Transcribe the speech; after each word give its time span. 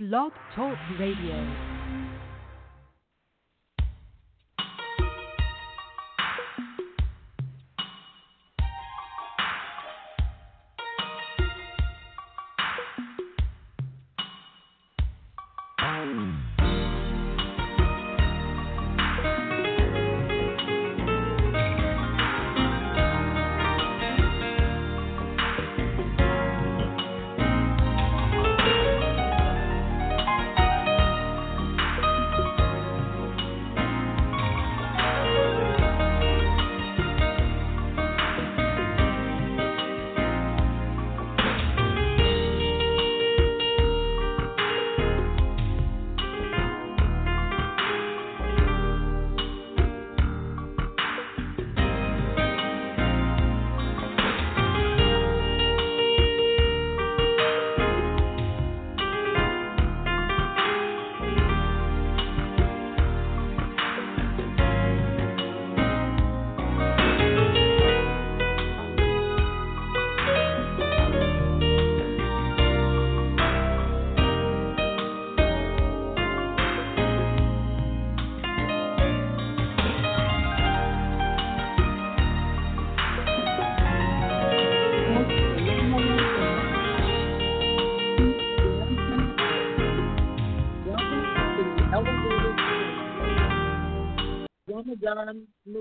Blog 0.00 0.32
Talk 0.56 0.78
Radio. 0.98 1.69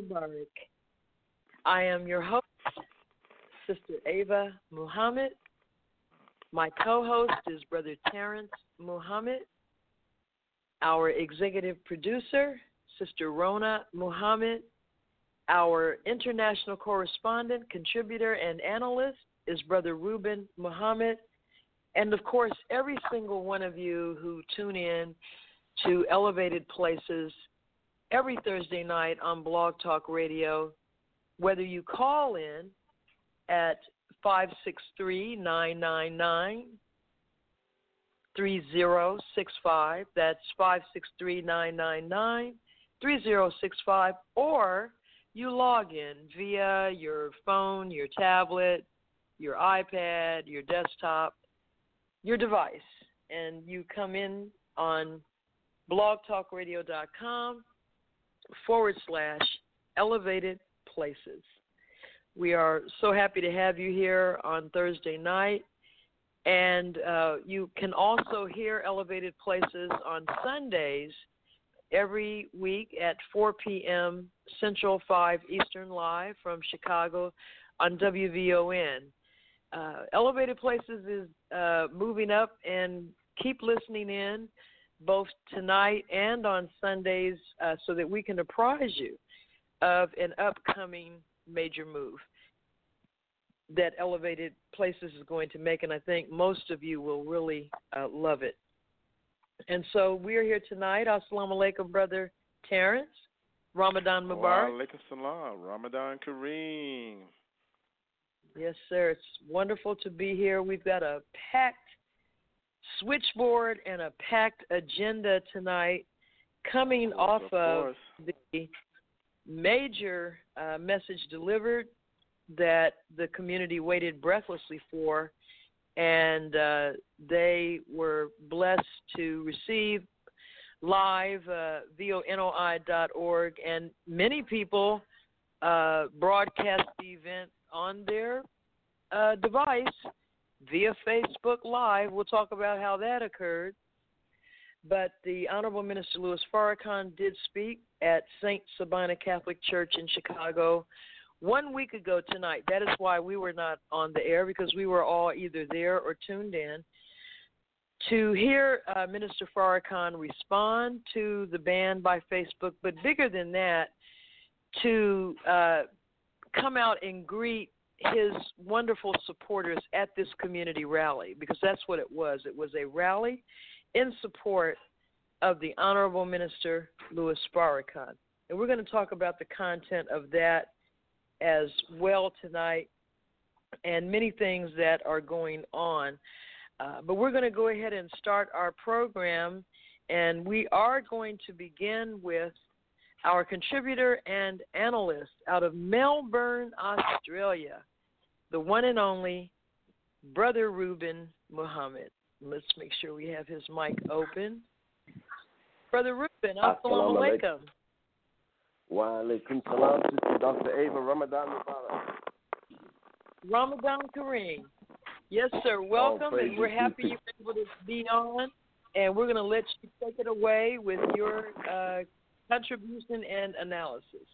Mubarak. 0.10 0.48
I 1.66 1.84
am 1.84 2.08
your 2.08 2.22
host, 2.22 2.46
Sister 3.68 3.96
Ava 4.06 4.54
Muhammad. 4.72 5.32
My 6.52 6.70
co 6.84 7.06
host 7.06 7.40
is 7.48 7.64
Brother 7.70 7.96
Terrence 8.12 8.50
Muhammad. 8.80 9.40
Our 10.82 11.10
executive 11.10 11.84
producer, 11.86 12.60
Sister 12.98 13.32
Rona 13.32 13.86
Muhammad. 13.94 14.64
Our 15.50 15.98
international 16.06 16.78
correspondent, 16.78 17.70
contributor, 17.70 18.34
and 18.34 18.62
analyst 18.62 19.18
is 19.48 19.62
Brother 19.64 19.96
Ruben 19.96 20.48
Muhammad. 20.58 21.18
And 21.96 22.14
of 22.14 22.24
course, 22.24 22.52
every 22.70 22.98
single 23.12 23.44
one 23.44 23.64
of 23.64 23.78
you 23.78 24.18
who 24.22 24.42
tune 24.56 24.76
in 24.76 25.16
to 25.86 26.06
Elevated 26.10 26.68
Places 26.68 27.32
every 28.12 28.38
Thursday 28.44 28.84
night 28.84 29.18
on 29.22 29.44
Blog 29.44 29.76
Talk 29.82 30.10
Radio, 30.10 30.72
whether 31.38 31.62
you 31.62 31.84
call 31.84 32.36
in 32.36 32.66
at 33.50 33.78
563 34.24 35.36
999 35.36 36.66
3065, 38.36 40.06
that's 40.16 40.40
563 40.58 41.42
999 41.42 42.54
3065, 43.02 44.14
or 44.36 44.92
you 45.34 45.52
log 45.52 45.94
in 45.94 46.16
via 46.38 46.90
your 46.92 47.32
phone, 47.46 47.92
your 47.92 48.08
tablet, 48.18 48.86
your 49.38 49.56
iPad, 49.56 50.42
your 50.46 50.62
desktop, 50.64 51.36
your 52.24 52.38
device, 52.38 52.74
and 53.30 53.66
you 53.66 53.84
come 53.94 54.16
in 54.16 54.48
on 54.78 55.22
blogtalkradio.com 55.90 57.64
forward 58.66 58.96
slash 59.08 59.42
elevated 59.98 60.60
places. 60.94 61.44
We 62.36 62.54
are 62.54 62.84
so 63.02 63.12
happy 63.12 63.42
to 63.42 63.52
have 63.52 63.78
you 63.78 63.92
here 63.92 64.40
on 64.44 64.70
Thursday 64.70 65.18
night. 65.18 65.66
And 66.46 66.98
uh, 67.00 67.36
you 67.46 67.70
can 67.76 67.94
also 67.94 68.48
hear 68.54 68.82
Elevated 68.86 69.34
Places 69.44 69.90
on 70.06 70.26
Sundays 70.44 71.12
every 71.92 72.50
week 72.58 72.96
at 73.02 73.18
4 73.34 73.54
p.m. 73.54 74.30
Central 74.60 75.02
5 75.08 75.42
Eastern 75.50 75.90
Live 75.90 76.36
from 76.42 76.60
Chicago 76.72 77.34
on 77.80 77.98
WVON. 77.98 79.00
Uh, 79.74 79.94
Elevated 80.14 80.58
Places 80.58 81.06
is 81.08 81.28
uh, 81.56 81.88
moving 81.94 82.32
up 82.32 82.52
and 82.68 83.06
keep 83.42 83.62
listening 83.62 84.10
in 84.10 84.48
both 85.06 85.28
tonight 85.54 86.06
and 86.14 86.46
on 86.46 86.70
Sundays 86.82 87.38
uh, 87.64 87.76
so 87.86 87.94
that 87.94 88.10
we 88.10 88.22
can 88.22 88.40
apprise 88.40 88.92
you 88.96 89.18
of 89.82 90.10
an 90.22 90.34
upcoming 90.38 91.14
major 91.52 91.86
move 91.86 92.16
that 93.76 93.94
Elevated 94.00 94.54
Places 94.76 95.12
is 95.18 95.24
going 95.28 95.50
to 95.50 95.60
make, 95.60 95.84
and 95.84 95.94
I 95.94 96.00
think 96.00 96.32
most 96.32 96.72
of 96.72 96.84
you 96.84 97.02
will 97.02 97.24
really 97.24 97.70
uh, 97.96 98.08
love 98.12 98.42
it. 98.42 98.58
And 99.68 99.84
so 99.94 100.16
we're 100.16 100.44
here 100.44 100.62
tonight. 100.68 101.08
Assalamu 101.08 101.52
alaikum, 101.52 101.92
Brother 101.92 102.32
Terrence. 102.68 103.10
Ramadan 103.76 104.24
Mubarak. 104.24 104.40
Wa 104.42 104.70
alaikum 104.70 105.00
salam. 105.10 105.62
Ramadan 105.62 106.18
Kareem. 106.26 107.18
Yes, 108.58 108.74
sir. 108.90 109.12
It's 109.12 109.22
wonderful 109.48 109.96
to 109.98 110.10
be 110.10 110.36
here. 110.36 110.64
We've 110.64 110.84
got 110.84 111.04
a 111.04 111.22
packed 111.52 111.78
switchboard 113.00 113.80
and 113.86 114.02
a 114.02 114.12
packed 114.30 114.64
agenda 114.72 115.42
tonight 115.54 116.06
coming 116.72 117.14
off 117.14 117.42
of, 117.52 117.88
of 117.88 117.96
the 118.54 118.70
major 119.48 120.38
uh, 120.58 120.78
message 120.78 121.20
delivered 121.30 121.88
that 122.58 122.94
the 123.18 123.28
community 123.28 123.80
waited 123.80 124.22
breathlessly 124.22 124.80
for 124.90 125.32
and 125.98 126.56
uh, 126.56 126.92
they 127.30 127.80
were 127.92 128.30
blessed 128.50 128.82
to 129.16 129.44
receive 129.44 130.02
live 130.82 131.42
uh, 131.50 131.80
vonoi.org 132.00 133.54
and 133.68 133.90
many 134.08 134.42
people 134.42 135.02
uh, 135.62 136.06
broadcast 136.20 136.88
the 137.00 137.08
event 137.08 137.50
on 137.72 138.04
their 138.08 138.44
uh, 139.12 139.36
device 139.36 139.84
via 140.70 140.96
Facebook 141.08 141.64
Live. 141.64 142.12
We'll 142.12 142.26
talk 142.26 142.52
about 142.52 142.80
how 142.80 142.98
that 142.98 143.22
occurred. 143.22 143.76
But 144.88 145.12
the 145.24 145.48
Honorable 145.50 145.84
Minister 145.84 146.20
Louis 146.20 146.40
Farrakhan 146.54 147.16
did 147.18 147.36
speak 147.46 147.80
at 148.02 148.24
St. 148.42 148.62
Sabina 148.78 149.16
Catholic 149.16 149.58
Church 149.64 149.94
in 149.98 150.08
Chicago 150.08 150.86
one 151.42 151.74
week 151.74 151.94
ago 151.94 152.22
tonight. 152.32 152.64
That 152.70 152.82
is 152.82 152.90
why 152.98 153.20
we 153.20 153.36
were 153.36 153.54
not 153.54 153.80
on 153.92 154.14
the 154.14 154.26
air 154.26 154.46
because 154.46 154.74
we 154.76 154.86
were 154.86 155.04
all 155.04 155.34
either 155.34 155.66
there 155.70 156.00
or 156.00 156.16
tuned 156.26 156.56
in. 156.56 156.84
To 158.10 158.32
hear 158.32 158.80
uh, 158.96 159.06
Minister 159.08 159.48
Farrakhan 159.56 160.18
respond 160.18 161.02
to 161.14 161.50
the 161.52 161.60
ban 161.60 162.00
by 162.00 162.22
Facebook, 162.32 162.72
but 162.82 162.94
bigger 163.04 163.28
than 163.28 163.52
that, 163.52 163.90
to 164.82 165.36
uh, 165.46 165.82
come 166.56 166.78
out 166.78 166.98
and 167.04 167.28
greet 167.28 167.70
his 168.00 168.32
wonderful 168.66 169.14
supporters 169.26 169.80
at 169.94 170.10
this 170.16 170.28
community 170.40 170.86
rally 170.86 171.36
because 171.40 171.58
that's 171.62 171.82
what 171.88 172.00
it 172.00 172.10
was. 172.12 172.42
It 172.46 172.56
was 172.56 172.70
a 172.80 172.86
rally 172.86 173.44
in 173.96 174.14
support 174.22 174.78
of 175.42 175.60
the 175.60 175.74
Honorable 175.78 176.26
Minister 176.26 176.90
Louis 177.12 177.38
Farrakhan. 177.54 178.14
And 178.50 178.58
we're 178.58 178.68
going 178.68 178.84
to 178.84 178.92
talk 178.92 179.12
about 179.12 179.40
the 179.40 179.46
content 179.46 180.08
of 180.10 180.32
that 180.32 180.70
as 181.42 181.70
well 181.98 182.34
tonight 182.42 182.90
and 183.84 184.10
many 184.10 184.32
things 184.32 184.72
that 184.78 185.02
are 185.06 185.22
going 185.22 185.64
on. 185.74 186.18
Uh, 186.80 187.02
but 187.06 187.16
we're 187.16 187.32
going 187.32 187.44
to 187.44 187.52
go 187.52 187.68
ahead 187.68 187.94
and 187.94 188.10
start 188.18 188.50
our 188.54 188.72
program, 188.72 189.64
and 190.10 190.46
we 190.46 190.68
are 190.72 191.02
going 191.02 191.38
to 191.46 191.54
begin 191.54 192.20
with 192.24 192.54
our 193.26 193.44
contributor 193.44 194.22
and 194.26 194.62
analyst 194.74 195.32
out 195.48 195.62
of 195.62 195.76
Melbourne, 195.76 196.72
Australia, 196.82 197.82
the 198.52 198.60
one 198.60 198.86
and 198.86 199.00
only 199.00 199.52
Brother 200.34 200.72
Ruben 200.72 201.28
Muhammad. 201.52 202.10
let's 202.42 202.66
make 202.78 202.92
sure 203.02 203.14
we 203.14 203.28
have 203.28 203.48
his 203.48 203.64
mic 203.70 203.98
open. 204.10 204.62
Brother 205.92 206.14
Ruben, 206.16 206.58
assalamu 206.62 207.18
alaikum. 207.18 207.60
Wa 208.90 209.06
alaikum 209.22 209.62
salam, 209.66 210.02
Sister 210.04 210.38
Dr. 210.40 210.80
Ava 210.80 211.00
Ramadan 211.00 211.48
Mubarak. 211.48 212.02
Ramadan 213.50 214.00
Kareem. 214.16 214.64
Yes, 215.30 215.50
sir. 215.64 215.82
Welcome, 215.82 216.34
and 216.40 216.58
we're 216.58 216.70
happy 216.70 217.04
you 217.04 217.18
were 217.46 217.52
able 217.52 217.54
to 217.54 217.66
be 217.86 218.06
on. 218.12 218.50
And 218.96 219.16
we're 219.16 219.26
going 219.26 219.36
to 219.36 219.44
let 219.44 219.64
you 219.82 219.90
take 220.04 220.16
it 220.18 220.28
away 220.28 220.80
with 220.82 221.00
your 221.16 221.50
uh, 221.72 222.00
contribution 222.50 223.24
and 223.24 223.54
analysis. 223.56 224.26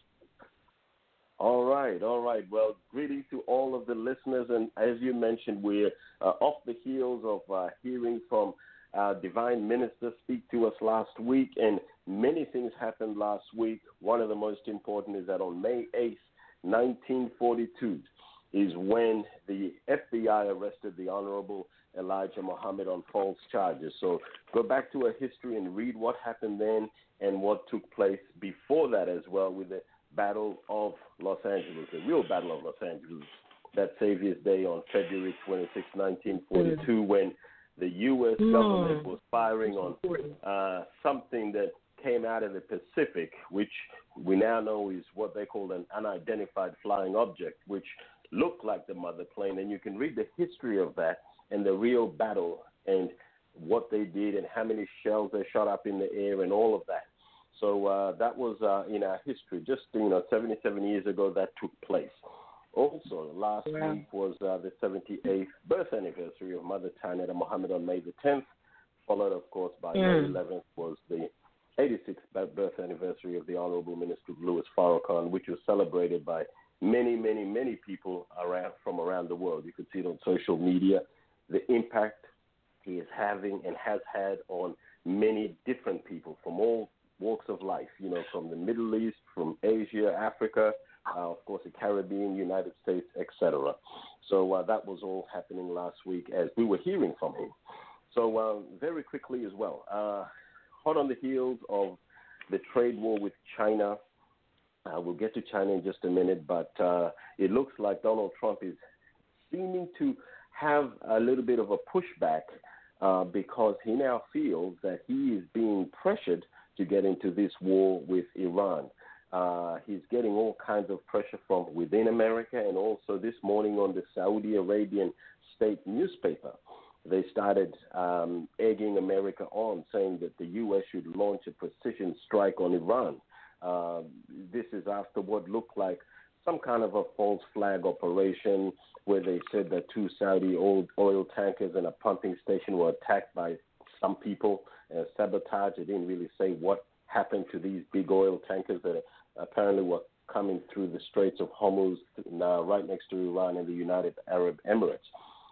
All 1.38 1.64
right, 1.64 2.02
all 2.02 2.20
right. 2.20 2.44
Well, 2.50 2.76
greetings 2.90 3.24
to 3.30 3.40
all 3.40 3.74
of 3.74 3.86
the 3.86 3.94
listeners. 3.94 4.46
And 4.48 4.70
as 4.78 5.00
you 5.00 5.12
mentioned, 5.12 5.62
we're 5.62 5.90
uh, 6.22 6.32
off 6.40 6.62
the 6.64 6.76
heels 6.82 7.22
of 7.24 7.40
uh, 7.54 7.68
hearing 7.82 8.22
from 8.28 8.54
uh, 8.94 9.14
Divine 9.14 9.68
Minister 9.68 10.12
speak 10.24 10.50
to 10.50 10.66
us 10.66 10.72
last 10.80 11.20
week. 11.20 11.50
And 11.56 11.78
many 12.06 12.46
things 12.46 12.72
happened 12.80 13.18
last 13.18 13.44
week. 13.54 13.82
One 14.00 14.22
of 14.22 14.30
the 14.30 14.34
most 14.34 14.60
important 14.66 15.16
is 15.16 15.26
that 15.26 15.42
on 15.42 15.60
May 15.60 15.84
8th, 15.94 16.16
1942, 16.62 18.00
is 18.54 18.72
when 18.74 19.24
the 19.46 19.74
FBI 19.90 20.50
arrested 20.50 20.94
the 20.96 21.10
Honorable 21.10 21.66
Elijah 21.98 22.42
Muhammad 22.42 22.88
on 22.88 23.02
false 23.12 23.38
charges. 23.52 23.92
So 24.00 24.20
go 24.54 24.62
back 24.62 24.90
to 24.92 25.06
a 25.06 25.12
history 25.20 25.56
and 25.56 25.76
read 25.76 25.96
what 25.96 26.16
happened 26.24 26.60
then 26.60 26.88
and 27.20 27.40
what 27.40 27.68
took 27.68 27.90
place 27.94 28.18
before 28.40 28.88
that 28.90 29.08
as 29.08 29.22
well 29.28 29.52
with 29.52 29.70
the 29.70 29.82
Battle 30.16 30.56
of 30.68 30.94
Los 31.20 31.38
Angeles, 31.44 31.86
the 31.92 32.00
real 32.06 32.22
Battle 32.22 32.56
of 32.56 32.64
Los 32.64 32.74
Angeles, 32.82 33.24
that 33.74 33.92
Savior's 34.00 34.42
Day 34.42 34.64
on 34.64 34.82
February 34.92 35.34
26, 35.46 35.86
1942, 35.94 36.92
mm. 36.92 37.06
when 37.06 37.32
the 37.78 37.88
U.S. 37.88 38.36
Mm. 38.40 38.52
government 38.52 39.04
was 39.04 39.18
firing 39.30 39.74
on 39.74 39.96
uh, 40.44 40.84
something 41.02 41.52
that 41.52 41.72
came 42.02 42.24
out 42.24 42.42
of 42.42 42.52
the 42.52 42.60
Pacific, 42.60 43.32
which 43.50 43.70
we 44.16 44.36
now 44.36 44.60
know 44.60 44.90
is 44.90 45.04
what 45.14 45.34
they 45.34 45.44
call 45.44 45.72
an 45.72 45.84
unidentified 45.94 46.72
flying 46.82 47.16
object, 47.16 47.60
which 47.66 47.84
looked 48.32 48.64
like 48.64 48.86
the 48.86 48.94
mother 48.94 49.24
plane. 49.34 49.58
And 49.58 49.70
you 49.70 49.78
can 49.78 49.96
read 49.96 50.16
the 50.16 50.26
history 50.36 50.80
of 50.80 50.94
that 50.96 51.20
and 51.50 51.64
the 51.64 51.72
real 51.72 52.06
battle 52.06 52.62
and 52.86 53.10
what 53.58 53.90
they 53.90 54.04
did 54.04 54.34
and 54.34 54.46
how 54.54 54.64
many 54.64 54.86
shells 55.02 55.30
they 55.32 55.44
shot 55.52 55.68
up 55.68 55.86
in 55.86 55.98
the 55.98 56.12
air 56.12 56.42
and 56.42 56.52
all 56.52 56.74
of 56.74 56.82
that. 56.86 57.04
So 57.60 57.86
uh, 57.86 58.12
that 58.16 58.36
was 58.36 58.56
uh, 58.62 58.92
in 58.92 59.02
our 59.02 59.20
history. 59.24 59.62
Just 59.66 59.82
you 59.94 60.08
know, 60.08 60.22
77 60.30 60.86
years 60.86 61.06
ago 61.06 61.32
that 61.34 61.50
took 61.60 61.70
place. 61.80 62.10
Also, 62.74 63.32
last 63.34 63.66
week 63.66 64.06
was 64.12 64.36
uh, 64.42 64.58
the 64.58 64.70
78th 64.82 65.46
birth 65.66 65.86
anniversary 65.94 66.54
of 66.54 66.62
Mother 66.62 66.90
Tynnetta 67.02 67.34
Muhammad 67.34 67.70
on 67.72 67.86
May 67.86 68.00
the 68.00 68.12
10th, 68.22 68.44
followed, 69.06 69.32
of 69.32 69.50
course, 69.50 69.72
by 69.80 69.94
mm. 69.94 70.30
May 70.30 70.38
11th 70.38 70.62
was 70.76 70.96
the 71.08 71.30
86th 71.78 72.54
birth 72.54 72.78
anniversary 72.78 73.38
of 73.38 73.46
the 73.46 73.56
Honorable 73.56 73.96
Minister 73.96 74.32
Louis 74.38 74.62
Farrakhan, 74.76 75.30
which 75.30 75.46
was 75.48 75.58
celebrated 75.64 76.22
by 76.22 76.42
many, 76.82 77.16
many, 77.16 77.44
many 77.44 77.76
people 77.76 78.26
around 78.38 78.72
from 78.84 79.00
around 79.00 79.30
the 79.30 79.34
world. 79.34 79.64
You 79.64 79.72
could 79.72 79.86
see 79.90 80.00
it 80.00 80.06
on 80.06 80.18
social 80.22 80.58
media, 80.58 81.00
the 81.48 81.60
impact 81.72 82.26
he 82.82 82.98
is 82.98 83.06
having 83.16 83.62
and 83.66 83.74
has 83.82 84.00
had 84.12 84.38
on 84.48 84.74
many 85.06 85.56
different 85.64 86.04
people 86.04 86.36
from 86.44 86.60
all 86.60 86.90
walks 87.18 87.46
of 87.48 87.62
life, 87.62 87.88
you 87.98 88.10
know, 88.10 88.22
from 88.30 88.50
the 88.50 88.56
Middle 88.56 88.94
East, 88.94 89.16
from 89.34 89.56
Asia, 89.62 90.14
Africa, 90.18 90.72
uh, 91.14 91.30
of 91.30 91.44
course, 91.44 91.62
the 91.64 91.70
Caribbean, 91.70 92.36
United 92.36 92.72
States, 92.82 93.06
etc. 93.18 93.74
So 94.28 94.52
uh, 94.52 94.62
that 94.64 94.84
was 94.84 95.00
all 95.02 95.26
happening 95.32 95.68
last 95.68 95.98
week 96.04 96.30
as 96.36 96.48
we 96.56 96.64
were 96.64 96.78
hearing 96.78 97.14
from 97.18 97.34
him. 97.34 97.50
So 98.14 98.38
um, 98.38 98.64
very 98.80 99.02
quickly 99.02 99.44
as 99.44 99.52
well, 99.54 99.84
uh, 99.90 100.24
hot 100.84 100.96
on 100.96 101.08
the 101.08 101.16
heels 101.20 101.58
of 101.68 101.96
the 102.50 102.60
trade 102.72 102.98
war 102.98 103.18
with 103.18 103.34
China. 103.56 103.96
Uh, 104.84 105.00
we'll 105.00 105.14
get 105.14 105.34
to 105.34 105.42
China 105.50 105.72
in 105.72 105.84
just 105.84 105.98
a 106.04 106.08
minute, 106.08 106.46
but 106.46 106.72
uh, 106.80 107.10
it 107.38 107.50
looks 107.50 107.72
like 107.78 108.02
Donald 108.02 108.30
Trump 108.38 108.60
is 108.62 108.74
seeming 109.50 109.88
to 109.98 110.16
have 110.58 110.92
a 111.08 111.20
little 111.20 111.44
bit 111.44 111.58
of 111.58 111.70
a 111.70 111.76
pushback 111.76 112.42
uh, 113.00 113.24
because 113.24 113.74
he 113.84 113.92
now 113.92 114.22
feels 114.32 114.74
that 114.82 115.00
he 115.06 115.34
is 115.34 115.44
being 115.52 115.88
pressured 116.00 116.44
to 116.76 116.84
get 116.84 117.04
into 117.04 117.30
this 117.30 117.52
war 117.60 118.00
with 118.06 118.26
Iran. 118.34 118.86
Uh, 119.32 119.78
he's 119.86 120.00
getting 120.10 120.32
all 120.32 120.56
kinds 120.64 120.90
of 120.90 121.04
pressure 121.06 121.38
from 121.46 121.74
within 121.74 122.08
America 122.08 122.58
and 122.58 122.76
also 122.76 123.18
this 123.18 123.34
morning 123.42 123.78
on 123.78 123.94
the 123.94 124.02
Saudi 124.14 124.56
Arabian 124.56 125.12
state 125.56 125.80
newspaper. 125.86 126.52
They 127.08 127.24
started 127.30 127.74
um, 127.92 128.48
egging 128.58 128.98
America 128.98 129.46
on, 129.50 129.84
saying 129.92 130.18
that 130.22 130.36
the 130.38 130.46
U.S. 130.46 130.82
should 130.90 131.06
launch 131.16 131.42
a 131.46 131.50
precision 131.50 132.14
strike 132.24 132.60
on 132.60 132.74
Iran. 132.74 133.16
Uh, 133.62 134.02
this 134.52 134.66
is 134.72 134.86
after 134.86 135.20
what 135.20 135.48
looked 135.48 135.76
like 135.76 136.00
some 136.44 136.58
kind 136.58 136.82
of 136.82 136.94
a 136.94 137.02
false 137.16 137.42
flag 137.52 137.84
operation 137.84 138.72
where 139.04 139.22
they 139.22 139.40
said 139.52 139.70
that 139.70 139.86
two 139.92 140.08
Saudi 140.18 140.56
oil, 140.56 140.86
oil 140.98 141.26
tankers 141.36 141.74
and 141.74 141.86
a 141.86 141.90
pumping 141.90 142.36
station 142.42 142.76
were 142.76 142.90
attacked 142.90 143.34
by 143.34 143.56
some 144.00 144.16
people 144.16 144.62
uh, 144.94 145.02
sabotage. 145.16 145.74
They 145.76 145.84
didn't 145.84 146.06
really 146.06 146.28
say 146.38 146.52
what 146.52 146.84
happened 147.06 147.46
to 147.52 147.58
these 147.58 147.82
big 147.92 148.10
oil 148.10 148.40
tankers 148.48 148.80
that 148.82 149.02
apparently 149.36 149.82
were 149.82 150.00
coming 150.32 150.60
through 150.72 150.88
the 150.88 151.00
Straits 151.10 151.40
of 151.40 151.48
Hormuz, 151.52 151.96
now 152.30 152.62
right 152.62 152.86
next 152.86 153.10
to 153.10 153.16
Iran 153.16 153.56
and 153.56 153.66
the 153.66 153.72
United 153.72 154.14
Arab 154.28 154.58
Emirates. 154.68 154.98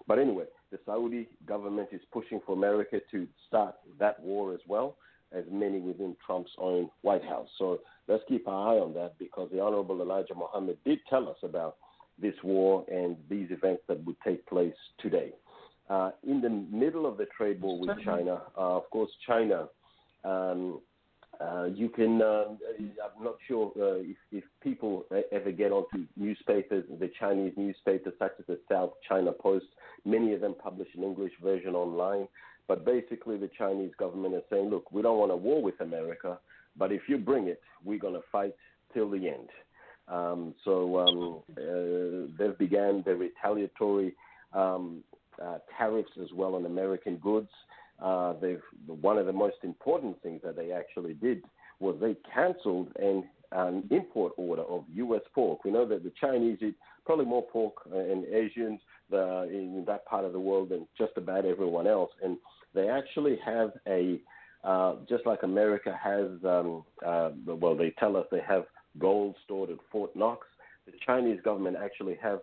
But 0.07 0.19
anyway, 0.19 0.45
the 0.71 0.79
Saudi 0.85 1.29
government 1.47 1.89
is 1.93 2.01
pushing 2.13 2.41
for 2.45 2.53
America 2.53 3.01
to 3.11 3.27
start 3.47 3.77
that 3.99 4.21
war 4.21 4.53
as 4.53 4.61
well 4.67 4.97
as 5.33 5.45
many 5.51 5.81
within 5.81 6.17
Trump's 6.25 6.51
own 6.59 6.91
White 7.03 7.25
House. 7.25 7.49
So 7.59 7.81
let's 8.09 8.23
keep 8.29 8.47
our 8.47 8.75
eye 8.75 8.81
on 8.81 8.95
that 8.95 9.19
because 9.19 9.51
the 9.53 9.61
Honorable 9.61 10.01
Elijah 10.01 10.35
Muhammad 10.35 10.79
did 10.85 10.99
tell 11.09 11.29
us 11.29 11.37
about 11.43 11.77
this 12.21 12.35
war 12.45 12.85
and 12.89 13.17
these 13.29 13.51
events 13.51 13.83
that 13.89 14.05
would 14.05 14.17
take 14.25 14.47
place 14.47 14.75
today. 14.99 15.33
Uh, 15.89 16.11
in 16.27 16.41
the 16.41 16.49
middle 16.49 17.07
of 17.07 17.19
the 17.19 17.27
trade 17.37 17.61
war 17.61 17.79
with 17.79 17.91
China, 18.05 18.41
uh, 18.57 18.77
of 18.77 18.89
course, 18.91 19.11
China, 19.27 19.69
um, 20.25 20.81
uh, 21.41 21.65
you 21.65 21.89
can, 21.89 22.23
uh, 22.23 22.45
I'm 22.79 23.23
not 23.23 23.37
sure 23.47 23.71
uh, 23.77 23.97
if, 23.97 24.17
if, 24.33 24.45
people 24.63 25.05
ever 25.31 25.53
get 25.53 25.73
onto 25.73 26.07
newspapers, 26.17 26.85
the 26.99 27.11
Chinese 27.21 27.53
newspapers 27.57 28.15
such 28.19 28.33
as 28.39 28.47
the 28.47 28.59
South 28.71 28.93
China 29.07 29.31
Post. 29.33 29.67
Many 30.07 30.33
of 30.33 30.41
them 30.41 30.55
publish 30.55 30.89
an 30.97 31.03
English 31.03 31.33
version 31.43 31.75
online. 31.75 32.29
But 32.67 32.87
basically, 32.87 33.37
the 33.37 33.51
Chinese 33.59 33.93
government 33.99 34.35
is 34.35 34.43
saying, 34.51 34.71
look, 34.71 34.91
we 34.91 35.03
don't 35.03 35.19
want 35.19 35.33
a 35.33 35.37
war 35.37 35.63
with 35.63 35.79
America, 35.81 36.39
but 36.79 36.93
if 36.93 37.03
you 37.09 37.19
bring 37.19 37.49
it, 37.49 37.61
we're 37.85 37.99
going 37.99 38.15
to 38.15 38.23
fight 38.33 38.55
till 38.95 39.11
the 39.11 39.29
end. 39.29 39.51
Um, 40.09 40.55
so 40.65 40.99
um, 40.99 41.43
uh, 41.59 42.33
they've 42.39 42.59
began 42.59 43.03
the 43.05 43.17
retaliatory 43.17 44.15
um, 44.53 45.03
uh, 45.43 45.59
tariffs 45.77 46.11
as 46.21 46.29
well 46.35 46.55
on 46.55 46.67
American 46.67 47.17
goods. 47.17 47.49
Uh, 48.03 48.35
they've 48.41 48.63
one 48.87 49.19
of 49.19 49.27
the 49.27 49.33
most 49.33 49.57
important 49.63 50.21
things 50.23 50.41
that 50.45 50.57
they 50.57 50.73
actually 50.73 51.15
did 51.15 51.43
was 51.81 51.97
they 52.01 52.17
canceled 52.33 52.89
an, 52.97 53.25
an 53.53 53.85
import 53.91 54.33
order 54.37 54.63
of 54.63 54.85
U.S. 54.95 55.23
pork. 55.35 55.65
We 55.65 55.71
know 55.71 55.87
that 55.87 56.03
the 56.03 56.13
Chinese 56.21 56.59
eat 56.61 56.75
probably 57.05 57.27
more 57.27 57.47
pork 57.47 57.75
uh, 57.93 57.99
and 57.99 58.25
Asians 58.27 58.81
uh, 59.13 59.43
in 59.43 59.85
that 59.87 60.07
part 60.07 60.25
of 60.25 60.33
the 60.33 60.41
world 60.41 60.71
than 60.71 60.87
just 60.99 61.13
about 61.17 61.45
everyone 61.45 61.87
else, 61.87 62.11
and 62.23 62.37
they 62.75 62.89
actually 62.89 63.39
have 63.45 63.73
a 63.87 64.21
uh, 64.65 64.95
just 65.09 65.27
like 65.27 65.43
America 65.43 65.99
has. 66.03 66.27
Um, 66.45 66.85
uh, 67.05 67.31
well, 67.47 67.77
they 67.77 67.91
tell 67.99 68.17
us 68.17 68.27
they 68.31 68.41
have 68.47 68.65
gold 68.99 69.37
stored 69.45 69.71
at 69.71 69.77
Fort 69.93 70.17
Knox. 70.17 70.47
The 70.87 70.93
Chinese 71.05 71.41
government 71.45 71.77
actually 71.83 72.19
have 72.23 72.41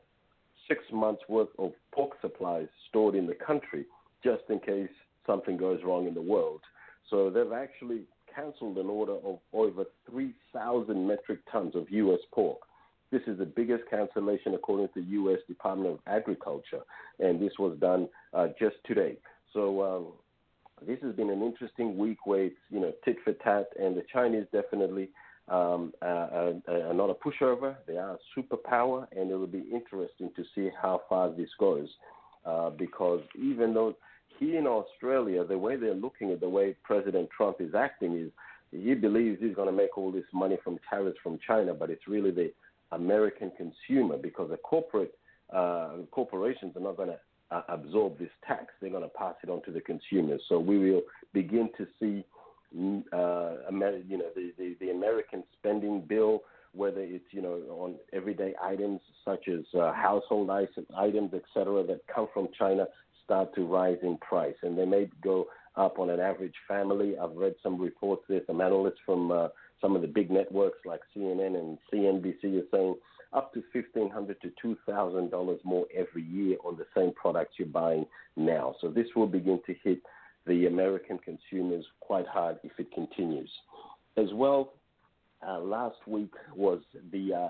six 0.71 0.83
months 0.93 1.21
worth 1.27 1.49
of 1.59 1.73
pork 1.91 2.11
supplies 2.21 2.67
stored 2.89 3.13
in 3.15 3.27
the 3.27 3.35
country 3.35 3.85
just 4.23 4.43
in 4.49 4.59
case 4.59 4.89
something 5.27 5.57
goes 5.57 5.81
wrong 5.83 6.07
in 6.07 6.13
the 6.13 6.21
world. 6.21 6.61
So 7.09 7.29
they've 7.29 7.51
actually 7.51 8.03
canceled 8.33 8.77
an 8.77 8.87
order 8.87 9.15
of 9.25 9.39
over 9.51 9.83
3,000 10.09 11.07
metric 11.07 11.39
tons 11.51 11.75
of 11.75 11.89
U.S. 11.89 12.19
pork. 12.33 12.59
This 13.11 13.21
is 13.27 13.37
the 13.37 13.45
biggest 13.45 13.83
cancellation 13.89 14.53
according 14.53 14.87
to 14.93 15.01
the 15.01 15.07
U.S. 15.09 15.39
Department 15.45 15.89
of 15.89 15.99
Agriculture, 16.07 16.79
and 17.19 17.41
this 17.41 17.51
was 17.59 17.77
done 17.79 18.07
uh, 18.33 18.47
just 18.57 18.77
today. 18.85 19.17
So 19.51 19.83
um, 19.83 20.87
this 20.87 20.99
has 21.01 21.13
been 21.15 21.29
an 21.29 21.41
interesting 21.41 21.97
week 21.97 22.25
where 22.25 22.45
it's 22.45 22.55
you 22.69 22.79
know 22.79 22.93
tit 23.03 23.17
for 23.25 23.33
tat, 23.33 23.67
and 23.77 23.97
the 23.97 24.05
Chinese 24.13 24.45
definitely 24.53 25.09
um, 25.47 25.93
not 26.01 27.09
a 27.09 27.15
pushover. 27.15 27.75
They 27.87 27.97
are 27.97 28.15
a 28.15 28.39
superpower, 28.39 29.07
and 29.15 29.29
it 29.31 29.35
will 29.35 29.47
be 29.47 29.65
interesting 29.71 30.31
to 30.35 30.43
see 30.55 30.69
how 30.81 31.01
far 31.09 31.31
this 31.31 31.49
goes. 31.59 31.87
Uh, 32.45 32.71
because 32.71 33.21
even 33.35 33.73
though 33.73 33.95
here 34.39 34.57
in 34.57 34.65
Australia, 34.65 35.43
the 35.43 35.57
way 35.57 35.75
they're 35.75 35.93
looking 35.93 36.31
at 36.31 36.39
the 36.39 36.49
way 36.49 36.75
President 36.83 37.29
Trump 37.35 37.57
is 37.59 37.75
acting 37.75 38.17
is 38.17 38.31
he 38.71 38.93
believes 38.95 39.39
he's 39.41 39.55
going 39.55 39.67
to 39.67 39.73
make 39.73 39.97
all 39.97 40.11
this 40.11 40.25
money 40.33 40.57
from 40.63 40.79
tariffs 40.89 41.19
from 41.21 41.37
China, 41.45 41.73
but 41.73 41.89
it's 41.89 42.07
really 42.07 42.31
the 42.31 42.51
American 42.91 43.51
consumer 43.57 44.17
because 44.17 44.49
the 44.49 44.57
corporate 44.57 45.13
uh, 45.53 45.97
corporations 46.11 46.75
are 46.75 46.81
not 46.81 46.97
going 46.97 47.09
to 47.09 47.19
uh, 47.51 47.61
absorb 47.67 48.17
this 48.17 48.29
tax, 48.47 48.67
they're 48.79 48.89
going 48.89 49.03
to 49.03 49.09
pass 49.09 49.35
it 49.43 49.49
on 49.49 49.61
to 49.63 49.71
the 49.71 49.81
consumers. 49.81 50.41
So 50.47 50.57
we 50.59 50.79
will 50.79 51.01
begin 51.33 51.69
to 51.77 51.85
see, 51.99 52.23
uh, 52.73 53.55
you 54.07 54.17
know, 54.17 54.29
the, 54.35 54.53
the, 54.57 54.75
the 54.79 54.89
American 54.91 55.43
spending 55.59 56.01
bill, 56.01 56.41
whether 56.73 57.01
it's 57.01 57.25
you 57.31 57.41
know 57.41 57.61
on 57.69 57.95
everyday 58.13 58.53
items 58.63 59.01
such 59.25 59.47
as 59.47 59.65
uh, 59.77 59.91
household 59.93 60.49
items, 60.49 61.33
etc., 61.33 61.83
that 61.83 62.01
come 62.13 62.27
from 62.33 62.47
China, 62.57 62.85
start 63.25 63.53
to 63.55 63.65
rise 63.65 63.97
in 64.03 64.17
price, 64.17 64.55
and 64.63 64.77
they 64.77 64.85
may 64.85 65.09
go 65.21 65.47
up 65.75 65.99
on 65.99 66.09
an 66.09 66.19
average 66.19 66.55
family. 66.67 67.15
I've 67.17 67.35
read 67.35 67.55
some 67.61 67.79
reports 67.79 68.23
there. 68.29 68.41
Some 68.47 68.61
analysts 68.61 68.99
from 69.05 69.31
uh, 69.31 69.49
some 69.81 69.95
of 69.95 70.01
the 70.01 70.07
big 70.07 70.31
networks 70.31 70.79
like 70.85 71.01
CNN 71.15 71.57
and 71.57 71.77
CNBC 71.91 72.61
are 72.61 72.67
saying 72.71 72.95
up 73.33 73.53
to 73.53 73.63
fifteen 73.73 74.09
hundred 74.09 74.41
to 74.41 74.51
two 74.61 74.77
thousand 74.87 75.31
dollars 75.31 75.59
more 75.63 75.85
every 75.95 76.23
year 76.23 76.57
on 76.63 76.77
the 76.77 76.85
same 76.95 77.11
products 77.13 77.55
you're 77.57 77.67
buying 77.67 78.05
now. 78.37 78.75
So 78.79 78.89
this 78.89 79.07
will 79.15 79.27
begin 79.27 79.59
to 79.65 79.75
hit 79.83 80.01
the 80.47 80.67
American 80.67 81.19
consumers 81.19 81.85
quite 81.99 82.27
hard 82.27 82.57
if 82.63 82.71
it 82.77 82.91
continues. 82.93 83.49
As 84.17 84.27
well, 84.33 84.73
uh, 85.47 85.59
last 85.59 85.97
week 86.07 86.33
was 86.55 86.81
the 87.11 87.33
uh, 87.33 87.49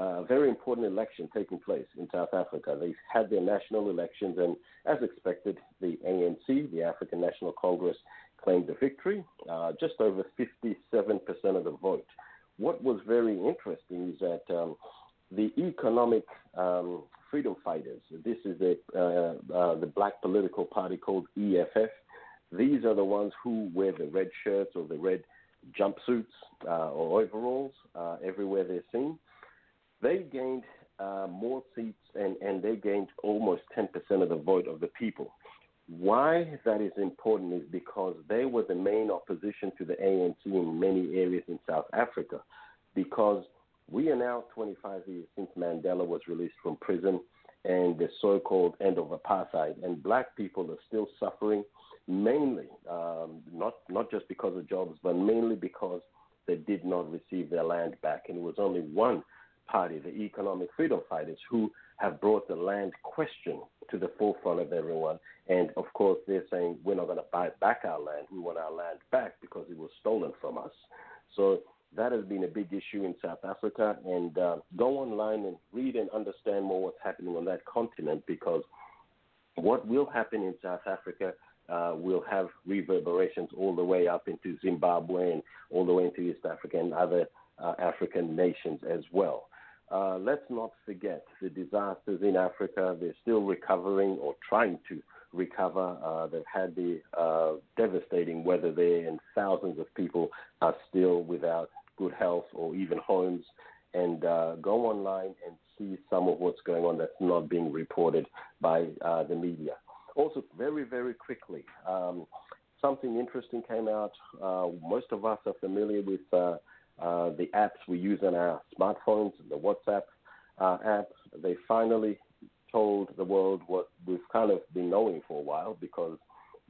uh, 0.00 0.22
very 0.24 0.48
important 0.48 0.86
election 0.86 1.28
taking 1.34 1.58
place 1.58 1.86
in 1.98 2.08
South 2.12 2.34
Africa. 2.34 2.76
They 2.78 2.94
had 3.12 3.30
their 3.30 3.40
national 3.40 3.90
elections, 3.90 4.36
and 4.38 4.56
as 4.84 5.02
expected, 5.02 5.58
the 5.80 5.98
ANC, 6.06 6.70
the 6.70 6.82
African 6.82 7.20
National 7.20 7.52
Congress, 7.52 7.96
claimed 8.42 8.66
the 8.66 8.76
victory, 8.78 9.24
uh, 9.50 9.72
just 9.80 9.94
over 10.00 10.24
57% 10.38 10.76
of 11.44 11.64
the 11.64 11.76
vote. 11.82 12.06
What 12.58 12.82
was 12.82 13.00
very 13.06 13.38
interesting 13.38 14.12
is 14.12 14.18
that 14.20 14.42
um, 14.54 14.76
the 15.30 15.50
economic 15.58 16.24
um, 16.56 17.02
freedom 17.30 17.56
fighters, 17.64 18.00
this 18.24 18.36
is 18.44 18.58
the, 18.58 18.78
uh, 18.94 19.54
uh, 19.54 19.74
the 19.78 19.86
black 19.86 20.20
political 20.22 20.64
party 20.64 20.96
called 20.96 21.26
EFF, 21.36 21.90
these 22.52 22.84
are 22.84 22.94
the 22.94 23.04
ones 23.04 23.32
who 23.42 23.70
wear 23.74 23.92
the 23.92 24.06
red 24.06 24.30
shirts 24.44 24.72
or 24.74 24.86
the 24.86 24.96
red 24.96 25.24
jumpsuits 25.78 26.26
uh, 26.66 26.90
or 26.90 27.22
overalls 27.22 27.72
uh, 27.94 28.16
everywhere 28.24 28.64
they're 28.64 28.82
seen. 28.92 29.18
They 30.00 30.18
gained 30.18 30.62
uh, 30.98 31.26
more 31.28 31.62
seats 31.74 31.98
and, 32.14 32.36
and 32.36 32.62
they 32.62 32.76
gained 32.76 33.08
almost 33.22 33.62
10% 33.76 33.88
of 34.22 34.28
the 34.28 34.36
vote 34.36 34.68
of 34.68 34.80
the 34.80 34.88
people. 34.88 35.32
Why 35.88 36.58
that 36.64 36.80
is 36.80 36.92
important 36.96 37.52
is 37.54 37.62
because 37.70 38.16
they 38.28 38.44
were 38.44 38.64
the 38.64 38.74
main 38.74 39.10
opposition 39.10 39.72
to 39.78 39.84
the 39.84 39.94
ANC 39.94 40.36
in 40.44 40.80
many 40.80 41.16
areas 41.16 41.44
in 41.48 41.58
South 41.68 41.86
Africa. 41.92 42.40
Because 42.94 43.44
we 43.90 44.10
are 44.10 44.16
now 44.16 44.44
25 44.54 45.02
years 45.06 45.26
since 45.36 45.48
Mandela 45.56 46.06
was 46.06 46.20
released 46.28 46.54
from 46.62 46.76
prison 46.76 47.20
and 47.64 47.98
the 47.98 48.08
so 48.20 48.38
called 48.38 48.74
end 48.80 48.98
of 48.98 49.06
apartheid, 49.06 49.82
and 49.82 50.02
black 50.02 50.36
people 50.36 50.70
are 50.70 50.78
still 50.86 51.08
suffering, 51.18 51.64
mainly, 52.06 52.66
um, 52.88 53.40
not, 53.52 53.74
not 53.88 54.10
just 54.10 54.28
because 54.28 54.56
of 54.56 54.68
jobs, 54.68 54.98
but 55.02 55.14
mainly 55.14 55.56
because 55.56 56.00
they 56.46 56.56
did 56.56 56.84
not 56.84 57.10
receive 57.10 57.50
their 57.50 57.64
land 57.64 57.96
back. 58.02 58.26
And 58.28 58.38
it 58.38 58.42
was 58.42 58.54
only 58.58 58.80
one 58.80 59.24
party, 59.66 59.98
the 59.98 60.10
Economic 60.10 60.68
Freedom 60.76 61.00
Fighters, 61.08 61.38
who 61.50 61.72
have 61.96 62.20
brought 62.20 62.46
the 62.46 62.54
land 62.54 62.92
question 63.02 63.60
to 63.90 63.98
the 63.98 64.12
forefront 64.16 64.60
of 64.60 64.72
everyone. 64.72 65.18
And 65.48 65.70
of 65.76 65.92
course, 65.92 66.18
they're 66.28 66.44
saying 66.50 66.78
we're 66.84 66.94
not 66.94 67.06
going 67.06 67.18
to 67.18 67.24
buy 67.32 67.50
back 67.60 67.80
our 67.84 68.00
land. 68.00 68.26
We 68.30 68.38
want 68.38 68.58
our 68.58 68.72
land 68.72 68.98
back 69.10 69.34
because 69.40 69.66
it 69.70 69.76
was 69.76 69.90
stolen 70.00 70.32
from 70.40 70.56
us. 70.58 70.70
So 71.34 71.60
that 71.96 72.12
has 72.12 72.24
been 72.24 72.44
a 72.44 72.48
big 72.48 72.68
issue 72.72 73.04
in 73.04 73.14
South 73.22 73.38
Africa. 73.44 73.96
And 74.04 74.36
uh, 74.38 74.56
go 74.76 74.98
online 74.98 75.44
and 75.44 75.56
read 75.72 75.96
and 75.96 76.10
understand 76.10 76.64
more 76.64 76.82
what's 76.82 76.98
happening 77.02 77.36
on 77.36 77.44
that 77.46 77.64
continent 77.64 78.22
because 78.26 78.62
what 79.56 79.86
will 79.86 80.06
happen 80.06 80.42
in 80.42 80.54
South 80.62 80.80
Africa 80.86 81.32
uh, 81.68 81.94
will 81.96 82.22
have 82.30 82.48
reverberations 82.66 83.48
all 83.56 83.74
the 83.74 83.84
way 83.84 84.06
up 84.06 84.28
into 84.28 84.58
Zimbabwe 84.60 85.32
and 85.32 85.42
all 85.70 85.84
the 85.84 85.92
way 85.92 86.04
into 86.04 86.20
East 86.20 86.44
Africa 86.44 86.78
and 86.78 86.92
other 86.92 87.26
uh, 87.58 87.74
African 87.78 88.36
nations 88.36 88.80
as 88.88 89.00
well. 89.12 89.48
Uh, 89.90 90.18
let's 90.18 90.42
not 90.50 90.72
forget 90.84 91.24
the 91.40 91.48
disasters 91.48 92.20
in 92.22 92.36
Africa. 92.36 92.96
They're 93.00 93.14
still 93.22 93.42
recovering 93.42 94.18
or 94.20 94.34
trying 94.48 94.78
to 94.88 95.00
recover. 95.32 95.96
Uh, 96.04 96.26
they've 96.26 96.42
had 96.52 96.74
the 96.74 97.00
uh, 97.16 97.52
devastating 97.76 98.42
weather 98.42 98.72
there, 98.72 99.06
and 99.06 99.20
thousands 99.34 99.78
of 99.78 99.92
people 99.94 100.30
are 100.60 100.74
still 100.88 101.22
without 101.22 101.70
good 101.96 102.12
health 102.12 102.46
or 102.52 102.74
even 102.74 102.98
homes. 102.98 103.44
And 103.94 104.24
uh, 104.24 104.56
go 104.56 104.86
online 104.86 105.34
and 105.46 105.56
see 105.78 105.96
some 106.10 106.28
of 106.28 106.38
what's 106.38 106.60
going 106.66 106.84
on 106.84 106.98
that's 106.98 107.12
not 107.20 107.48
being 107.48 107.72
reported 107.72 108.26
by 108.60 108.88
uh, 109.02 109.22
the 109.24 109.34
media. 109.34 109.72
Also, 110.16 110.44
very, 110.58 110.84
very 110.84 111.14
quickly, 111.14 111.64
um, 111.88 112.26
something 112.80 113.18
interesting 113.18 113.62
came 113.66 113.88
out. 113.88 114.12
Uh, 114.42 114.68
most 114.86 115.06
of 115.12 115.24
us 115.24 115.38
are 115.46 115.54
familiar 115.60 116.02
with 116.02 116.20
uh, 116.32 116.56
the 116.98 117.48
apps 117.54 117.78
we 117.88 117.98
use 117.98 118.20
on 118.22 118.34
our 118.34 118.60
smartphones, 118.78 119.32
the 119.48 119.56
WhatsApp 119.56 120.02
uh, 120.58 120.78
app, 120.84 121.08
they 121.42 121.56
finally 121.68 122.18
told 122.72 123.08
the 123.16 123.24
world 123.24 123.62
what 123.66 123.88
we've 124.06 124.28
kind 124.32 124.50
of 124.50 124.60
been 124.74 124.90
knowing 124.90 125.20
for 125.26 125.40
a 125.40 125.42
while 125.42 125.76
because 125.80 126.18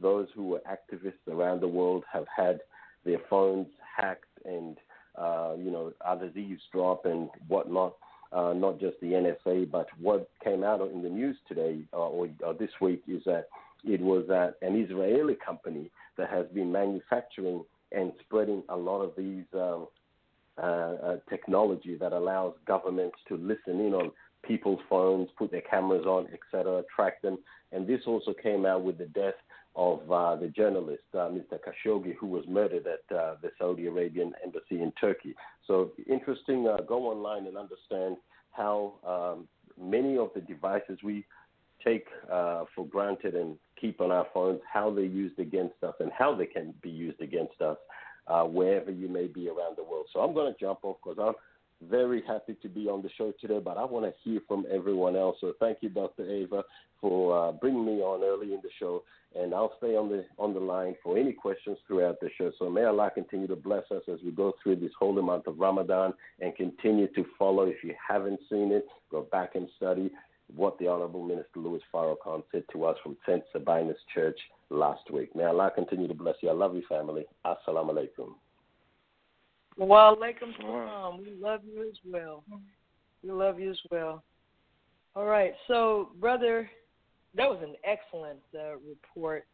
those 0.00 0.28
who 0.35 0.49
were 0.49 0.62
activists 0.71 1.33
around 1.33 1.61
the 1.61 1.68
world 1.68 2.04
have 2.12 2.26
had 2.35 2.61
their 3.04 3.21
phones 3.30 3.68
hacked 3.97 4.25
and, 4.45 4.76
uh, 5.18 5.54
you 5.58 5.70
know, 5.70 5.92
others 6.04 6.37
eavesdrop 6.37 7.06
and 7.06 7.28
whatnot. 7.49 7.96
Uh, 8.32 8.52
not 8.52 8.80
just 8.80 8.96
the 9.00 9.12
NSA, 9.12 9.70
but 9.70 9.87
what 10.00 10.28
came 10.42 10.64
out 10.64 10.80
in 10.92 11.00
the 11.00 11.08
news 11.08 11.37
today 11.46 11.78
uh, 11.92 11.96
or, 11.96 12.28
or 12.44 12.54
this 12.54 12.70
week 12.80 13.02
is 13.06 13.23
that 13.25 13.46
it 13.85 14.00
was 14.00 14.28
uh, 14.28 14.50
an 14.66 14.76
Israeli 14.76 15.37
company 15.37 15.90
that 16.18 16.28
has 16.28 16.46
been 16.52 16.73
manufacturing 16.73 17.64
and 17.92 18.12
spreading 18.25 18.64
a 18.68 18.76
lot 18.76 19.00
of 19.00 19.12
these 19.16 19.44
um, 19.54 19.87
uh, 20.61 20.66
uh, 20.66 21.16
technology 21.28 21.96
that 21.96 22.12
allows 22.12 22.54
governments 22.66 23.16
to 23.28 23.37
listen 23.37 23.80
in 23.80 23.94
on 23.94 24.11
people's 24.42 24.80
phones, 24.88 25.28
put 25.38 25.50
their 25.50 25.61
cameras 25.62 26.06
on, 26.06 26.26
etc., 26.32 26.82
track 26.94 27.23
them. 27.23 27.38
And 27.73 27.87
this 27.87 28.00
also 28.06 28.32
came 28.32 28.66
out 28.66 28.82
with 28.82 28.99
the 28.99 29.06
death 29.06 29.35
of 29.76 30.11
uh, 30.11 30.35
the 30.37 30.49
journalist, 30.49 31.02
uh, 31.14 31.28
Mr. 31.28 31.59
Khashoggi, 31.61 32.14
who 32.18 32.26
was 32.26 32.45
murdered 32.49 32.87
at 32.87 33.16
uh, 33.16 33.35
the 33.42 33.50
Saudi 33.59 33.87
Arabian 33.87 34.33
embassy 34.42 34.83
in 34.83 34.90
Turkey. 34.99 35.35
So 35.66 35.92
interesting. 36.09 36.66
Uh, 36.66 36.78
go 36.83 37.06
online 37.06 37.47
and 37.47 37.59
understand 37.59 38.16
how 38.52 38.95
um, 39.06 39.47
many 39.78 40.16
of 40.16 40.30
the 40.35 40.40
devices 40.40 40.99
we 41.04 41.26
take 41.85 42.06
uh, 42.33 42.64
for 42.75 42.87
granted 42.87 43.35
and 43.35 43.56
keep 43.78 44.00
on 44.00 44.11
our 44.11 44.26
phones, 44.33 44.61
how 44.73 44.90
they're 44.90 45.04
used 45.04 45.38
against 45.38 45.75
us, 45.83 45.95
and 46.00 46.11
how 46.16 46.35
they 46.35 46.47
can 46.47 46.73
be 46.83 46.88
used 46.88 47.21
against 47.21 47.61
us 47.61 47.76
uh, 48.28 48.45
wherever 48.45 48.90
you 48.90 49.09
may 49.09 49.26
be 49.26 49.49
around 49.49 49.76
the 49.76 49.85
world. 49.85 50.06
So 50.12 50.21
I'm 50.21 50.33
going 50.33 50.52
to 50.52 50.59
jump 50.59 50.80
off 50.85 50.97
because 51.04 51.18
I'm 51.21 51.35
very 51.90 52.23
happy 52.26 52.57
to 52.62 52.69
be 52.69 52.88
on 52.88 53.02
the 53.02 53.11
show 53.16 53.33
today, 53.40 53.61
but 53.62 53.76
I 53.76 53.85
want 53.85 54.07
to 54.07 54.12
hear 54.23 54.40
from 54.47 54.66
everyone 54.71 55.16
else. 55.16 55.37
So 55.40 55.52
thank 55.61 55.78
you, 55.81 55.88
Dr. 55.88 56.28
Ava, 56.28 56.64
for 57.00 57.49
uh, 57.49 57.52
bringing 57.52 57.85
me 57.85 58.00
on 58.00 58.23
early 58.23 58.55
in 58.55 58.61
the 58.62 58.71
show, 58.78 59.02
and 59.35 59.55
I'll 59.55 59.75
stay 59.78 59.97
on 59.97 60.09
the 60.09 60.25
on 60.38 60.55
the 60.55 60.61
line 60.61 60.95
for 61.02 61.19
any 61.19 61.33
questions 61.33 61.78
throughout 61.87 62.21
the 62.21 62.31
show. 62.38 62.52
So 62.59 62.71
may 62.71 62.85
Allah 62.85 63.11
continue 63.14 63.47
to 63.49 63.57
bless 63.57 63.85
us 63.90 64.02
as 64.12 64.19
we 64.25 64.31
go 64.31 64.52
through 64.62 64.76
this 64.76 64.93
holy 64.99 65.23
month 65.23 65.47
of 65.47 65.59
Ramadan 65.59 66.14
and 66.40 66.55
continue 66.57 67.09
to 67.09 67.25
follow. 67.38 67.64
If 67.64 67.83
you 67.83 67.95
haven't 68.09 68.40
seen 68.50 68.73
it, 68.73 68.87
go 69.11 69.23
back 69.31 69.55
and 69.55 69.69
study 69.76 70.11
what 70.55 70.78
the 70.78 70.87
Honorable 70.87 71.25
Minister 71.25 71.59
Louis 71.59 71.81
Farrakhan 71.93 72.43
said 72.52 72.64
to 72.73 72.85
us 72.85 72.97
from 73.02 73.16
St. 73.26 73.43
Sabina 73.52 73.93
Church 74.14 74.38
last 74.71 75.11
week. 75.11 75.35
May 75.35 75.45
Allah 75.45 75.73
continue 75.75 76.09
to 76.09 76.14
bless 76.14 76.37
you. 76.40 76.50
I 76.50 76.52
love 76.52 76.75
you, 76.75 76.83
family. 76.88 77.26
Assalamu 77.45 77.90
alaikum. 77.93 78.35
Wa 79.76 80.14
alaikum 80.14 80.56
salam. 80.61 81.18
We 81.18 81.35
love 81.40 81.61
you 81.64 81.83
as 81.83 81.97
well. 82.11 82.45
We 83.23 83.30
love 83.30 83.61
you 83.61 83.71
as 83.71 83.78
well. 83.90 84.23
All 85.14 85.25
right. 85.25 85.52
So, 85.66 86.11
brother, 86.21 86.71
that 87.35 87.49
was 87.49 87.59
an 87.62 87.75
excellent 87.85 88.40
uh, 88.54 88.76
report. 88.88 89.47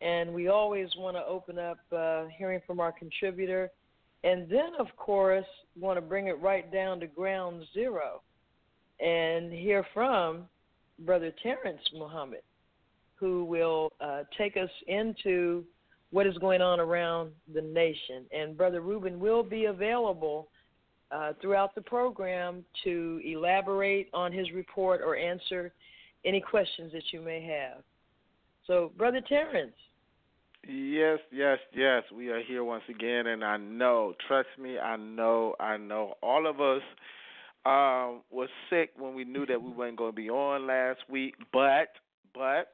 And 0.00 0.32
we 0.34 0.48
always 0.48 0.88
want 0.96 1.16
to 1.16 1.24
open 1.24 1.58
up 1.58 1.78
uh, 1.90 2.24
hearing 2.36 2.60
from 2.66 2.80
our 2.80 2.92
contributor. 2.92 3.70
And 4.24 4.48
then, 4.48 4.72
of 4.78 4.88
course, 4.96 5.46
want 5.78 5.96
to 5.96 6.02
bring 6.02 6.26
it 6.26 6.40
right 6.40 6.70
down 6.72 7.00
to 7.00 7.06
ground 7.06 7.64
zero 7.72 8.22
and 9.00 9.52
hear 9.52 9.84
from 9.94 10.44
Brother 11.00 11.32
Terrence 11.42 11.82
Muhammad 11.94 12.40
who 13.16 13.44
will 13.44 13.92
uh, 14.00 14.22
take 14.36 14.56
us 14.56 14.70
into 14.86 15.64
what 16.16 16.26
is 16.26 16.38
going 16.38 16.62
on 16.62 16.80
around 16.80 17.30
the 17.52 17.60
nation. 17.60 18.24
And 18.32 18.56
Brother 18.56 18.80
Ruben 18.80 19.20
will 19.20 19.42
be 19.42 19.66
available 19.66 20.48
uh, 21.10 21.34
throughout 21.42 21.74
the 21.74 21.82
program 21.82 22.64
to 22.84 23.20
elaborate 23.22 24.08
on 24.14 24.32
his 24.32 24.50
report 24.52 25.02
or 25.02 25.14
answer 25.14 25.74
any 26.24 26.40
questions 26.40 26.90
that 26.94 27.02
you 27.12 27.20
may 27.20 27.42
have. 27.44 27.82
So, 28.66 28.92
Brother 28.96 29.20
Terrence. 29.28 29.74
Yes, 30.66 31.18
yes, 31.30 31.58
yes. 31.74 32.02
We 32.10 32.30
are 32.30 32.42
here 32.42 32.64
once 32.64 32.84
again, 32.88 33.26
and 33.26 33.44
I 33.44 33.58
know, 33.58 34.14
trust 34.26 34.48
me, 34.58 34.78
I 34.78 34.96
know, 34.96 35.54
I 35.60 35.76
know. 35.76 36.14
All 36.22 36.46
of 36.46 36.62
us 36.62 36.80
um, 37.66 38.22
was 38.30 38.48
sick 38.70 38.92
when 38.98 39.14
we 39.14 39.24
knew 39.24 39.44
that 39.44 39.62
we 39.62 39.70
weren't 39.70 39.98
going 39.98 40.12
to 40.12 40.16
be 40.16 40.30
on 40.30 40.66
last 40.66 41.00
week, 41.10 41.34
but 41.52 41.88
but 42.32 42.72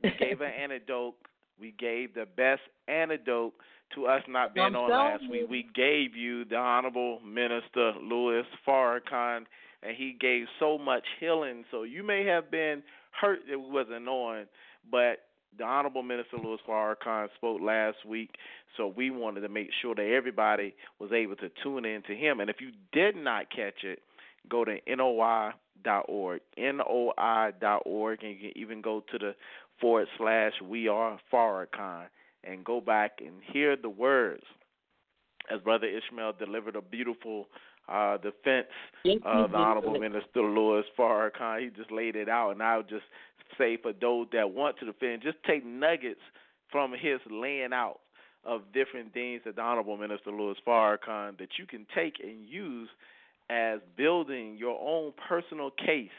we 0.00 0.12
gave 0.16 0.42
an 0.42 0.52
antidote. 0.62 1.16
We 1.60 1.74
gave 1.78 2.14
the 2.14 2.26
best 2.36 2.62
antidote 2.88 3.54
to 3.94 4.06
us 4.06 4.22
not 4.28 4.54
being 4.54 4.66
I'm 4.66 4.76
on 4.76 4.90
last 4.90 5.30
week. 5.30 5.48
We 5.48 5.66
gave 5.74 6.16
you 6.16 6.44
the 6.44 6.56
Honorable 6.56 7.20
Minister 7.20 7.92
Louis 8.02 8.44
Farrakhan, 8.66 9.46
and 9.82 9.96
he 9.96 10.16
gave 10.18 10.46
so 10.58 10.78
much 10.78 11.04
healing. 11.20 11.64
So 11.70 11.84
you 11.84 12.02
may 12.02 12.24
have 12.26 12.50
been 12.50 12.82
hurt 13.20 13.40
that 13.48 13.58
we 13.58 13.70
wasn't 13.70 14.08
on, 14.08 14.46
but 14.90 15.20
the 15.56 15.64
Honorable 15.64 16.02
Minister 16.02 16.36
Louis 16.42 16.58
Farrakhan 16.68 17.28
spoke 17.36 17.60
last 17.60 18.04
week, 18.06 18.30
so 18.76 18.88
we 18.88 19.10
wanted 19.10 19.42
to 19.42 19.48
make 19.48 19.70
sure 19.80 19.94
that 19.94 20.12
everybody 20.16 20.74
was 20.98 21.12
able 21.12 21.36
to 21.36 21.48
tune 21.62 21.84
in 21.84 22.02
to 22.02 22.14
him. 22.14 22.40
And 22.40 22.50
if 22.50 22.56
you 22.60 22.72
did 22.92 23.14
not 23.16 23.50
catch 23.50 23.84
it, 23.84 24.00
go 24.48 24.64
to 24.64 24.78
noi.org, 24.88 25.52
noi.org, 26.56 28.22
and 28.22 28.32
you 28.32 28.38
can 28.38 28.58
even 28.58 28.82
go 28.82 29.04
to 29.12 29.18
the 29.18 29.34
forward 29.80 30.08
slash 30.18 30.52
we 30.62 30.88
are 30.88 31.18
Farrakhan 31.32 32.06
and 32.42 32.64
go 32.64 32.80
back 32.80 33.18
and 33.18 33.34
hear 33.52 33.76
the 33.76 33.88
words 33.88 34.44
as 35.52 35.60
Brother 35.60 35.86
Ishmael 35.86 36.34
delivered 36.38 36.76
a 36.76 36.82
beautiful 36.82 37.46
uh, 37.88 38.16
defense 38.18 38.66
of 39.24 39.52
the. 39.52 39.56
Honorable 39.56 39.98
Minister 39.98 40.42
Louis 40.42 40.84
Farrakhan. 40.98 41.60
He 41.62 41.68
just 41.76 41.90
laid 41.90 42.16
it 42.16 42.28
out, 42.28 42.52
and 42.52 42.62
I 42.62 42.78
would 42.78 42.88
just 42.88 43.04
say 43.58 43.76
for 43.76 43.92
those 43.92 44.26
that 44.32 44.50
want 44.50 44.78
to 44.78 44.86
defend, 44.86 45.22
just 45.22 45.36
take 45.46 45.64
nuggets 45.64 46.20
from 46.70 46.92
his 46.92 47.20
laying 47.30 47.72
out 47.72 48.00
of 48.44 48.62
different 48.72 49.12
things 49.12 49.42
that 49.44 49.56
the 49.56 49.62
Honorable 49.62 49.96
Minister 49.96 50.30
Louis 50.30 50.56
Farrakhan 50.66 51.38
that 51.38 51.50
you 51.58 51.66
can 51.66 51.86
take 51.94 52.14
and 52.22 52.46
use 52.46 52.88
as 53.50 53.80
building 53.96 54.56
your 54.56 54.78
own 54.80 55.12
personal 55.28 55.70
case, 55.70 56.10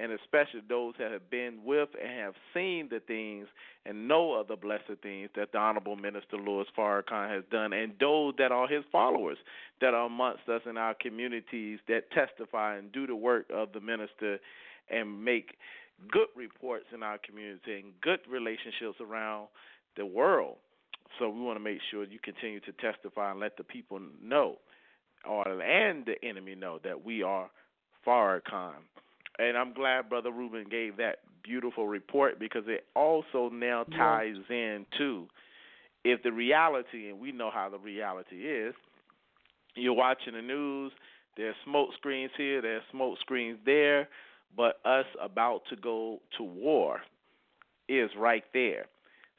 and 0.00 0.12
especially 0.12 0.60
those 0.68 0.94
that 0.98 1.12
have 1.12 1.28
been 1.30 1.58
with 1.64 1.90
and 2.00 2.18
have 2.18 2.34
seen 2.54 2.88
the 2.90 3.00
things 3.00 3.46
and 3.84 4.08
know 4.08 4.34
of 4.34 4.48
the 4.48 4.56
blessed 4.56 5.02
things 5.02 5.28
that 5.36 5.52
the 5.52 5.58
Honorable 5.58 5.96
Minister 5.96 6.36
Louis 6.36 6.66
Farrakhan 6.76 7.34
has 7.34 7.44
done, 7.50 7.72
and 7.72 7.92
those 8.00 8.34
that 8.38 8.52
are 8.52 8.66
his 8.66 8.84
followers 8.90 9.38
that 9.80 9.94
are 9.94 10.06
amongst 10.06 10.48
us 10.48 10.62
in 10.68 10.76
our 10.76 10.94
communities 10.94 11.78
that 11.88 12.10
testify 12.12 12.76
and 12.76 12.92
do 12.92 13.06
the 13.06 13.16
work 13.16 13.46
of 13.52 13.72
the 13.72 13.80
minister 13.80 14.38
and 14.90 15.24
make 15.24 15.56
good 16.10 16.28
reports 16.34 16.86
in 16.94 17.02
our 17.02 17.18
community 17.18 17.80
and 17.80 17.92
good 18.00 18.20
relationships 18.28 18.98
around 19.00 19.48
the 19.96 20.06
world. 20.06 20.56
So 21.18 21.28
we 21.28 21.40
want 21.40 21.58
to 21.58 21.64
make 21.64 21.80
sure 21.90 22.04
you 22.04 22.18
continue 22.22 22.60
to 22.60 22.72
testify 22.72 23.32
and 23.32 23.40
let 23.40 23.56
the 23.56 23.64
people 23.64 24.00
know, 24.22 24.58
or 25.28 25.46
and 25.60 26.06
the 26.06 26.14
enemy 26.26 26.54
know 26.54 26.78
that 26.84 27.04
we 27.04 27.22
are 27.22 27.50
Farrakhan. 28.06 28.72
And 29.40 29.56
I'm 29.56 29.72
glad 29.72 30.10
Brother 30.10 30.30
Ruben 30.30 30.66
gave 30.70 30.98
that 30.98 31.20
beautiful 31.42 31.88
report 31.88 32.38
because 32.38 32.64
it 32.66 32.84
also 32.94 33.48
now 33.48 33.84
Yeah. 33.90 33.96
ties 33.96 34.36
in 34.50 34.84
to 34.98 35.26
if 36.04 36.22
the 36.22 36.32
reality, 36.32 37.08
and 37.08 37.18
we 37.18 37.32
know 37.32 37.50
how 37.50 37.68
the 37.70 37.78
reality 37.78 38.46
is, 38.46 38.74
you're 39.74 39.94
watching 39.94 40.34
the 40.34 40.42
news, 40.42 40.92
there's 41.36 41.56
smoke 41.64 41.94
screens 41.94 42.32
here, 42.36 42.60
there's 42.60 42.82
smoke 42.90 43.18
screens 43.20 43.58
there, 43.64 44.08
but 44.56 44.80
us 44.84 45.06
about 45.20 45.64
to 45.70 45.76
go 45.76 46.20
to 46.36 46.42
war 46.42 47.00
is 47.88 48.10
right 48.16 48.44
there. 48.52 48.86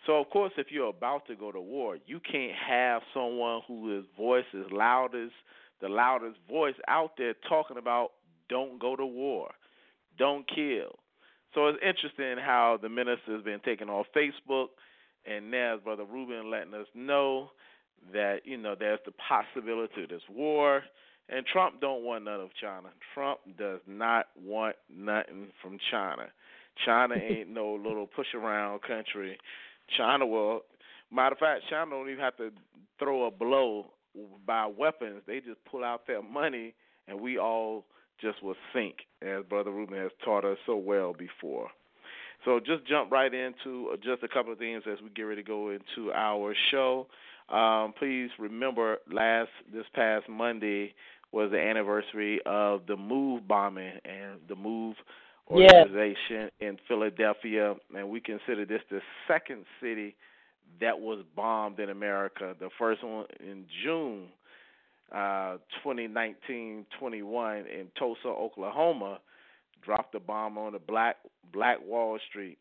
So 0.07 0.19
of 0.19 0.29
course 0.31 0.53
if 0.57 0.71
you're 0.71 0.89
about 0.89 1.27
to 1.27 1.35
go 1.35 1.51
to 1.51 1.61
war, 1.61 1.97
you 2.07 2.19
can't 2.19 2.55
have 2.55 3.03
someone 3.13 3.61
whose 3.67 4.05
voice 4.17 4.45
is 4.53 4.65
loudest, 4.71 5.35
the 5.79 5.89
loudest 5.89 6.39
voice 6.49 6.75
out 6.87 7.17
there 7.17 7.35
talking 7.47 7.77
about 7.77 8.13
don't 8.49 8.79
go 8.79 8.95
to 8.95 9.05
war, 9.05 9.51
don't 10.17 10.47
kill. 10.47 10.99
So 11.53 11.67
it's 11.67 11.79
interesting 11.81 12.43
how 12.43 12.79
the 12.81 12.89
minister 12.89 13.33
has 13.33 13.43
been 13.43 13.59
taken 13.59 13.89
off 13.89 14.07
Facebook 14.15 14.67
and 15.25 15.51
now 15.51 15.77
Brother 15.83 16.05
Ruben 16.05 16.49
letting 16.49 16.73
us 16.73 16.87
know 16.95 17.51
that, 18.13 18.39
you 18.45 18.57
know, 18.57 18.75
there's 18.77 18.99
the 19.05 19.11
possibility 19.29 20.03
of 20.03 20.09
this 20.09 20.21
war. 20.29 20.83
And 21.29 21.45
Trump 21.45 21.79
don't 21.79 22.03
want 22.03 22.25
none 22.25 22.41
of 22.41 22.49
China. 22.59 22.89
Trump 23.13 23.39
does 23.57 23.79
not 23.87 24.27
want 24.41 24.75
nothing 24.89 25.47
from 25.61 25.77
China. 25.91 26.27
China 26.85 27.15
ain't 27.29 27.49
no 27.49 27.73
little 27.73 28.07
push 28.07 28.27
around 28.33 28.81
country. 28.81 29.37
China 29.97 30.25
will 30.25 30.61
matter 31.11 31.33
of 31.33 31.39
fact, 31.39 31.63
China 31.69 31.91
don't 31.91 32.09
even 32.09 32.23
have 32.23 32.37
to 32.37 32.51
throw 32.97 33.25
a 33.25 33.31
blow 33.31 33.87
by 34.45 34.65
weapons. 34.65 35.21
They 35.27 35.39
just 35.39 35.63
pull 35.69 35.83
out 35.83 36.07
their 36.07 36.21
money 36.21 36.73
and 37.07 37.19
we 37.19 37.37
all 37.37 37.85
just 38.21 38.43
will 38.43 38.55
sink, 38.73 38.95
as 39.21 39.43
Brother 39.49 39.71
Ruben 39.71 39.97
has 39.97 40.11
taught 40.23 40.45
us 40.45 40.57
so 40.65 40.75
well 40.75 41.13
before. 41.13 41.69
So 42.45 42.59
just 42.59 42.87
jump 42.87 43.11
right 43.11 43.31
into 43.33 43.95
just 44.03 44.23
a 44.23 44.27
couple 44.27 44.51
of 44.51 44.57
things 44.57 44.83
as 44.91 44.99
we 45.01 45.09
get 45.09 45.23
ready 45.23 45.43
to 45.43 45.47
go 45.47 45.69
into 45.69 46.11
our 46.13 46.55
show. 46.71 47.07
Um, 47.49 47.93
please 47.97 48.29
remember, 48.39 48.97
last 49.11 49.49
this 49.71 49.85
past 49.93 50.27
Monday 50.29 50.93
was 51.31 51.51
the 51.51 51.59
anniversary 51.59 52.39
of 52.45 52.81
the 52.87 52.97
Move 52.97 53.47
bombing 53.47 53.93
and 54.05 54.39
the 54.47 54.55
Move 54.55 54.95
organization 55.49 56.49
in 56.59 56.77
Philadelphia, 56.87 57.75
and 57.95 58.09
we 58.09 58.19
consider 58.19 58.65
this 58.65 58.81
the 58.89 59.01
second 59.27 59.65
city 59.81 60.15
that 60.79 60.99
was 60.99 61.23
bombed 61.35 61.79
in 61.79 61.89
America. 61.89 62.55
The 62.59 62.69
first 62.79 63.03
one 63.03 63.25
in 63.39 63.65
June 63.83 64.29
uh, 65.13 65.57
2019-21 65.85 66.85
in 67.01 67.87
Tulsa, 67.97 68.27
Oklahoma, 68.27 69.19
dropped 69.83 70.15
a 70.15 70.19
bomb 70.19 70.57
on 70.57 70.73
the 70.73 70.79
Black 70.79 71.17
Black 71.51 71.77
Wall 71.85 72.17
Street, 72.29 72.57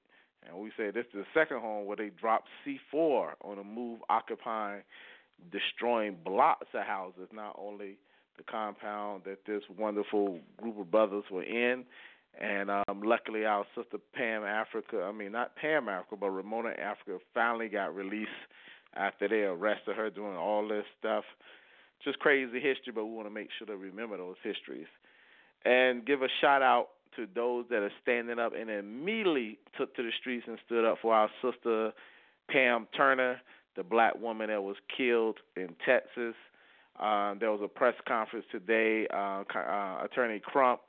and 0.47 0.59
we 0.59 0.71
say 0.77 0.91
this 0.91 1.05
is 1.15 1.25
the 1.25 1.25
second 1.35 1.61
home 1.61 1.87
where 1.87 1.97
they 1.97 2.11
dropped 2.21 2.49
C4 2.67 3.33
on 3.43 3.59
a 3.59 3.65
move 3.65 4.01
occupying, 4.09 4.83
destroying 5.53 6.17
blocks 6.25 6.67
of 6.75 6.85
houses. 6.85 7.29
Not 7.33 7.57
only 7.59 7.99
the 8.37 8.43
compound 8.45 9.23
that 9.27 9.39
this 9.47 9.63
wonderful 9.79 10.41
group 10.61 10.79
of 10.79 10.91
brothers 10.91 11.25
were 11.31 11.45
in, 11.45 11.85
and 12.41 12.71
um, 12.71 13.03
luckily 13.05 13.45
our 13.45 13.65
sister 13.77 13.99
Pam 14.15 14.45
Africa, 14.45 15.03
I 15.07 15.13
mean 15.13 15.33
not 15.33 15.57
Pam 15.57 15.89
Africa, 15.89 16.17
but 16.19 16.31
Ramona 16.31 16.71
Africa 16.71 17.19
finally 17.35 17.69
got 17.69 17.95
released 17.95 18.31
after 18.95 19.29
they 19.29 19.43
arrested 19.43 19.97
her 19.97 20.11
doing 20.11 20.37
all 20.37 20.67
this 20.67 20.85
stuff. 20.99 21.25
Just 22.05 22.19
crazy 22.19 22.61
history, 22.61 22.93
but 22.95 23.05
we 23.05 23.13
want 23.13 23.27
to 23.27 23.35
make 23.35 23.49
sure 23.59 23.67
to 23.67 23.77
remember 23.77 24.17
those 24.17 24.37
histories. 24.43 24.87
And 25.65 26.07
give 26.07 26.23
a 26.23 26.29
shout 26.41 26.63
out 26.63 26.89
to 27.17 27.27
those 27.35 27.67
that 27.71 27.83
are 27.83 27.93
standing 28.03 28.39
up 28.39 28.53
and 28.59 28.71
immediately 28.71 29.59
took 29.77 29.95
to 29.97 30.03
the 30.03 30.11
streets 30.21 30.45
and 30.47 30.59
stood 30.65 30.85
up 30.85 30.99
for 31.03 31.15
our 31.15 31.29
sister 31.43 31.93
Pam 32.49 32.87
Turner, 32.97 33.41
the 33.77 33.83
black 33.83 34.19
woman 34.19 34.49
that 34.49 34.63
was 34.63 34.77
killed 34.97 35.39
in 35.57 35.75
Texas. 35.87 36.35
Um, 36.99 37.39
there 37.41 37.51
was 37.51 37.61
a 37.63 37.69
press 37.69 37.95
conference 38.07 38.47
today. 38.51 39.07
Uh, 39.13 39.45
uh, 39.55 40.05
Attorney 40.05 40.41
Crump 40.41 40.81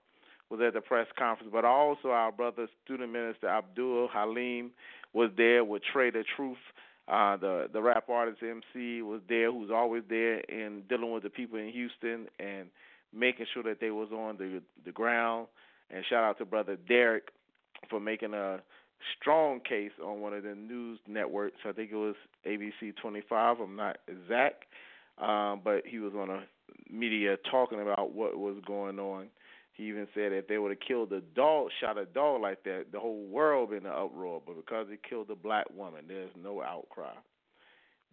was 0.49 0.59
at 0.65 0.73
the 0.73 0.81
press 0.81 1.07
conference, 1.17 1.51
but 1.53 1.63
also 1.63 2.09
our 2.09 2.31
brother 2.31 2.67
student 2.83 3.11
minister 3.11 3.47
Abdul 3.47 4.09
Halim 4.11 4.71
was 5.13 5.31
there 5.37 5.63
with 5.63 5.81
the 5.93 6.23
Truth. 6.35 6.57
Uh, 7.07 7.35
the 7.37 7.67
the 7.73 7.81
rap 7.81 8.09
artist 8.09 8.41
MC 8.41 9.01
was 9.01 9.21
there, 9.27 9.51
who's 9.51 9.71
always 9.71 10.03
there 10.09 10.39
in 10.41 10.83
dealing 10.87 11.11
with 11.11 11.23
the 11.23 11.29
people 11.29 11.57
in 11.57 11.69
Houston 11.69 12.27
and 12.39 12.67
making 13.13 13.45
sure 13.53 13.63
that 13.63 13.79
they 13.79 13.91
was 13.91 14.09
on 14.11 14.37
the 14.37 14.61
the 14.85 14.91
ground. 14.91 15.47
And 15.89 16.05
shout 16.09 16.23
out 16.23 16.37
to 16.37 16.45
brother 16.45 16.77
Derek 16.87 17.29
for 17.89 17.99
making 17.99 18.33
a 18.33 18.61
strong 19.19 19.59
case 19.59 19.91
on 20.03 20.21
one 20.21 20.33
of 20.33 20.43
the 20.43 20.55
news 20.55 20.99
networks. 21.07 21.57
I 21.67 21.71
think 21.71 21.91
it 21.91 21.95
was 21.95 22.15
ABC 22.45 22.95
25. 23.01 23.59
I'm 23.59 23.75
not 23.75 23.97
exact, 24.07 24.65
um, 25.17 25.61
but 25.63 25.83
he 25.85 25.99
was 25.99 26.13
on 26.13 26.29
a 26.29 26.43
media 26.89 27.37
talking 27.49 27.81
about 27.81 28.13
what 28.13 28.37
was 28.37 28.55
going 28.65 28.99
on. 28.99 29.27
He 29.81 29.87
even 29.87 30.07
said 30.13 30.31
if 30.31 30.47
they 30.47 30.59
would 30.59 30.69
have 30.69 30.79
killed 30.87 31.11
a 31.11 31.21
dog, 31.21 31.69
shot 31.79 31.97
a 31.97 32.05
dog 32.05 32.39
like 32.39 32.63
that, 32.65 32.85
the 32.91 32.99
whole 32.99 33.25
world 33.25 33.71
would 33.71 33.81
be 33.81 33.87
in 33.87 33.91
an 33.91 33.97
uproar. 33.97 34.39
But 34.45 34.55
because 34.57 34.85
they 34.87 34.99
killed 35.09 35.31
a 35.31 35.35
black 35.35 35.65
woman, 35.75 36.05
there's 36.07 36.29
no 36.39 36.61
outcry. 36.61 37.15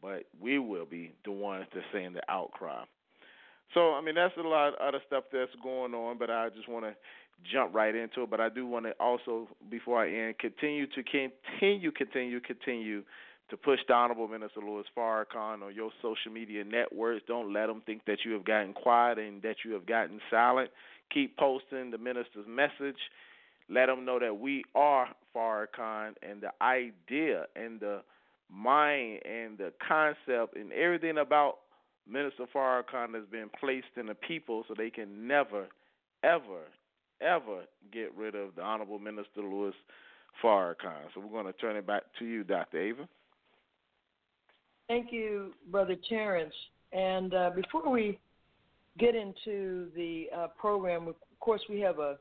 But 0.01 0.25
we 0.41 0.59
will 0.59 0.87
be 0.87 1.13
the 1.27 1.33
ones 1.33 1.67
to 1.75 1.81
saying 1.93 2.15
the 2.15 2.23
outcry. 2.27 2.85
So 3.75 3.93
I 3.93 4.01
mean 4.01 4.15
that's 4.15 4.35
a 4.39 4.41
lot 4.41 4.69
of 4.69 4.75
other 4.81 5.03
stuff 5.07 5.25
that's 5.31 5.51
going 5.63 5.93
on, 5.93 6.17
but 6.17 6.31
I 6.31 6.49
just 6.49 6.71
want 6.71 6.87
to 6.87 6.95
jump 7.53 7.75
right 7.75 7.95
into 7.95 8.23
it. 8.23 8.31
But 8.31 8.41
I 8.41 8.49
do 8.49 8.67
want 8.67 8.87
to 8.87 8.93
also, 8.93 9.47
before 9.71 10.03
I 10.03 10.11
end, 10.11 10.39
continue 10.39 10.87
to 10.87 11.03
continue, 11.03 11.93
continue, 11.93 12.41
continue 12.41 13.03
to 13.51 13.57
push 13.59 13.81
the 13.87 13.93
Honorable 13.93 14.29
Minister 14.29 14.61
Louis 14.61 14.85
Farrakhan 14.97 15.63
on 15.63 15.75
your 15.75 15.91
social 16.01 16.33
media 16.33 16.65
networks. 16.65 17.23
Don't 17.29 17.53
let 17.53 17.67
them 17.67 17.83
think 17.85 18.07
that 18.07 18.21
you 18.25 18.33
have 18.33 18.47
gotten 18.47 18.73
quiet 18.73 19.19
and 19.19 19.43
that 19.43 19.57
you 19.67 19.73
have 19.73 19.85
gotten 19.85 20.19
silent. 20.31 20.71
Keep 21.13 21.37
posting 21.37 21.91
the 21.91 21.99
minister's 21.99 22.47
message. 22.47 22.99
Let 23.69 23.87
them 23.87 24.05
know 24.05 24.19
that 24.19 24.39
we 24.39 24.65
are 24.75 25.09
Farrakhan 25.35 26.15
and 26.23 26.41
the 26.41 26.51
idea 26.63 27.47
and 27.55 27.81
the 27.81 28.03
mind 28.51 29.21
and 29.27 29.59
the 29.59 29.73
concept 29.87 30.57
and 30.57 30.73
everything 30.73 31.19
about 31.19 31.59
Minister 32.11 32.47
Farrakhan 32.55 33.15
has 33.15 33.25
been 33.31 33.51
placed 33.61 33.97
in 33.97 34.07
the 34.07 34.15
people 34.15 34.65
so 34.67 34.75
they 34.77 34.91
can 34.91 35.27
never, 35.29 35.67
ever, 36.25 36.63
ever 37.21 37.65
get 37.93 38.15
rid 38.17 38.35
of 38.35 38.55
the 38.57 38.63
Honorable 38.63 38.99
Minister 38.99 39.43
Louis 39.43 39.75
Farrakhan. 40.43 41.13
So 41.15 41.21
we're 41.21 41.43
going 41.43 41.53
to 41.53 41.59
turn 41.59 41.77
it 41.77 41.87
back 41.87 42.05
to 42.19 42.25
you, 42.25 42.45
Dr. 42.45 42.79
Ava. 42.79 43.09
Thank 44.89 45.13
you, 45.13 45.53
Brother 45.71 45.97
Terrence. 46.09 46.55
And 46.93 47.35
uh, 47.35 47.51
before 47.55 47.91
we 47.91 48.19
get 48.99 49.15
into 49.15 49.89
the 49.95 50.29
uh, 50.37 50.47
program, 50.59 51.09
of 51.09 51.15
course, 51.41 51.63
we 51.69 51.81
have 51.81 51.99
a 51.99 52.17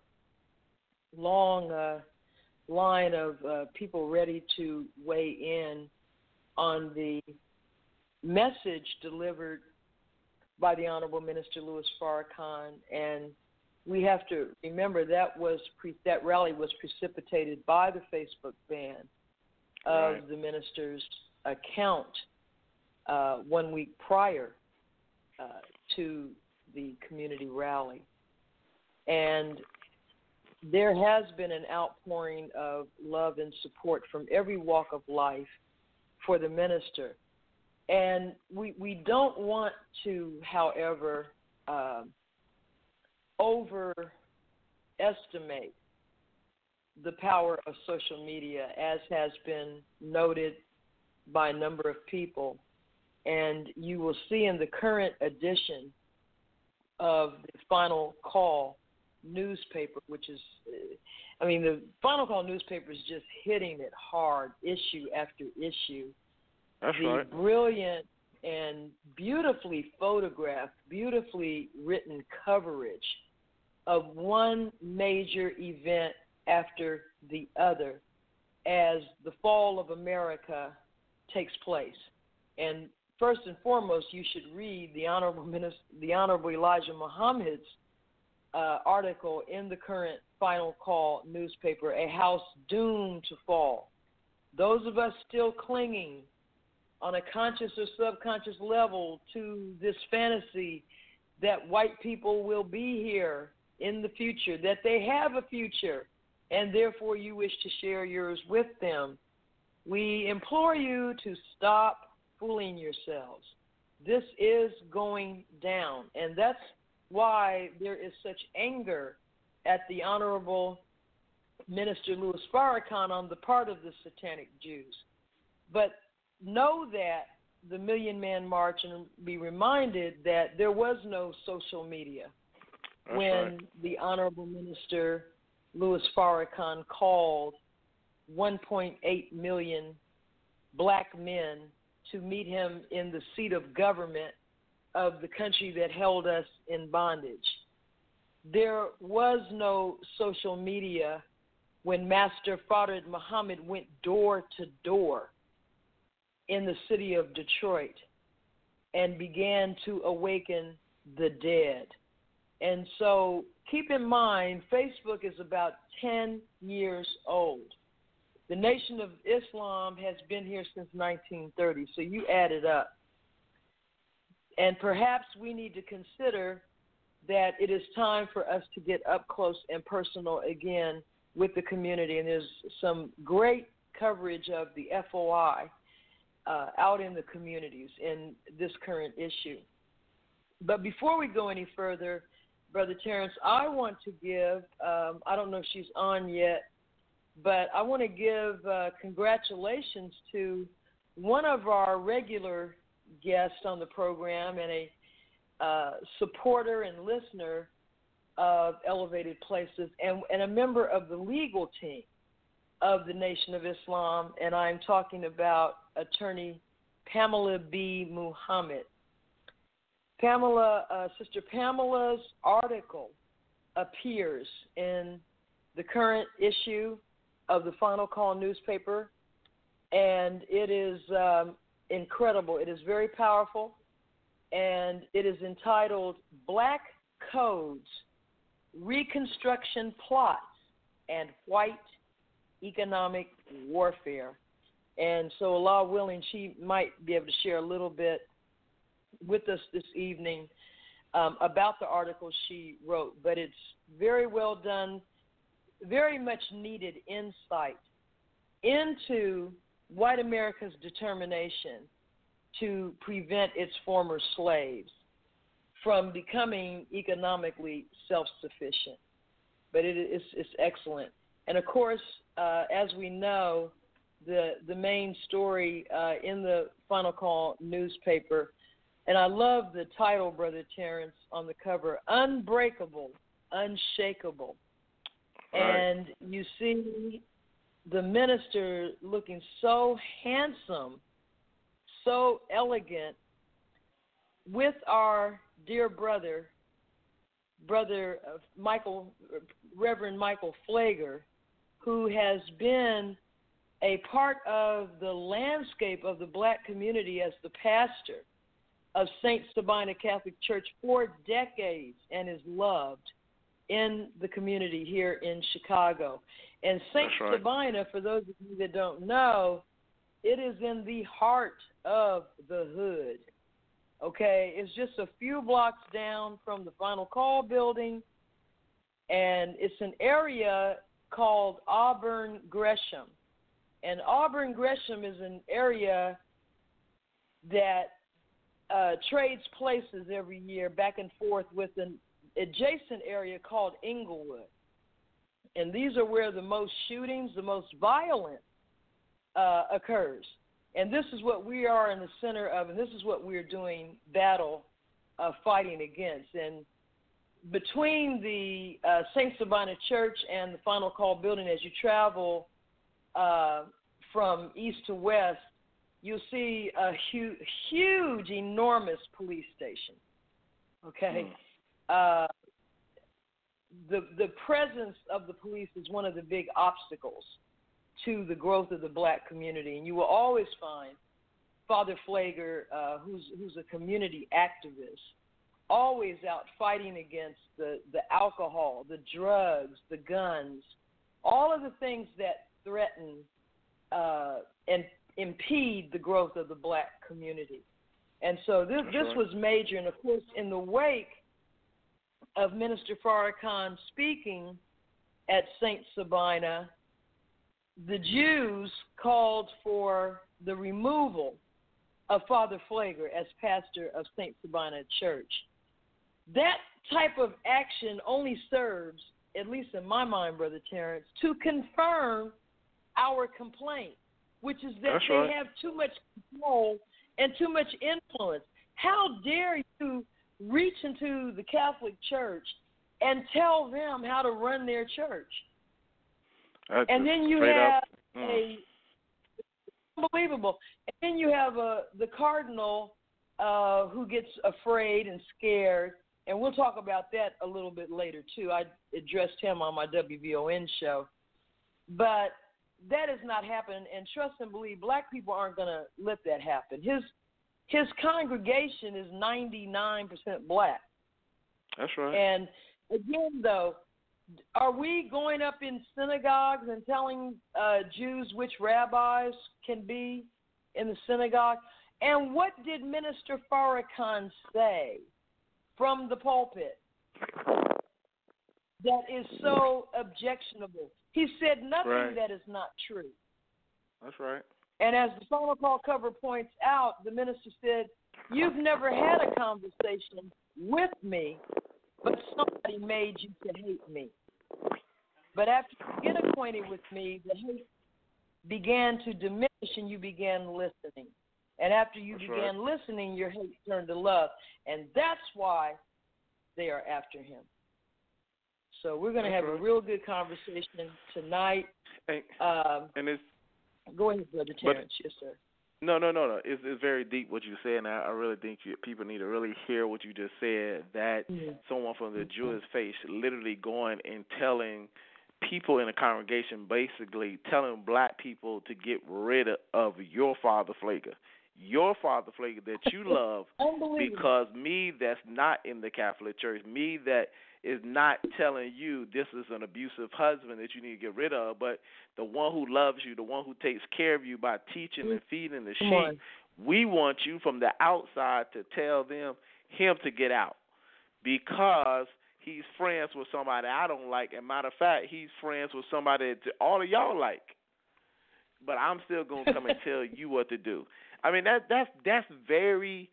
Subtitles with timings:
[1.15, 1.99] long uh,
[2.67, 5.87] line of uh, people ready to weigh in
[6.57, 7.21] on the
[8.23, 9.61] message delivered
[10.59, 13.25] by the Honorable Minister Louis Farrakhan, and
[13.85, 18.95] we have to remember that was pre- that rally was precipitated by the Facebook ban
[19.85, 20.29] of right.
[20.29, 21.03] the minister's
[21.45, 22.07] account
[23.07, 24.55] uh, one week prior
[25.39, 25.61] uh,
[25.95, 26.29] to
[26.77, 28.03] the community rally,
[29.07, 29.59] and
[30.61, 35.47] there has been an outpouring of love and support from every walk of life
[36.23, 37.15] for the minister.
[37.89, 41.27] And we, we don't want to, however,
[41.67, 42.09] um,
[43.39, 44.13] overestimate
[47.03, 50.53] the power of social media, as has been noted
[51.33, 52.57] by a number of people.
[53.25, 55.91] And you will see in the current edition
[56.99, 58.77] of the final call
[59.23, 64.51] newspaper, which is, uh, I mean, the Final Call newspaper is just hitting it hard,
[64.63, 66.07] issue after issue.
[66.81, 67.31] That's the right.
[67.31, 68.05] brilliant
[68.43, 73.01] and beautifully photographed, beautifully written coverage
[73.87, 76.13] of one major event
[76.47, 77.99] after the other
[78.65, 80.71] as the fall of America
[81.33, 81.95] takes place.
[82.57, 87.61] And first and foremost, you should read the Honorable Minister, the Honorable Elijah Muhammad's
[88.53, 93.91] uh, article in the current Final Call newspaper, A House Doomed to Fall.
[94.57, 96.21] Those of us still clinging
[97.01, 100.83] on a conscious or subconscious level to this fantasy
[101.41, 106.07] that white people will be here in the future, that they have a future,
[106.49, 109.17] and therefore you wish to share yours with them.
[109.85, 112.06] We implore you to stop
[112.39, 113.43] fooling yourselves.
[114.05, 116.59] This is going down, and that's
[117.09, 119.17] why there is such anger
[119.65, 120.81] at the Honorable
[121.67, 124.95] Minister Louis Farrakhan on the part of the Satanic Jews.
[125.73, 125.93] But
[126.43, 127.25] know that
[127.69, 132.27] the Million Man March and be reminded that there was no social media
[133.05, 133.81] That's when right.
[133.83, 135.25] the Honorable Minister
[135.73, 137.55] Louis Farrakhan called
[138.35, 139.95] 1.8 million
[140.75, 141.59] black men
[142.11, 144.33] to meet him in the seat of government
[144.95, 147.37] of the country that held us in bondage.
[148.51, 151.23] There was no social media
[151.83, 155.29] when Master Fard Muhammad went door to door
[156.47, 157.95] in the city of Detroit
[158.93, 160.73] and began to awaken
[161.17, 161.87] the dead.
[162.61, 167.73] And so keep in mind, Facebook is about 10 years old.
[168.49, 172.91] The Nation of Islam has been here since 1930, so you add it up.
[174.57, 176.61] And perhaps we need to consider
[177.27, 181.03] that it is time for us to get up close and personal again
[181.35, 182.19] with the community.
[182.19, 182.47] And there's
[182.79, 183.67] some great
[183.99, 185.69] coverage of the FOI
[186.45, 189.57] uh, out in the communities in this current issue.
[190.61, 192.23] But before we go any further,
[192.71, 196.63] Brother Terrence, I want to give, um, I don't know if she's on yet,
[197.43, 200.67] but I want to give uh, congratulations to
[201.15, 202.75] one of our regular
[203.23, 204.91] guests on the program and a
[205.59, 207.69] uh, supporter and listener
[208.37, 212.03] of Elevated Places and, and a member of the legal team
[212.81, 214.33] of the Nation of Islam.
[214.41, 216.61] And I'm talking about attorney
[217.11, 218.07] Pamela B.
[218.11, 218.83] Muhammad.
[220.19, 223.09] Pamela, uh, Sister Pamela's article
[223.75, 225.19] appears in
[225.75, 226.97] the current issue
[227.49, 229.11] of the Final Call newspaper,
[229.91, 231.55] and it is um,
[231.89, 232.57] incredible.
[232.57, 233.75] It is very powerful,
[234.51, 236.81] and it is entitled Black
[237.31, 237.87] Codes
[238.79, 240.41] Reconstruction Plots
[241.09, 241.73] and White
[242.63, 243.27] Economic
[243.67, 244.37] Warfare.
[244.97, 248.21] And so, Allah willing, she might be able to share a little bit
[249.25, 250.47] with us this evening
[251.13, 253.15] um, about the article she wrote.
[253.23, 253.53] But it's
[253.99, 255.01] very well done,
[255.83, 257.77] very much needed insight
[258.63, 259.51] into
[259.93, 261.81] white America's determination
[262.59, 264.89] to prevent its former slaves
[265.83, 268.97] from becoming economically self sufficient.
[269.71, 271.11] But it is it's excellent.
[271.47, 272.01] And of course,
[272.37, 273.71] uh, as we know,
[274.25, 278.53] the the main story uh, in the Final Call newspaper,
[279.07, 283.11] and I love the title, Brother Terrence, on the cover: "Unbreakable,
[283.51, 284.55] Unshakable."
[285.53, 285.79] Right.
[285.79, 287.21] And you see
[287.91, 290.99] the minister looking so handsome,
[292.03, 293.15] so elegant,
[294.51, 296.49] with our dear brother,
[297.67, 299.11] brother uh, Michael,
[299.75, 301.21] Reverend Michael Pfleger,
[301.79, 303.15] who has been
[303.83, 308.23] a part of the landscape of the black community as the pastor
[308.95, 309.43] of St.
[309.53, 313.07] Sabina Catholic Church for decades and is loved
[313.69, 316.21] in the community here in Chicago.
[316.63, 317.09] And St.
[317.21, 317.33] Right.
[317.33, 319.63] Sabina, for those of you that don't know,
[320.23, 323.19] it is in the heart of the hood.
[324.03, 328.03] Okay, it's just a few blocks down from the Final Call building,
[329.09, 330.77] and it's an area
[331.09, 333.07] called Auburn Gresham.
[333.83, 336.17] And Auburn Gresham is an area
[337.51, 337.83] that
[338.69, 341.95] uh, trades places every year back and forth with an
[342.41, 344.47] adjacent area called Englewood.
[345.55, 348.41] And these are where the most shootings, the most violence
[349.35, 350.25] uh, occurs.
[350.75, 353.43] And this is what we are in the center of, and this is what we're
[353.43, 354.65] doing battle
[355.17, 356.27] uh, fighting against.
[356.35, 356.63] And
[357.51, 359.33] between the uh, St.
[359.39, 362.47] Sabina Church and the Final Call building, as you travel
[363.15, 363.63] uh,
[364.13, 365.39] from east to west,
[366.01, 367.37] you'll see a huge,
[367.69, 369.95] huge, enormous police station.
[370.85, 371.46] Okay, mm.
[371.89, 372.27] Uh,
[373.89, 377.23] the the presence of the police is one of the big obstacles
[378.05, 380.95] to the growth of the black community, and you will always find
[381.67, 384.99] Father Pfleger, uh, who's who's a community activist,
[385.69, 390.63] always out fighting against the the alcohol, the drugs, the guns,
[391.23, 393.15] all of the things that threaten
[393.91, 394.83] uh, and
[395.17, 397.61] impede the growth of the black community.
[398.21, 399.77] And so this, this was major.
[399.77, 401.07] And of course, in the wake
[402.37, 404.57] of Minister Farrakhan speaking
[405.29, 405.81] at St.
[405.95, 406.69] Sabina,
[407.87, 408.71] the Jews
[409.01, 411.35] called for the removal
[412.09, 414.35] of Father Pfleger as pastor of St.
[414.41, 415.31] Sabina Church.
[416.33, 416.57] That
[416.91, 419.01] type of action only serves,
[419.37, 422.31] at least in my mind, Brother Terrence, to confirm
[422.97, 423.95] our complaint
[424.41, 425.33] which is that That's they right.
[425.33, 425.91] have too much
[426.29, 426.79] control
[427.17, 428.43] and too much influence.
[428.75, 430.05] How dare you
[430.45, 432.47] reach into the Catholic Church
[433.01, 435.31] and tell them how to run their church?
[436.69, 437.83] That's and then you have up,
[438.15, 438.29] mm.
[438.29, 438.57] a
[439.97, 440.57] unbelievable.
[440.87, 442.95] And then you have a the cardinal
[443.39, 445.93] uh, who gets afraid and scared,
[446.27, 448.51] and we'll talk about that a little bit later too.
[448.51, 448.63] I
[448.95, 451.07] addressed him on my WVON show,
[451.89, 452.31] but
[452.89, 453.85] that is not happening.
[453.95, 456.81] And trust and believe, black people aren't going to let that happen.
[456.81, 457.01] His
[457.67, 460.81] his congregation is ninety nine percent black.
[461.77, 462.13] That's right.
[462.13, 462.47] And
[462.91, 463.75] again, though,
[464.55, 469.33] are we going up in synagogues and telling uh, Jews which rabbis
[469.65, 470.25] can be
[470.75, 471.57] in the synagogue?
[472.01, 474.99] And what did Minister Farrakhan say
[475.77, 476.77] from the pulpit
[478.83, 480.91] that is so objectionable?
[481.11, 482.15] He said nothing right.
[482.15, 483.09] that is not true.
[484.03, 484.43] That's right.
[484.79, 487.85] And as the final call cover points out, the minister said,
[488.31, 491.37] You've never had a conversation with me,
[492.03, 494.09] but somebody made you to hate me.
[495.35, 497.65] But after you get acquainted with me, the hate
[498.47, 501.07] began to diminish and you began listening.
[501.59, 502.79] And after you that's began right.
[502.79, 504.29] listening, your hate turned to love.
[504.65, 505.73] And that's why
[506.55, 507.43] they are after him.
[508.83, 509.59] So we're going to have right.
[509.59, 511.65] a real good conversation tonight.
[512.07, 513.23] And, um, and it's
[513.95, 514.93] go ahead, Brother Terrence.
[515.03, 515.33] yes, sir.
[515.81, 516.39] No, no, no, no.
[516.43, 519.19] It's it's very deep what you said, and I, I really think you, people need
[519.19, 520.83] to really hear what you just said.
[520.93, 521.51] That Yeah.
[521.69, 524.87] someone from the Jewish faith literally going and telling
[525.47, 530.73] people in the congregation, basically telling black people to get rid of, of your father
[530.81, 531.13] Pfleger,
[531.55, 533.45] your father Pfleger that you love,
[533.99, 537.27] because me that's not in the Catholic Church, me that
[537.63, 541.33] is not telling you this is an abusive husband that you need to get rid
[541.33, 541.79] of, but
[542.15, 545.21] the one who loves you, the one who takes care of you by teaching and
[545.29, 546.19] feeding the sheep.
[546.63, 549.35] We want you from the outside to tell them
[549.69, 550.55] him to get out
[551.23, 552.07] because
[552.39, 554.31] he's friends with somebody I don't like.
[554.35, 557.41] And matter of fact, he's friends with somebody that all of y'all like.
[558.65, 560.85] But I'm still gonna come and tell you what to do.
[561.23, 563.09] I mean that that's that's very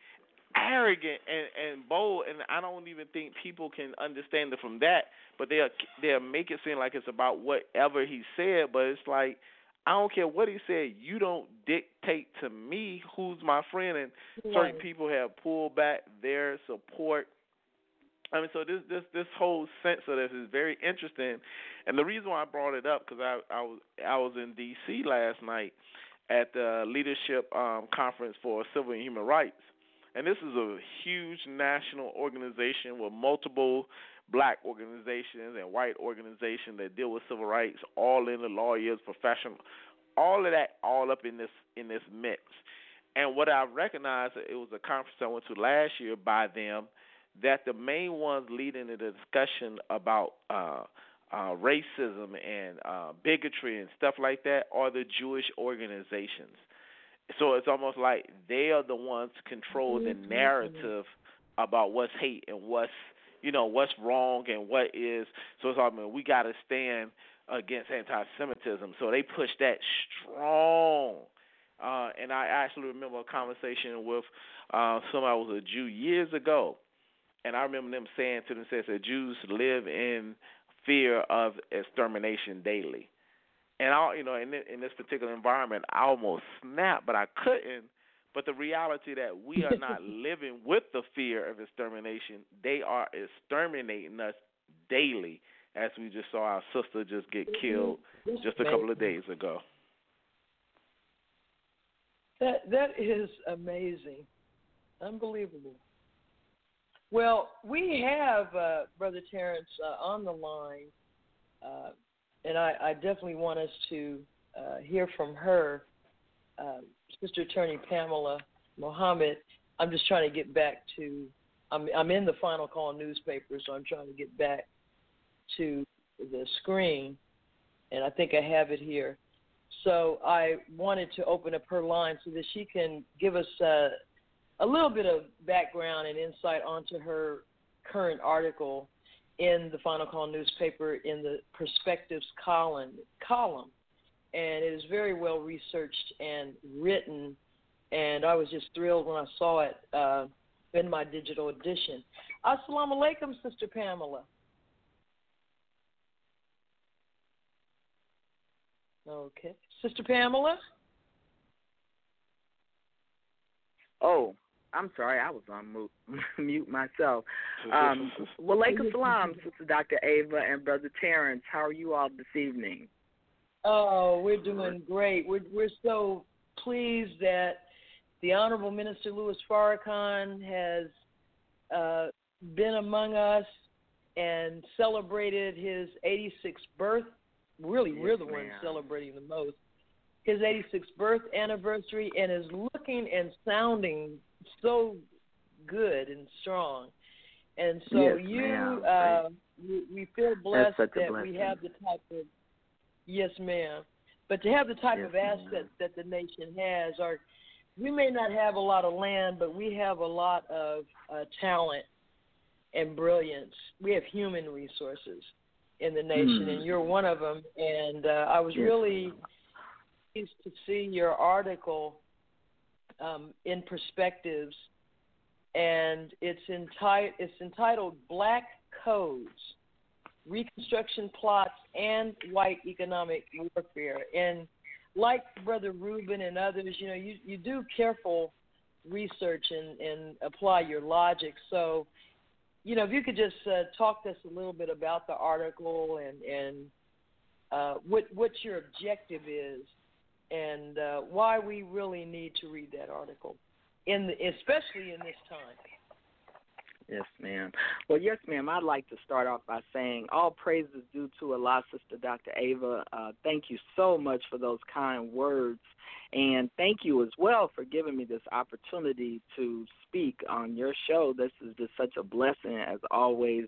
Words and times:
arrogant 0.57 1.21
and 1.29 1.47
and 1.73 1.89
bold, 1.89 2.25
and 2.29 2.39
I 2.49 2.61
don't 2.61 2.89
even 2.89 3.07
think 3.13 3.33
people 3.43 3.71
can 3.71 3.93
understand 4.03 4.53
it 4.53 4.61
from 4.61 4.79
that. 4.81 5.07
But 5.39 5.49
they'll 5.49 5.69
they'll 6.03 6.21
make 6.21 6.51
it 6.51 6.61
seem 6.65 6.79
like 6.79 6.95
it's 6.95 7.09
about 7.09 7.41
whatever 7.41 8.07
he 8.07 8.23
said, 8.37 8.67
but 8.73 8.83
it's 8.83 9.01
like 9.07 9.39
I 9.87 9.93
don't 9.93 10.15
care 10.15 10.29
what 10.29 10.49
he 10.49 10.59
said. 10.67 10.95
You 11.01 11.19
don't 11.19 11.47
dictate 11.67 12.29
to 12.41 12.51
me 12.51 13.03
who's 13.17 13.39
my 13.43 13.63
friend, 13.71 13.97
and 13.97 14.13
certain 14.53 14.81
people 14.81 15.09
have 15.09 15.37
pulled 15.37 15.75
back 15.75 16.01
their 16.23 16.59
support 16.67 17.29
I 18.35 18.41
mean, 18.41 18.51
so 18.53 18.65
this 18.67 18.81
this 18.89 19.03
this 19.15 19.27
whole 19.39 19.69
sense 19.83 20.01
of 20.09 20.17
this 20.17 20.31
is 20.33 20.49
very 20.51 20.77
interesting, 20.83 21.37
and 21.87 21.97
the 21.97 22.05
reason 22.05 22.31
why 22.31 22.43
I 22.43 22.45
brought 22.45 22.75
it 22.75 22.85
up 22.85 23.07
because 23.07 23.23
I 23.23 23.39
I 23.49 23.63
was 23.63 23.79
I 24.05 24.17
was 24.17 24.33
in 24.37 24.55
D.C. 24.55 25.03
last 25.07 25.41
night 25.41 25.73
at 26.29 26.53
the 26.53 26.85
leadership 26.87 27.49
um, 27.55 27.87
conference 27.95 28.37
for 28.43 28.65
civil 28.75 28.93
and 28.93 29.01
human 29.01 29.25
rights, 29.25 29.61
and 30.15 30.27
this 30.27 30.37
is 30.39 30.55
a 30.55 30.77
huge 31.03 31.41
national 31.49 32.13
organization 32.17 32.99
with 32.99 33.13
multiple 33.13 33.87
black 34.31 34.59
organizations 34.65 35.57
and 35.59 35.73
white 35.73 35.97
organizations 35.99 36.79
that 36.79 36.97
deal 36.97 37.11
with 37.11 37.23
civil 37.29 37.45
rights, 37.45 37.79
all 37.97 38.29
in 38.29 38.41
the 38.41 38.49
lawyers, 38.49 38.99
professional, 39.05 39.59
all 40.17 40.47
of 40.47 40.53
that, 40.53 40.77
all 40.83 41.11
up 41.11 41.25
in 41.25 41.37
this 41.37 41.51
in 41.77 41.89
this 41.89 42.03
mix. 42.13 42.41
And 43.17 43.37
what 43.37 43.49
I 43.49 43.65
recognized, 43.65 44.35
it 44.37 44.55
was 44.55 44.69
a 44.75 44.79
conference 44.79 45.17
I 45.21 45.27
went 45.27 45.45
to 45.47 45.61
last 45.61 45.93
year 46.01 46.17
by 46.17 46.49
them, 46.49 46.87
that 47.43 47.65
the 47.65 47.73
main 47.73 48.13
ones 48.15 48.47
leading 48.51 48.89
the 48.89 48.97
discussion 48.97 49.79
about 49.91 50.35
uh, 50.51 50.83
uh, 51.33 51.55
racism 51.55 52.35
and 52.45 52.79
uh, 52.85 53.13
bigotry 53.23 53.81
and 53.81 53.89
stuff 53.97 54.15
like 54.19 54.45
that 54.45 54.65
are 54.73 54.91
the 54.91 55.05
Jewish 55.19 55.45
organizations. 55.59 56.57
So 57.39 57.55
it's 57.55 57.69
almost 57.69 57.97
like 57.97 58.29
they 58.49 58.71
are 58.71 58.83
the 58.83 58.95
ones 58.95 59.31
control 59.49 59.99
the 59.99 60.11
mm-hmm. 60.11 60.29
narrative 60.29 61.05
about 61.59 61.93
what's 61.93 62.13
hate 62.21 62.45
and 62.49 62.63
what's 62.63 62.93
you 63.43 63.53
know 63.53 63.67
what's 63.67 63.93
wrong 64.01 64.45
and 64.49 64.69
what 64.69 64.95
is. 64.95 65.27
So 65.63 65.71
it's 65.71 65.79
all 65.79 65.91
I 65.93 65.97
mean, 65.97 66.13
we 66.13 66.23
got 66.23 66.43
to 66.43 66.53
stand 66.67 67.11
against 67.49 67.91
anti-Semitism. 67.91 68.95
So 68.99 69.11
they 69.11 69.23
push 69.23 69.51
that 69.61 69.79
strong. 70.23 71.17
Uh, 71.83 72.11
and 72.21 72.33
I 72.33 72.47
actually 72.47 72.85
remember 72.85 73.19
a 73.21 73.25
conversation 73.25 74.05
with 74.05 74.25
uh, 74.73 75.01
somebody 75.13 75.37
was 75.37 75.63
a 75.63 75.75
Jew 75.75 75.85
years 75.85 76.33
ago, 76.33 76.77
and 77.45 77.57
I 77.57 77.63
remember 77.63 77.91
them 77.91 78.07
saying 78.17 78.43
to 78.49 78.55
themselves 78.55 78.87
that 78.89 79.05
Jews 79.05 79.37
live 79.49 79.87
in 79.87 80.37
fear 80.87 81.21
of 81.21 81.55
extermination 81.71 82.63
daily. 82.65 83.09
And 83.81 83.93
I, 83.93 84.15
you 84.15 84.25
know, 84.25 84.37
in 84.37 84.53
in 84.73 84.81
this 84.81 84.93
particular 84.97 85.35
environment, 85.35 85.85
I 85.91 86.05
almost 86.05 86.43
snapped, 86.63 87.07
but 87.07 87.17
I 87.17 87.27
couldn't. 87.43 87.85
But 88.35 88.47
the 88.47 88.55
reality 88.55 89.15
that 89.15 89.31
we 89.45 89.65
are 89.65 89.77
not 89.79 90.03
living 90.09 90.59
with 90.65 90.85
the 90.93 91.03
fear 91.15 91.49
of 91.49 91.61
extermination, 91.61 92.41
they 92.63 92.83
are 92.87 93.09
exterminating 93.13 94.19
us 94.21 94.35
daily, 94.89 95.41
as 95.77 95.91
we 95.99 96.09
just 96.09 96.31
saw 96.31 96.43
our 96.43 96.63
sister 96.73 97.05
just 97.05 97.31
get 97.31 97.49
killed 97.61 97.99
just 98.43 98.59
a 98.61 98.65
couple 98.65 98.91
of 98.91 98.99
days 98.99 99.23
ago. 99.31 99.59
That 102.41 102.71
that 102.71 102.91
is 102.99 103.31
amazing, 103.49 104.27
unbelievable. 105.01 105.75
Well, 107.11 107.51
we 107.63 108.05
have 108.05 108.55
uh, 108.55 108.83
Brother 108.99 109.21
Terrence 109.31 109.69
uh, 109.85 110.05
on 110.05 110.25
the 110.25 110.33
line, 110.33 110.87
uh, 111.65 111.91
and 112.45 112.59
I, 112.59 112.75
I, 112.81 112.95
definitely 112.95 113.37
want 113.37 113.59
us 113.59 113.71
to 113.89 114.19
uh, 114.57 114.77
hear 114.83 115.09
from 115.17 115.35
her, 115.35 115.85
uh, 116.59 116.81
Sister 117.21 117.43
Attorney 117.43 117.79
Pamela 117.89 118.39
Mohammed. 118.79 119.39
I'm 119.79 119.91
just 119.91 120.07
trying 120.07 120.29
to 120.29 120.35
get 120.35 120.53
back 120.55 120.83
to. 120.97 121.27
I'm 121.73 121.89
I'm 121.97 122.11
in 122.11 122.25
the 122.25 122.35
final 122.41 122.69
call 122.69 122.93
newspaper, 122.93 123.59
so 123.65 123.73
I'm 123.73 123.85
trying 123.85 124.07
to 124.07 124.13
get 124.13 124.37
back 124.39 124.69
to 125.57 125.85
the 126.19 126.47
screen, 126.61 127.17
and 127.91 128.05
I 128.05 128.11
think 128.11 128.33
I 128.35 128.41
have 128.41 128.71
it 128.71 128.81
here. 128.81 129.19
So 129.83 130.19
I 130.25 130.57
wanted 130.77 131.09
to 131.17 131.25
open 131.25 131.55
up 131.55 131.65
her 131.69 131.83
line 131.83 132.19
so 132.25 132.31
that 132.31 132.45
she 132.53 132.65
can 132.65 133.05
give 133.21 133.35
us 133.35 133.47
uh, 133.61 133.89
a 134.61 134.67
little 134.67 134.91
bit 134.91 135.07
of 135.07 135.23
background 135.47 136.07
and 136.07 136.17
insight 136.17 136.63
onto 136.63 136.99
her 136.99 137.43
current 137.91 138.21
article 138.23 138.89
in 139.39 139.69
the 139.73 139.79
Final 139.79 140.07
Call 140.07 140.27
newspaper 140.31 140.97
in 141.05 141.23
the 141.23 141.39
Perspectives 141.53 142.27
column. 142.43 142.93
column. 143.27 143.71
And 144.33 144.65
it 144.65 144.73
is 144.73 144.83
very 144.91 145.15
well 145.15 145.39
researched 145.39 146.15
and 146.21 146.53
written. 146.79 147.37
And 147.93 148.25
I 148.25 148.35
was 148.35 148.49
just 148.51 148.67
thrilled 148.75 149.07
when 149.07 149.17
I 149.17 149.25
saw 149.39 149.61
it 149.61 149.77
uh, 149.93 150.27
in 150.73 150.89
my 150.89 151.05
digital 151.05 151.49
edition. 151.49 152.03
Assalamu 152.45 152.95
alaikum, 152.95 153.35
Sister 153.43 153.67
Pamela. 153.67 154.23
Okay. 159.09 159.55
Sister 159.83 160.03
Pamela? 160.03 160.59
Oh, 164.01 164.35
I'm 164.75 164.91
sorry, 164.97 165.19
I 165.19 165.31
was 165.31 165.43
on 165.51 165.73
mute, 165.73 165.91
mute 166.39 166.69
myself. 166.69 167.25
Um, 167.73 168.13
Walaikum 168.41 168.93
salam, 168.93 169.35
Sister 169.37 169.65
Dr. 169.67 169.99
Ava 170.03 170.37
and 170.37 170.65
Brother 170.65 170.91
Terrence. 171.01 171.43
How 171.51 171.61
are 171.61 171.73
you 171.73 171.95
all 171.95 172.09
this 172.11 172.27
evening? 172.41 172.89
Oh, 173.65 174.21
we're 174.23 174.43
doing 174.43 174.83
great. 174.87 175.27
We're 175.27 175.41
we're 175.51 175.71
so 175.83 176.25
pleased 176.63 177.19
that 177.21 177.61
the 178.21 178.35
Honorable 178.35 178.71
Minister 178.71 179.11
Louis 179.11 179.37
Farrakhan 179.51 180.43
has 180.45 180.87
uh, 181.75 182.07
been 182.55 182.75
among 182.75 183.15
us 183.15 183.47
and 184.17 184.65
celebrated 184.77 185.57
his 185.57 185.89
86th 186.07 186.55
birth. 186.79 187.05
Really, 187.63 187.91
yes, 187.91 188.01
we're 188.01 188.17
the 188.17 188.27
ones 188.27 188.51
celebrating 188.63 189.15
the 189.15 189.21
most. 189.23 189.57
His 190.25 190.41
86th 190.41 190.83
birth 190.99 191.23
anniversary 191.39 192.11
and 192.19 192.33
is 192.33 192.45
looking 192.51 193.09
and 193.15 193.31
sounding 193.45 194.13
so 194.63 194.97
good 195.67 196.09
and 196.09 196.27
strong. 196.41 196.89
And 197.57 197.83
so 197.91 198.17
yes, 198.17 198.27
you, 198.27 198.85
uh, 198.85 199.29
we, 199.63 199.83
we 199.93 200.09
feel 200.17 200.35
blessed 200.43 200.77
that 200.79 201.23
we 201.23 201.35
have 201.37 201.61
the 201.61 201.69
type 201.69 202.03
of 202.11 202.27
yes, 203.07 203.31
ma'am. 203.39 203.83
But 204.29 204.43
to 204.43 204.49
have 204.51 204.67
the 204.67 204.75
type 204.75 204.99
yes, 204.99 205.09
of 205.09 205.15
assets 205.15 205.69
that 205.79 205.95
the 205.95 206.03
nation 206.03 206.55
has, 206.59 206.95
are 207.01 207.21
we 207.79 207.91
may 207.91 208.11
not 208.11 208.33
have 208.33 208.55
a 208.55 208.61
lot 208.61 208.85
of 208.85 208.95
land, 208.95 209.39
but 209.39 209.55
we 209.55 209.75
have 209.75 209.99
a 209.99 210.07
lot 210.07 210.49
of 210.51 210.85
uh, 211.13 211.25
talent 211.41 211.85
and 212.73 212.97
brilliance. 212.97 213.53
We 213.81 213.93
have 213.95 214.05
human 214.11 214.49
resources 214.49 215.23
in 215.81 215.95
the 215.95 216.03
nation, 216.03 216.47
mm. 216.47 216.51
and 216.51 216.65
you're 216.65 216.81
one 216.81 217.05
of 217.05 217.21
them. 217.21 217.43
And 217.57 218.07
uh, 218.07 218.27
I 218.29 218.41
was 218.41 218.55
yes. 218.57 218.65
really 218.65 219.13
pleased 220.15 220.31
to 220.45 220.51
see 220.67 220.89
your 220.91 221.13
article 221.13 221.97
um, 223.01 223.31
in 223.45 223.63
perspectives, 223.63 224.55
and 225.55 226.13
it's, 226.21 226.41
enti- 226.49 227.11
it's 227.19 227.41
entitled 227.41 227.97
Black 228.09 228.45
Codes 228.85 229.29
Reconstruction 230.29 231.11
Plots 231.21 231.51
and 231.75 232.15
White 232.31 232.59
Economic 232.67 233.25
Warfare. 233.37 233.99
And 234.17 234.47
like 234.97 235.23
Brother 235.45 235.73
Rubin 235.73 236.23
and 236.23 236.39
others, 236.39 236.77
you 236.79 236.89
know, 236.89 236.95
you, 236.95 237.17
you 237.25 237.37
do 237.37 237.65
careful 237.77 238.33
research 238.89 239.45
and, 239.51 239.81
and 239.81 240.17
apply 240.23 240.61
your 240.61 240.81
logic. 240.81 241.35
So, 241.51 241.87
you 242.63 242.77
know, 242.77 242.85
if 242.85 242.93
you 242.93 243.03
could 243.03 243.17
just 243.17 243.35
uh, 243.47 243.65
talk 243.77 244.05
to 244.05 244.11
us 244.11 244.17
a 244.25 244.35
little 244.35 244.53
bit 244.53 244.71
about 244.71 245.07
the 245.07 245.15
article 245.15 246.01
and, 246.07 246.23
and 246.23 246.57
uh, 247.53 247.75
what, 247.87 248.05
what 248.15 248.31
your 248.43 248.59
objective 248.59 249.23
is 249.29 249.61
and 250.31 250.79
uh, 250.79 251.01
why 251.01 251.39
we 251.39 251.63
really 251.63 252.05
need 252.05 252.33
to 252.41 252.49
read 252.49 252.69
that 252.73 252.91
article, 252.91 253.37
in 253.87 254.07
the, 254.07 254.13
especially 254.13 254.93
in 254.93 255.01
this 255.01 255.17
time. 255.29 255.57
Yes, 256.89 257.05
ma'am. 257.21 257.51
Well, 257.89 257.99
yes, 257.99 258.19
ma'am. 258.27 258.49
I'd 258.49 258.63
like 258.63 258.89
to 258.91 258.97
start 259.05 259.27
off 259.27 259.41
by 259.47 259.61
saying 259.73 260.07
all 260.13 260.31
praise 260.31 260.67
is 260.77 260.83
due 260.93 261.11
to 261.21 261.33
Allah, 261.33 261.63
Sister 261.73 261.97
Dr. 262.01 262.33
Ava. 262.37 262.85
Uh, 262.93 263.13
thank 263.23 263.45
you 263.49 263.59
so 263.75 263.97
much 263.97 264.23
for 264.31 264.39
those 264.39 264.59
kind 264.73 265.11
words. 265.11 265.61
And 266.13 266.51
thank 266.57 266.79
you 266.83 267.03
as 267.03 267.09
well 267.19 267.51
for 267.55 267.65
giving 267.65 267.97
me 267.97 268.05
this 268.05 268.21
opportunity 268.31 269.21
to 269.37 269.65
speak 269.89 270.21
on 270.29 270.57
your 270.57 270.73
show. 270.89 271.15
This 271.17 271.33
is 271.41 271.57
just 271.57 271.73
such 271.77 271.97
a 271.99 272.03
blessing, 272.03 272.59
as 272.59 272.79
always. 272.91 273.47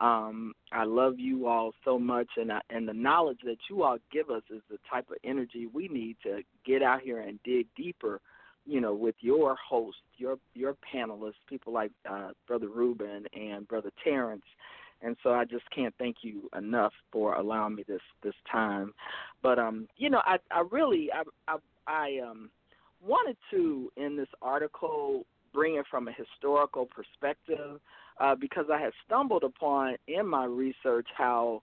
Um, 0.00 0.52
I 0.72 0.84
love 0.84 1.18
you 1.18 1.46
all 1.46 1.72
so 1.84 1.98
much, 1.98 2.28
and 2.36 2.52
I, 2.52 2.60
and 2.68 2.86
the 2.86 2.92
knowledge 2.92 3.38
that 3.44 3.56
you 3.70 3.82
all 3.82 3.98
give 4.12 4.28
us 4.30 4.42
is 4.50 4.60
the 4.70 4.78
type 4.90 5.06
of 5.10 5.16
energy 5.24 5.68
we 5.72 5.88
need 5.88 6.16
to 6.22 6.40
get 6.66 6.82
out 6.82 7.00
here 7.00 7.20
and 7.20 7.38
dig 7.44 7.66
deeper. 7.76 8.20
You 8.66 8.80
know, 8.80 8.94
with 8.94 9.14
your 9.20 9.56
host, 9.56 9.98
your 10.16 10.36
your 10.54 10.74
panelists, 10.92 11.34
people 11.48 11.72
like 11.72 11.92
uh, 12.10 12.30
Brother 12.46 12.68
Ruben 12.68 13.24
and 13.32 13.66
Brother 13.68 13.92
Terrence, 14.02 14.44
and 15.02 15.16
so 15.22 15.30
I 15.30 15.44
just 15.44 15.64
can't 15.74 15.94
thank 15.98 16.16
you 16.22 16.50
enough 16.56 16.92
for 17.12 17.36
allowing 17.36 17.76
me 17.76 17.84
this 17.86 18.00
this 18.22 18.34
time. 18.50 18.92
But 19.42 19.58
um, 19.58 19.88
you 19.96 20.10
know, 20.10 20.20
I 20.26 20.38
I 20.50 20.64
really 20.70 21.08
I 21.12 21.22
I, 21.48 21.56
I 21.86 22.18
um 22.28 22.50
wanted 23.06 23.36
to 23.52 23.90
in 23.96 24.16
this 24.16 24.28
article 24.42 25.24
bring 25.54 25.76
it 25.76 25.86
from 25.90 26.08
a 26.08 26.12
historical 26.12 26.86
perspective 26.86 27.80
uh, 28.18 28.34
because 28.34 28.66
I 28.72 28.80
had 28.80 28.92
stumbled 29.04 29.44
upon 29.44 29.96
in 30.08 30.26
my 30.26 30.44
research 30.44 31.06
how 31.16 31.62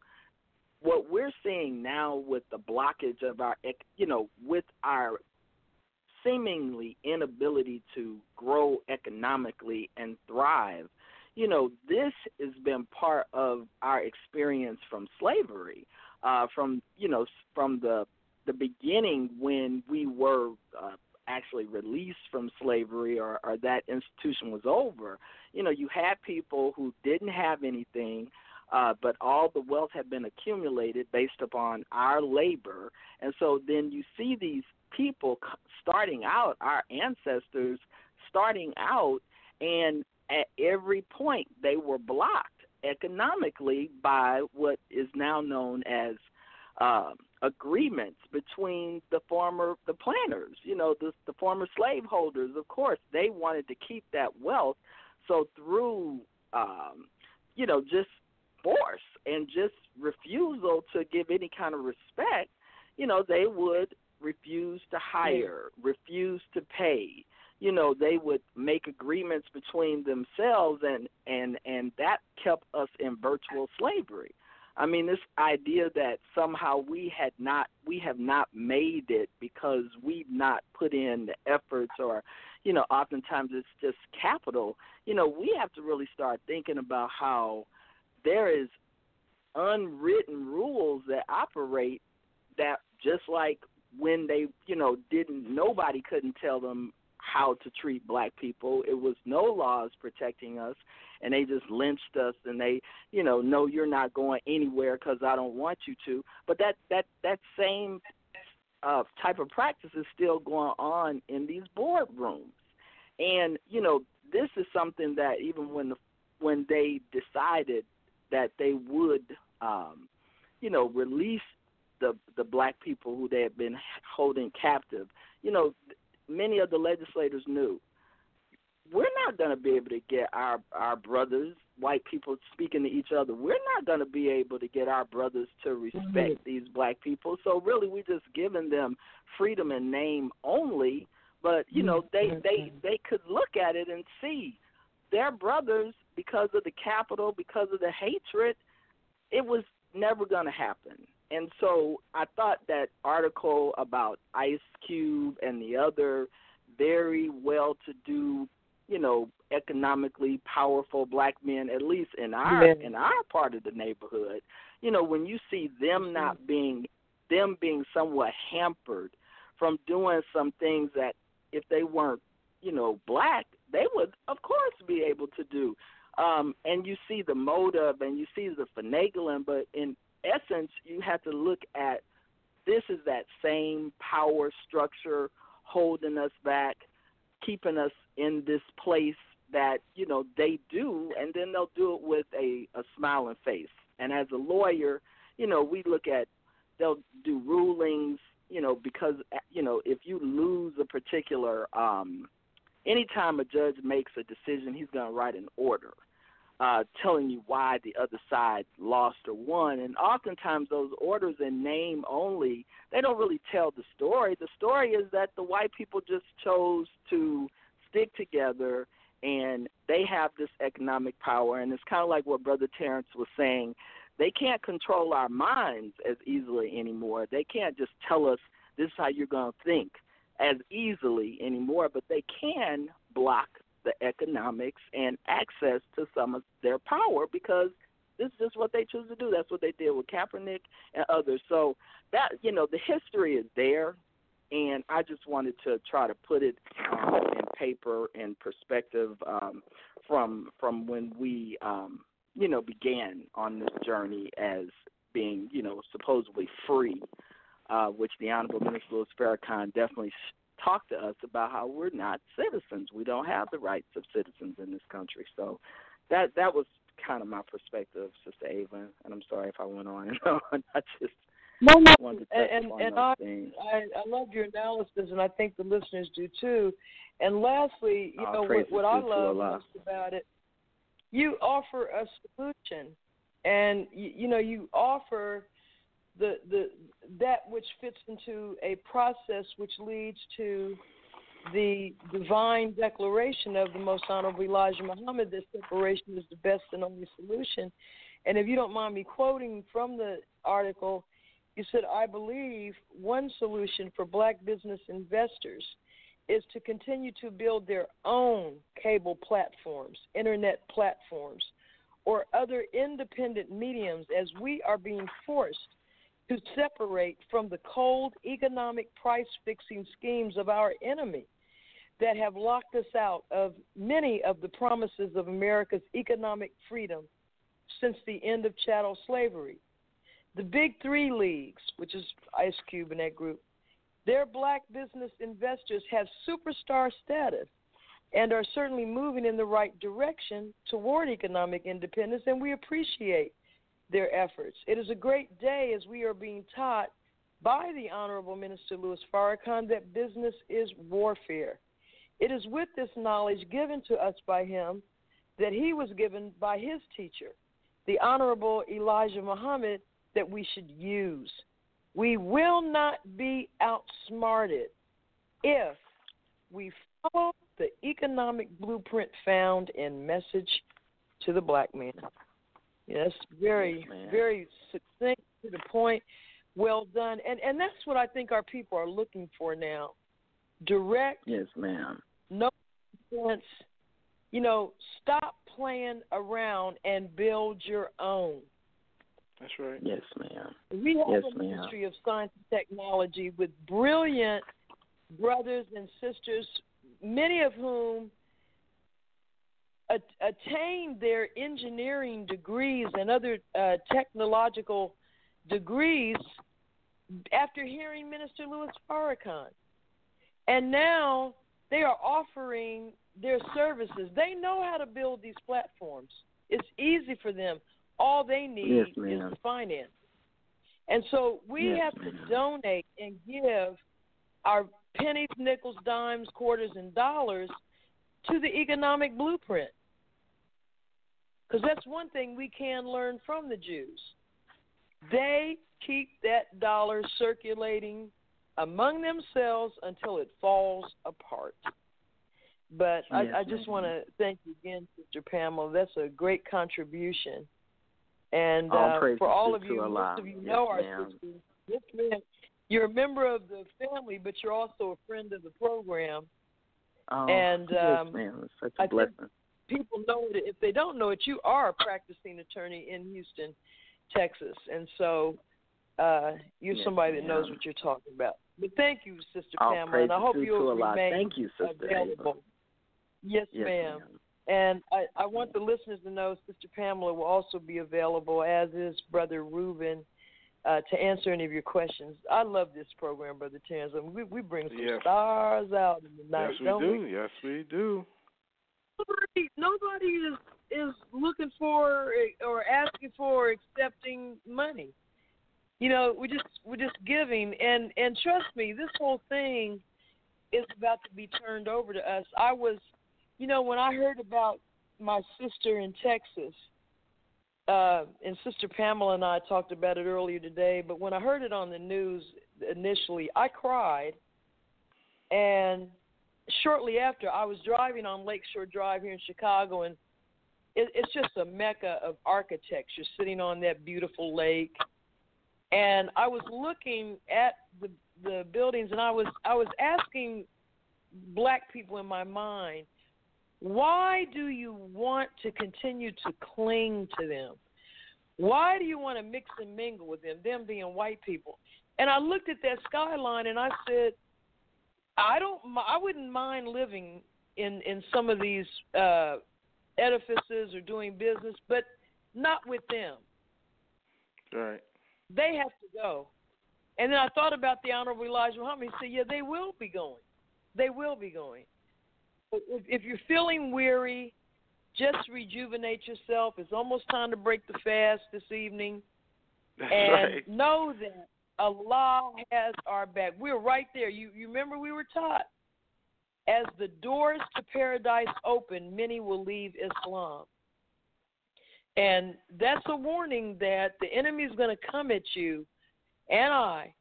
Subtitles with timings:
[0.82, 3.56] what we're seeing now with the blockage of our,
[3.98, 5.18] you know, with our
[6.24, 10.88] seemingly inability to grow economically and thrive,
[11.36, 15.86] you know, this has been part of our experience from slavery,
[16.22, 17.26] uh, from you know,
[17.56, 18.06] from the
[18.46, 20.50] the beginning when we were
[20.80, 20.92] uh,
[21.28, 25.18] actually released from slavery or, or that institution was over.
[25.54, 28.28] You know, you had people who didn't have anything.
[28.72, 32.92] Uh, but all the wealth had been accumulated based upon our labor.
[33.22, 34.64] And so then you see these
[34.96, 35.38] people
[35.82, 37.78] starting out, our ancestors
[38.30, 39.20] starting out,
[39.62, 42.50] and at every point they were blocked
[42.84, 46.16] economically by what is now known as
[46.84, 47.12] uh,
[47.42, 52.52] agreements between the former the planters, you know, the the former slaveholders.
[52.58, 54.76] Of course, they wanted to keep that wealth,
[55.28, 56.20] so through
[56.52, 57.08] um,
[57.56, 58.10] you know just
[58.62, 62.50] force and just refusal to give any kind of respect,
[62.98, 67.26] you know, they would refuse to hire, refuse to pay,
[67.60, 73.16] you know they would make agreements between themselves and and and that kept us in
[73.22, 74.36] virtual slavery
[74.78, 79.84] i mean this idea that somehow we had not we have not made it because
[80.02, 82.24] we've not put in the efforts or
[82.64, 84.78] you know oftentimes it's just capital.
[85.06, 87.66] You know we have to really start thinking about how
[88.24, 88.70] there is
[89.56, 92.02] unwritten rules that operate
[92.58, 93.60] that just like
[94.00, 96.94] when they you know didn't nobody couldn't tell them
[97.24, 98.84] how to treat black people.
[98.88, 100.76] It was no laws protecting us,
[101.22, 102.36] and they just lynched us.
[102.46, 106.24] And they, you know, no, you're not going anywhere because I don't want you to.
[106.48, 108.02] But that that that same
[108.84, 112.52] uh, type of practice is still going on in these boardrooms.
[113.20, 114.02] And you know,
[114.32, 115.96] this is something that even when the,
[116.40, 117.86] when they decided
[118.32, 119.24] that they would,
[119.62, 120.10] um,
[120.60, 121.42] you know, release
[122.02, 123.78] the the black people who they had been
[124.16, 125.08] holding captive,
[125.42, 125.74] you know,
[126.28, 127.80] many of the legislators knew.
[128.92, 132.90] We're not going to be able to get our our brothers white people speaking to
[132.90, 133.34] each other.
[133.34, 136.44] We're not going to be able to get our brothers to respect mm-hmm.
[136.46, 137.38] these black people.
[137.44, 138.96] So really we're just giving them
[139.38, 141.08] freedom in name only.
[141.42, 142.40] But you know they mm-hmm.
[142.44, 144.58] they they could look at it and see
[145.12, 148.56] their brothers because of the capital because of the hatred
[149.32, 149.64] it was
[149.94, 150.98] never going to happen
[151.34, 156.28] and so I thought that article about Ice Cube and the other
[156.78, 158.48] very well to do,
[158.88, 162.74] you know, economically powerful black men, at least in our yeah.
[162.86, 164.42] in our part of the neighborhood,
[164.82, 166.86] you know, when you see them not being
[167.30, 169.12] them being somewhat hampered
[169.58, 171.14] from doing some things that
[171.52, 172.22] if they weren't,
[172.62, 175.76] you know, black, they would of course be able to do.
[176.18, 181.02] Um, and you see the motive and you see the finagling, but in essence, you
[181.02, 182.02] have to look at
[182.66, 185.30] this is that same power structure
[185.64, 186.78] holding us back,
[187.46, 189.16] keeping us in this place
[189.52, 193.68] that you know they do, and then they'll do it with a, a smiling face.
[194.00, 195.02] And as a lawyer,
[195.38, 196.28] you know we look at
[196.80, 198.20] they'll do rulings,
[198.50, 199.16] you know, because
[199.52, 202.28] you know if you lose a particular, um,
[202.86, 205.94] anytime a judge makes a decision, he's going to write an order
[206.64, 209.82] uh, telling you why the other side lost or won.
[209.82, 214.38] And oftentimes those orders in name only, they don't really tell the story.
[214.40, 217.50] The story is that the white people just chose to
[217.90, 218.88] stick together
[219.24, 221.60] and they have this economic power.
[221.60, 223.76] And it's kind of like what Brother Terrence was saying.
[224.18, 227.28] They can't control our minds as easily anymore.
[227.30, 228.40] They can't just tell us
[228.78, 229.92] this is how you're going to think
[230.40, 233.50] as easily anymore, but they can block
[233.84, 237.70] the economics and access to some of their power because
[238.18, 239.32] this is just what they choose to do.
[239.32, 240.62] That's what they did with Kaepernick
[240.94, 241.42] and others.
[241.50, 241.76] So
[242.12, 243.96] that you know the history is there,
[244.52, 246.56] and I just wanted to try to put it
[246.92, 249.64] um, in paper and perspective um,
[250.08, 252.02] from from when we um,
[252.36, 254.66] you know began on this journey as
[255.14, 257.02] being you know supposedly free,
[257.70, 260.14] uh, which the Honorable Minister Louis Farrakhan definitely
[260.64, 262.90] talk to us about how we're not citizens.
[262.94, 265.26] We don't have the rights of citizens in this country.
[265.36, 265.60] So
[266.10, 266.66] that that was
[267.06, 268.88] kind of my perspective, Sister Ava.
[269.04, 270.64] And I'm sorry if I went on and on.
[270.76, 271.14] I just
[271.62, 271.94] no, no.
[272.00, 275.64] wanted to touch and, and I, I I love your analysis, and I think the
[275.64, 276.74] listeners do too.
[277.20, 280.26] And lastly, you oh, know what, what I love most about it,
[281.12, 282.88] you offer a solution,
[283.46, 285.46] and you, you know you offer
[286.20, 286.70] the the
[287.20, 290.78] that which fits into a process which leads to
[291.52, 296.84] the divine declaration of the most honorable Elijah Muhammad that separation is the best and
[296.84, 297.72] only solution.
[298.26, 301.06] And if you don't mind me quoting from the article,
[301.56, 305.66] you said, I believe one solution for black business investors
[306.30, 311.44] is to continue to build their own cable platforms, internet platforms,
[312.06, 315.58] or other independent mediums as we are being forced
[316.30, 321.26] to separate from the cold economic price fixing schemes of our enemy
[322.00, 327.04] that have locked us out of many of the promises of America's economic freedom
[327.80, 329.58] since the end of chattel slavery.
[330.36, 332.04] The big three leagues, which is
[332.38, 333.40] Ice Cube and that group,
[334.06, 337.48] their black business investors have superstar status
[338.14, 343.34] and are certainly moving in the right direction toward economic independence, and we appreciate
[343.92, 344.58] their efforts.
[344.68, 346.90] It is a great day as we are being taught
[347.42, 351.60] by the Honorable Minister Louis Farrakhan that business is warfare.
[352.20, 354.82] It is with this knowledge given to us by him
[355.40, 357.32] that he was given by his teacher,
[357.86, 359.82] the Honorable Elijah Muhammad,
[360.16, 361.32] that we should use.
[361.96, 364.68] We will not be outsmarted
[365.44, 365.76] if
[366.52, 366.72] we
[367.02, 370.50] follow the economic blueprint found in Message
[371.26, 371.94] to the Black Man.
[372.88, 373.12] Yes,
[373.42, 376.04] very, yes, very succinct to the point.
[376.56, 379.92] Well done, and and that's what I think our people are looking for now.
[380.66, 382.02] Direct, yes, ma'am.
[382.30, 382.50] No
[383.10, 383.42] sense.
[384.32, 388.40] You know, stop playing around and build your own.
[389.40, 389.80] That's right.
[389.82, 390.56] Yes, ma'am.
[390.72, 391.50] We have yes, a ma'am.
[391.50, 394.44] ministry of science and technology with brilliant
[395.20, 396.48] brothers and sisters,
[397.04, 398.10] many of whom
[399.90, 404.96] at- attained their engineering degrees and other uh, technological
[405.50, 406.16] degrees
[407.32, 409.48] after hearing Minister Louis Farrakhan.
[410.48, 411.36] And now
[411.70, 414.10] they are offering their services.
[414.16, 416.10] They know how to build these platforms.
[416.50, 417.60] It's easy for them.
[418.00, 419.90] All they need Yes, is the finance.
[420.88, 423.76] And so we Yes, have to donate and give
[424.46, 424.66] our
[424.96, 427.50] pennies, nickels, dimes, quarters, and dollars
[428.30, 429.70] to the economic blueprint.
[431.48, 434.00] Because that's one thing we can learn from the Jews.
[435.12, 438.08] They keep that dollar circulating
[438.58, 441.56] among themselves until it falls apart.
[442.76, 445.72] But Yes, I, I just want to thank you again, Sister Pamela.
[445.72, 447.48] That's a great contribution.
[448.32, 451.08] And All uh, for all of you, most of you Yes, know our ma'am.
[451.12, 451.42] sisters.
[451.68, 452.20] Yes, ma'am.
[452.70, 456.24] You're a member of the family, but you're also a friend of the program.
[457.12, 458.42] Oh, And, yes, um, ma'am.
[458.44, 459.30] It's such I a think- blessing.
[459.70, 460.44] People know it.
[460.46, 463.56] If they don't know it, you are a practicing attorney in Houston,
[464.16, 465.38] Texas, and so
[465.98, 468.34] uh, you're Yes, somebody that knows what you're talking about.
[468.60, 472.38] But thank you, Sister All Pamela, and I hope you'll remain Thank you, Sister available.
[473.24, 474.00] Yes, Yes, ma'am.
[474.00, 474.20] ma'am.
[474.48, 478.70] And I, I want the listeners to know Sister Pamela will also be available, as
[478.72, 480.00] is Brother Reuben,
[480.66, 482.16] uh, to answer any of your questions.
[482.32, 483.94] I love this program, Brother Terrence.
[483.96, 485.02] I mean, we, we bring some Yes.
[485.02, 487.06] stars out in the night, yes, we don't do.
[487.06, 488.06] Yes, we do.
[489.00, 490.38] Nobody, nobody is
[490.72, 492.14] is looking for
[492.46, 494.90] or asking for or accepting money.
[495.80, 499.80] You know, we just we're just giving, and and trust me, this whole thing
[500.52, 502.26] is about to be turned over to us.
[502.38, 502.78] I was,
[503.40, 504.60] you know, when I heard about
[505.00, 506.54] my sister in Texas,
[507.68, 511.44] uh, and Sister Pamela and I talked about it earlier today, but when I heard
[511.44, 512.24] it on the news
[512.70, 514.14] initially, I cried.
[515.32, 515.88] And
[516.62, 519.96] shortly after, I was driving on Lakeshore Drive here in Chicago, and
[520.76, 524.76] it, it's just a mecca of architecture sitting on that beautiful lake.
[525.72, 527.90] And I was looking at the
[528.24, 530.46] the buildings, and I was I was asking
[531.30, 532.86] black people in my mind,
[533.64, 537.54] why do you want to continue to cling to them?
[538.36, 541.60] Why do you want to mix and mingle with them, them being white people?
[541.98, 544.14] And I looked at that skyline and I said,
[545.18, 547.22] I don't, I wouldn't mind living
[547.56, 548.66] in in some of these
[549.00, 549.38] uh,
[549.98, 551.86] edifices or doing business, but
[552.36, 553.16] not with them.
[554.52, 554.82] Right.
[555.34, 556.28] They have to go.
[557.00, 558.90] And then I thought about the Honorable Elijah Muhammad.
[559.00, 560.20] He said, Yeah, they will be going.
[560.76, 561.64] They will be going.
[562.88, 564.34] If you're feeling weary,
[564.98, 566.56] just rejuvenate yourself.
[566.58, 569.02] It's almost time to break the fast this evening.
[569.80, 570.48] That's and right.
[570.48, 571.28] know that
[571.58, 573.34] Allah has our back.
[573.40, 574.10] We're right there.
[574.10, 575.46] You you remember we were taught
[576.48, 580.44] as the doors to paradise open, many will leave Islam.
[581.96, 585.66] And that's a warning that the enemy is going to come at you
[586.30, 586.94] and I,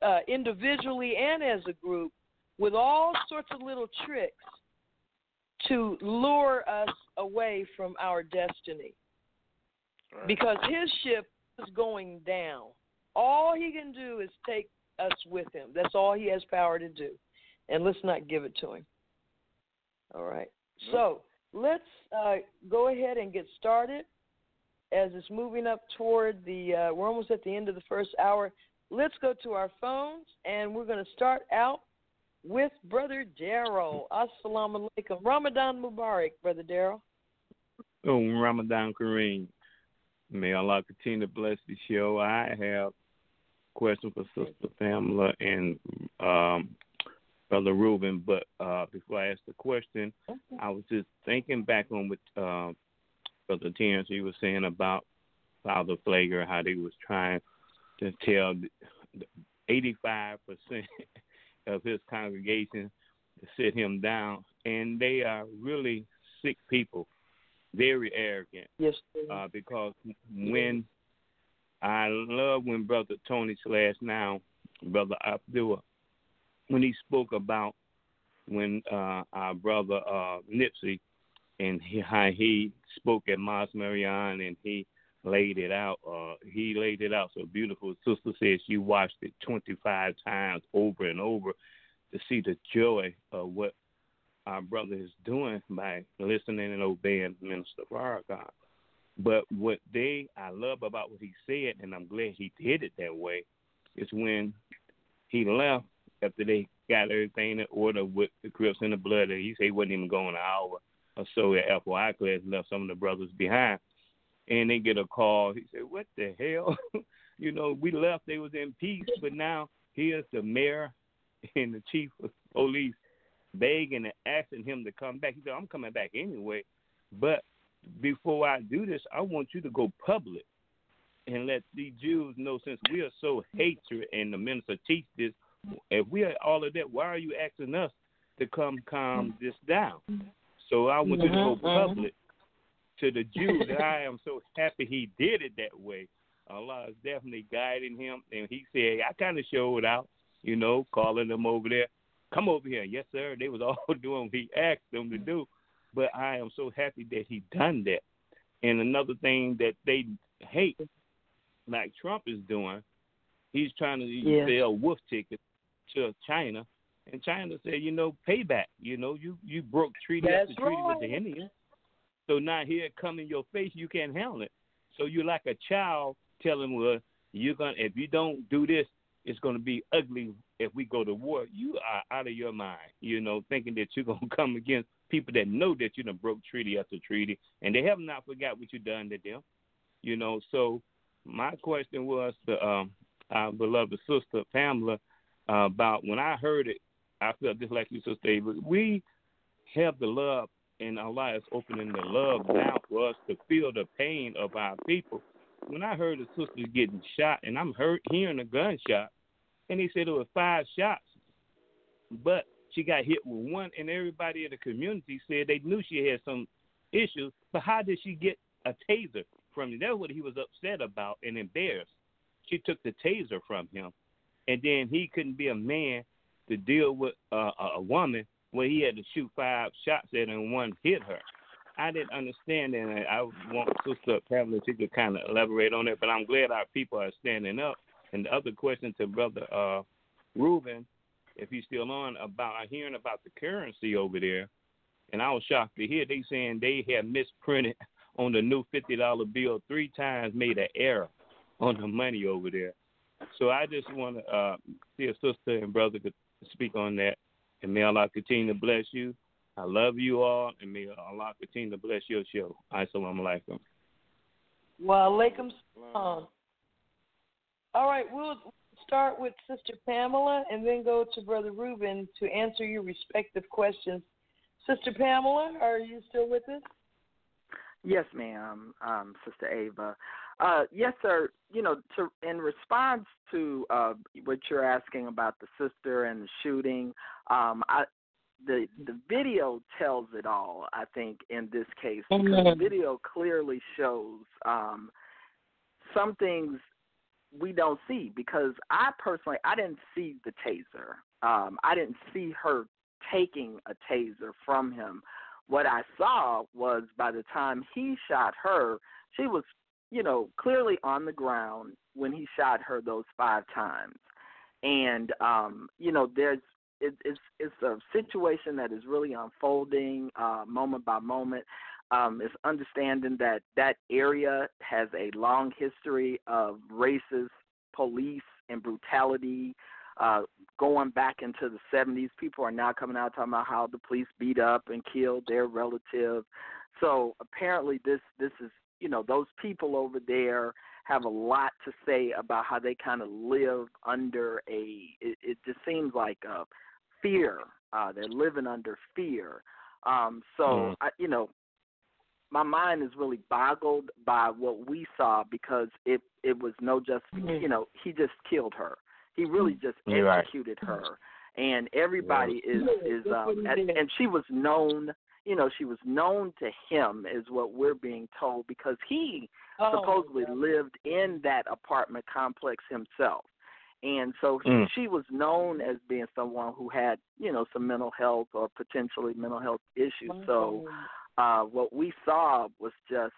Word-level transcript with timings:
uh, 0.00 0.18
individually 0.28 1.14
and 1.16 1.42
as 1.42 1.60
a 1.68 1.72
group, 1.84 2.12
with 2.60 2.74
all 2.74 3.12
sorts 3.28 3.48
of 3.52 3.60
little 3.62 3.88
tricks 4.06 4.34
to 5.68 5.98
lure 6.00 6.62
us 6.68 6.94
away 7.16 7.66
from 7.76 7.94
our 8.00 8.22
destiny 8.22 8.94
Right. 10.12 10.26
because 10.26 10.56
his 10.68 10.90
ship 11.04 11.26
is 11.60 11.68
going 11.74 12.18
down. 12.26 12.68
All 13.14 13.54
he 13.54 13.70
can 13.70 13.92
do 13.92 14.20
is 14.20 14.30
take 14.44 14.68
us 14.98 15.12
with 15.26 15.46
him. 15.54 15.68
That's 15.74 15.94
all 15.94 16.14
he 16.14 16.26
has 16.30 16.42
power 16.50 16.78
to 16.78 16.88
do. 16.88 17.10
and 17.68 17.84
let's 17.84 18.02
not 18.02 18.26
give 18.26 18.42
it 18.44 18.52
to 18.60 18.72
him. 18.74 18.84
All 20.14 20.24
right. 20.24 20.48
So 20.90 21.20
let's 21.52 21.84
uh, 22.16 22.36
go 22.68 22.88
ahead 22.88 23.16
and 23.16 23.32
get 23.32 23.46
started 23.56 24.04
as 24.92 25.12
it's 25.14 25.30
moving 25.30 25.68
up 25.68 25.82
toward 25.96 26.44
the, 26.44 26.74
uh, 26.74 26.92
we're 26.94 27.06
almost 27.06 27.30
at 27.30 27.44
the 27.44 27.54
end 27.54 27.68
of 27.68 27.76
the 27.76 27.82
first 27.88 28.10
hour. 28.18 28.50
Let's 28.90 29.14
go 29.22 29.34
to 29.44 29.52
our 29.52 29.70
phones 29.80 30.26
and 30.44 30.74
we're 30.74 30.84
going 30.84 31.04
to 31.04 31.10
start 31.14 31.42
out 31.52 31.82
with 32.44 32.72
Brother 32.84 33.24
Daryl. 33.40 34.04
Assalamu 34.12 34.88
alaikum. 34.98 35.18
Ramadan 35.22 35.82
Mubarak, 35.82 36.32
Brother 36.42 36.62
Daryl. 36.62 37.00
Oh, 38.06 38.26
Ramadan 38.40 38.92
Kareem. 38.98 39.46
May 40.30 40.52
Allah 40.52 40.82
continue 40.82 41.26
to 41.26 41.32
bless 41.32 41.58
the 41.66 41.76
show. 41.88 42.18
I 42.18 42.50
have 42.50 42.88
a 42.88 42.92
question 43.74 44.12
for 44.12 44.24
Sister 44.34 44.68
Pamela 44.78 45.32
and 45.40 45.78
um, 46.20 46.70
Brother 47.48 47.74
Reuben, 47.74 48.22
but 48.24 48.44
uh, 48.60 48.86
before 48.92 49.20
I 49.20 49.32
ask 49.32 49.40
the 49.46 49.54
question, 49.54 50.12
okay. 50.28 50.38
I 50.60 50.70
was 50.70 50.84
just 50.88 51.08
thinking 51.24 51.64
back 51.64 51.86
on 51.90 52.08
what 52.08 52.42
uh, 52.42 52.72
Brother 53.48 53.70
Terrence 53.76 54.06
he 54.08 54.20
was 54.20 54.34
saying 54.40 54.64
about 54.64 55.04
Father 55.64 55.94
Pfleger, 56.06 56.46
how 56.46 56.62
they 56.62 56.74
was 56.74 56.92
trying 57.04 57.40
to 57.98 58.12
tell 58.24 58.54
85% 59.68 60.38
of 61.66 61.82
his 61.82 62.00
congregation 62.08 62.90
to 63.40 63.46
sit 63.56 63.74
him 63.74 64.00
down, 64.00 64.44
and 64.64 64.98
they 64.98 65.22
are 65.22 65.44
really 65.60 66.04
sick 66.42 66.56
people, 66.68 67.06
very 67.74 68.12
arrogant. 68.14 68.68
Yes. 68.78 68.94
Uh, 69.30 69.48
because 69.52 69.94
when 70.34 70.84
I 71.82 72.08
love 72.10 72.64
when 72.64 72.84
Brother 72.84 73.14
Tony 73.26 73.56
Slash 73.64 73.94
now, 74.00 74.40
Brother 74.82 75.16
Abdullah, 75.26 75.82
when 76.68 76.82
he 76.82 76.94
spoke 77.06 77.32
about 77.32 77.74
when 78.46 78.82
uh, 78.90 79.22
our 79.32 79.54
brother 79.54 80.00
uh, 80.08 80.38
Nipsey 80.52 80.98
and 81.58 81.80
he, 81.82 82.00
how 82.00 82.30
he 82.30 82.72
spoke 82.96 83.28
at 83.28 83.38
Mosque 83.38 83.74
Maryam 83.74 84.40
and 84.40 84.56
he 84.62 84.86
laid 85.24 85.58
it 85.58 85.72
out. 85.72 85.98
Uh, 86.08 86.34
he 86.44 86.74
laid 86.74 87.02
it 87.02 87.12
out 87.12 87.30
so 87.36 87.44
beautiful. 87.52 87.94
Sister 88.04 88.30
said 88.38 88.58
she 88.66 88.76
watched 88.76 89.16
it 89.22 89.32
25 89.44 90.14
times 90.24 90.62
over 90.72 91.08
and 91.08 91.20
over 91.20 91.52
to 92.12 92.18
see 92.28 92.40
the 92.40 92.56
joy 92.74 93.14
of 93.32 93.48
what 93.48 93.74
our 94.46 94.62
brother 94.62 94.94
is 94.94 95.10
doing 95.24 95.62
by 95.68 96.04
listening 96.18 96.72
and 96.72 96.82
obeying 96.82 97.36
Minister 97.40 97.82
Farrakhan. 97.90 98.48
But 99.18 99.44
what 99.50 99.78
they 99.92 100.28
I 100.36 100.50
love 100.50 100.82
about 100.82 101.10
what 101.10 101.20
he 101.20 101.32
said, 101.46 101.82
and 101.82 101.94
I'm 101.94 102.06
glad 102.06 102.34
he 102.36 102.52
did 102.58 102.82
it 102.82 102.92
that 102.98 103.14
way, 103.14 103.44
is 103.96 104.08
when 104.12 104.54
he 105.28 105.44
left 105.44 105.84
after 106.22 106.44
they 106.44 106.66
got 106.88 107.10
everything 107.10 107.60
in 107.60 107.66
order 107.70 108.04
with 108.04 108.30
the 108.42 108.50
Crips 108.50 108.78
and 108.80 108.92
the 108.92 108.96
blood. 108.96 109.30
and 109.30 109.40
He 109.40 109.54
said 109.56 109.64
he 109.64 109.70
wasn't 109.70 109.92
even 109.92 110.08
going 110.08 110.28
an 110.28 110.36
hour 110.36 110.78
or 111.16 111.24
so 111.34 111.54
at 111.54 111.68
FOI 111.84 112.14
class, 112.14 112.40
left 112.46 112.68
some 112.70 112.82
of 112.82 112.88
the 112.88 112.94
brothers 112.94 113.30
behind 113.36 113.78
and 114.50 114.68
they 114.68 114.80
get 114.80 114.98
a 114.98 115.06
call. 115.06 115.54
He 115.54 115.62
said, 115.72 115.82
"What 115.88 116.06
the 116.16 116.34
hell? 116.38 116.76
you 117.38 117.52
know, 117.52 117.76
we 117.80 117.92
left. 117.92 118.26
They 118.26 118.38
was 118.38 118.52
in 118.54 118.74
peace, 118.78 119.06
but 119.22 119.32
now 119.32 119.68
here's 119.94 120.24
the 120.32 120.42
mayor 120.42 120.92
and 121.56 121.72
the 121.72 121.82
chief 121.90 122.10
of 122.22 122.30
police 122.52 122.94
begging 123.54 124.04
and 124.04 124.12
asking 124.26 124.64
him 124.64 124.84
to 124.84 124.92
come 124.92 125.18
back." 125.18 125.34
He 125.34 125.40
said, 125.42 125.54
"I'm 125.56 125.68
coming 125.68 125.92
back 125.92 126.10
anyway, 126.14 126.64
but 127.12 127.42
before 128.00 128.46
I 128.46 128.60
do 128.60 128.84
this, 128.84 129.02
I 129.14 129.20
want 129.22 129.48
you 129.54 129.60
to 129.62 129.70
go 129.70 129.90
public 130.04 130.44
and 131.26 131.46
let 131.46 131.62
the 131.74 131.94
Jews 132.00 132.34
know 132.36 132.58
since 132.64 132.78
we 132.92 133.00
are 133.00 133.10
so 133.20 133.42
hatred 133.54 134.06
and 134.12 134.32
the 134.32 134.38
minister 134.38 134.76
teach 134.86 135.06
this. 135.16 135.32
If 135.90 136.06
we 136.08 136.24
are 136.24 136.34
all 136.44 136.64
of 136.64 136.72
that, 136.72 136.90
why 136.90 137.06
are 137.06 137.18
you 137.18 137.34
asking 137.40 137.74
us 137.74 137.92
to 138.38 138.46
come 138.48 138.76
calm 138.86 139.34
this 139.40 139.54
down?" 139.68 140.00
So 140.68 140.88
I 140.88 141.00
want 141.00 141.22
you 141.22 141.28
to 141.28 141.34
go 141.34 141.56
mm-hmm. 141.56 141.88
public 141.88 142.14
to 143.00 143.10
the 143.10 143.24
Jews. 143.24 143.66
I 143.82 144.02
am 144.06 144.18
so 144.24 144.42
happy 144.56 144.86
he 144.86 145.10
did 145.18 145.42
it 145.42 145.52
that 145.56 145.78
way. 145.78 146.08
Allah 146.48 146.86
is 146.88 146.94
definitely 147.04 147.46
guiding 147.52 147.96
him. 147.96 148.22
And 148.32 148.48
he 148.50 148.64
said, 148.72 148.98
I 149.08 149.12
kind 149.14 149.38
of 149.38 149.44
showed 149.52 149.84
out, 149.84 150.08
you 150.42 150.56
know, 150.56 150.86
calling 150.92 151.28
them 151.28 151.46
over 151.46 151.68
there. 151.68 151.86
Come 152.34 152.48
over 152.48 152.68
here. 152.68 152.84
Yes, 152.84 153.04
sir. 153.12 153.36
They 153.38 153.48
was 153.48 153.60
all 153.62 153.94
doing 154.02 154.24
what 154.24 154.34
he 154.34 154.48
asked 154.56 154.80
them 154.92 155.10
to 155.10 155.18
mm. 155.18 155.26
do. 155.26 155.48
But 155.94 156.14
I 156.14 156.36
am 156.36 156.50
so 156.54 156.70
happy 156.76 157.06
that 157.10 157.26
he 157.28 157.42
done 157.56 157.84
that. 157.84 158.00
And 158.62 158.80
another 158.80 159.14
thing 159.20 159.56
that 159.58 159.72
they 159.86 160.06
hate, 160.40 160.78
like 161.66 161.92
Trump 162.00 162.24
is 162.26 162.38
doing, 162.48 162.82
he's 163.52 163.72
trying 163.76 164.00
to 164.00 164.06
yeah. 164.06 164.46
sell 164.46 164.76
wolf 164.76 164.98
tickets 165.08 165.42
to 165.94 166.14
China. 166.26 166.64
And 167.10 167.22
China 167.22 167.56
said, 167.64 167.82
you 167.82 167.90
know, 167.90 168.14
payback. 168.28 168.66
You 168.80 168.96
know, 168.96 169.14
you 169.14 169.36
you 169.44 169.62
broke 169.62 169.92
treaty 170.06 170.28
That's 170.30 170.50
after 170.50 170.62
treaty 170.62 170.76
right. 170.76 170.86
with 170.86 171.00
the 171.00 171.16
Indians. 171.16 171.50
So 172.30 172.38
now 172.38 172.62
here 172.64 172.84
it 172.84 172.94
come 172.94 173.18
in 173.18 173.26
your 173.26 173.42
face, 173.52 173.72
you 173.74 173.88
can't 173.88 174.16
handle 174.16 174.42
it. 174.42 174.52
So 174.96 175.06
you're 175.06 175.24
like 175.24 175.42
a 175.46 175.58
child 175.68 176.14
telling, 176.40 176.76
well, 176.76 176.98
you're 177.32 177.56
gonna 177.56 177.72
if 177.76 177.96
you 177.96 178.06
don't 178.06 178.48
do 178.48 178.68
this, 178.68 178.86
it's 179.24 179.40
gonna 179.40 179.58
be 179.58 179.82
ugly 179.92 180.32
if 180.60 180.72
we 180.72 180.84
go 180.84 181.02
to 181.02 181.12
war. 181.12 181.46
You 181.52 181.76
are 181.78 182.16
out 182.16 182.28
of 182.28 182.32
your 182.34 182.52
mind, 182.52 182.92
you 183.00 183.20
know, 183.20 183.42
thinking 183.48 183.74
that 183.74 183.88
you're 183.96 184.04
gonna 184.04 184.20
come 184.34 184.54
against 184.54 184.88
people 185.08 185.32
that 185.34 185.48
know 185.48 185.74
that 185.80 185.96
you 185.96 186.04
done 186.04 186.20
broke 186.22 186.38
treaty 186.48 186.78
after 186.78 186.98
treaty, 187.04 187.36
and 187.62 187.74
they 187.74 187.82
have 187.82 187.98
not 187.98 188.24
forgot 188.24 188.60
what 188.60 188.72
you 188.72 188.78
done 188.78 189.10
to 189.10 189.18
them, 189.24 189.40
you 190.02 190.16
know. 190.16 190.38
So 190.52 190.82
my 191.26 191.56
question 191.62 192.06
was 192.06 192.32
to 192.46 192.64
um, 192.64 192.92
our 193.30 193.50
beloved 193.50 193.98
sister 194.08 194.44
Pamela 194.52 195.00
uh, 195.48 195.64
about 195.64 196.06
when 196.06 196.20
I 196.20 196.36
heard 196.36 196.68
it, 196.68 196.78
I 197.20 197.32
felt 197.42 197.58
just 197.58 197.72
like 197.72 197.88
you, 197.90 198.00
Sister. 198.02 198.38
We 198.64 199.02
have 199.74 199.98
the 199.98 200.06
love 200.06 200.48
and 200.80 200.98
Allah 200.98 201.36
is 201.36 201.42
opening 201.52 201.92
the 201.92 202.02
love 202.02 202.46
now 202.48 202.76
for 202.88 203.10
us 203.10 203.14
to 203.28 203.36
feel 203.48 203.72
the 203.72 203.84
pain 203.96 204.34
of 204.38 204.56
our 204.56 204.74
people. 204.86 205.22
When 205.66 205.82
I 205.82 205.94
heard 205.94 206.18
the 206.18 206.26
sister 206.36 206.68
getting 206.74 207.02
shot, 207.18 207.38
and 207.42 207.58
I'm 207.58 207.74
heard, 207.74 208.00
hearing 208.10 208.40
a 208.40 208.44
gunshot, 208.44 209.10
and 209.68 209.78
he 209.78 209.90
said 209.92 210.08
it 210.08 210.12
was 210.12 210.26
five 210.34 210.64
shots, 210.76 211.04
but 212.24 212.44
she 212.74 212.82
got 212.82 213.04
hit 213.04 213.18
with 213.24 213.52
one, 213.52 213.70
and 213.78 213.90
everybody 213.90 214.44
in 214.46 214.50
the 214.50 214.56
community 214.56 215.20
said 215.28 215.46
they 215.46 215.60
knew 215.62 215.82
she 215.88 216.06
had 216.06 216.20
some 216.24 216.46
issues, 216.92 217.32
but 217.52 217.62
how 217.62 217.82
did 217.82 217.98
she 218.02 218.14
get 218.14 218.38
a 218.64 218.74
taser 218.88 219.24
from 219.54 219.72
him? 219.72 219.78
That's 219.80 219.94
what 219.94 220.10
he 220.10 220.20
was 220.20 220.34
upset 220.36 220.80
about 220.80 221.18
and 221.22 221.36
embarrassed. 221.36 221.92
She 222.48 222.58
took 222.64 222.82
the 222.82 222.94
taser 223.04 223.38
from 223.46 223.68
him, 223.72 223.92
and 224.48 224.60
then 224.62 224.88
he 224.90 225.10
couldn't 225.12 225.36
be 225.36 225.48
a 225.48 225.54
man 225.54 226.02
to 226.48 226.56
deal 226.56 226.92
with 226.92 227.14
uh, 227.30 227.50
a 227.76 227.80
woman 227.80 228.26
where 228.52 228.68
he 228.68 228.82
had 228.82 228.96
to 228.96 229.02
shoot 229.14 229.30
five 229.36 229.70
shots 229.84 230.08
at 230.12 230.28
and 230.28 230.52
one 230.52 230.72
hit 230.82 231.02
her. 231.04 231.18
I 231.78 231.90
didn't 231.90 232.12
understand 232.12 232.74
that. 232.74 233.04
I 233.10 233.22
want 233.52 233.70
Sister 233.86 234.18
Pamela 234.28 234.60
to 234.60 234.88
kind 234.88 235.16
of 235.16 235.22
elaborate 235.30 235.72
on 235.72 235.88
it, 235.88 235.98
but 235.98 236.10
I'm 236.10 236.26
glad 236.26 236.50
our 236.50 236.64
people 236.74 236.98
are 236.98 237.10
standing 237.20 237.58
up. 237.58 237.76
And 238.12 238.26
the 238.26 238.34
other 238.34 238.52
question 238.52 238.94
to 238.98 239.06
Brother 239.06 239.46
uh, 239.52 239.82
Reuben, 240.34 240.84
if 241.36 241.48
he's 241.48 241.64
still 241.64 241.90
on, 241.90 242.16
about 242.16 242.54
hearing 242.68 242.96
about 242.96 243.20
the 243.24 243.30
currency 243.38 243.96
over 243.96 244.20
there, 244.20 244.48
and 245.12 245.22
I 245.22 245.32
was 245.32 245.42
shocked 245.48 245.76
to 245.76 245.86
hear 245.86 246.04
they 246.06 246.22
saying 246.28 246.58
they 246.60 246.84
had 246.94 247.10
misprinted 247.10 247.76
on 248.18 248.32
the 248.32 248.42
new 248.42 248.64
fifty 248.70 248.96
dollar 248.96 249.24
bill 249.24 249.62
three 249.66 249.90
times, 249.96 250.34
made 250.34 250.58
an 250.58 250.68
error 250.74 251.08
on 251.60 251.80
the 251.80 251.86
money 251.86 252.26
over 252.26 252.50
there. 252.50 252.72
So 253.38 253.50
I 253.50 253.66
just 253.66 253.92
want 253.94 254.16
to 254.16 254.24
uh, 254.24 254.56
see 254.96 255.06
a 255.06 255.14
sister 255.14 255.58
and 255.62 255.72
brother 255.72 255.98
could 255.98 256.14
speak 256.52 256.74
on 256.74 256.96
that. 256.96 257.16
And 257.62 257.72
may 257.74 257.82
Allah 257.82 258.08
continue 258.12 258.52
to 258.52 258.58
bless 258.58 258.84
you. 258.92 259.14
I 259.56 259.64
love 259.64 259.98
you 259.98 260.22
all, 260.22 260.52
and 260.60 260.72
may 260.72 260.86
Allah 260.98 261.32
continue 261.38 261.70
to 261.70 261.76
bless 261.76 262.02
your 262.08 262.22
show. 262.34 262.56
Assalamu 262.72 263.20
alaikum. 263.20 263.58
Wa 264.80 265.08
alaikum 265.08 265.50
salam. 265.74 266.26
All 267.74 267.86
right, 267.86 268.06
we'll 268.10 268.36
start 268.86 269.20
with 269.20 269.34
Sister 269.48 269.74
Pamela 269.86 270.44
and 270.50 270.66
then 270.66 270.82
go 270.82 271.04
to 271.14 271.20
Brother 271.20 271.52
Reuben 271.52 272.08
to 272.18 272.26
answer 272.26 272.64
your 272.64 272.82
respective 272.82 273.48
questions. 273.50 274.02
Sister 274.66 274.92
Pamela, 274.96 275.52
are 275.60 275.78
you 275.78 276.00
still 276.08 276.28
with 276.28 276.48
us? 276.48 276.62
Yes, 277.84 278.04
ma'am, 278.14 278.74
um, 278.84 279.14
Sister 279.24 279.48
Ava. 279.48 279.96
Uh, 280.40 280.64
yes, 280.72 280.92
sir. 281.02 281.30
You 281.52 281.62
know, 281.62 281.76
to, 281.96 282.10
in 282.28 282.38
response 282.38 283.04
to 283.30 283.66
uh, 283.70 283.92
what 284.24 284.38
you're 284.50 284.64
asking 284.64 285.06
about 285.06 285.36
the 285.40 285.46
sister 285.58 286.04
and 286.04 286.22
the 286.22 286.28
shooting, 286.42 286.94
um, 287.30 287.62
I, 287.68 287.84
the 288.46 288.66
the 288.86 288.98
video 289.08 289.60
tells 289.78 290.06
it 290.14 290.26
all. 290.26 290.66
I 290.72 290.84
think 290.94 291.20
in 291.30 291.48
this 291.52 291.66
case, 291.80 292.02
because 292.10 292.44
the 292.44 292.56
video 292.56 293.00
clearly 293.12 293.60
shows 293.76 294.20
um, 294.44 294.90
some 295.94 296.14
things 296.16 296.58
we 297.38 297.52
don't 297.52 297.78
see. 297.86 298.12
Because 298.14 298.52
I 298.70 298.90
personally, 298.98 299.38
I 299.44 299.54
didn't 299.54 299.78
see 299.94 300.16
the 300.24 300.32
taser. 300.46 300.96
Um, 301.22 301.58
I 301.62 301.74
didn't 301.74 301.96
see 302.12 302.34
her 302.42 302.66
taking 303.12 303.58
a 303.66 303.74
taser 303.92 304.32
from 304.44 304.72
him. 304.72 305.02
What 305.48 305.66
I 305.66 305.82
saw 305.98 306.44
was 306.54 306.84
by 306.96 307.10
the 307.10 307.24
time 307.32 307.64
he 307.74 307.96
shot 308.08 308.34
her, 308.42 308.78
she 309.16 309.26
was 309.26 309.42
you 309.90 310.02
know, 310.02 310.28
clearly 310.36 310.78
on 310.82 311.04
the 311.04 311.12
ground 311.12 311.72
when 311.94 312.12
he 312.12 312.26
shot 312.38 312.60
her 312.62 312.80
those 312.80 313.04
five 313.16 313.44
times. 313.54 313.96
And 314.62 315.12
um, 315.20 315.68
you 315.78 315.90
know, 315.92 316.10
there's 316.14 316.38
it, 316.80 316.94
it's 317.04 317.20
it's 317.38 317.62
a 317.62 317.76
situation 317.92 318.56
that 318.56 318.72
is 318.72 318.82
really 318.86 319.12
unfolding 319.12 320.10
uh, 320.16 320.44
moment 320.46 320.84
by 320.84 320.98
moment. 320.98 321.44
Um, 321.90 322.20
it's 322.22 322.34
understanding 322.44 323.16
that 323.18 323.42
that 323.56 323.76
area 323.90 324.48
has 324.60 324.88
a 324.96 325.10
long 325.16 325.52
history 325.58 326.20
of 326.26 326.58
racist 326.72 327.28
police 327.74 328.22
and 328.48 328.62
brutality. 328.62 329.54
Uh, 329.98 330.22
going 330.58 330.90
back 330.90 331.16
into 331.20 331.50
the 331.50 331.58
70s, 331.76 332.08
people 332.18 332.44
are 332.44 332.52
now 332.52 332.72
coming 332.72 332.96
out 332.96 333.14
talking 333.14 333.32
about 333.32 333.46
how 333.46 333.66
the 333.66 333.78
police 333.78 334.06
beat 334.18 334.38
up 334.38 334.68
and 334.68 334.82
killed 334.90 335.24
their 335.26 335.46
relative. 335.46 336.24
So 336.80 337.14
apparently, 337.20 337.80
this 337.84 338.00
this 338.18 338.32
is 338.42 338.50
you 338.78 338.88
know 338.88 339.04
those 339.06 339.26
people 339.40 339.76
over 339.76 339.98
there 340.06 340.54
have 340.84 341.04
a 341.04 341.08
lot 341.08 341.52
to 341.64 341.72
say 341.86 342.12
about 342.18 342.44
how 342.44 342.58
they 342.58 342.74
kind 342.74 343.02
of 343.02 343.08
live 343.10 343.66
under 343.86 344.42
a. 344.48 344.96
It, 345.00 345.18
it 345.22 345.38
just 345.44 345.58
seems 345.66 345.92
like 345.94 346.18
a 346.26 346.44
fear. 347.02 347.38
Uh, 347.72 347.92
they're 347.92 348.08
living 348.08 348.46
under 348.46 348.78
fear. 348.96 349.42
Um, 349.84 350.22
so 350.36 350.42
mm. 350.42 350.74
I, 350.80 350.90
you 350.98 351.08
know, 351.08 351.30
my 352.30 352.42
mind 352.42 352.82
is 352.82 352.90
really 352.96 353.20
boggled 353.28 353.90
by 354.04 354.30
what 354.36 354.68
we 354.68 354.86
saw 354.96 355.24
because 355.30 355.68
it 355.86 356.00
it 356.22 356.40
was 356.40 356.52
no 356.60 356.80
just 356.80 357.04
mm. 357.14 357.40
you 357.40 357.48
know 357.48 357.66
he 357.82 357.92
just 357.92 358.12
killed 358.28 358.54
her. 358.56 358.78
He 359.16 359.24
really 359.24 359.54
just 359.54 359.76
executed 359.86 360.58
right. 360.62 360.80
her, 360.80 360.98
and 361.36 361.68
everybody 361.72 362.42
is 362.46 362.62
is 362.84 363.04
um 363.06 363.44
and, 363.46 363.70
and 363.70 363.90
she 363.98 364.06
was 364.06 364.24
known 364.30 364.92
you 365.24 365.36
know, 365.36 365.50
she 365.58 365.64
was 365.64 365.78
known 365.84 366.32
to 366.38 366.50
him, 366.68 367.06
is 367.12 367.24
what 367.28 367.52
we're 367.52 367.74
being 367.74 368.08
told, 368.18 368.46
because 368.46 368.76
he 368.88 369.28
oh, 369.58 369.80
supposedly 369.80 370.24
yeah. 370.26 370.34
lived 370.34 370.78
in 370.84 371.20
that 371.22 371.42
apartment 371.50 372.04
complex 372.12 372.64
himself. 372.70 373.24
And 373.82 374.12
so 374.20 374.40
mm. 374.46 374.66
she 374.74 374.88
was 374.88 375.04
known 375.10 375.60
as 375.60 375.76
being 375.88 376.06
someone 376.14 376.52
who 376.56 376.68
had, 376.68 376.98
you 377.18 377.32
know, 377.32 377.46
some 377.52 377.66
mental 377.66 377.90
health 377.96 378.28
or 378.34 378.48
potentially 378.56 379.14
mental 379.14 379.40
health 379.40 379.62
issues. 379.76 380.10
So 380.26 380.66
uh 381.18 381.42
what 381.42 381.72
we 381.72 381.92
saw 382.04 382.48
was 382.58 382.72
just 382.88 383.14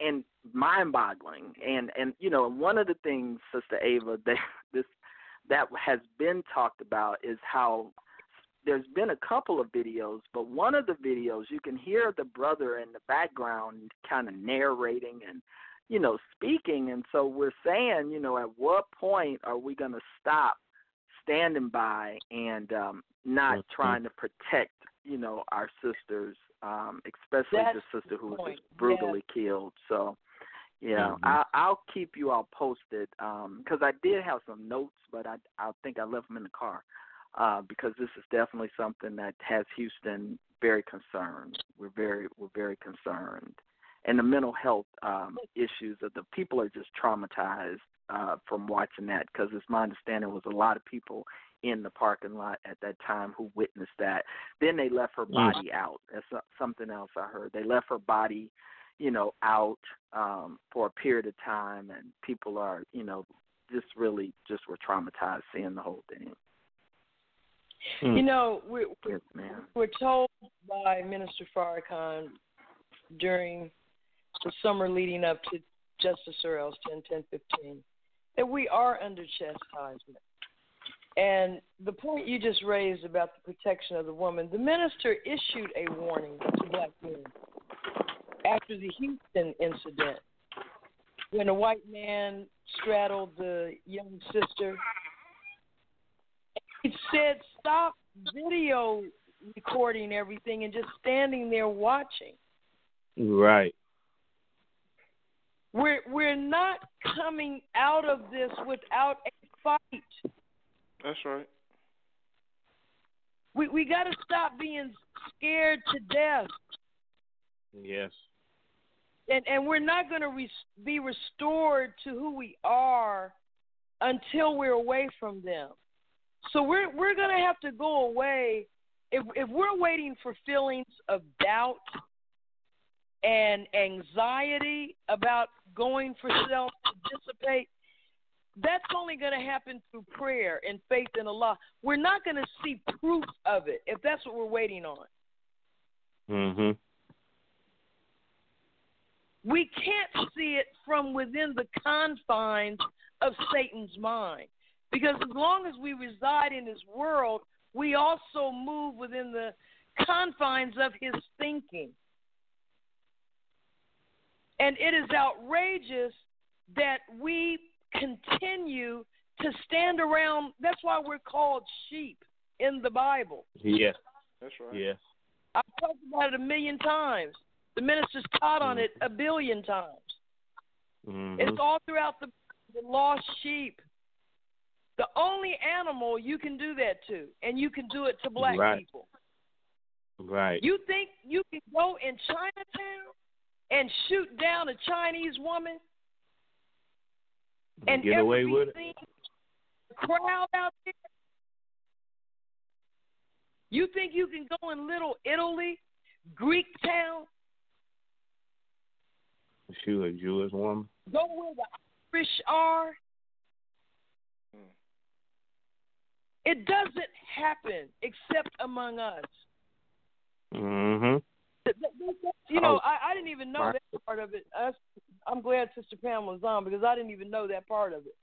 and 0.00 0.24
mind 0.52 0.92
boggling. 0.92 1.52
And 1.66 1.90
and 1.98 2.14
you 2.18 2.30
know, 2.30 2.48
one 2.48 2.78
of 2.78 2.86
the 2.86 2.96
things, 3.02 3.40
Sister 3.52 3.78
Ava, 3.84 4.18
that 4.26 4.36
this 4.72 4.84
that 5.48 5.66
has 5.78 6.00
been 6.18 6.42
talked 6.54 6.80
about 6.80 7.18
is 7.22 7.38
how 7.42 7.92
there's 8.64 8.86
been 8.94 9.10
a 9.10 9.16
couple 9.16 9.60
of 9.60 9.72
videos, 9.72 10.20
but 10.34 10.46
one 10.46 10.74
of 10.74 10.86
the 10.86 10.92
videos 10.92 11.44
you 11.48 11.60
can 11.60 11.76
hear 11.76 12.12
the 12.16 12.24
brother 12.24 12.78
in 12.78 12.92
the 12.92 13.00
background 13.08 13.90
kind 14.08 14.28
of 14.28 14.34
narrating 14.34 15.20
and 15.28 15.40
you 15.90 15.98
know 15.98 16.16
speaking 16.34 16.92
and 16.92 17.04
so 17.12 17.26
we're 17.26 17.52
saying, 17.66 18.10
you 18.10 18.20
know, 18.20 18.38
at 18.38 18.48
what 18.56 18.90
point 18.92 19.40
are 19.44 19.58
we 19.58 19.74
going 19.74 19.92
to 19.92 20.00
stop 20.20 20.56
standing 21.22 21.68
by 21.68 22.16
and 22.30 22.72
um 22.72 23.02
not 23.26 23.58
mm-hmm. 23.58 23.82
trying 23.82 24.02
to 24.04 24.10
protect, 24.10 24.72
you 25.04 25.18
know, 25.18 25.42
our 25.52 25.68
sisters 25.82 26.36
um 26.62 27.02
especially 27.04 27.58
That's 27.58 27.78
the 27.92 28.00
sister 28.00 28.16
who 28.16 28.30
was 28.30 28.56
brutally 28.78 29.24
yeah. 29.28 29.34
killed. 29.34 29.72
So 29.88 30.16
yeah, 30.80 31.10
mm-hmm. 31.10 31.24
I, 31.24 31.44
I'll 31.52 31.82
keep 31.92 32.12
you 32.16 32.30
all 32.30 32.48
posted 32.54 33.08
because 33.18 33.80
um, 33.82 33.82
I 33.82 33.92
did 34.02 34.22
have 34.22 34.40
some 34.46 34.66
notes, 34.66 34.94
but 35.12 35.26
I 35.26 35.36
I 35.58 35.72
think 35.82 35.98
I 35.98 36.04
left 36.04 36.28
them 36.28 36.36
in 36.36 36.44
the 36.44 36.50
car 36.50 36.84
uh, 37.36 37.62
because 37.62 37.92
this 37.98 38.08
is 38.16 38.24
definitely 38.30 38.70
something 38.76 39.16
that 39.16 39.34
has 39.40 39.66
Houston 39.76 40.38
very 40.62 40.84
concerned. 40.84 41.62
We're 41.78 41.90
very 41.94 42.28
we're 42.38 42.48
very 42.54 42.76
concerned, 42.76 43.54
and 44.04 44.18
the 44.18 44.22
mental 44.22 44.52
health 44.52 44.86
um, 45.02 45.36
issues 45.54 45.98
of 46.02 46.12
the 46.14 46.22
people 46.32 46.60
are 46.60 46.70
just 46.70 46.88
traumatized 47.02 47.78
uh, 48.08 48.36
from 48.48 48.66
watching 48.66 49.06
that 49.06 49.26
because 49.32 49.48
it's 49.52 49.64
my 49.68 49.82
understanding 49.82 50.32
was 50.32 50.42
a 50.46 50.56
lot 50.56 50.76
of 50.76 50.84
people 50.84 51.24
in 51.62 51.82
the 51.82 51.90
parking 51.90 52.34
lot 52.34 52.58
at 52.64 52.78
that 52.82 52.96
time 53.06 53.34
who 53.36 53.50
witnessed 53.54 53.90
that. 53.98 54.24
Then 54.60 54.76
they 54.76 54.88
left 54.88 55.14
her 55.16 55.26
mm. 55.26 55.34
body 55.34 55.72
out. 55.72 56.00
That's 56.12 56.42
something 56.58 56.90
else 56.90 57.10
I 57.16 57.26
heard. 57.26 57.50
They 57.52 57.62
left 57.64 57.86
her 57.90 57.98
body, 57.98 58.50
you 58.98 59.10
know, 59.10 59.34
out 59.42 59.78
um, 60.12 60.58
for 60.72 60.86
a 60.86 60.90
period 60.90 61.26
of 61.26 61.34
time, 61.44 61.90
and 61.90 62.08
people 62.22 62.58
are, 62.58 62.84
you 62.92 63.04
know, 63.04 63.26
just 63.70 63.86
really 63.96 64.32
just 64.48 64.62
were 64.68 64.78
traumatized 64.78 65.42
seeing 65.54 65.74
the 65.74 65.82
whole 65.82 66.02
thing. 66.08 66.32
Hmm. 68.00 68.16
You 68.16 68.22
know, 68.22 68.62
we're, 68.68 68.88
we're, 69.06 69.20
we're 69.74 69.88
told 69.98 70.28
by 70.68 71.02
Minister 71.02 71.46
Farrakhan 71.56 72.28
during 73.18 73.70
the 74.44 74.52
summer 74.62 74.88
leading 74.88 75.24
up 75.24 75.42
to 75.44 75.58
Justice 76.00 76.36
Or 76.44 76.58
Else 76.58 76.76
10, 76.88 77.02
10, 77.10 77.24
15 77.30 77.76
that 78.36 78.48
we 78.48 78.68
are 78.68 79.02
under 79.02 79.22
chastisement. 79.38 80.18
And 81.16 81.60
the 81.84 81.92
point 81.92 82.26
you 82.26 82.38
just 82.38 82.62
raised 82.64 83.04
about 83.04 83.30
the 83.34 83.52
protection 83.52 83.96
of 83.96 84.06
the 84.06 84.14
woman, 84.14 84.48
the 84.50 84.58
minister 84.58 85.16
issued 85.26 85.70
a 85.76 85.90
warning 86.00 86.38
to 86.38 86.70
black 86.70 86.90
men 87.02 87.22
after 88.46 88.76
the 88.76 88.90
Houston 88.98 89.54
incident 89.60 90.18
when 91.30 91.48
a 91.48 91.54
white 91.54 91.82
man 91.90 92.46
straddled 92.80 93.30
the 93.36 93.72
young 93.86 94.20
sister 94.32 94.76
he 96.82 96.92
said, 97.12 97.38
stop 97.58 97.94
video 98.34 99.02
recording 99.54 100.12
everything 100.12 100.64
and 100.64 100.72
just 100.72 100.86
standing 101.00 101.50
there 101.50 101.68
watching. 101.68 102.34
Right. 103.18 103.74
We're 105.72 106.00
we're 106.08 106.36
not 106.36 106.78
coming 107.16 107.60
out 107.74 108.08
of 108.08 108.22
this 108.32 108.50
without 108.66 109.18
a 109.26 109.30
fight. 109.62 110.02
That's 111.02 111.18
right. 111.24 111.48
We 113.54 113.68
we 113.68 113.84
got 113.84 114.04
to 114.04 114.12
stop 114.24 114.58
being 114.58 114.92
scared 115.36 115.80
to 115.92 116.00
death. 116.12 116.48
Yes. 117.72 118.10
And 119.28 119.46
and 119.46 119.66
we're 119.66 119.78
not 119.78 120.08
going 120.08 120.22
to 120.22 120.28
re- 120.28 120.50
be 120.84 120.98
restored 120.98 121.92
to 122.04 122.10
who 122.10 122.36
we 122.36 122.56
are 122.64 123.32
until 124.00 124.56
we're 124.56 124.72
away 124.72 125.08
from 125.18 125.40
them. 125.42 125.68
So 126.52 126.62
we're 126.62 126.90
we're 126.96 127.14
gonna 127.14 127.38
have 127.38 127.60
to 127.60 127.70
go 127.70 128.06
away 128.06 128.66
if 129.12 129.24
if 129.36 129.48
we're 129.48 129.78
waiting 129.78 130.16
for 130.22 130.34
feelings 130.46 130.86
of 131.08 131.22
doubt 131.40 131.76
and 133.22 133.66
anxiety 133.74 134.96
about 135.08 135.48
going 135.74 136.14
for 136.20 136.30
self 136.48 136.70
to 136.84 137.16
dissipate, 137.16 137.68
that's 138.62 138.84
only 138.94 139.16
going 139.16 139.38
to 139.38 139.44
happen 139.44 139.80
through 139.90 140.04
prayer 140.12 140.60
and 140.68 140.80
faith 140.88 141.08
in 141.18 141.26
Allah. 141.26 141.58
We're 141.82 141.96
not 141.96 142.24
going 142.24 142.36
to 142.36 142.46
see 142.62 142.80
proof 143.00 143.24
of 143.46 143.68
it 143.68 143.82
if 143.86 144.00
that's 144.02 144.24
what 144.26 144.34
we're 144.34 144.44
waiting 144.44 144.84
on. 144.84 145.06
Mhm. 146.28 146.76
We 149.44 149.66
can't 149.66 150.30
see 150.36 150.56
it 150.56 150.66
from 150.84 151.14
within 151.14 151.54
the 151.54 151.66
confines 151.82 152.78
of 153.22 153.34
Satan's 153.52 153.96
mind. 153.98 154.48
Because 154.92 155.16
as 155.22 155.30
long 155.30 155.66
as 155.66 155.76
we 155.76 155.92
reside 155.92 156.52
in 156.52 156.64
this 156.64 156.84
world, 156.86 157.42
we 157.72 157.94
also 157.94 158.50
move 158.50 158.96
within 158.96 159.32
the 159.32 159.54
confines 160.04 160.76
of 160.78 160.92
his 161.00 161.14
thinking. 161.38 161.94
And 164.60 164.76
it 164.78 164.94
is 164.94 165.08
outrageous 165.16 166.12
that 166.76 166.98
we 167.18 167.58
continue 167.94 169.04
to 169.40 169.50
stand 169.64 170.00
around. 170.00 170.52
That's 170.60 170.78
why 170.82 171.00
we're 171.04 171.18
called 171.18 171.62
sheep 171.88 172.22
in 172.60 172.80
the 172.82 172.90
Bible. 172.90 173.46
Yes. 173.62 173.94
That's 174.40 174.54
right. 174.60 174.78
Yes. 174.78 174.96
I've 175.54 175.62
talked 175.80 175.98
about 176.08 176.34
it 176.34 176.34
a 176.34 176.44
million 176.44 176.78
times. 176.78 177.32
The 177.74 177.82
ministers 177.82 178.24
taught 178.38 178.62
on 178.62 178.78
it 178.78 178.90
a 179.00 179.08
billion 179.08 179.62
times. 179.62 179.96
Mm-hmm. 181.08 181.40
It's 181.40 181.58
all 181.58 181.78
throughout 181.86 182.20
the, 182.20 182.26
the 182.74 182.86
lost 182.86 183.24
sheep. 183.42 183.80
The 184.98 185.06
only 185.16 185.58
animal 185.78 186.18
you 186.18 186.36
can 186.36 186.58
do 186.58 186.74
that 186.74 186.96
to, 187.08 187.24
and 187.42 187.58
you 187.58 187.70
can 187.70 187.88
do 187.90 188.04
it 188.04 188.18
to 188.22 188.30
black 188.30 188.58
right. 188.58 188.78
people. 188.78 189.08
Right. 190.18 190.62
You 190.62 190.78
think 190.86 191.08
you 191.26 191.42
can 191.50 191.62
go 191.74 191.96
in 192.06 192.16
Chinatown 192.26 193.14
and 193.70 193.90
shoot 194.08 194.28
down 194.38 194.68
a 194.68 194.74
Chinese 194.86 195.38
woman 195.38 195.78
and 197.86 198.02
get 198.02 198.18
away 198.18 198.44
with 198.44 198.68
it? 198.68 198.96
The 199.88 199.94
crowd 199.94 200.48
out 200.54 200.74
there. 200.84 200.94
You 203.70 203.86
think 203.94 204.12
you 204.14 204.26
can 204.26 204.46
go 204.60 204.70
in 204.70 204.86
Little 204.86 205.16
Italy, 205.24 205.78
Greek 206.34 206.66
town? 206.84 207.26
Shoot 209.84 210.02
a 210.02 210.10
Jewish 210.10 210.52
woman. 210.52 210.88
Go 211.12 211.26
where 211.28 211.54
the 211.54 211.64
Irish 212.12 212.28
are 212.48 212.96
It 216.44 216.64
doesn't 216.64 217.12
happen 217.32 217.88
except 218.02 218.50
among 218.60 218.98
us. 218.98 219.24
Mhm. 220.52 221.22
You 222.48 222.58
oh, 222.58 222.60
know, 222.60 222.80
I, 222.84 223.10
I 223.10 223.14
didn't 223.14 223.30
even 223.30 223.52
know 223.52 223.72
that 223.72 224.04
part 224.04 224.18
of 224.18 224.34
it. 224.34 224.46
I, 224.56 224.70
I'm 225.26 225.40
glad 225.40 225.68
Sister 225.74 225.96
Pam 225.96 226.26
was 226.26 226.40
on 226.42 226.64
because 226.64 226.82
I 226.84 226.94
didn't 226.94 227.10
even 227.10 227.30
know 227.30 227.46
that 227.46 227.66
part 227.68 227.92
of 227.92 228.00
it. 228.06 228.14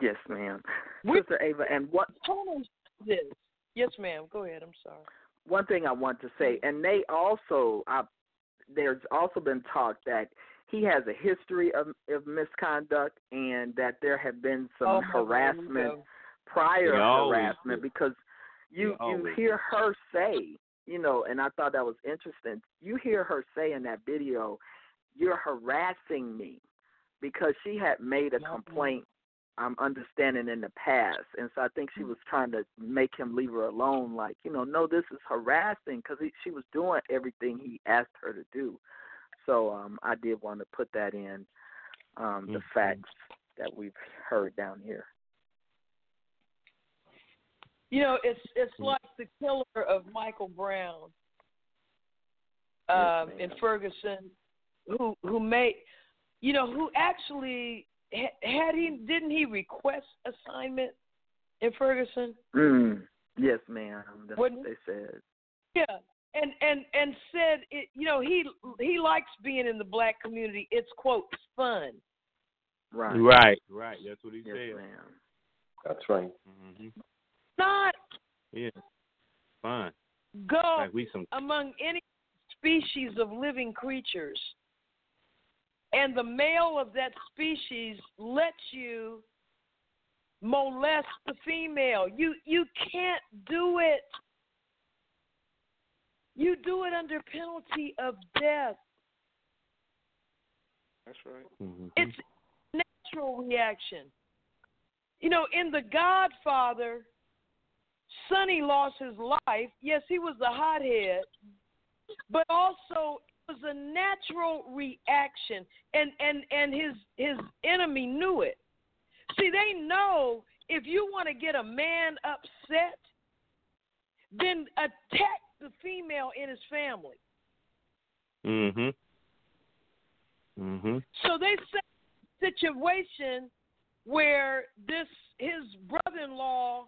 Yes, 0.00 0.16
ma'am. 0.28 0.62
We- 1.04 1.18
Sister 1.18 1.42
Ava, 1.42 1.64
and 1.70 1.88
what 1.90 2.08
this. 3.06 3.18
Yes, 3.74 3.90
ma'am. 3.98 4.24
Go 4.32 4.44
ahead. 4.44 4.62
I'm 4.62 4.72
sorry. 4.82 5.02
one 5.48 5.66
thing 5.66 5.86
I 5.86 5.92
want 5.92 6.20
to 6.20 6.30
say, 6.38 6.58
and 6.62 6.84
they 6.84 7.02
also, 7.08 7.82
I, 7.86 8.02
there's 8.74 9.00
also 9.10 9.40
been 9.40 9.62
talk 9.72 9.96
that 10.06 10.28
he 10.70 10.82
has 10.84 11.02
a 11.08 11.12
history 11.12 11.72
of, 11.74 11.88
of 12.08 12.26
misconduct 12.26 13.18
and 13.32 13.74
that 13.76 13.96
there 14.02 14.18
have 14.18 14.40
been 14.42 14.68
some 14.78 14.88
Oh, 14.88 15.00
harassment, 15.00 16.00
prior 16.46 16.92
They 16.92 16.98
harassment, 16.98 17.82
because 17.82 18.12
you 18.70 18.96
They 19.00 19.06
you 19.06 19.32
hear 19.36 19.60
her 19.70 19.94
say, 20.12 20.56
you 20.90 20.98
know, 20.98 21.24
and 21.30 21.40
I 21.40 21.48
thought 21.50 21.72
that 21.72 21.86
was 21.86 21.94
interesting. 22.04 22.60
You 22.82 22.96
hear 22.96 23.22
her 23.22 23.44
say 23.54 23.72
in 23.72 23.82
that 23.84 24.00
video, 24.04 24.58
"You're 25.14 25.36
harassing 25.36 26.36
me," 26.36 26.60
because 27.20 27.54
she 27.62 27.76
had 27.76 28.00
made 28.00 28.34
a 28.34 28.40
complaint. 28.40 29.06
I'm 29.56 29.76
understanding 29.78 30.48
in 30.48 30.60
the 30.60 30.70
past, 30.70 31.26
and 31.38 31.48
so 31.54 31.60
I 31.62 31.68
think 31.68 31.90
she 31.92 32.02
was 32.02 32.16
trying 32.28 32.50
to 32.52 32.64
make 32.78 33.14
him 33.14 33.36
leave 33.36 33.52
her 33.52 33.66
alone. 33.66 34.16
Like, 34.16 34.36
you 34.42 34.50
know, 34.50 34.64
no, 34.64 34.86
this 34.86 35.04
is 35.12 35.18
harassing 35.28 35.98
because 35.98 36.18
she 36.42 36.50
was 36.50 36.64
doing 36.72 37.00
everything 37.10 37.58
he 37.58 37.80
asked 37.86 38.16
her 38.22 38.32
to 38.32 38.44
do. 38.52 38.80
So 39.46 39.70
um, 39.72 39.98
I 40.02 40.14
did 40.16 40.40
want 40.42 40.60
to 40.60 40.66
put 40.72 40.90
that 40.92 41.14
in 41.14 41.46
um, 42.16 42.46
the 42.52 42.58
Mhm. 42.58 42.62
facts 42.74 43.10
that 43.58 43.74
we've 43.76 43.96
heard 44.28 44.56
down 44.56 44.80
here. 44.80 45.06
You 47.90 48.02
know, 48.02 48.18
it's 48.22 48.40
it's 48.56 48.72
Mm. 48.78 48.84
like 48.86 49.16
the 49.18 49.26
killer 49.40 49.84
of 49.88 50.04
Michael 50.12 50.48
Brown 50.48 51.10
Yes, 52.88 52.98
um, 53.28 53.30
in. 53.38 53.50
Ferguson, 53.60 54.30
who 54.86 55.16
who 55.22 55.40
made, 55.40 55.76
you 56.40 56.52
know, 56.52 56.70
who 56.70 56.90
actually 56.94 57.86
had 58.12 58.74
he 58.74 59.00
didn't 59.06 59.30
he 59.30 59.44
request 59.44 60.06
assignment 60.24 60.92
in 61.60 61.72
Ferguson? 61.72 62.34
Mm. 62.54 63.06
Yes, 63.36 63.60
ma'am. 63.68 64.02
That's 64.26 64.38
what 64.38 64.52
Wouldn't- 64.52 64.64
they 64.64 64.76
said. 64.86 65.20
Yeah, 65.74 65.98
and 66.34 66.52
and 66.60 66.84
and 66.94 67.16
said 67.32 67.64
it. 67.70 67.88
You 67.94 68.04
know, 68.06 68.20
he 68.20 68.44
he 68.80 68.98
likes 68.98 69.30
being 69.42 69.66
in 69.66 69.78
the 69.78 69.84
black 69.84 70.20
community. 70.20 70.66
It's 70.70 70.90
quote 70.96 71.32
fun. 71.56 71.92
Right. 72.92 73.16
Right, 73.16 73.62
right. 73.68 73.98
That's 74.04 74.22
what 74.24 74.34
he 74.34 74.40
Yes, 74.40 74.56
said. 74.56 74.76
ma'am. 74.76 75.20
That's 75.84 76.08
right. 76.08 76.30
hmm 76.44 76.88
Not 77.60 77.94
Yeah, 78.52 78.70
fine. 79.60 79.92
go 80.46 80.62
Like 80.78 80.94
we 80.94 81.08
some. 81.12 81.26
among 81.32 81.72
any 81.86 82.00
species 82.56 83.10
of 83.20 83.30
living 83.30 83.74
creatures, 83.74 84.40
and 85.92 86.16
the 86.16 86.24
male 86.24 86.78
of 86.80 86.94
that 86.94 87.12
species 87.32 87.98
lets 88.18 88.56
you 88.70 89.22
molest 90.40 91.06
the 91.26 91.34
female. 91.44 92.08
You 92.08 92.34
you 92.46 92.64
can't 92.90 93.22
do 93.46 93.78
it. 93.80 94.08
You 96.34 96.56
do 96.64 96.84
it 96.84 96.94
under 96.94 97.20
penalty 97.30 97.94
of 97.98 98.14
death. 98.40 98.76
That's 101.06 101.18
right. 101.26 101.46
hmm 101.58 101.88
It's 101.96 102.16
natural 102.72 103.36
reaction. 103.36 104.06
You 105.20 105.28
know, 105.28 105.46
in 105.52 105.70
The 105.70 105.82
Godfather, 105.82 107.04
Sonny 108.28 108.60
lost 108.62 108.96
his 108.98 109.16
life. 109.18 109.70
Yes, 109.82 110.02
he 110.08 110.18
was 110.18 110.36
the 110.38 110.48
hothead, 110.48 111.22
but 112.30 112.44
also 112.48 113.20
it 113.48 113.52
was 113.52 113.58
a 113.64 113.74
natural 113.74 114.64
reaction, 114.70 115.66
and 115.94 116.12
and 116.20 116.44
and 116.50 116.72
his 116.72 116.94
his 117.16 117.36
enemy 117.64 118.06
knew 118.06 118.42
it. 118.42 118.58
See, 119.38 119.50
they 119.50 119.78
know 119.78 120.44
if 120.68 120.86
you 120.86 121.08
want 121.12 121.28
to 121.28 121.34
get 121.34 121.54
a 121.54 121.62
man 121.62 122.16
upset, 122.24 122.98
then 124.32 124.66
attack 124.76 125.40
the 125.60 125.70
female 125.82 126.30
in 126.40 126.48
his 126.48 126.58
family. 126.70 127.16
hmm 128.44 128.90
hmm 130.56 130.98
So 131.24 131.38
they 131.38 131.56
set 131.72 131.82
a 131.82 132.46
situation 132.46 133.50
where 134.04 134.64
this 134.86 135.06
his 135.38 135.64
brother-in-law 135.88 136.86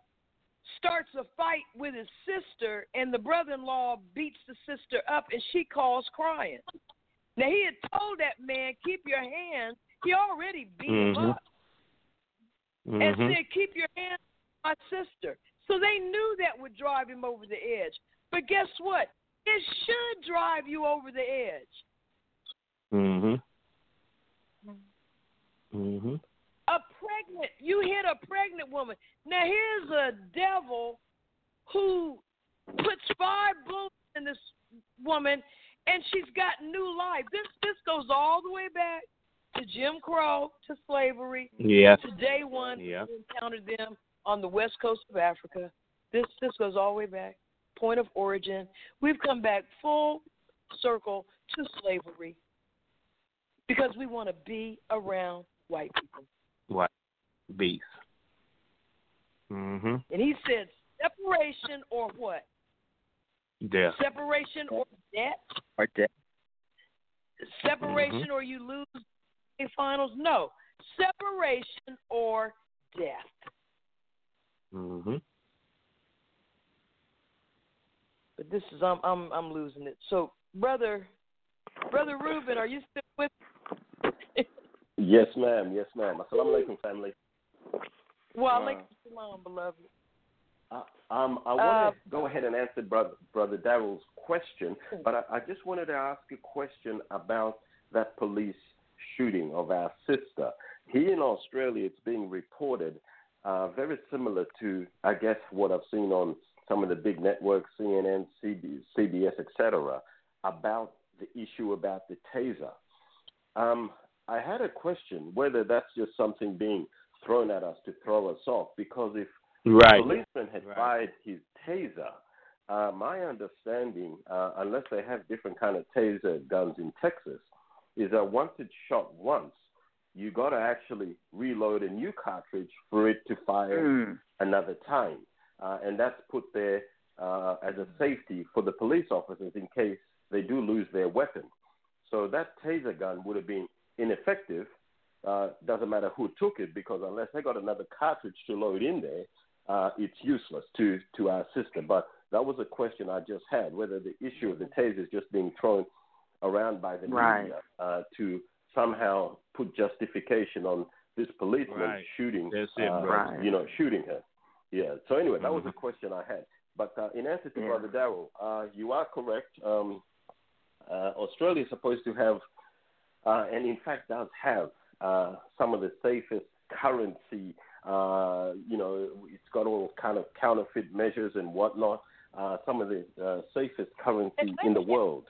starts 0.77 1.11
a 1.18 1.25
fight 1.37 1.64
with 1.77 1.95
his 1.95 2.09
sister, 2.25 2.87
and 2.95 3.12
the 3.12 3.18
brother-in-law 3.18 3.99
beats 4.14 4.39
the 4.47 4.55
sister 4.66 5.03
up, 5.09 5.27
and 5.33 5.43
she 5.53 5.64
calls 5.64 6.09
crying. 6.14 6.59
Now 7.37 7.47
he 7.47 7.64
had 7.64 7.91
told 7.99 8.18
that 8.18 8.41
man, 8.41 8.75
"Keep 8.85 9.07
your 9.07 9.23
hands." 9.23 9.79
He 10.05 10.12
already 10.12 10.64
beat 10.79 10.89
him 10.89 11.14
Mhm. 11.14 11.31
up 11.31 11.43
and 12.87 13.16
hmm 13.16 13.29
said, 13.29 13.51
"Keep 13.51 13.77
your 13.77 13.89
hands 13.97 14.20
on 14.64 14.75
my 14.75 14.89
sister." 14.91 15.39
So 15.66 15.79
they 15.79 15.99
knew 15.99 16.37
that 16.39 16.59
would 16.59 16.75
drive 16.77 17.09
him 17.09 17.25
over 17.25 17.47
the 17.47 17.57
edge. 17.57 17.99
But 18.31 18.47
guess 18.47 18.68
what? 18.81 19.12
It 19.47 19.62
should 19.85 20.25
drive 20.25 20.68
you 20.68 20.87
over 20.87 21.11
the 21.11 21.23
edge. 21.23 21.85
hmm 22.91 23.37
hmm 25.73 26.14
a 26.14 26.32
pregnant 27.13 27.51
you 27.61 27.81
hit 27.83 28.05
a 28.05 28.27
pregnant 28.27 28.71
woman 28.71 28.97
now 29.27 29.43
here's 29.45 29.91
a 29.91 30.13
devil 30.35 30.99
who 31.73 32.19
puts 32.79 33.03
five 33.19 33.55
bullets 33.67 33.95
in 34.17 34.25
this 34.25 34.39
woman 35.05 35.43
and 35.87 36.03
she's 36.13 36.31
got 36.37 36.53
new 36.65 36.97
life 36.97 37.25
this 37.33 37.47
this 37.63 37.77
goes 37.87 38.07
all 38.11 38.41
the 38.43 38.51
way 38.53 38.69
back 38.75 39.03
to 39.57 39.65
jim 39.67 39.95
crow 40.03 40.51
to 40.67 40.75
slavery 40.87 41.51
Yeah. 41.59 41.97
to 41.97 42.11
day 42.13 42.41
one 42.45 42.81
Yeah. 42.81 43.05
we 43.09 43.17
encountered 43.17 43.67
them 43.67 43.97
on 44.25 44.41
the 44.41 44.49
west 44.49 44.75
coast 44.81 45.01
of 45.11 45.17
africa 45.17 45.71
this 46.13 46.25
this 46.41 46.53
goes 46.59 46.77
all 46.77 46.93
the 46.93 46.99
way 46.99 47.07
back 47.07 47.37
point 47.79 47.99
of 47.99 48.07
origin 48.15 48.67
we've 49.01 49.19
come 49.25 49.43
back 49.43 49.65
full 49.81 50.23
circle 50.81 51.27
to 51.57 51.65
slavery 51.83 52.35
because 53.69 53.91
we 53.99 54.07
want 54.07 54.29
to 54.29 54.35
be 54.47 54.79
around 54.91 55.45
white 55.69 55.91
people 56.01 56.25
What? 56.69 56.91
Beef. 57.57 57.82
hmm 59.50 59.96
And 60.11 60.20
he 60.20 60.34
said, 60.46 60.68
separation 61.00 61.82
or 61.90 62.11
what? 62.16 62.44
Death. 63.70 63.94
Separation 64.03 64.68
or 64.70 64.84
death? 65.14 65.34
Or 65.78 65.86
death. 65.96 66.11
Separation 67.66 68.30
or 68.32 68.42
you 68.42 68.66
lose 68.66 69.05
the 69.59 69.68
finals? 69.76 70.12
No. 70.16 70.50
Separation 70.96 71.98
or 72.09 72.55
death. 72.96 73.53
Mm-hmm. 74.74 75.16
But 78.36 78.50
this 78.50 78.62
is 78.74 78.82
I'm 78.82 78.98
I'm 79.05 79.30
I'm 79.32 79.53
losing 79.53 79.86
it. 79.86 79.96
So 80.09 80.32
brother 80.55 81.07
brother 81.90 82.16
Ruben, 82.18 82.59
are 82.59 82.66
you 82.66 82.80
still 82.90 83.03
with 83.18 83.30
me? 84.36 84.44
Yes, 84.96 85.26
ma'am. 85.36 85.72
Yes, 85.74 85.86
ma'am. 85.94 86.20
Assalamu 86.20 86.55
alaikum, 86.55 86.80
family. 86.80 87.12
Well, 88.35 88.64
like 88.64 88.85
shalom, 89.03 89.43
beloved. 89.43 89.77
Uh, 90.70 90.83
um, 91.11 91.41
I 91.45 91.53
want 91.55 91.61
Uh, 91.61 91.91
to 91.91 91.97
go 92.11 92.27
ahead 92.27 92.45
and 92.45 92.57
answer 92.57 92.83
brother 92.83 93.12
brother 93.33 93.57
Darrell's 93.59 94.03
question, 94.16 94.77
but 95.05 95.14
I, 95.14 95.37
I 95.37 95.41
just 95.41 95.66
wanted 95.66 95.87
to 95.87 95.95
ask 95.95 96.23
a 96.33 96.37
question 96.37 97.01
about 97.11 97.59
that 97.93 98.16
police 98.16 98.57
shooting 99.16 99.53
of 99.55 99.70
our 99.70 99.93
sister. 100.07 100.51
Here 100.87 101.12
in 101.12 101.20
Australia, 101.20 101.87
it's 101.87 102.01
being 102.05 102.31
reported 102.31 102.99
uh, 103.45 103.68
very 103.68 103.99
similar 104.11 104.47
to, 104.61 104.87
I 105.05 105.14
guess, 105.14 105.37
what 105.51 105.73
I've 105.73 105.81
seen 105.91 106.12
on 106.12 106.37
some 106.68 106.83
of 106.83 106.89
the 106.89 106.95
big 106.95 107.20
networks, 107.20 107.70
CNN, 107.79 108.27
CB, 108.43 108.81
CBS, 108.97 109.39
etc., 109.39 110.01
about 110.45 110.93
the 111.18 111.29
issue 111.41 111.73
about 111.73 112.09
the 112.09 112.16
taser. 112.35 112.70
Um, 113.57 113.91
I 114.29 114.41
had 114.41 114.61
a 114.61 114.68
question 114.68 115.33
whether 115.35 115.64
that's 115.64 115.93
just 115.97 116.16
something 116.16 116.57
being 116.57 116.87
thrown 117.25 117.51
at 117.51 117.62
us 117.62 117.77
to 117.85 117.93
throw 118.05 118.29
us 118.29 118.41
off, 118.47 118.68
because 118.77 119.16
if 119.16 119.29
Right. 119.64 119.99
the 119.99 120.03
policeman 120.03 120.49
had 120.49 120.64
Right. 120.66 120.77
fired 120.77 121.12
his 121.23 121.41
taser. 121.64 122.12
Uh, 122.68 122.91
my 122.93 123.25
understanding, 123.25 124.16
uh, 124.29 124.53
unless 124.57 124.85
they 124.91 125.03
have 125.03 125.27
different 125.29 125.59
kind 125.59 125.77
of 125.77 125.85
taser 125.95 126.47
guns 126.49 126.79
in 126.79 126.93
Texas, 127.01 127.41
is 127.97 128.11
that 128.11 128.25
once 128.25 128.53
it's 128.59 128.73
shot 128.89 129.12
once, 129.14 129.55
you 130.14 130.31
got 130.31 130.51
to 130.51 130.59
actually 130.59 131.16
reload 131.33 131.83
a 131.83 131.89
new 131.89 132.12
cartridge 132.12 132.73
for 132.91 133.09
it 133.09 133.25
to 133.27 133.37
fire 133.37 133.85
Mm. 133.85 134.20
another 134.41 134.75
time, 134.75 135.27
uh, 135.61 135.79
and 135.83 135.99
that's 135.99 136.20
put 136.29 136.53
there 136.53 136.83
uh, 137.18 137.57
as 137.62 137.77
a 137.79 137.87
safety 137.99 138.43
for 138.55 138.62
the 138.62 138.73
police 138.73 139.11
officers 139.11 139.55
in 139.55 139.68
case 139.68 139.99
they 140.31 140.43
do 140.43 140.61
lose 140.61 140.91
their 140.93 141.09
weapon. 141.09 141.45
So 142.11 142.27
that 142.29 142.59
taser 142.61 142.99
gun 142.99 143.23
would 143.25 143.37
have 143.37 143.47
been 143.47 143.68
ineffective. 143.99 144.66
Uh, 145.27 145.51
doesn't 145.66 145.89
matter 145.89 146.11
who 146.16 146.29
took 146.39 146.55
it 146.59 146.75
because 146.75 147.01
unless 147.05 147.29
they 147.33 147.41
got 147.43 147.57
another 147.57 147.87
cartridge 147.97 148.35
to 148.47 148.55
load 148.59 148.83
in 148.83 149.01
there, 149.01 149.25
uh, 149.68 149.91
it's 149.97 150.16
useless 150.23 150.64
to 150.77 150.99
to 151.16 151.31
our 151.31 151.47
system. 151.55 151.87
But 151.87 152.09
that 152.33 152.45
was 152.45 152.57
a 152.59 152.64
question 152.64 153.09
I 153.09 153.20
just 153.20 153.45
had 153.51 153.73
whether 153.73 154.01
the 154.01 154.14
issue 154.20 154.51
of 154.51 154.59
the 154.59 154.64
taser 154.77 154.99
is 155.05 155.09
just 155.12 155.31
being 155.31 155.53
thrown 155.61 155.87
around 156.43 156.81
by 156.83 156.97
the 156.97 157.07
Right. 157.07 157.43
media 157.45 157.61
uh, 157.79 158.03
to 158.16 158.41
somehow 158.75 159.37
put 159.55 159.77
justification 159.77 160.66
on 160.66 160.87
this 161.14 161.29
policeman 161.39 161.79
Right. 161.79 162.05
shooting, 162.16 162.51
That's 162.51 162.73
it, 162.77 162.89
uh, 162.89 163.01
brother. 163.03 163.41
you 163.45 163.51
know, 163.53 163.64
shooting 163.77 164.03
her. 164.05 164.23
Yeah. 164.73 164.95
So 165.09 165.16
anyway, 165.16 165.39
that 165.41 165.53
was 165.53 165.64
a 165.66 165.73
question 165.73 166.12
I 166.12 166.25
had. 166.27 166.47
But 166.77 166.97
uh, 166.99 167.11
in 167.14 167.27
answer 167.29 167.51
to 167.51 167.61
Yeah. 167.61 167.68
Brother 167.68 167.89
Darrell, 167.89 168.33
uh, 168.41 168.66
you 168.75 168.91
are 168.93 169.05
correct. 169.05 169.51
Um, 169.62 170.03
uh, 170.91 171.12
Australia 171.16 171.62
is 171.62 171.68
supposed 171.68 172.03
to 172.05 172.14
have, 172.14 172.41
uh, 173.25 173.47
and 173.53 173.66
in 173.66 173.77
fact 173.85 174.09
does 174.09 174.27
have, 174.43 174.70
uh, 175.03 175.36
some 175.59 175.74
of 175.74 175.80
the 175.80 175.92
safest 176.03 176.46
currency. 176.70 177.55
Uh, 177.84 178.53
you 178.68 178.76
know, 178.78 179.09
it's 179.26 179.42
got 179.53 179.66
all 179.66 179.92
kind 180.00 180.16
of 180.16 180.24
counterfeit 180.40 180.94
measures 180.94 181.32
and 181.34 181.53
whatnot. 181.53 182.03
Uh, 182.36 182.57
some 182.64 182.80
of 182.80 182.88
the 182.88 183.05
uh, 183.22 183.42
safest 183.53 183.90
currency 184.03 184.55
in 184.64 184.72
the 184.72 184.80
world. 184.80 185.24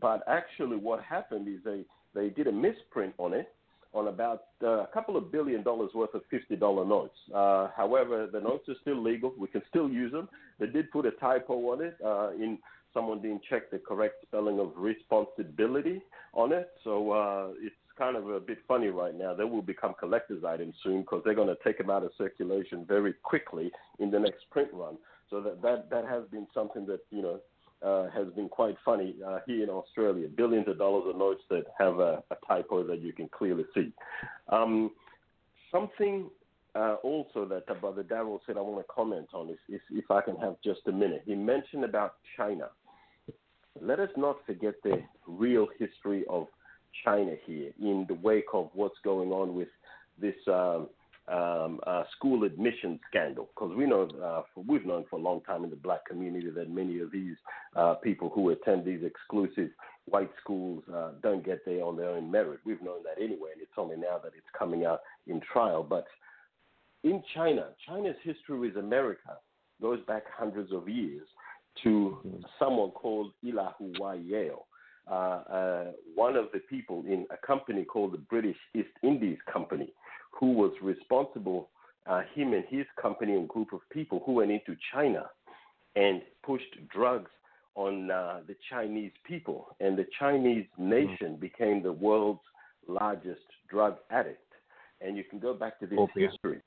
But 0.00 0.22
actually, 0.26 0.76
what 0.76 1.02
happened 1.02 1.46
is 1.48 1.56
they 1.64 1.84
they 2.14 2.30
did 2.30 2.46
a 2.46 2.52
misprint 2.52 3.14
on 3.18 3.34
it 3.34 3.52
on 3.94 4.08
about 4.08 4.44
uh, 4.62 4.84
a 4.84 4.86
couple 4.86 5.16
of 5.16 5.30
billion 5.30 5.62
dollars 5.62 5.90
worth 5.94 6.14
of 6.14 6.22
fifty 6.30 6.56
dollar 6.56 6.86
notes. 6.86 7.16
Uh, 7.34 7.68
however, 7.76 8.26
the 8.32 8.40
notes 8.40 8.68
are 8.68 8.74
still 8.80 9.02
legal. 9.02 9.34
We 9.38 9.48
can 9.48 9.62
still 9.68 9.90
use 9.90 10.12
them. 10.12 10.28
They 10.58 10.66
did 10.66 10.90
put 10.90 11.04
a 11.04 11.10
typo 11.12 11.54
on 11.72 11.82
it. 11.82 11.96
Uh, 12.02 12.30
in 12.30 12.58
someone 12.94 13.20
didn't 13.20 13.42
check 13.48 13.70
the 13.70 13.78
correct 13.78 14.24
spelling 14.26 14.58
of 14.58 14.72
responsibility 14.76 16.02
on 16.34 16.52
it, 16.52 16.70
so 16.84 17.10
uh, 17.10 17.48
it's 17.60 17.74
kind 17.96 18.16
of 18.16 18.28
a 18.28 18.40
bit 18.40 18.58
funny 18.66 18.88
right 18.88 19.14
now. 19.14 19.34
They 19.34 19.44
will 19.44 19.62
become 19.62 19.94
collector's 19.98 20.44
items 20.44 20.74
soon 20.82 21.02
because 21.02 21.22
they're 21.24 21.34
going 21.34 21.48
to 21.48 21.58
take 21.64 21.78
them 21.78 21.90
out 21.90 22.04
of 22.04 22.10
circulation 22.18 22.84
very 22.86 23.14
quickly 23.22 23.70
in 23.98 24.10
the 24.10 24.18
next 24.18 24.48
print 24.50 24.68
run. 24.72 24.96
So 25.30 25.40
that 25.40 25.62
that 25.62 25.90
that 25.90 26.04
has 26.06 26.24
been 26.30 26.46
something 26.52 26.86
that 26.86 27.00
you 27.10 27.22
know 27.22 27.40
uh, 27.82 28.10
has 28.10 28.32
been 28.34 28.48
quite 28.48 28.76
funny 28.84 29.16
uh, 29.26 29.38
here 29.46 29.62
in 29.62 29.70
Australia. 29.70 30.28
Billions 30.28 30.68
of 30.68 30.78
dollars 30.78 31.04
of 31.08 31.16
notes 31.16 31.42
that 31.50 31.64
have 31.78 31.98
a, 31.98 32.22
a 32.30 32.36
typo 32.46 32.84
that 32.86 33.00
you 33.00 33.12
can 33.12 33.28
clearly 33.28 33.64
see. 33.74 33.92
Um, 34.48 34.90
something 35.70 36.30
uh, 36.74 36.96
also 37.02 37.44
that 37.46 37.80
Brother 37.80 38.02
Darrell 38.02 38.40
said 38.46 38.56
I 38.56 38.60
want 38.60 38.86
to 38.86 38.92
comment 38.92 39.28
on 39.34 39.50
is, 39.50 39.58
is 39.68 39.80
if 39.90 40.10
I 40.10 40.20
can 40.20 40.36
have 40.36 40.56
just 40.64 40.80
a 40.86 40.92
minute. 40.92 41.22
He 41.26 41.34
mentioned 41.34 41.84
about 41.84 42.14
China. 42.36 42.68
Let 43.80 44.00
us 44.00 44.10
not 44.16 44.36
forget 44.46 44.74
the 44.82 45.02
real 45.26 45.66
history 45.78 46.24
of 46.28 46.46
China 47.04 47.32
here 47.46 47.70
in 47.80 48.06
the 48.08 48.14
wake 48.14 48.46
of 48.52 48.70
what's 48.74 48.98
going 49.04 49.30
on 49.30 49.54
with 49.54 49.68
this 50.20 50.34
um, 50.48 50.88
um, 51.28 51.80
uh, 51.86 52.04
school 52.16 52.44
admission 52.44 52.98
scandal. 53.08 53.48
Because 53.54 53.74
we 53.76 53.86
know, 53.86 54.08
uh, 54.22 54.42
for, 54.54 54.64
we've 54.66 54.84
known 54.84 55.04
for 55.08 55.18
a 55.18 55.22
long 55.22 55.40
time 55.42 55.64
in 55.64 55.70
the 55.70 55.76
black 55.76 56.04
community 56.06 56.50
that 56.50 56.70
many 56.70 57.00
of 57.00 57.12
these 57.12 57.36
uh, 57.76 57.94
people 57.94 58.30
who 58.34 58.50
attend 58.50 58.84
these 58.84 59.02
exclusive 59.04 59.70
white 60.06 60.30
schools 60.40 60.82
uh, 60.94 61.10
don't 61.22 61.44
get 61.44 61.64
there 61.64 61.84
on 61.84 61.96
their 61.96 62.10
own 62.10 62.30
merit. 62.30 62.60
We've 62.64 62.82
known 62.82 63.02
that 63.04 63.22
anyway, 63.22 63.50
and 63.52 63.62
it's 63.62 63.72
only 63.76 63.96
now 63.96 64.18
that 64.22 64.32
it's 64.36 64.46
coming 64.58 64.84
out 64.84 65.00
in 65.26 65.40
trial. 65.52 65.82
But 65.82 66.06
in 67.04 67.22
China, 67.34 67.68
China's 67.86 68.16
history 68.22 68.58
with 68.58 68.76
America 68.76 69.38
goes 69.80 70.00
back 70.06 70.24
hundreds 70.30 70.72
of 70.72 70.88
years 70.88 71.26
to 71.82 72.18
someone 72.58 72.90
called 72.90 73.32
Elihu 73.44 73.92
uh, 74.04 74.12
one 75.06 76.36
of 76.36 76.46
the 76.52 76.60
people 76.70 77.04
in 77.06 77.26
a 77.30 77.46
company 77.46 77.84
called 77.84 78.12
the 78.12 78.18
British 78.18 78.56
East 78.74 78.88
Indies 79.02 79.38
Company, 79.52 79.92
who 80.38 80.52
was 80.52 80.72
responsible, 80.82 81.68
uh, 82.06 82.22
him 82.34 82.52
and 82.52 82.64
his 82.68 82.86
company 83.00 83.34
and 83.34 83.48
group 83.48 83.72
of 83.72 83.80
people 83.90 84.22
who 84.24 84.32
went 84.32 84.50
into 84.50 84.76
China 84.92 85.26
and 85.96 86.22
pushed 86.44 86.76
drugs 86.88 87.30
on 87.74 88.10
uh, 88.10 88.40
the 88.46 88.56
Chinese 88.70 89.12
people. 89.24 89.76
And 89.80 89.96
the 89.96 90.06
Chinese 90.18 90.66
nation 90.78 91.36
became 91.36 91.82
the 91.82 91.92
world's 91.92 92.40
largest 92.88 93.42
drug 93.68 93.96
addict. 94.10 94.38
And 95.00 95.16
you 95.16 95.24
can 95.24 95.38
go 95.38 95.54
back 95.54 95.80
to 95.80 95.86
this 95.86 95.98
Opium. 95.98 96.30
history. 96.30 96.60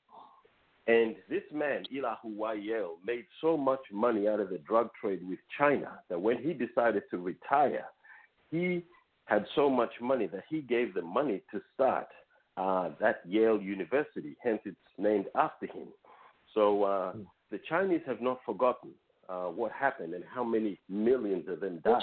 And 0.88 1.16
this 1.28 1.42
man, 1.52 1.84
Elihu 1.90 2.60
Yale, 2.60 2.96
made 3.04 3.24
so 3.40 3.56
much 3.56 3.80
money 3.92 4.28
out 4.28 4.38
of 4.38 4.50
the 4.50 4.58
drug 4.58 4.90
trade 5.00 5.20
with 5.26 5.40
China 5.58 5.98
that 6.08 6.20
when 6.20 6.38
he 6.38 6.52
decided 6.52 7.02
to 7.10 7.18
retire, 7.18 7.86
he 8.50 8.84
had 9.26 9.44
so 9.54 9.68
much 9.68 9.90
money 10.00 10.26
that 10.28 10.44
he 10.48 10.60
gave 10.60 10.94
the 10.94 11.02
money 11.02 11.42
to 11.52 11.60
start 11.74 12.06
uh, 12.56 12.90
that 13.00 13.20
Yale 13.26 13.60
University. 13.60 14.36
Hence, 14.42 14.60
it's 14.64 14.76
named 14.98 15.26
after 15.34 15.66
him. 15.66 15.88
So 16.54 16.84
uh, 16.84 17.12
the 17.50 17.60
Chinese 17.68 18.00
have 18.06 18.20
not 18.20 18.40
forgotten 18.46 18.90
uh, 19.28 19.46
what 19.46 19.72
happened 19.72 20.14
and 20.14 20.24
how 20.32 20.44
many 20.44 20.78
millions 20.88 21.48
of 21.48 21.60
them 21.60 21.80
died. 21.84 22.02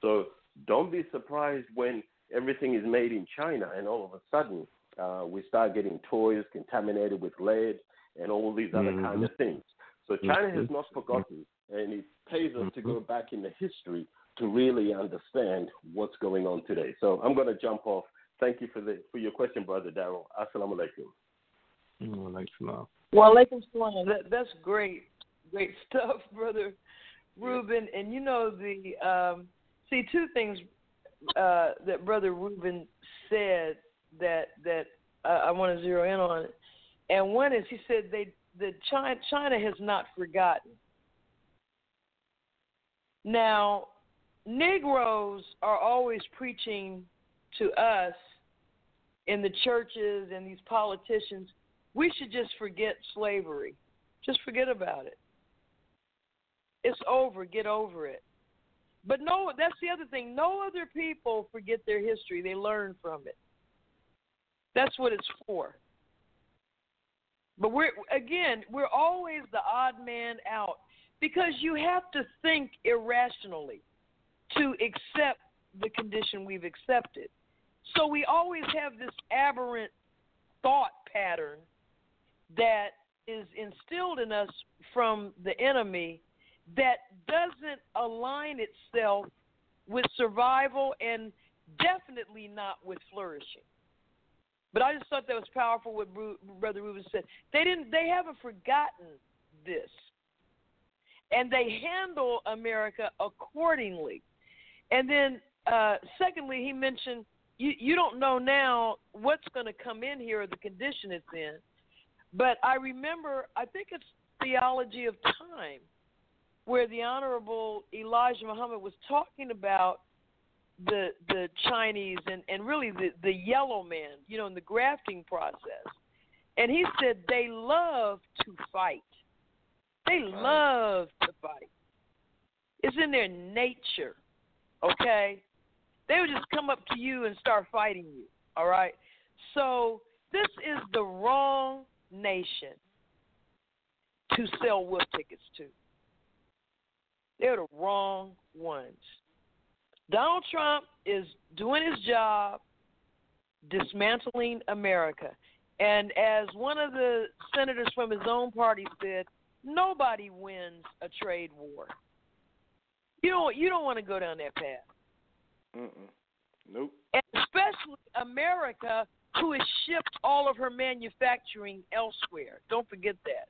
So 0.00 0.26
don't 0.66 0.90
be 0.92 1.04
surprised 1.10 1.66
when 1.74 2.02
everything 2.34 2.74
is 2.74 2.84
made 2.86 3.12
in 3.12 3.26
China 3.36 3.70
and 3.76 3.86
all 3.88 4.04
of 4.04 4.12
a 4.14 4.20
sudden 4.30 4.66
uh, 4.98 5.26
we 5.26 5.42
start 5.48 5.74
getting 5.74 5.98
toys 6.08 6.44
contaminated 6.52 7.20
with 7.20 7.32
lead 7.40 7.78
and 8.20 8.30
all 8.30 8.54
these 8.54 8.72
other 8.74 8.92
Mhm. 8.92 9.02
kind 9.02 9.24
of 9.24 9.34
things. 9.36 9.64
So 10.06 10.16
China 10.18 10.50
has 10.50 10.68
not 10.70 10.86
forgotten, 10.92 11.44
and 11.70 11.92
it 11.92 12.04
pays 12.26 12.54
us 12.54 12.72
to 12.74 12.82
go 12.82 13.00
back 13.00 13.32
in 13.32 13.42
the 13.42 13.50
history 13.58 14.06
to 14.38 14.48
really 14.48 14.92
understand 14.92 15.68
what's 15.92 16.16
going 16.20 16.46
on 16.46 16.64
today. 16.66 16.94
So 17.00 17.20
I'm 17.22 17.34
going 17.34 17.46
to 17.46 17.56
jump 17.60 17.82
off. 17.86 18.04
Thank 18.40 18.60
you 18.60 18.68
for 18.72 18.80
the 18.80 19.00
for 19.12 19.18
your 19.18 19.30
question, 19.30 19.64
brother 19.64 19.90
Darrell. 19.90 20.28
Assalamu 20.38 20.76
alaikum. 20.76 22.32
Like 22.32 22.48
Salam. 22.58 22.86
Well, 23.12 23.34
Alaikum 23.34 23.62
Salam. 23.72 24.06
That, 24.06 24.30
that's 24.30 24.48
great, 24.62 25.04
great 25.52 25.72
stuff, 25.88 26.16
brother 26.34 26.74
Ruben. 27.38 27.86
And 27.96 28.12
you 28.12 28.20
know 28.20 28.50
the 28.50 28.96
um, 29.06 29.46
see 29.88 30.02
two 30.10 30.26
things 30.34 30.58
uh, 31.36 31.70
that 31.86 32.04
brother 32.04 32.32
Ruben 32.32 32.86
said 33.30 33.76
that 34.18 34.48
that 34.64 34.86
uh, 35.24 35.42
I 35.46 35.50
want 35.52 35.78
to 35.78 35.82
zero 35.82 36.12
in 36.12 36.20
on. 36.20 36.46
And 37.10 37.32
one 37.32 37.52
is 37.52 37.64
he 37.70 37.78
said 37.86 38.08
they 38.10 38.32
the 38.58 38.72
China 38.90 39.14
China 39.30 39.58
has 39.58 39.74
not 39.78 40.06
forgotten. 40.16 40.72
Now, 43.24 43.86
Negroes 44.46 45.42
are 45.62 45.78
always 45.78 46.20
preaching 46.36 47.04
to 47.58 47.70
us 47.72 48.14
in 49.26 49.40
the 49.40 49.50
churches 49.64 50.28
and 50.34 50.46
these 50.46 50.58
politicians 50.66 51.48
we 51.94 52.12
should 52.18 52.32
just 52.32 52.50
forget 52.58 52.96
slavery. 53.14 53.74
Just 54.26 54.40
forget 54.44 54.68
about 54.68 55.06
it. 55.06 55.18
It's 56.82 56.98
over. 57.08 57.44
Get 57.44 57.66
over 57.66 58.06
it. 58.06 58.22
But 59.06 59.20
no, 59.20 59.52
that's 59.56 59.74
the 59.80 59.90
other 59.90 60.06
thing. 60.06 60.34
No 60.34 60.62
other 60.66 60.86
people 60.92 61.48
forget 61.52 61.80
their 61.86 62.00
history. 62.00 62.42
They 62.42 62.54
learn 62.54 62.94
from 63.00 63.22
it. 63.26 63.38
That's 64.74 64.98
what 64.98 65.12
it's 65.12 65.26
for. 65.46 65.78
But 67.58 67.70
we're 67.70 67.92
again, 68.14 68.64
we're 68.70 68.88
always 68.88 69.42
the 69.52 69.60
odd 69.72 70.04
man 70.04 70.36
out 70.50 70.78
because 71.20 71.52
you 71.60 71.76
have 71.76 72.10
to 72.12 72.22
think 72.42 72.72
irrationally 72.84 73.82
to 74.56 74.74
accept 74.80 75.40
the 75.80 75.90
condition 75.90 76.44
we've 76.44 76.64
accepted. 76.64 77.28
So 77.96 78.06
we 78.06 78.24
always 78.24 78.64
have 78.80 78.98
this 78.98 79.10
aberrant 79.30 79.90
thought 80.62 80.92
pattern 81.12 81.58
that 82.56 82.88
is 83.26 83.46
instilled 83.56 84.18
in 84.18 84.32
us 84.32 84.48
from 84.92 85.32
the 85.44 85.58
enemy 85.60 86.20
that 86.76 86.96
doesn't 87.26 87.80
align 87.96 88.58
itself 88.60 89.26
with 89.88 90.04
survival 90.16 90.94
and 91.00 91.32
definitely 91.78 92.48
not 92.48 92.76
with 92.84 92.98
flourishing. 93.12 93.62
But 94.72 94.82
I 94.82 94.94
just 94.94 95.08
thought 95.08 95.26
that 95.28 95.34
was 95.34 95.44
powerful 95.54 95.94
what 95.94 96.08
Brother 96.60 96.82
Reuben 96.82 97.04
said. 97.12 97.24
They 97.52 97.64
didn't 97.64 97.90
they 97.90 98.08
haven't 98.08 98.36
forgotten 98.42 99.06
this. 99.64 99.88
And 101.30 101.50
they 101.50 101.80
handle 101.82 102.40
America 102.46 103.10
accordingly. 103.20 104.22
And 104.90 105.08
then 105.08 105.40
uh, 105.70 105.96
secondly, 106.18 106.62
he 106.64 106.72
mentioned 106.72 107.24
you 107.58 107.72
you 107.78 107.94
don't 107.94 108.18
know 108.18 108.38
now 108.38 108.96
what's 109.12 109.46
going 109.54 109.66
to 109.66 109.72
come 109.72 110.02
in 110.02 110.20
here 110.20 110.42
or 110.42 110.46
the 110.46 110.56
condition 110.56 111.12
it's 111.12 111.24
in. 111.32 111.54
But 112.32 112.58
I 112.64 112.74
remember, 112.76 113.46
I 113.56 113.64
think 113.64 113.88
it's 113.92 114.04
Theology 114.42 115.06
of 115.06 115.14
Time, 115.22 115.80
where 116.64 116.88
the 116.88 117.02
Honorable 117.02 117.84
Elijah 117.94 118.44
Muhammad 118.44 118.82
was 118.82 118.92
talking 119.08 119.50
about 119.50 120.00
the 120.86 121.10
the 121.28 121.48
Chinese 121.68 122.18
and, 122.26 122.42
and 122.48 122.66
really 122.66 122.90
the, 122.90 123.10
the 123.22 123.32
yellow 123.32 123.82
man, 123.84 124.18
you 124.26 124.36
know, 124.36 124.46
in 124.46 124.54
the 124.54 124.60
grafting 124.60 125.24
process. 125.24 125.86
And 126.56 126.70
he 126.70 126.84
said 127.00 127.18
they 127.28 127.48
love 127.48 128.20
to 128.44 128.54
fight. 128.72 129.02
They 130.06 130.20
love 130.22 131.08
to 131.22 131.28
fight. 131.40 131.70
It's 132.82 132.96
in 133.02 133.10
their 133.10 133.28
nature, 133.28 134.16
okay? 134.84 135.42
They 136.08 136.20
would 136.20 136.30
just 136.30 136.48
come 136.52 136.70
up 136.70 136.80
to 136.92 136.98
you 136.98 137.24
and 137.24 137.36
start 137.38 137.66
fighting 137.72 138.06
you, 138.14 138.24
all 138.56 138.66
right? 138.66 138.94
So 139.54 140.02
this 140.32 140.46
is 140.58 140.78
the 140.92 141.02
wrong 141.02 141.84
nation 142.12 142.74
to 144.36 144.46
sell 144.62 144.84
wolf 144.84 145.02
tickets 145.16 145.42
to. 145.56 145.64
They're 147.38 147.56
the 147.56 147.66
wrong 147.76 148.32
ones. 148.54 148.96
Donald 150.10 150.44
Trump 150.50 150.84
is 151.06 151.24
doing 151.56 151.82
his 151.90 152.04
job, 152.04 152.60
dismantling 153.70 154.60
America. 154.68 155.30
And 155.80 156.12
as 156.16 156.46
one 156.54 156.78
of 156.78 156.92
the 156.92 157.26
senators 157.54 157.88
from 157.94 158.10
his 158.10 158.20
own 158.26 158.52
party 158.52 158.86
said, 159.02 159.26
nobody 159.64 160.30
wins 160.30 160.84
a 161.02 161.08
trade 161.22 161.50
war. 161.56 161.88
You 163.24 163.30
don't 163.30 163.56
you 163.56 163.70
don't 163.70 163.84
want 163.84 163.96
to 163.96 164.04
go 164.04 164.18
down 164.18 164.36
that 164.36 164.54
path. 164.54 164.84
Mm-mm. 165.74 165.88
Nope. 166.70 166.92
And 167.14 167.22
especially 167.32 167.96
America, 168.20 169.06
who 169.40 169.52
has 169.52 169.62
shipped 169.86 170.14
all 170.22 170.46
of 170.46 170.58
her 170.58 170.68
manufacturing 170.68 171.82
elsewhere. 171.90 172.60
Don't 172.68 172.86
forget 172.86 173.16
that. 173.24 173.48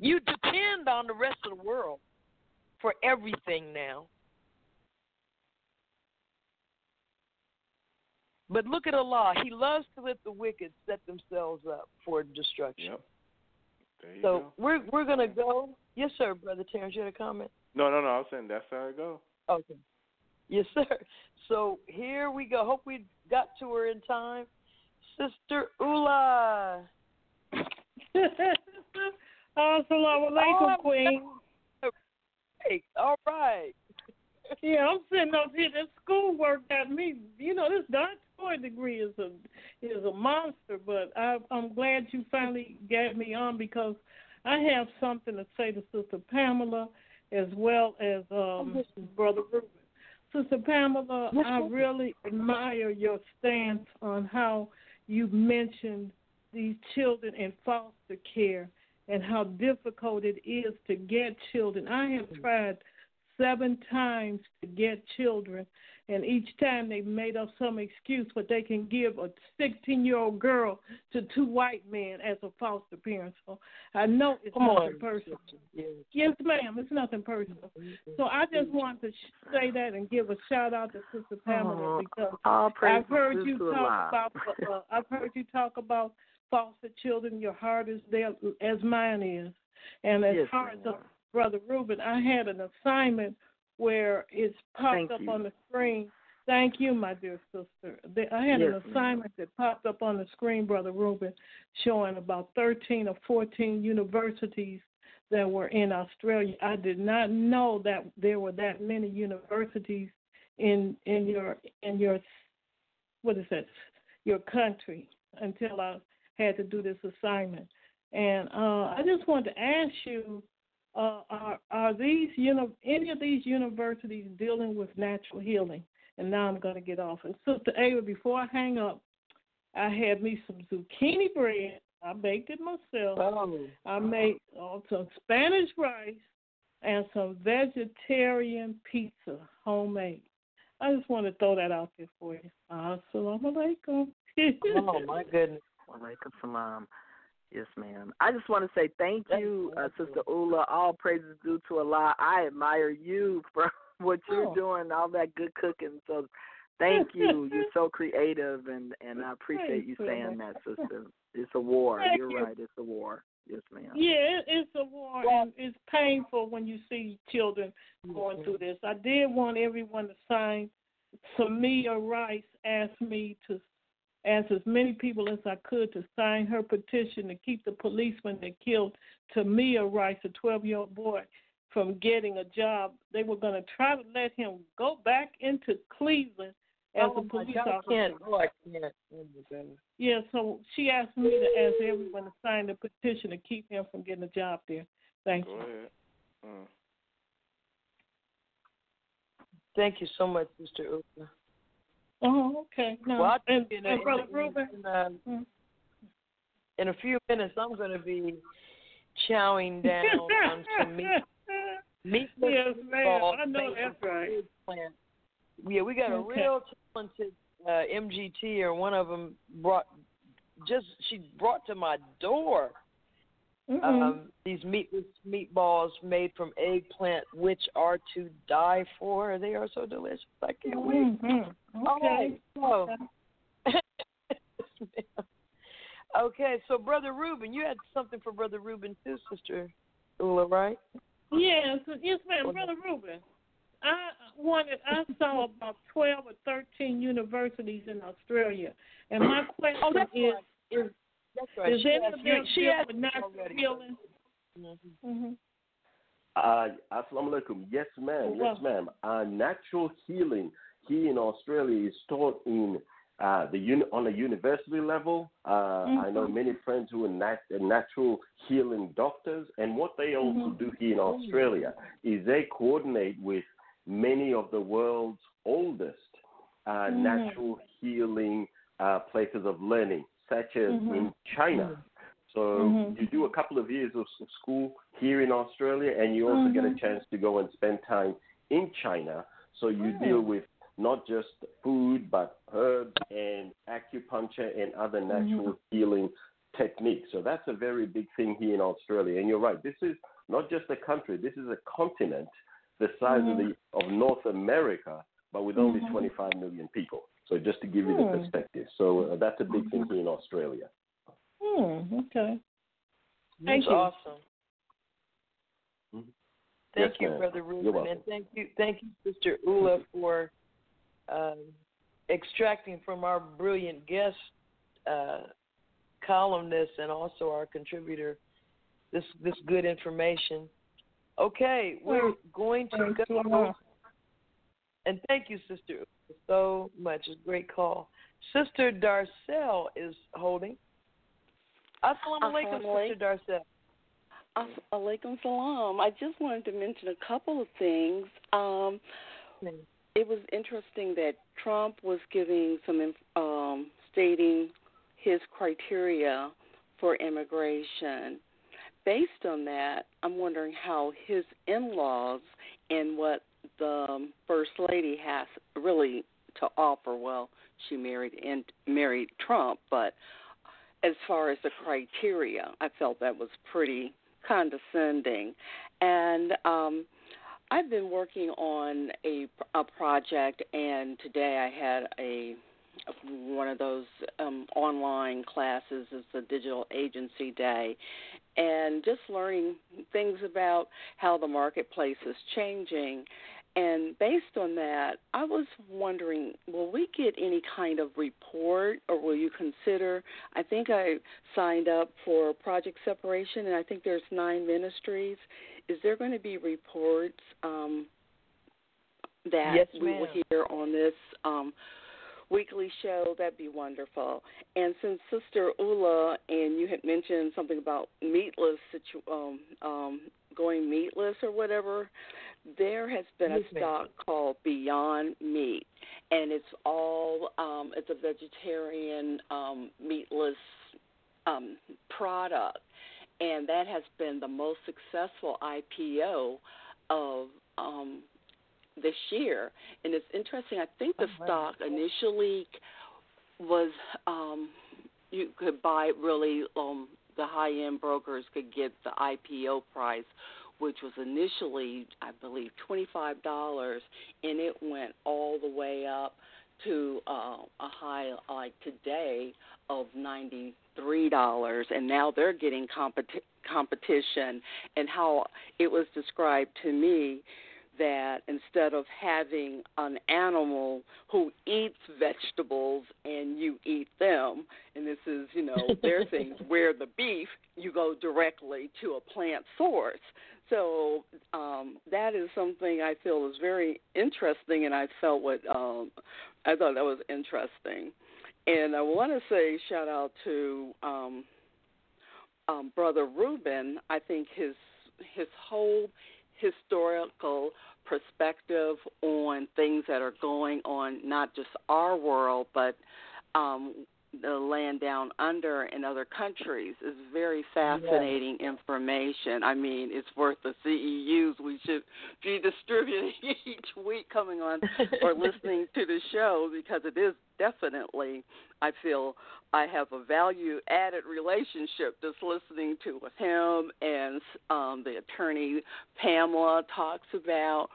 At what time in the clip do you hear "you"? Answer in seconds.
0.00-0.18, 16.94-17.02, 37.38-37.54, 42.10-42.24, 55.06-55.26, 83.46-83.58, 85.34-85.44, 95.20-95.30, 96.80-96.92, 120.04-120.42, 122.36-122.54, 142.34-142.50, 149.30-149.72, 152.90-153.42, 157.14-157.48, 159.86-159.96, 162.30-162.44, 166.66-166.78, 195.52-195.58, 200.00-200.06, 237.52-237.64, 252.26-252.44, 252.96-253.02, 283.00-283.06, 286.16-286.28, 289.68-289.92, 307.86-307.96, 313.66-313.72, 317.00-317.08, 318.32-318.48, 318.82-318.88, 335.28-335.38, 399.14-399.30, 416.58-416.66, 445.10-445.28, 473.38-473.58, 475.32-475.44, 477.56-477.72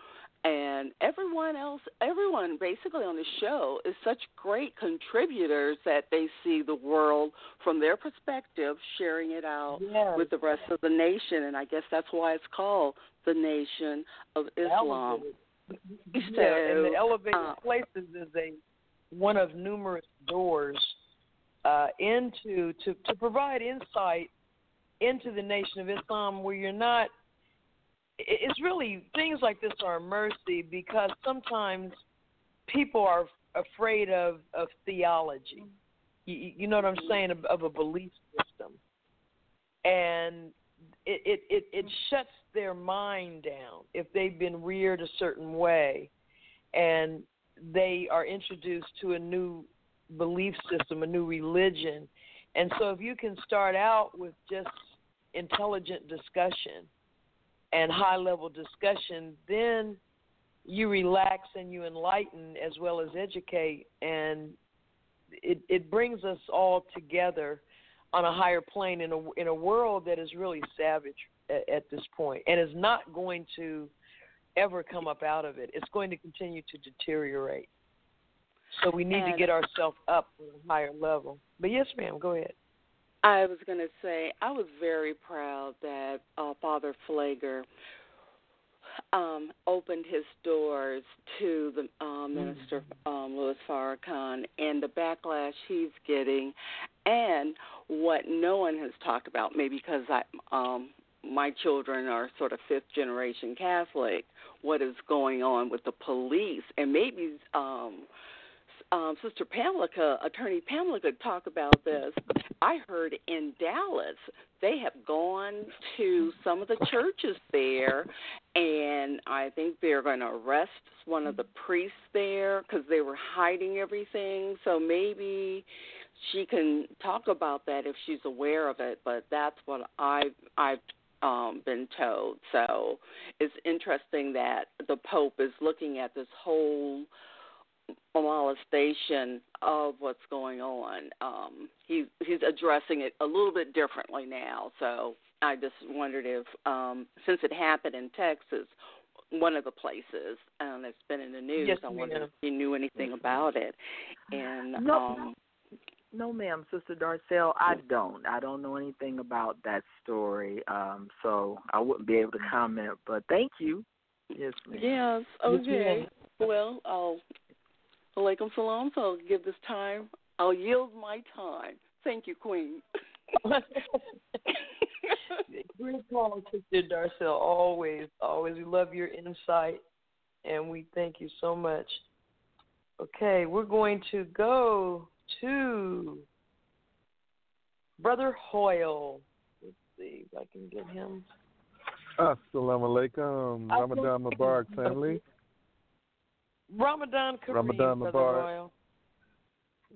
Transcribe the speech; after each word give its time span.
and 0.44 0.91
everyone 1.02 1.56
else, 1.57 1.81
everyone 2.02 2.57
basically 2.60 3.03
on 3.03 3.18
the 3.18 3.26
show 3.41 3.80
is 3.84 3.95
such 4.03 4.19
great 4.38 4.73
contributors 4.77 5.77
that 5.84 6.06
they 6.10 6.27
see 6.44 6.61
the 6.65 6.76
world 6.76 7.31
from 7.64 7.80
their 7.80 7.98
perspective, 7.98 8.77
sharing 8.98 9.31
it 9.31 9.44
out 9.44 9.80
Yes. 9.81 10.14
with 10.15 10.30
the 10.30 10.38
rest 10.38 10.61
of 10.72 10.80
the 10.81 10.89
nation. 10.89 11.44
And 11.44 11.57
I 11.57 11.65
guess 11.65 11.84
that's 11.91 12.07
why 12.11 12.34
it's 12.34 12.44
called 12.56 12.95
the 13.26 13.34
Nation 13.34 14.06
of 14.35 14.45
Islam. 14.56 15.22
Elevated. 15.22 15.35
yeah, 16.14 16.72
and 16.72 16.85
the 16.85 16.94
elevated 16.98 17.35
uh, 17.35 17.56
places 17.56 18.07
is 18.15 18.30
a 18.38 18.53
one 19.12 19.38
of 19.38 19.56
numerous 19.56 20.06
doors 20.28 20.78
uh, 21.66 21.88
into 22.00 22.74
to 22.84 22.96
to 23.06 23.16
provide 23.16 23.62
insight 23.62 24.30
into 25.02 25.32
the 25.32 25.42
nation 25.42 25.80
of 25.80 25.90
Islam, 25.90 26.44
where 26.44 26.56
you're 26.56 26.72
not. 26.72 27.10
It's 28.20 28.60
really 28.62 29.06
things 29.16 29.40
like 29.44 29.62
this 29.62 29.74
are 29.86 29.98
a 29.98 30.02
mercy 30.02 30.64
because 30.70 31.12
sometimes 31.24 31.92
people 32.68 33.02
are 33.02 33.26
afraid 33.56 34.10
of 34.10 34.40
of 34.54 34.68
theology. 34.86 35.64
You, 36.26 36.52
you 36.58 36.68
know 36.68 36.78
what 36.78 36.86
I'm 36.86 36.98
saying 37.10 37.32
of, 37.32 37.46
of 37.46 37.64
a 37.64 37.70
belief 37.70 38.12
system, 38.32 38.74
and 39.86 40.52
it, 41.06 41.22
it 41.26 41.42
it 41.50 41.64
it 41.74 41.86
shuts 42.10 42.30
their 42.54 42.74
mind 42.74 43.44
down 43.44 43.84
if 43.94 44.12
they've 44.14 44.38
been 44.38 44.64
reared 44.64 45.02
a 45.02 45.08
certain 45.20 45.54
way, 45.54 46.10
and 46.74 47.22
they 47.74 48.08
are 48.12 48.26
introduced 48.26 48.88
to 49.02 49.14
a 49.14 49.20
new 49.20 49.64
belief 50.18 50.56
system, 50.72 51.04
a 51.04 51.08
new 51.08 51.26
religion. 51.26 52.08
And 52.56 52.72
so 52.80 52.90
if 52.92 53.02
you 53.02 53.16
can 53.16 53.36
start 53.46 53.76
out 53.76 54.12
with 54.18 54.34
just 54.50 54.68
intelligent 55.34 56.08
discussion 56.08 56.86
and 57.74 57.92
high 57.92 58.16
level 58.16 58.50
discussion, 58.50 59.34
then 59.48 59.98
you 60.66 60.90
relax 60.90 61.48
and 61.56 61.72
you 61.72 61.86
enlighten 61.86 62.56
as 62.58 62.74
well 62.80 63.00
as 63.00 63.08
educate 63.18 63.88
and 64.02 64.50
it 65.32 65.60
it 65.70 65.90
brings 65.90 66.24
us 66.24 66.38
all 66.52 66.86
together 66.94 67.62
on 68.14 68.26
a 68.26 68.32
higher 68.32 68.62
plane 68.62 69.02
in 69.02 69.12
a 69.12 69.32
in 69.38 69.48
a 69.48 69.54
world 69.54 70.06
that 70.06 70.20
is 70.20 70.34
really 70.36 70.62
savage 70.78 71.16
at, 71.50 71.68
at 71.70 71.90
this 71.90 72.02
point 72.16 72.44
and 72.48 72.60
is 72.60 72.76
not 72.76 73.02
going 73.14 73.46
to 73.56 73.88
ever 74.58 74.84
come 74.84 75.08
up 75.08 75.24
out 75.24 75.46
of 75.46 75.58
it. 75.58 75.70
It's 75.74 75.90
going 75.94 76.10
to 76.10 76.18
continue 76.18 76.62
to 76.72 76.78
deteriorate. 76.78 77.70
So 78.84 78.92
we 78.92 79.04
need 79.04 79.24
and 79.24 79.34
to 79.34 79.38
get 79.38 79.50
ourselves 79.50 79.98
up 80.08 80.28
to 80.38 80.44
a 80.44 80.72
higher 80.72 80.92
level. 81.00 81.38
But 81.60 81.72
yes, 81.72 81.88
ma'am, 81.98 82.20
go 82.20 82.32
ahead. 82.32 82.54
I 83.24 83.46
was 83.46 83.58
going 83.66 83.80
to 83.80 83.88
say 84.02 84.32
I 84.42 84.52
was 84.52 84.66
very 84.80 85.14
proud 85.14 85.74
that 85.82 86.18
uh, 86.38 86.54
Father 86.62 86.94
Pfleger 87.08 87.64
um, 89.14 89.52
opened 89.66 90.06
his 90.08 90.24
doors 90.44 91.04
to 91.40 91.74
the 91.76 92.06
uh, 92.06 92.28
minister 92.28 92.84
um, 93.06 93.36
Louis 93.36 93.56
Farrakhan 93.68 94.44
and 94.60 94.82
the 94.82 94.88
backlash 94.88 95.54
he's 95.68 95.90
getting, 96.08 96.54
and 97.06 97.56
what 97.88 98.22
no 98.28 98.58
one 98.58 98.78
has 98.78 98.92
talked 99.04 99.28
about. 99.28 99.56
Maybe 99.56 99.78
because 99.78 100.04
I, 100.10 100.22
um, 100.52 100.90
my 101.23 101.52
children 101.64 102.07
are 102.07 102.30
sort 102.38 102.53
of 102.53 102.60
fifth 102.68 102.91
generation 102.94 103.56
Catholic. 103.57 104.26
What 104.61 104.81
is 104.81 104.95
going 105.07 105.44
on 105.44 105.69
with 105.69 105.84
the 105.84 105.91
police, 105.91 106.64
and 106.77 106.91
maybe 106.91 107.38
um, 107.53 108.07
um, 108.91 109.15
Sister 109.22 109.45
Pamela, 109.45 109.88
Attorney 110.23 110.61
Pamela, 110.61 110.99
could 110.99 111.19
talk 111.19 111.48
about 111.48 111.84
this. 111.84 112.14
I 112.61 112.80
heard 112.88 113.15
in 113.27 113.53
Dallas 113.60 114.15
they 114.61 114.77
have 114.80 114.94
gone 115.06 115.65
to 115.98 116.31
some 116.44 116.61
of 116.61 116.68
the 116.68 116.77
churches 116.89 117.38
there, 117.52 118.06
and 118.56 119.19
I 119.27 119.52
think 119.53 119.76
they're 119.81 120.02
going 120.02 120.22
to 120.22 120.27
arrest 120.27 120.72
one 121.06 121.27
of 121.27 121.38
the 121.38 121.45
priests 121.65 121.94
there 122.14 122.64
because 122.64 122.85
they 122.89 123.02
were 123.02 123.18
hiding 123.35 123.77
everything. 123.77 124.56
So 124.64 124.80
maybe 124.80 125.64
she 126.31 126.45
can 126.45 126.88
talk 127.02 127.27
about 127.27 127.65
that 127.68 127.85
if 127.85 127.95
she's 128.06 128.19
aware 128.26 128.69
of 128.69 128.77
it. 128.80 128.99
But 129.06 129.26
that's 129.30 129.57
what 129.65 129.89
I've 129.99 130.34
I've 130.57 130.80
um, 131.22 131.61
been 131.65 131.88
told. 131.98 132.38
So 132.52 132.99
it's 133.39 133.53
interesting 133.65 134.34
that 134.34 134.65
the 134.88 134.98
Pope 135.10 135.35
is 135.39 135.52
looking 135.61 135.99
at 135.99 136.14
this 136.15 136.27
whole 136.44 137.03
molestation 138.14 139.39
of 139.61 139.95
what's 139.99 140.19
going 140.30 140.61
on. 140.61 141.10
Um, 141.22 141.69
he 141.88 142.06
he's 142.26 142.39
addressing 142.48 143.02
it 143.02 143.14
a 143.22 143.26
little 143.26 143.53
bit 143.53 143.73
differently 143.73 144.26
now. 144.26 144.72
So 144.80 145.15
I 145.41 145.56
just 145.56 145.76
wondered 145.88 146.26
if, 146.27 146.45
um, 146.65 147.07
since 147.26 147.39
it 147.44 147.53
happened 147.53 147.95
in 147.95 148.10
Texas, 148.15 148.68
one 149.30 149.56
of 149.56 149.64
the 149.64 149.72
places, 149.72 150.38
and 150.60 150.85
it's 150.85 150.98
been 151.10 151.22
in 151.22 151.31
the 151.31 151.41
news, 151.41 151.68
yes, 151.68 151.77
I 151.84 151.89
wondered 151.89 152.23
if 152.23 152.30
you 152.41 152.52
knew 152.52 152.76
anything 152.76 153.14
about 153.14 153.56
it. 153.56 153.76
And 154.31 154.77
No. 154.85 154.98
um, 154.98 155.34
No, 156.14 156.32
ma'am, 156.32 156.66
Sister 156.72 156.96
Darcel, 156.96 157.54
I 157.60 157.76
don't. 157.90 158.26
I 158.26 158.40
don't 158.40 158.62
know 158.62 158.78
anything 158.78 159.20
about 159.20 159.58
that 159.66 159.84
story, 160.04 160.66
um, 160.68 161.10
so 161.22 161.58
I 161.74 161.80
wouldn't 161.80 162.08
be 162.08 162.18
able 162.18 162.32
to 162.32 162.40
comment. 162.50 162.94
But 163.06 163.24
thank 163.30 163.52
you. 163.60 163.84
Yes, 164.30 164.54
ma'am. 164.68 164.80
yes, 164.82 165.22
Yes, 165.22 165.26
okay. 165.44 166.08
ma'am. 166.40 166.48
Well, 166.48 166.82
I'll 166.86 167.20
alaikum 168.18 168.50
salam. 168.56 168.92
So 168.96 169.02
I'll 169.02 169.18
give 169.28 169.44
this 169.44 169.56
time. 169.68 170.10
I'll 170.40 170.54
yield 170.54 170.92
my 171.00 171.22
time. 171.36 171.76
Thank 172.04 172.28
you, 172.28 172.36
Queen. 172.36 172.82
Great 175.80 176.10
call, 176.10 176.42
Sister 176.52 176.88
Darcel. 176.90 177.40
Always, 177.40 178.08
always. 178.22 178.56
We 178.56 178.64
love 178.64 178.94
your 178.94 179.08
insight, 179.08 179.82
and 180.46 180.70
we 180.70 180.86
thank 180.96 181.20
you 181.20 181.30
so 181.42 181.56
much. 181.56 181.88
Okay, 183.02 183.46
we're 183.46 183.64
going 183.64 184.02
to 184.12 184.24
go 184.36 185.08
to 185.41 186.18
Brother 187.99 188.36
Hoyle. 188.40 189.22
Let's 189.64 189.76
see 189.98 190.26
if 190.26 190.40
I 190.40 190.44
can 190.52 190.68
get 190.70 190.88
him. 190.90 191.24
Assalamu 192.20 192.88
alaikum. 193.18 193.70
Ramadan 193.70 194.24
Mubarak, 194.24 194.76
family. 194.76 195.22
Ramadan 196.76 197.38
Kareem, 197.38 197.56
Ramadan 197.56 197.99
Brother 197.99 198.18
Mubarak. 198.18 198.44
Hoyle. 198.44 198.72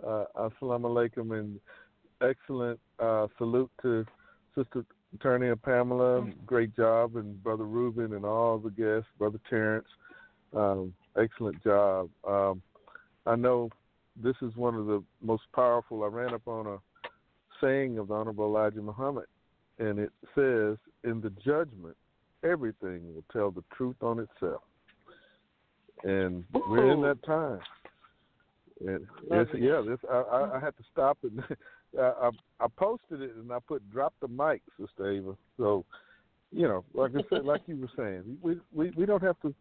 Uh, 0.08 0.26
assalamu 0.50 0.86
alaikum 0.86 1.38
and 1.38 1.60
excellent 2.22 2.80
uh, 3.00 3.28
salute 3.38 3.70
to 3.82 4.06
Sister 4.56 4.86
Attorney 5.14 5.50
and 5.50 5.62
Pamela. 5.62 6.26
Great 6.46 6.76
job. 6.76 7.16
And 7.16 7.42
Brother 7.44 7.66
Reuben 7.66 8.14
and 8.14 8.26
all 8.26 8.58
the 8.58 8.70
guests, 8.70 9.10
Brother 9.18 9.40
Terrence. 9.50 9.88
Um, 10.56 10.94
excellent 11.22 11.62
job. 11.64 12.10
Um, 12.28 12.62
I 13.26 13.36
know 13.36 13.70
this 14.16 14.36
is 14.42 14.56
one 14.56 14.76
of 14.76 14.86
the 14.86 15.04
most 15.22 15.44
powerful. 15.54 16.04
I 16.04 16.08
ran 16.08 16.34
up 16.34 16.48
on 16.48 16.68
a 16.68 16.78
saying 17.62 17.98
of 17.98 18.10
the 18.10 18.14
Honorable 18.14 18.46
Elijah 18.46 18.82
Muhammad, 18.82 19.26
and 19.80 20.00
it 20.00 20.12
says, 20.36 20.78
In 21.04 21.22
the 21.22 21.32
judgment, 21.44 21.96
everything 22.44 23.14
will 23.14 23.24
tell 23.32 23.52
the 23.52 23.64
truth 23.76 23.96
on 24.02 24.20
itself. 24.20 24.62
And 26.04 26.44
we're 26.68 26.92
in 26.92 27.02
that 27.02 27.24
time. 27.24 27.60
And 28.86 29.06
it's, 29.30 29.52
it. 29.54 29.62
yeah, 29.62 29.82
this 29.88 30.00
I, 30.12 30.16
I, 30.16 30.58
I 30.58 30.60
had 30.60 30.76
to 30.78 30.84
stop 30.92 31.20
and 31.24 31.44
I, 32.00 32.02
I 32.02 32.30
I 32.60 32.68
posted 32.76 33.22
it 33.22 33.36
and 33.36 33.52
I 33.52 33.60
put 33.60 33.88
drop 33.92 34.14
the 34.22 34.28
mic, 34.28 34.62
Sister 34.80 35.12
Ava. 35.12 35.36
So, 35.58 35.86
you 36.52 36.68
know, 36.68 36.84
like 36.94 37.12
I 37.16 37.22
said, 37.30 37.46
like 37.46 37.62
you 37.68 37.78
were 37.78 37.92
saying, 37.96 38.38
we 38.42 38.58
we 38.74 38.92
we 38.92 39.06
don't 39.06 39.22
have 39.22 39.40
to. 39.42 39.54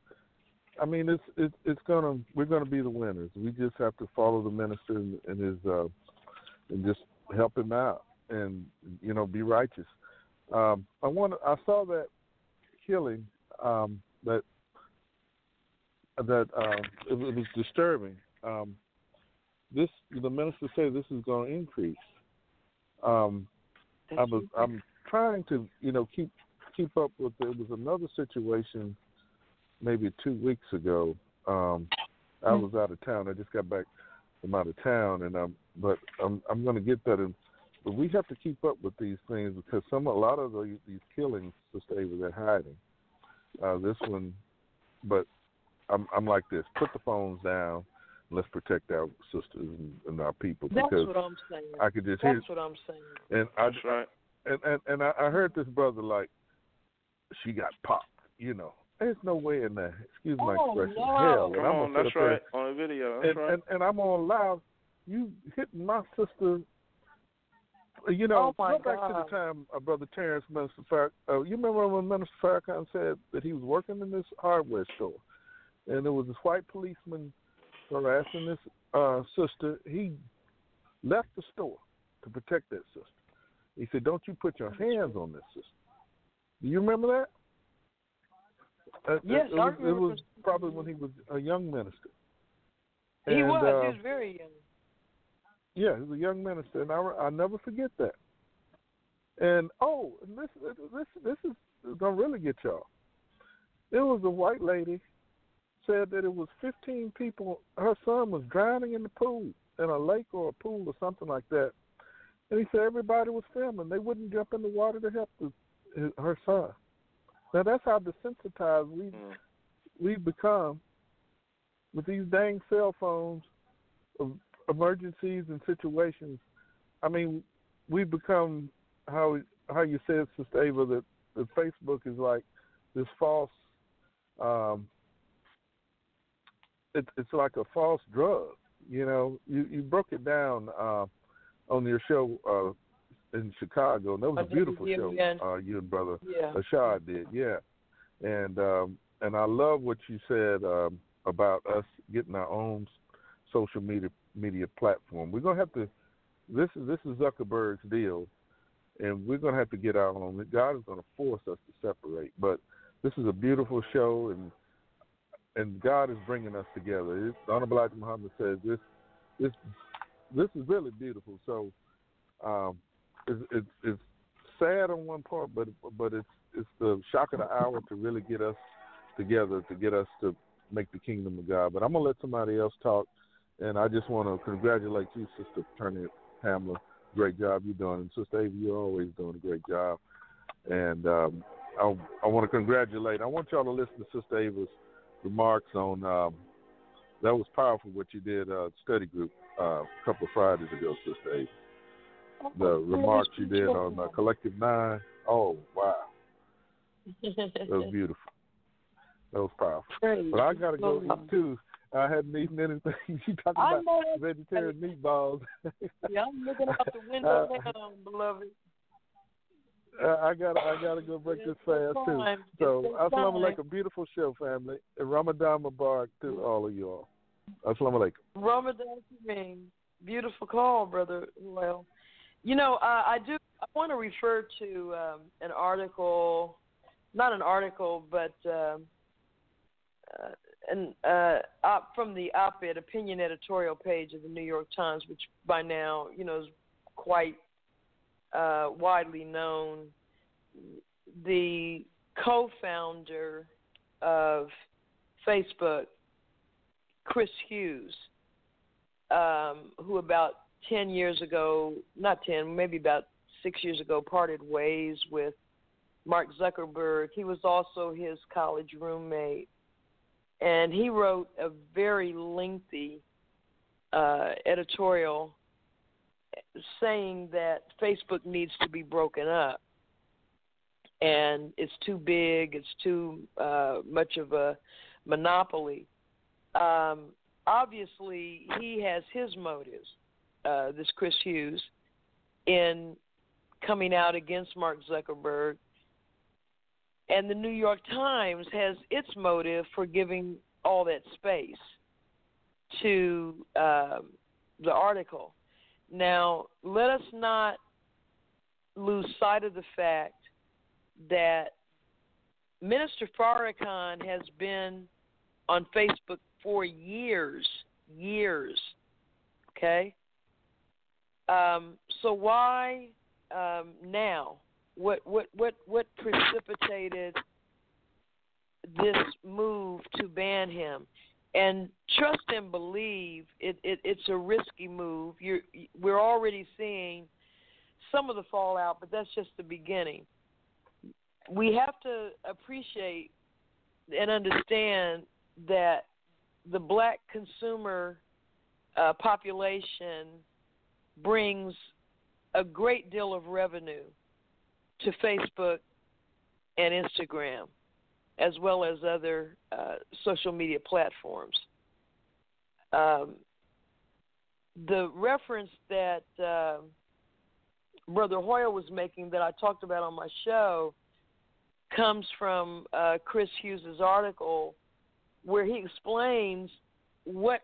I 0.80 0.86
mean, 0.86 1.08
it's 1.08 1.22
it's 1.36 1.54
it's 1.64 1.80
gonna 1.86 2.18
we're 2.34 2.46
gonna 2.46 2.64
be 2.64 2.80
the 2.80 2.90
winners. 2.90 3.30
We 3.36 3.50
just 3.50 3.76
have 3.78 3.96
to 3.98 4.08
follow 4.16 4.42
the 4.42 4.50
minister 4.50 4.96
and, 4.96 5.18
and 5.28 5.40
his 5.40 5.56
uh, 5.66 5.84
and 6.70 6.84
just 6.84 7.00
help 7.36 7.56
him 7.56 7.72
out 7.72 8.04
and 8.30 8.64
you 9.02 9.12
know 9.12 9.26
be 9.26 9.42
righteous. 9.42 9.86
Um, 10.52 10.86
I 11.02 11.08
want 11.08 11.34
I 11.46 11.56
saw 11.66 11.84
that 11.86 12.06
killing 12.86 13.26
um, 13.62 14.00
that 14.24 14.42
that 16.16 16.48
uh, 16.56 16.82
it, 17.10 17.12
it 17.14 17.36
was 17.36 17.46
disturbing. 17.54 18.16
Um, 18.42 18.74
this 19.74 19.90
the 20.10 20.30
minister 20.30 20.66
said 20.74 20.94
this 20.94 21.04
is 21.10 21.22
going 21.24 21.50
to 21.50 21.56
increase. 21.56 21.96
Um, 23.02 23.46
I 24.18 24.24
was 24.24 24.44
I'm 24.58 24.82
trying 25.08 25.44
to 25.44 25.68
you 25.80 25.92
know 25.92 26.08
keep 26.14 26.30
keep 26.76 26.96
up 26.96 27.12
with. 27.18 27.32
There 27.38 27.50
was 27.50 27.68
another 27.70 28.06
situation 28.16 28.96
maybe 29.82 30.12
two 30.22 30.34
weeks 30.34 30.66
ago. 30.72 31.16
Um, 31.46 31.88
I 32.46 32.52
was 32.52 32.74
out 32.74 32.90
of 32.90 33.00
town. 33.02 33.28
I 33.28 33.32
just 33.32 33.52
got 33.52 33.68
back 33.68 33.84
from 34.40 34.54
out 34.54 34.66
of 34.66 34.82
town, 34.82 35.24
and 35.24 35.36
um, 35.36 35.54
but 35.76 35.98
I'm 36.22 36.42
I'm 36.50 36.64
going 36.64 36.76
to 36.76 36.82
get 36.82 37.04
that 37.04 37.14
in. 37.14 37.34
But 37.84 37.94
we 37.94 38.08
have 38.08 38.26
to 38.28 38.36
keep 38.36 38.62
up 38.64 38.76
with 38.82 38.94
these 38.98 39.16
things 39.28 39.54
because 39.54 39.82
some 39.90 40.06
a 40.06 40.12
lot 40.12 40.38
of 40.38 40.52
the, 40.52 40.76
these 40.86 41.00
killings, 41.16 41.52
Sister 41.74 42.00
Ava, 42.00 42.16
they're 42.18 42.30
hiding. 42.30 42.76
Uh, 43.62 43.78
this 43.78 43.96
one, 44.08 44.34
but 45.04 45.26
I'm 45.88 46.06
I'm 46.16 46.26
like 46.26 46.44
this. 46.50 46.64
Put 46.78 46.92
the 46.92 46.98
phones 47.00 47.40
down. 47.42 47.84
Let's 48.30 48.48
protect 48.48 48.90
our 48.92 49.08
sisters 49.32 49.48
and, 49.56 49.92
and 50.06 50.20
our 50.20 50.32
people 50.32 50.68
That's 50.72 50.88
because 50.88 51.06
what 51.08 51.16
I'm 51.16 51.36
saying. 51.50 51.64
I 51.80 51.90
could 51.90 52.04
just 52.04 52.22
hear 52.22 52.34
That's 52.34 52.48
what 52.48 52.58
I'm 52.58 52.74
saying. 52.86 53.00
and 53.30 53.48
I 53.58 53.70
That's 53.70 53.84
right. 53.84 54.06
and 54.46 54.58
and, 54.64 54.80
and 54.86 55.02
I, 55.02 55.12
I 55.20 55.30
heard 55.30 55.52
this 55.54 55.66
brother 55.66 56.02
like 56.02 56.30
she 57.42 57.52
got 57.52 57.70
popped. 57.84 58.06
You 58.38 58.54
know, 58.54 58.74
there's 59.00 59.16
no 59.24 59.34
way 59.34 59.62
in 59.62 59.74
that. 59.76 59.94
Excuse 60.14 60.38
my 60.38 60.56
Oh, 60.60 60.78
expression. 60.78 60.94
no. 61.02 61.18
Hell, 61.18 61.50
Come 61.50 61.58
and 61.58 61.66
I'm 61.66 61.74
on, 61.74 61.92
gonna 61.92 62.02
that's 62.04 62.14
sit 62.14 62.20
there 62.20 62.30
right. 62.30 62.42
On 62.54 62.68
the 62.68 62.74
video, 62.74 63.16
that's 63.20 63.28
and, 63.30 63.38
right. 63.38 63.52
and 63.54 63.62
and 63.70 63.82
I'm 63.82 63.98
on 63.98 64.28
live. 64.28 64.60
You 65.06 65.32
hitting 65.56 65.84
my 65.86 66.02
sister. 66.16 66.60
You 68.08 68.28
know, 68.28 68.54
Oh, 68.58 68.62
my 68.62 68.72
go 68.72 68.78
back 68.78 69.00
to 69.08 69.24
the 69.24 69.30
time 69.36 69.66
uh, 69.74 69.78
Brother 69.80 70.06
Terrence 70.14 70.44
Minister 70.48 70.82
Farrak. 70.90 71.10
Uh, 71.28 71.40
you 71.42 71.56
remember 71.56 71.86
when 71.86 72.08
Minister 72.08 72.34
Farrakhan 72.42 72.86
said 72.92 73.18
that 73.32 73.42
he 73.42 73.52
was 73.52 73.62
working 73.62 74.00
in 74.00 74.10
this 74.10 74.24
hardware 74.38 74.86
store, 74.96 75.18
and 75.86 76.04
there 76.04 76.12
was 76.12 76.26
this 76.26 76.36
white 76.42 76.66
policeman 76.68 77.30
harassing 77.90 78.46
this 78.46 78.58
uh, 78.94 79.22
sister. 79.36 79.80
He 79.86 80.12
left 81.04 81.28
the 81.36 81.42
store 81.52 81.76
to 82.24 82.30
protect 82.30 82.70
that 82.70 82.84
sister. 82.94 83.08
He 83.76 83.86
said, 83.92 84.04
"Don't 84.04 84.22
you 84.26 84.34
put 84.40 84.58
your 84.58 84.70
hands 84.72 85.14
on 85.16 85.32
this 85.32 85.42
sister." 85.54 85.68
Do 86.62 86.68
you 86.68 86.80
remember 86.80 87.06
that? 87.08 87.26
Uh, 89.08 89.18
Yes, 89.24 89.46
it, 89.50 89.54
it 89.54 89.56
was, 89.56 89.74
it 89.80 89.92
was 89.92 90.18
probably 90.42 90.70
when 90.70 90.86
he 90.86 90.94
was 90.94 91.10
a 91.30 91.38
young 91.38 91.70
minister. 91.70 92.10
He 93.26 93.42
was. 93.42 93.62
uh, 93.62 93.82
he 93.82 93.86
was 93.88 93.96
very 94.02 94.38
young. 94.38 94.48
yeah, 95.74 95.96
he 95.96 96.02
was 96.02 96.18
a 96.18 96.20
young 96.20 96.42
minister, 96.42 96.82
and 96.82 96.90
I 96.90 96.96
I 96.96 97.30
never 97.30 97.58
forget 97.58 97.90
that. 97.98 98.14
And 99.40 99.70
oh, 99.80 100.12
and 100.22 100.36
this 100.36 100.48
this 100.92 101.06
this 101.24 101.36
is 101.50 101.56
gonna 101.98 102.14
really 102.14 102.38
get 102.38 102.56
y'all. 102.64 102.86
There 103.90 104.04
was 104.04 104.20
a 104.24 104.30
white 104.30 104.62
lady 104.62 105.00
said 105.86 106.10
that 106.10 106.24
it 106.24 106.32
was 106.32 106.48
15 106.60 107.12
people. 107.16 107.60
Her 107.76 107.94
son 108.04 108.30
was 108.30 108.42
drowning 108.48 108.94
in 108.94 109.02
the 109.02 109.08
pool, 109.08 109.46
in 109.78 109.86
a 109.86 109.98
lake 109.98 110.26
or 110.32 110.50
a 110.50 110.52
pool 110.52 110.84
or 110.86 110.94
something 111.00 111.26
like 111.26 111.48
that. 111.50 111.72
And 112.50 112.60
he 112.60 112.66
said 112.70 112.82
everybody 112.82 113.30
was 113.30 113.44
filming. 113.52 113.88
They 113.88 113.98
wouldn't 113.98 114.32
jump 114.32 114.52
in 114.54 114.62
the 114.62 114.68
water 114.68 115.00
to 115.00 115.10
help 115.10 115.30
the, 115.40 115.52
his, 115.96 116.12
her 116.18 116.38
son. 116.44 116.68
Now 117.52 117.62
that's 117.62 117.84
how 117.84 117.98
desensitized 117.98 118.90
we 118.90 119.04
Mm. 119.06 119.36
we've 119.98 120.24
become 120.24 120.80
with 121.92 122.06
these 122.06 122.24
dang 122.26 122.60
cell 122.70 122.94
phones 122.98 123.42
of 124.18 124.32
emergencies 124.68 125.44
and 125.48 125.60
situations. 125.66 126.38
I 127.02 127.08
mean, 127.08 127.42
we've 127.88 128.10
become 128.10 128.70
how 129.08 129.40
how 129.68 129.82
you 129.82 129.98
said, 130.06 130.26
Sister 130.36 130.64
Ava, 130.64 130.86
that, 130.86 131.04
that 131.36 131.54
Facebook 131.54 132.06
is 132.06 132.18
like 132.18 132.44
this 132.94 133.06
false. 133.18 133.50
Um, 134.40 134.88
it, 136.94 137.06
it's 137.16 137.32
like 137.32 137.56
a 137.56 137.64
false 137.72 138.00
drug. 138.12 138.48
You 138.88 139.06
know, 139.06 139.38
you 139.46 139.66
you 139.70 139.82
broke 139.82 140.08
it 140.12 140.24
down 140.24 140.68
uh, 140.78 141.06
on 141.68 141.84
your 141.84 142.00
show 142.08 142.40
uh, 142.48 142.72
in 143.32 143.52
Chicago, 143.58 144.14
and 144.14 144.22
that 144.22 144.30
was 144.30 144.46
a 144.50 144.54
beautiful 144.54 144.86
show. 144.86 145.14
Uh, 145.42 145.56
you 145.56 145.78
and 145.78 145.90
brother 145.90 146.18
Yeah. 146.26 146.52
Ashad 146.52 147.06
did, 147.06 147.26
yeah. 147.32 147.58
And 148.22 148.58
um, 148.58 148.98
and 149.20 149.36
I 149.36 149.44
love 149.44 149.82
what 149.82 149.98
you 150.08 150.18
said 150.28 150.64
um, 150.64 150.98
about 151.26 151.64
us 151.66 151.84
getting 152.12 152.34
our 152.34 152.48
own 152.48 152.86
social 153.52 153.80
media 153.80 154.10
media 154.34 154.66
platform. 154.78 155.30
We're 155.30 155.40
gonna 155.40 155.58
have 155.58 155.72
to. 155.74 155.88
This 156.48 156.68
is 156.76 156.86
this 156.86 156.98
is 157.04 157.16
Zuckerberg's 157.18 157.88
deal, 157.90 158.26
and 158.98 159.26
we're 159.26 159.38
gonna 159.38 159.56
have 159.56 159.70
to 159.70 159.76
get 159.76 159.96
our 159.96 160.08
own. 160.08 160.44
God 160.52 160.76
is 160.76 160.82
gonna 160.86 161.04
force 161.16 161.40
us 161.50 161.58
to 161.66 161.88
separate. 161.88 162.32
But 162.38 162.60
this 163.02 163.12
is 163.16 163.26
a 163.26 163.32
beautiful 163.32 163.82
show, 163.92 164.30
and 164.30 164.50
and 165.56 165.80
God 165.80 166.10
is 166.10 166.16
bringing 166.26 166.54
us 166.56 166.66
together. 166.74 167.28
It's, 167.28 167.36
the 167.46 167.52
Honorable 167.52 167.78
Elijah 167.78 167.96
Muhammad 167.96 168.30
says 168.38 168.58
this 168.64 168.78
this 169.38 169.52
this 170.34 170.48
is 170.54 170.68
really 170.68 170.90
beautiful. 170.90 171.38
So 171.46 171.72
um, 172.44 172.78
it's, 173.30 173.42
it's 173.52 173.66
it's 173.84 174.00
sad 174.58 174.90
on 174.90 175.06
one 175.06 175.22
part, 175.22 175.50
but 175.54 175.68
but 175.96 176.12
it's 176.12 176.26
it's 176.56 176.68
the 176.78 177.00
shock 177.12 177.32
of 177.32 177.40
the 177.40 177.50
hour 177.50 177.80
to 177.88 177.94
really 177.94 178.20
get 178.20 178.40
us 178.40 178.56
together 179.16 179.62
to 179.68 179.74
get 179.74 179.94
us 179.94 180.06
to 180.20 180.34
make 180.72 180.90
the 180.92 180.98
kingdom 180.98 181.38
of 181.38 181.48
God. 181.48 181.72
But 181.72 181.82
I'm 181.82 181.92
gonna 181.92 182.04
let 182.04 182.16
somebody 182.20 182.58
else 182.58 182.74
talk, 182.82 183.06
and 183.60 183.78
I 183.78 183.88
just 183.88 184.08
want 184.08 184.28
to 184.28 184.44
congratulate 184.44 185.08
you, 185.14 185.26
Sister 185.36 185.64
Attorney 185.74 186.06
Pamela. 186.42 186.78
Great 187.14 187.38
job 187.38 187.62
you're 187.64 187.74
doing, 187.74 188.00
and 188.00 188.10
Sister 188.14 188.42
Ava, 188.42 188.54
you're 188.56 188.76
always 188.76 189.08
doing 189.16 189.34
a 189.34 189.46
great 189.46 189.62
job. 189.68 189.98
And 190.68 191.06
um, 191.06 191.44
I 191.80 191.94
I 192.24 192.26
want 192.28 192.44
to 192.44 192.48
congratulate. 192.48 193.20
I 193.20 193.26
want 193.26 193.48
y'all 193.50 193.64
to 193.64 193.70
listen 193.70 193.94
to 193.98 194.06
Sister 194.12 194.38
Ava's 194.38 194.68
remarks 195.24 195.74
on. 195.74 196.04
Um, 196.04 196.34
that 197.22 197.34
was 197.34 197.44
powerful 197.54 197.90
what 197.92 198.06
you 198.12 198.20
did 198.20 198.50
uh, 198.50 198.70
study 198.82 199.04
group 199.04 199.30
uh, 199.60 199.82
a 199.82 199.86
couple 200.06 200.26
of 200.26 200.32
Fridays 200.32 200.68
ago, 200.72 200.94
Sister 201.04 201.34
Ava 201.34 201.48
the 202.58 202.78
remarks 202.78 203.30
you 203.36 203.46
did 203.46 203.68
on 203.68 203.98
uh, 203.98 204.08
Collective 204.08 204.56
Nine. 204.58 205.00
Oh 205.28 205.56
wow, 205.76 205.94
that 207.22 207.68
was 207.68 207.90
beautiful. 207.92 208.16
That 209.32 209.40
was 209.40 209.50
powerful. 209.58 209.84
Praise 210.00 210.26
But 210.30 210.40
I 210.40 210.54
gotta 210.54 210.78
go 210.78 211.02
Lord. 211.04 211.06
eat 211.06 211.30
too. 211.30 211.58
I 211.94 212.02
hadn't 212.02 212.36
eaten 212.36 212.60
anything. 212.60 212.94
you 213.08 213.34
talking 213.44 213.80
about 213.82 213.84
vegetarian 214.18 214.76
meatballs? 214.76 215.40
Yeah, 216.08 216.24
I'm 216.24 216.44
looking 216.44 216.68
out 216.68 216.86
the 216.92 217.00
window 217.10 217.48
now, 217.64 217.92
beloved. 218.04 218.48
Uh, 220.02 220.16
I 220.22 220.34
gotta, 220.34 220.60
I 220.60 220.80
gotta 220.80 221.02
go 221.02 221.18
break 221.18 221.44
this 221.44 221.56
fast 221.66 221.96
too. 222.06 222.24
So, 222.58 222.96
assalamu 223.00 223.34
alaikum, 223.34 223.68
beautiful 223.70 224.06
show, 224.14 224.34
family. 224.40 224.76
And 224.98 225.10
Ramadan 225.10 225.62
Mubarak 225.62 226.08
to 226.22 226.42
all 226.42 226.66
of 226.66 226.74
you 226.74 226.88
all. 226.88 227.08
Assalamu 227.66 228.00
alaikum. 228.00 228.12
Ramadan 228.34 228.86
Kareem. 229.28 229.58
Beautiful 230.04 230.46
call, 230.46 230.86
brother. 230.86 231.26
Well, 231.38 231.84
you 232.42 232.56
know, 232.56 232.74
uh, 232.74 233.02
I 233.06 233.18
do. 233.24 233.36
I 233.60 233.66
want 233.74 233.90
to 233.90 233.96
refer 233.96 234.46
to 234.58 234.94
um, 234.94 235.20
an 235.42 235.50
article, 235.50 236.56
not 237.14 237.32
an 237.32 237.42
article, 237.42 238.04
but 238.10 238.34
um, 238.46 238.82
uh, 240.18 240.28
an 240.70 240.94
uh, 241.04 241.38
op, 241.62 241.94
from 241.94 242.14
the 242.14 242.32
op-ed 242.34 242.78
opinion 242.78 243.20
editorial 243.20 243.74
page 243.74 244.14
of 244.14 244.22
the 244.22 244.28
New 244.28 244.42
York 244.42 244.68
Times, 244.74 245.04
which 245.08 245.20
by 245.46 245.60
now, 245.60 246.06
you 246.16 246.24
know, 246.24 246.40
is 246.40 246.46
quite 246.96 247.36
uh, 248.32 248.68
widely 248.78 249.24
known. 249.24 249.86
The 251.24 251.84
co-founder 252.24 253.46
of 254.02 254.48
Facebook, 255.26 255.86
Chris 257.04 257.30
Hughes, 257.48 257.94
um, 259.10 259.72
who 259.78 259.98
about 259.98 260.32
10 260.68 260.90
years 260.90 261.20
ago, 261.22 261.74
not 261.98 262.22
10, 262.24 262.54
maybe 262.54 262.76
about 262.76 263.06
six 263.42 263.62
years 263.64 263.80
ago, 263.80 264.02
parted 264.02 264.42
ways 264.42 264.96
with 265.10 265.34
Mark 266.04 266.28
Zuckerberg. 266.38 267.08
He 267.14 267.24
was 267.24 267.38
also 267.44 267.94
his 267.94 268.18
college 268.32 268.70
roommate. 268.78 269.48
And 270.40 270.72
he 270.72 270.88
wrote 270.88 271.28
a 271.38 271.50
very 271.74 272.12
lengthy 272.14 273.00
uh, 273.92 274.30
editorial 274.46 275.34
saying 276.80 277.28
that 277.32 277.64
Facebook 277.80 278.24
needs 278.24 278.52
to 278.62 278.68
be 278.68 278.82
broken 278.82 279.28
up. 279.28 279.60
And 281.02 281.52
it's 281.56 281.72
too 281.84 281.98
big, 281.98 282.54
it's 282.54 282.66
too 282.82 283.20
uh, 283.38 283.78
much 283.88 284.16
of 284.16 284.32
a 284.32 284.56
monopoly. 285.06 285.86
Um, 286.54 287.06
obviously, 287.46 288.46
he 288.58 288.82
has 288.82 289.02
his 289.12 289.34
motives 289.36 289.88
uh, 290.44 290.72
this 290.72 290.88
Chris 290.96 291.14
Hughes, 291.22 291.62
in 292.46 292.96
coming 293.66 293.94
out 293.94 294.14
against 294.14 294.56
Mark 294.56 294.78
Zuckerberg. 294.90 295.56
And 297.08 297.28
the 297.28 297.34
New 297.34 297.50
York 297.50 297.80
Times 297.90 298.46
has 298.52 298.76
its 298.90 299.08
motive 299.16 299.64
for 299.74 299.84
giving 299.84 300.36
all 300.64 300.84
that 300.84 301.02
space 301.14 301.56
to 302.82 303.34
um, 303.56 304.06
the 304.62 304.72
article. 304.72 305.34
Now, 305.92 306.46
let 306.62 306.88
us 306.88 307.02
not 307.12 307.56
lose 308.76 309.06
sight 309.18 309.42
of 309.42 309.54
the 309.54 309.64
fact 309.74 310.14
that 311.08 311.54
Minister 312.62 313.08
Farrakhan 313.18 314.04
has 314.06 314.20
been 314.38 314.84
on 315.48 315.66
Facebook 315.74 316.18
for 316.42 316.64
years, 316.64 317.46
years. 317.96 318.58
Okay? 319.56 319.94
Um, 321.30 321.74
so 322.02 322.12
why 322.12 322.88
um, 323.34 323.68
now? 323.84 324.36
What 324.76 325.00
what 325.06 325.26
what 325.36 325.54
what 325.66 325.86
precipitated 325.96 327.14
this 328.76 328.96
move 329.26 329.80
to 329.96 330.08
ban 330.08 330.50
him? 330.50 330.86
And 331.34 331.68
trust 331.96 332.22
and 332.28 332.50
believe 332.50 333.26
it, 333.38 333.56
it 333.62 333.78
it's 333.84 334.08
a 334.08 334.16
risky 334.16 334.66
move. 334.66 335.16
You're 335.20 335.40
we're 335.80 336.00
already 336.00 336.46
seeing 336.56 337.04
some 337.92 338.10
of 338.10 338.16
the 338.16 338.24
fallout, 338.30 338.78
but 338.80 338.90
that's 338.90 339.08
just 339.14 339.28
the 339.36 339.42
beginning. 339.42 340.06
We 341.30 341.54
have 341.54 341.78
to 341.82 342.08
appreciate 342.28 343.10
and 343.96 344.10
understand 344.10 345.02
that 345.48 345.86
the 346.50 346.58
black 346.58 347.00
consumer 347.12 347.98
uh, 348.76 348.94
population 348.94 350.06
brings 351.02 351.54
a 352.34 352.44
great 352.44 352.90
deal 352.90 353.12
of 353.14 353.26
revenue 353.26 353.84
to 354.80 354.92
Facebook 355.04 355.58
and 356.58 356.72
Instagram, 356.72 357.48
as 358.18 358.38
well 358.40 358.64
as 358.64 358.78
other 358.86 359.36
uh, 359.52 359.76
social 360.04 360.32
media 360.32 360.58
platforms. 360.60 361.36
Um, 362.72 363.14
the 364.68 364.90
reference 364.94 365.50
that 365.68 366.04
uh, 366.22 366.58
Brother 367.88 368.20
Hoyle 368.20 368.52
was 368.52 368.64
making, 368.70 369.10
that 369.10 369.22
I 369.22 369.30
talked 369.40 369.64
about 369.64 369.82
on 369.82 369.94
my 369.94 370.08
show, 370.24 370.74
comes 371.74 372.06
from 372.18 372.66
uh, 372.72 372.98
Chris 373.04 373.28
Hughes' 373.40 373.80
article, 373.80 374.54
where 375.24 375.44
he 375.44 375.56
explains 375.56 376.50
what 377.04 377.40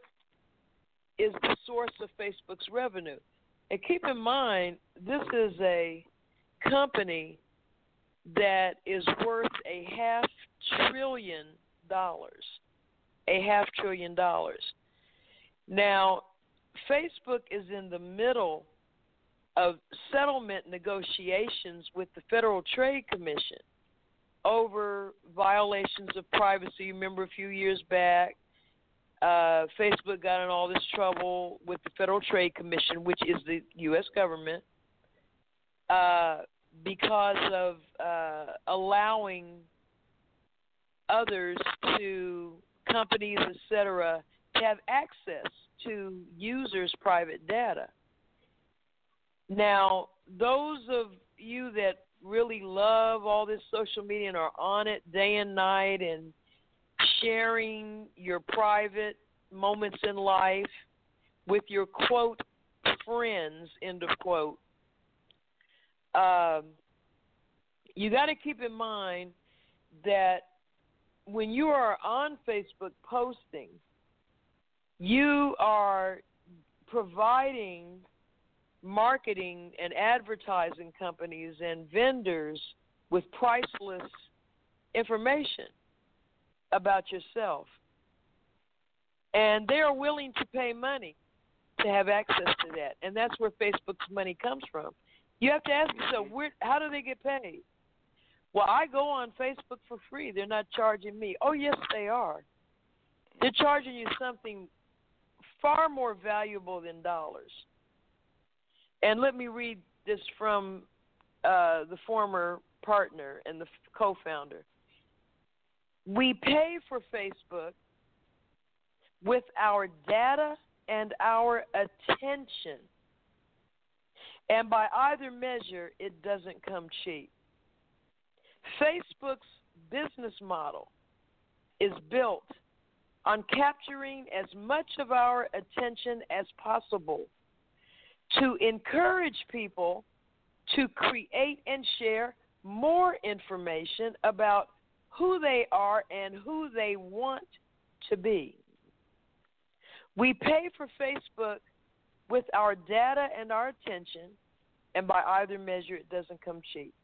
is 1.19 1.33
the 1.43 1.57
source 1.67 1.93
of 2.03 2.11
Facebook's 2.21 2.67
revenue. 2.71 3.19
And 3.71 3.81
keep 3.87 4.05
in 4.07 4.19
mind, 4.19 4.77
this 5.05 5.23
is 5.33 5.53
a 5.61 6.05
company 6.69 7.39
that 8.35 8.75
is 8.87 9.05
worth 9.25 9.47
a 9.67 9.87
half 9.97 10.25
trillion 10.89 11.47
dollars. 11.89 12.45
A 13.29 13.43
half 13.43 13.67
trillion 13.79 14.15
dollars. 14.15 14.63
Now, 15.69 16.23
Facebook 16.89 17.41
is 17.51 17.65
in 17.77 17.91
the 17.91 17.99
middle 17.99 18.65
of 19.57 19.77
settlement 20.13 20.69
negotiations 20.69 21.87
with 21.95 22.09
the 22.15 22.23
Federal 22.29 22.63
Trade 22.75 23.05
Commission 23.11 23.59
over 24.45 25.15
violations 25.35 26.11
of 26.15 26.31
privacy. 26.33 26.93
Remember 26.93 27.25
a 27.25 27.29
few 27.29 27.49
years 27.49 27.83
back, 27.91 28.37
uh, 29.23 29.67
Facebook 29.79 30.23
got 30.23 30.43
in 30.45 30.51
all 30.51 30.69
this 30.69 30.83
trouble 30.95 31.61
with 31.67 31.83
the 31.85 31.91
Federal 31.97 32.21
Trade 32.21 32.55
Commission, 32.55 33.03
which 33.03 33.21
is 33.27 33.37
the 33.47 33.63
U.S. 33.77 34.05
government, 34.15 34.63
uh, 35.89 36.41
because 36.85 37.37
of 37.53 37.77
uh, 38.05 38.53
allowing 38.69 39.57
others 41.09 41.57
to 41.97 42.53
companies, 42.91 43.39
etc., 43.39 44.23
to 44.57 44.65
have 44.65 44.79
access 44.89 45.51
to 45.85 46.21
users' 46.37 46.93
private 47.01 47.47
data. 47.47 47.89
Now, 49.49 50.09
those 50.39 50.81
of 50.91 51.13
you 51.39 51.71
that 51.73 52.05
really 52.25 52.61
love 52.63 53.25
all 53.25 53.47
this 53.47 53.61
social 53.71 54.03
media 54.03 54.29
and 54.29 54.37
are 54.37 54.53
on 54.59 54.89
it 54.89 55.03
day 55.13 55.37
and 55.37 55.55
night 55.55 56.01
and 56.03 56.33
sharing 57.21 58.07
your 58.17 58.41
private 58.41 59.17
moments 59.53 59.99
in 60.03 60.17
life 60.17 60.65
with 61.47 61.65
your 61.69 61.87
quote 61.87 62.41
friends, 63.05 63.69
end 63.83 64.03
of 64.03 64.11
quote, 64.21 64.59
um, 66.15 66.65
you 67.95 68.11
got 68.11 68.27
to 68.27 68.35
keep 68.35 68.61
in 68.63 68.73
mind 68.73 69.31
that 70.05 70.41
when 71.25 71.51
you 71.51 71.69
are 71.69 71.99
on 72.05 72.37
Facebook 72.49 72.93
posting, 73.03 73.69
you 74.99 75.55
are 75.59 76.19
providing 76.87 77.87
marketing 78.83 79.73
and 79.83 79.93
advertising 79.95 80.93
companies 80.99 81.55
and 81.61 81.91
vendors 81.91 82.61
with 83.11 83.25
priceless 83.33 84.03
information 84.95 85.67
about 86.73 87.05
yourself. 87.11 87.67
And 89.35 89.67
they 89.69 89.81
are 89.81 89.95
willing 89.95 90.33
to 90.39 90.45
pay 90.47 90.73
money 90.73 91.15
to 91.81 91.89
have 91.89 92.09
access 92.09 92.47
to 92.65 92.69
that. 92.77 92.97
And 93.03 93.15
that's 93.15 93.35
where 93.39 93.51
Facebook's 93.51 94.11
money 94.11 94.37
comes 94.43 94.63
from. 94.73 94.93
You 95.41 95.51
have 95.51 95.63
to 95.65 95.73
ask 95.73 95.95
yourself, 95.95 96.29
where, 96.31 96.53
how 96.61 96.79
do 96.79 96.89
they 96.89 97.03
get 97.03 97.23
paid? 97.23 97.61
Well, 98.55 98.67
I 98.67 98.87
go 98.87 99.07
on 99.09 99.33
Facebook 99.39 99.81
for 99.87 99.99
free. 100.09 100.33
They're 100.33 100.47
not 100.47 100.67
charging 100.75 101.19
me. 101.19 101.37
Oh, 101.43 101.53
yes, 101.53 101.77
they 101.93 102.09
are. 102.09 102.43
They're 103.41 103.51
charging 103.51 103.95
you 103.95 104.07
something 104.19 104.67
far 105.61 105.91
more 105.91 106.15
valuable 106.15 106.81
than 106.81 107.03
dollars. 107.03 107.51
And 109.03 109.21
let 109.21 109.35
me 109.35 109.49
read 109.49 109.79
this 110.07 110.21
from 110.39 110.83
uh, 111.45 111.85
the 111.91 111.99
former 112.07 112.61
partner 112.83 113.43
and 113.45 113.61
the 113.61 113.67
co 113.97 114.17
founder. 114.25 114.65
We 116.07 116.35
pay 116.35 116.79
for 116.89 117.01
Facebook 117.13 117.73
with 119.25 119.45
our 119.59 119.89
data 120.09 120.55
and 120.89 121.15
our 121.21 121.65
attention. 121.75 122.79
And 124.49 124.71
by 124.71 124.87
either 124.95 125.31
measure, 125.31 125.91
it 125.99 126.23
doesn't 126.23 126.65
come 126.65 126.87
cheap. 127.05 127.31
Facebook's 128.81 129.47
business 129.91 130.35
model 130.41 130.89
is 131.81 131.93
built 132.11 132.45
on 133.25 133.45
capturing 133.53 134.27
as 134.37 134.47
much 134.57 134.87
of 135.01 135.11
our 135.11 135.49
attention 135.53 136.23
as 136.31 136.47
possible 136.63 137.27
to 138.39 138.57
encourage 138.61 139.37
people 139.51 140.05
to 140.75 140.89
create 140.89 141.61
and 141.67 141.85
share 141.99 142.35
more 142.63 143.17
information 143.25 144.15
about 144.25 144.69
who 145.17 145.39
they 145.39 145.67
are 145.73 146.05
and 146.11 146.35
who 146.35 146.69
they 146.75 146.97
want 146.97 147.47
to 148.11 148.17
be. 148.17 148.57
We 150.17 150.35
pay 150.35 150.71
for 150.77 150.89
Facebook 151.01 151.59
with 152.29 152.45
our 152.55 152.75
data 152.75 153.29
and 153.39 153.53
our 153.53 153.69
attention, 153.69 154.29
and 154.95 155.07
by 155.07 155.23
either 155.41 155.59
measure, 155.59 155.95
it 155.95 156.09
doesn't 156.11 156.45
come 156.45 156.61
cheap. 156.73 156.95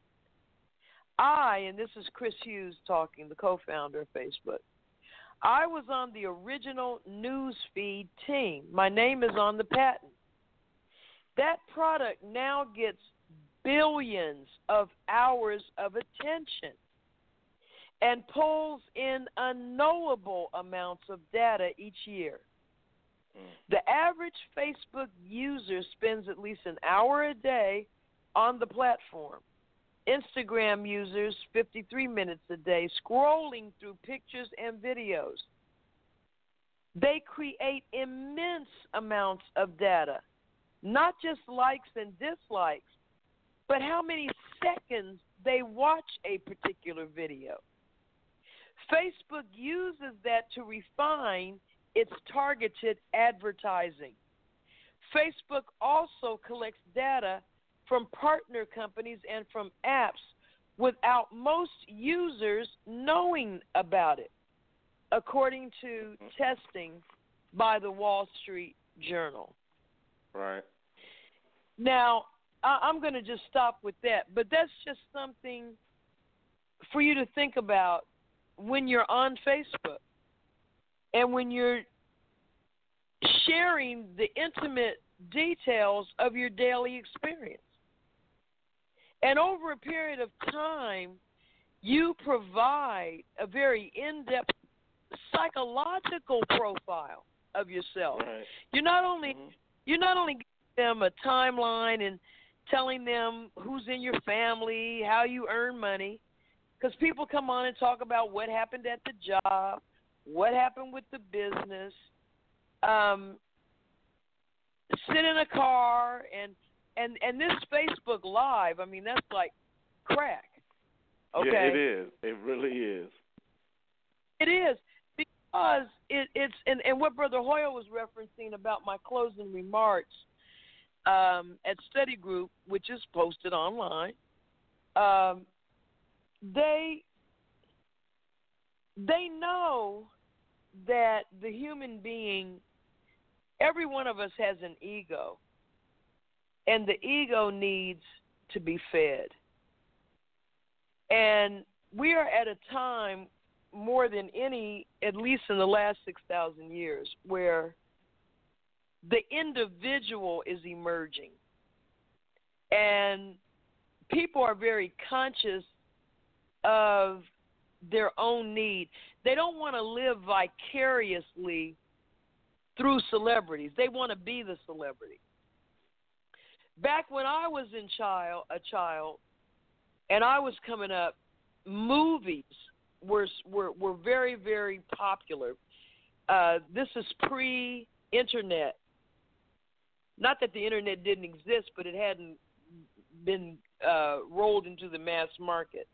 I, 1.18 1.66
and 1.68 1.78
this 1.78 1.90
is 1.96 2.06
Chris 2.14 2.34
Hughes 2.42 2.74
talking, 2.86 3.28
the 3.28 3.34
co 3.34 3.60
founder 3.66 4.00
of 4.00 4.08
Facebook, 4.16 4.60
I 5.42 5.66
was 5.66 5.84
on 5.90 6.12
the 6.12 6.24
original 6.24 7.00
newsfeed 7.08 8.06
team. 8.26 8.64
My 8.70 8.88
name 8.88 9.24
is 9.24 9.32
on 9.36 9.56
the 9.56 9.64
patent. 9.64 10.12
That 11.36 11.56
product 11.72 12.22
now 12.24 12.66
gets 12.76 12.98
billions 13.64 14.46
of 14.68 14.88
hours 15.08 15.62
of 15.78 15.94
attention 15.96 16.76
and 18.02 18.26
pulls 18.26 18.80
in 18.96 19.26
unknowable 19.36 20.50
amounts 20.54 21.04
of 21.08 21.20
data 21.32 21.70
each 21.78 21.96
year. 22.04 22.40
Hmm. 23.34 23.46
The 23.70 23.88
average 23.88 24.34
Facebook 24.58 25.08
user 25.24 25.80
spends 25.92 26.28
at 26.28 26.38
least 26.38 26.60
an 26.66 26.76
hour 26.86 27.28
a 27.28 27.34
day 27.34 27.86
on 28.34 28.58
the 28.58 28.66
platform. 28.66 29.38
Instagram 30.08 30.86
users 30.86 31.34
53 31.52 32.08
minutes 32.08 32.42
a 32.50 32.56
day 32.56 32.90
scrolling 33.06 33.70
through 33.78 33.96
pictures 34.02 34.48
and 34.58 34.82
videos. 34.82 35.36
They 36.96 37.22
create 37.24 37.84
immense 37.92 38.68
amounts 38.94 39.44
of 39.56 39.78
data, 39.78 40.18
not 40.82 41.14
just 41.22 41.40
likes 41.46 41.88
and 41.94 42.12
dislikes, 42.18 42.82
but 43.68 43.80
how 43.80 44.02
many 44.02 44.28
seconds 44.60 45.20
they 45.44 45.62
watch 45.62 46.04
a 46.24 46.38
particular 46.38 47.06
video. 47.06 47.58
Facebook 48.90 49.44
uses 49.52 50.14
that 50.24 50.50
to 50.54 50.62
refine 50.62 51.60
its 51.94 52.12
targeted 52.32 52.96
advertising. 53.14 54.12
Facebook 55.14 55.64
also 55.80 56.40
collects 56.46 56.80
data 56.94 57.40
from 57.88 58.06
partner 58.18 58.64
companies 58.64 59.18
and 59.32 59.44
from 59.52 59.70
apps 59.86 60.22
without 60.78 61.26
most 61.34 61.70
users 61.86 62.66
knowing 62.86 63.60
about 63.74 64.18
it, 64.18 64.30
according 65.10 65.70
to 65.80 65.86
mm-hmm. 65.86 66.26
testing 66.38 66.92
by 67.52 67.78
the 67.78 67.90
Wall 67.90 68.26
Street 68.42 68.74
Journal. 69.00 69.54
Right. 70.32 70.64
Now, 71.78 72.24
I'm 72.64 73.00
going 73.00 73.14
to 73.14 73.22
just 73.22 73.42
stop 73.50 73.78
with 73.82 73.96
that, 74.02 74.32
but 74.34 74.46
that's 74.50 74.70
just 74.86 75.00
something 75.12 75.64
for 76.92 77.02
you 77.02 77.14
to 77.14 77.26
think 77.34 77.56
about 77.56 78.06
when 78.56 78.86
you're 78.88 79.10
on 79.10 79.36
Facebook 79.46 79.98
and 81.14 81.32
when 81.32 81.50
you're 81.50 81.82
sharing 83.46 84.06
the 84.16 84.28
intimate 84.36 85.02
details 85.30 86.06
of 86.18 86.34
your 86.34 86.50
daily 86.50 86.96
experience. 86.96 87.62
And 89.22 89.38
over 89.38 89.72
a 89.72 89.76
period 89.76 90.20
of 90.20 90.30
time, 90.50 91.12
you 91.80 92.14
provide 92.24 93.22
a 93.38 93.46
very 93.46 93.92
in 93.94 94.24
depth 94.24 94.50
psychological 95.32 96.40
profile 96.50 97.24
of 97.54 97.68
yourself. 97.68 98.20
Right. 98.20 98.44
You're 98.72 98.82
not 98.82 99.04
only 99.04 99.30
mm-hmm. 99.30 99.48
you're 99.84 99.98
not 99.98 100.16
only 100.16 100.34
giving 100.34 100.44
them 100.76 101.02
a 101.02 101.10
timeline 101.26 102.06
and 102.06 102.18
telling 102.70 103.04
them 103.04 103.50
who's 103.56 103.82
in 103.88 104.00
your 104.00 104.18
family, 104.20 105.02
how 105.06 105.24
you 105.24 105.46
earn 105.50 105.78
money, 105.78 106.18
because 106.82 106.96
people 106.96 107.26
come 107.26 107.48
on 107.48 107.66
and 107.66 107.76
talk 107.78 108.00
about 108.00 108.32
what 108.32 108.48
happened 108.48 108.86
at 108.86 109.00
the 109.04 109.12
job, 109.24 109.80
what 110.24 110.52
happened 110.52 110.92
with 110.92 111.04
the 111.12 111.18
business. 111.30 111.92
Um, 112.82 113.36
sit 115.06 115.24
in 115.24 115.38
a 115.38 115.46
car 115.46 116.22
and 116.36 116.52
and 116.96 117.16
and 117.26 117.40
this 117.40 117.52
Facebook 117.72 118.24
Live, 118.24 118.80
I 118.80 118.84
mean, 118.84 119.04
that's 119.04 119.26
like 119.32 119.52
crack. 120.04 120.44
Okay. 121.34 121.50
Yeah, 121.52 121.60
it 121.60 121.76
is. 121.76 122.08
It 122.22 122.36
really 122.44 122.70
is. 122.70 123.10
It 124.40 124.48
is 124.48 124.76
because 125.16 125.86
it, 126.10 126.28
it's 126.34 126.54
and, 126.66 126.82
and 126.84 127.00
what 127.00 127.14
Brother 127.14 127.38
Hoyle 127.38 127.72
was 127.72 127.86
referencing 127.94 128.54
about 128.54 128.80
my 128.84 128.96
closing 129.04 129.52
remarks 129.52 130.12
um, 131.06 131.58
at 131.64 131.76
Study 131.90 132.16
Group, 132.16 132.50
which 132.66 132.90
is 132.90 133.00
posted 133.14 133.52
online. 133.52 134.12
Um, 134.96 135.46
they 136.42 137.02
they 138.96 139.28
know 139.28 140.04
that 140.86 141.22
the 141.40 141.50
human 141.50 141.98
being, 141.98 142.56
every 143.60 143.86
one 143.86 144.06
of 144.06 144.18
us 144.18 144.30
has 144.38 144.56
an 144.62 144.76
ego 144.80 145.38
and 146.66 146.86
the 146.86 147.00
ego 147.06 147.50
needs 147.50 148.02
to 148.52 148.60
be 148.60 148.78
fed. 148.90 149.28
And 151.10 151.64
we 151.96 152.14
are 152.14 152.26
at 152.26 152.48
a 152.48 152.56
time 152.72 153.26
more 153.74 154.08
than 154.08 154.28
any, 154.34 154.86
at 155.02 155.16
least 155.16 155.42
in 155.48 155.58
the 155.58 155.66
last 155.66 155.98
6,000 156.04 156.70
years, 156.70 157.08
where 157.26 157.74
the 159.08 159.20
individual 159.30 160.42
is 160.46 160.58
emerging. 160.64 161.30
And 162.70 163.34
people 164.10 164.42
are 164.42 164.54
very 164.54 164.92
conscious 165.08 165.64
of 166.64 167.22
their 167.90 168.10
own 168.18 168.54
need. 168.54 168.88
They 169.24 169.34
don't 169.34 169.58
want 169.58 169.74
to 169.74 169.82
live 169.82 170.18
vicariously 170.20 171.74
through 172.76 173.00
celebrities. 173.10 173.70
They 173.76 173.88
want 173.88 174.10
to 174.10 174.16
be 174.16 174.42
the 174.42 174.56
celebrity. 174.66 175.20
Back 176.82 177.10
when 177.10 177.26
I 177.26 177.46
was 177.48 177.66
in 177.78 177.88
child 177.96 178.44
a 178.50 178.58
child 178.70 179.18
and 180.10 180.24
I 180.24 180.38
was 180.38 180.54
coming 180.66 180.90
up, 180.90 181.16
movies 181.66 182.44
were 183.04 183.26
were 183.46 183.72
were 183.72 183.94
very 183.94 184.34
very 184.34 184.80
popular. 184.96 185.54
Uh, 186.28 186.58
this 186.74 186.88
is 186.96 187.04
pre-internet. 187.28 188.76
Not 190.18 190.38
that 190.40 190.52
the 190.52 190.64
internet 190.64 191.04
didn't 191.04 191.24
exist, 191.24 191.72
but 191.76 191.86
it 191.86 191.94
hadn't 191.94 192.36
been 193.24 193.58
uh, 193.86 194.18
rolled 194.30 194.66
into 194.66 194.88
the 194.88 194.98
mass 194.98 195.28
market. 195.40 195.88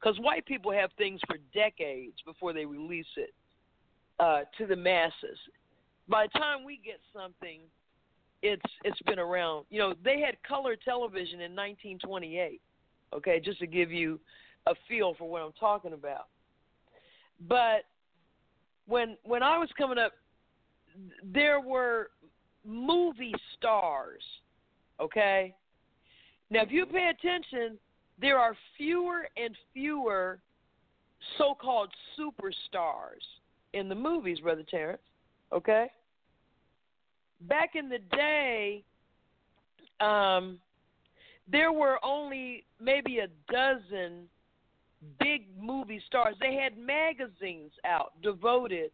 Because 0.00 0.18
white 0.20 0.46
people 0.46 0.72
have 0.72 0.90
things 0.96 1.20
for 1.26 1.36
decades 1.52 2.16
before 2.24 2.52
they 2.52 2.64
release 2.64 3.06
it 3.16 3.34
uh, 4.18 4.40
to 4.58 4.66
the 4.66 4.76
masses. 4.76 5.38
By 6.08 6.26
the 6.26 6.38
time 6.38 6.64
we 6.64 6.80
get 6.82 7.00
something, 7.12 7.60
it's 8.42 8.62
it's 8.84 9.00
been 9.02 9.18
around. 9.18 9.66
You 9.70 9.80
know, 9.80 9.94
they 10.02 10.20
had 10.20 10.42
color 10.42 10.76
television 10.76 11.40
in 11.40 11.54
1928. 11.54 12.60
Okay, 13.12 13.40
just 13.40 13.58
to 13.58 13.66
give 13.66 13.90
you 13.90 14.18
a 14.66 14.72
feel 14.88 15.14
for 15.18 15.28
what 15.28 15.42
I'm 15.42 15.52
talking 15.58 15.92
about. 15.92 16.28
But 17.48 17.84
when 18.86 19.16
when 19.24 19.42
I 19.42 19.58
was 19.58 19.68
coming 19.76 19.98
up, 19.98 20.12
there 21.22 21.60
were 21.60 22.10
movie 22.64 23.34
stars. 23.56 24.22
Okay, 25.00 25.54
now 26.50 26.62
if 26.62 26.70
you 26.70 26.86
pay 26.86 27.10
attention, 27.10 27.78
there 28.20 28.38
are 28.38 28.54
fewer 28.76 29.28
and 29.36 29.56
fewer 29.72 30.40
so-called 31.38 31.90
superstars 32.18 33.24
in 33.72 33.88
the 33.88 33.94
movies, 33.94 34.40
brother 34.40 34.64
Terrence. 34.68 35.02
Okay. 35.52 35.90
Back 37.42 37.70
in 37.74 37.88
the 37.88 37.98
day, 38.14 38.84
um, 40.00 40.58
there 41.50 41.72
were 41.72 41.98
only 42.04 42.64
maybe 42.80 43.18
a 43.18 43.28
dozen 43.52 44.28
big 45.18 45.46
movie 45.60 46.02
stars. 46.06 46.36
They 46.40 46.54
had 46.54 46.76
magazines 46.78 47.72
out 47.84 48.12
devoted 48.22 48.90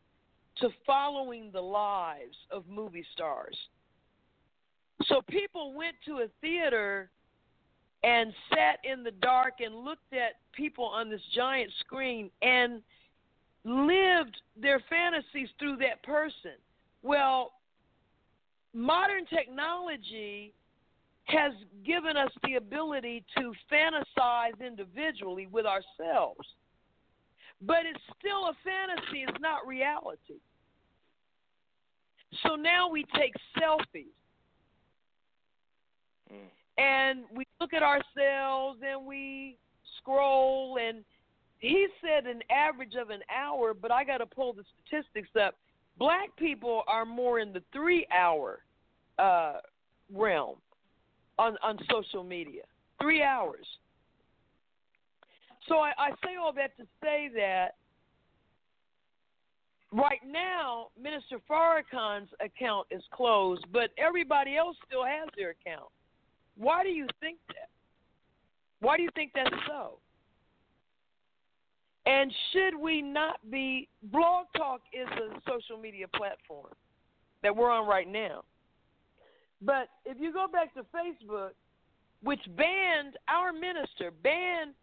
to 0.59 0.69
following 0.87 1.51
the 1.53 1.61
lives 1.61 2.37
of 2.51 2.65
movie 2.69 3.05
stars. 3.13 3.57
So 5.07 5.21
people 5.29 5.75
went 5.75 5.97
to 6.07 6.19
a 6.19 6.27
theater 6.41 7.11
and 8.07 8.33
sat 8.55 8.79
in 8.85 9.03
the 9.03 9.11
dark 9.11 9.55
and 9.59 9.85
looked 9.85 10.13
at 10.13 10.37
people 10.53 10.85
on 10.85 11.11
this 11.11 11.21
giant 11.35 11.71
screen 11.81 12.31
and 12.41 12.81
lived 13.65 14.37
their 14.57 14.81
fantasies 14.89 15.49
through 15.59 15.77
that 15.79 16.01
person. 16.05 16.53
Well, 17.03 17.55
modern 18.73 19.27
technology 19.27 20.55
has 21.25 21.53
given 21.85 22.17
us 22.17 22.31
the 22.45 22.55
ability 22.55 23.25
to 23.37 23.53
fantasize 23.73 24.65
individually 24.65 25.49
with 25.51 25.67
ourselves. 25.67 26.47
But 27.61 27.79
it's 27.87 28.01
still 28.21 28.45
a 28.45 28.53
fantasy, 28.63 29.25
it's 29.27 29.41
not 29.41 29.67
reality. 29.67 30.39
So 32.45 32.55
now 32.55 32.89
we 32.89 33.05
take 33.17 33.33
selfies. 33.59 34.05
Mm. 36.33 36.51
And 36.79 37.25
we 37.35 37.47
look 37.61 37.73
at 37.73 37.83
ourselves 37.83 38.81
and 38.87 39.07
we 39.07 39.57
scroll 39.99 40.79
and 40.81 41.05
he 41.59 41.87
said 42.01 42.27
an 42.27 42.43
average 42.51 42.95
of 43.01 43.11
an 43.11 43.21
hour, 43.35 43.73
but 43.73 43.91
I 43.91 44.05
got 44.05 44.19
to 44.19 44.27
pull 44.27 44.53
the 44.53 44.63
statistics 44.85 45.31
up. 45.41 45.55
Black 45.99 46.37
people 46.37 46.83
are 46.87 47.07
more 47.07 47.41
in 47.41 47.53
the 47.53 47.63
three 47.73 48.07
hour 48.15 48.61
uh, 49.19 49.61
realm 50.15 50.57
on, 51.39 51.57
on 51.63 51.79
social 51.91 52.23
media. 52.23 52.63
Three 53.01 53.23
hours. 53.23 53.67
So 55.69 55.79
I, 55.79 55.93
I 55.99 56.11
say 56.25 56.37
all 56.41 56.53
that 56.53 56.77
to 56.77 56.85
say 57.03 57.31
that 57.35 57.77
right 59.93 60.21
now, 60.27 60.89
Minister 61.01 61.39
Farrakhan's 61.51 62.29
account 62.45 62.87
is 62.91 63.03
closed, 63.13 63.65
but 63.73 63.91
everybody 63.99 64.57
else 64.57 64.77
still 64.87 65.05
has 65.05 65.29
their 65.37 65.51
account. 65.51 65.89
Why 66.57 66.83
do 66.83 66.89
you 66.89 67.07
think 67.21 67.39
that? 67.49 67.69
Why 68.81 68.97
do 68.97 69.03
you 69.03 69.11
think 69.15 69.33
that's 69.35 69.55
so? 69.67 69.99
And 72.07 72.33
should 72.53 72.81
we 72.81 73.03
not 73.03 73.39
be? 73.51 73.89
Blog 74.05 74.47
Talk 74.57 74.81
is 74.93 75.09
a 75.09 75.41
social 75.51 75.81
media 75.81 76.07
platform 76.09 76.73
that 77.43 77.55
we're 77.55 77.71
on 77.71 77.89
right 77.89 78.11
now. 78.11 78.45
But 79.61 79.89
if 80.05 80.19
you 80.21 80.33
go 80.33 80.47
back 80.51 80.73
to 80.75 80.81
Facebook, 80.95 81.51
which 82.23 82.41
banned 82.57 83.17
our 83.29 83.53
minister, 83.53 84.13
banned 84.23 84.75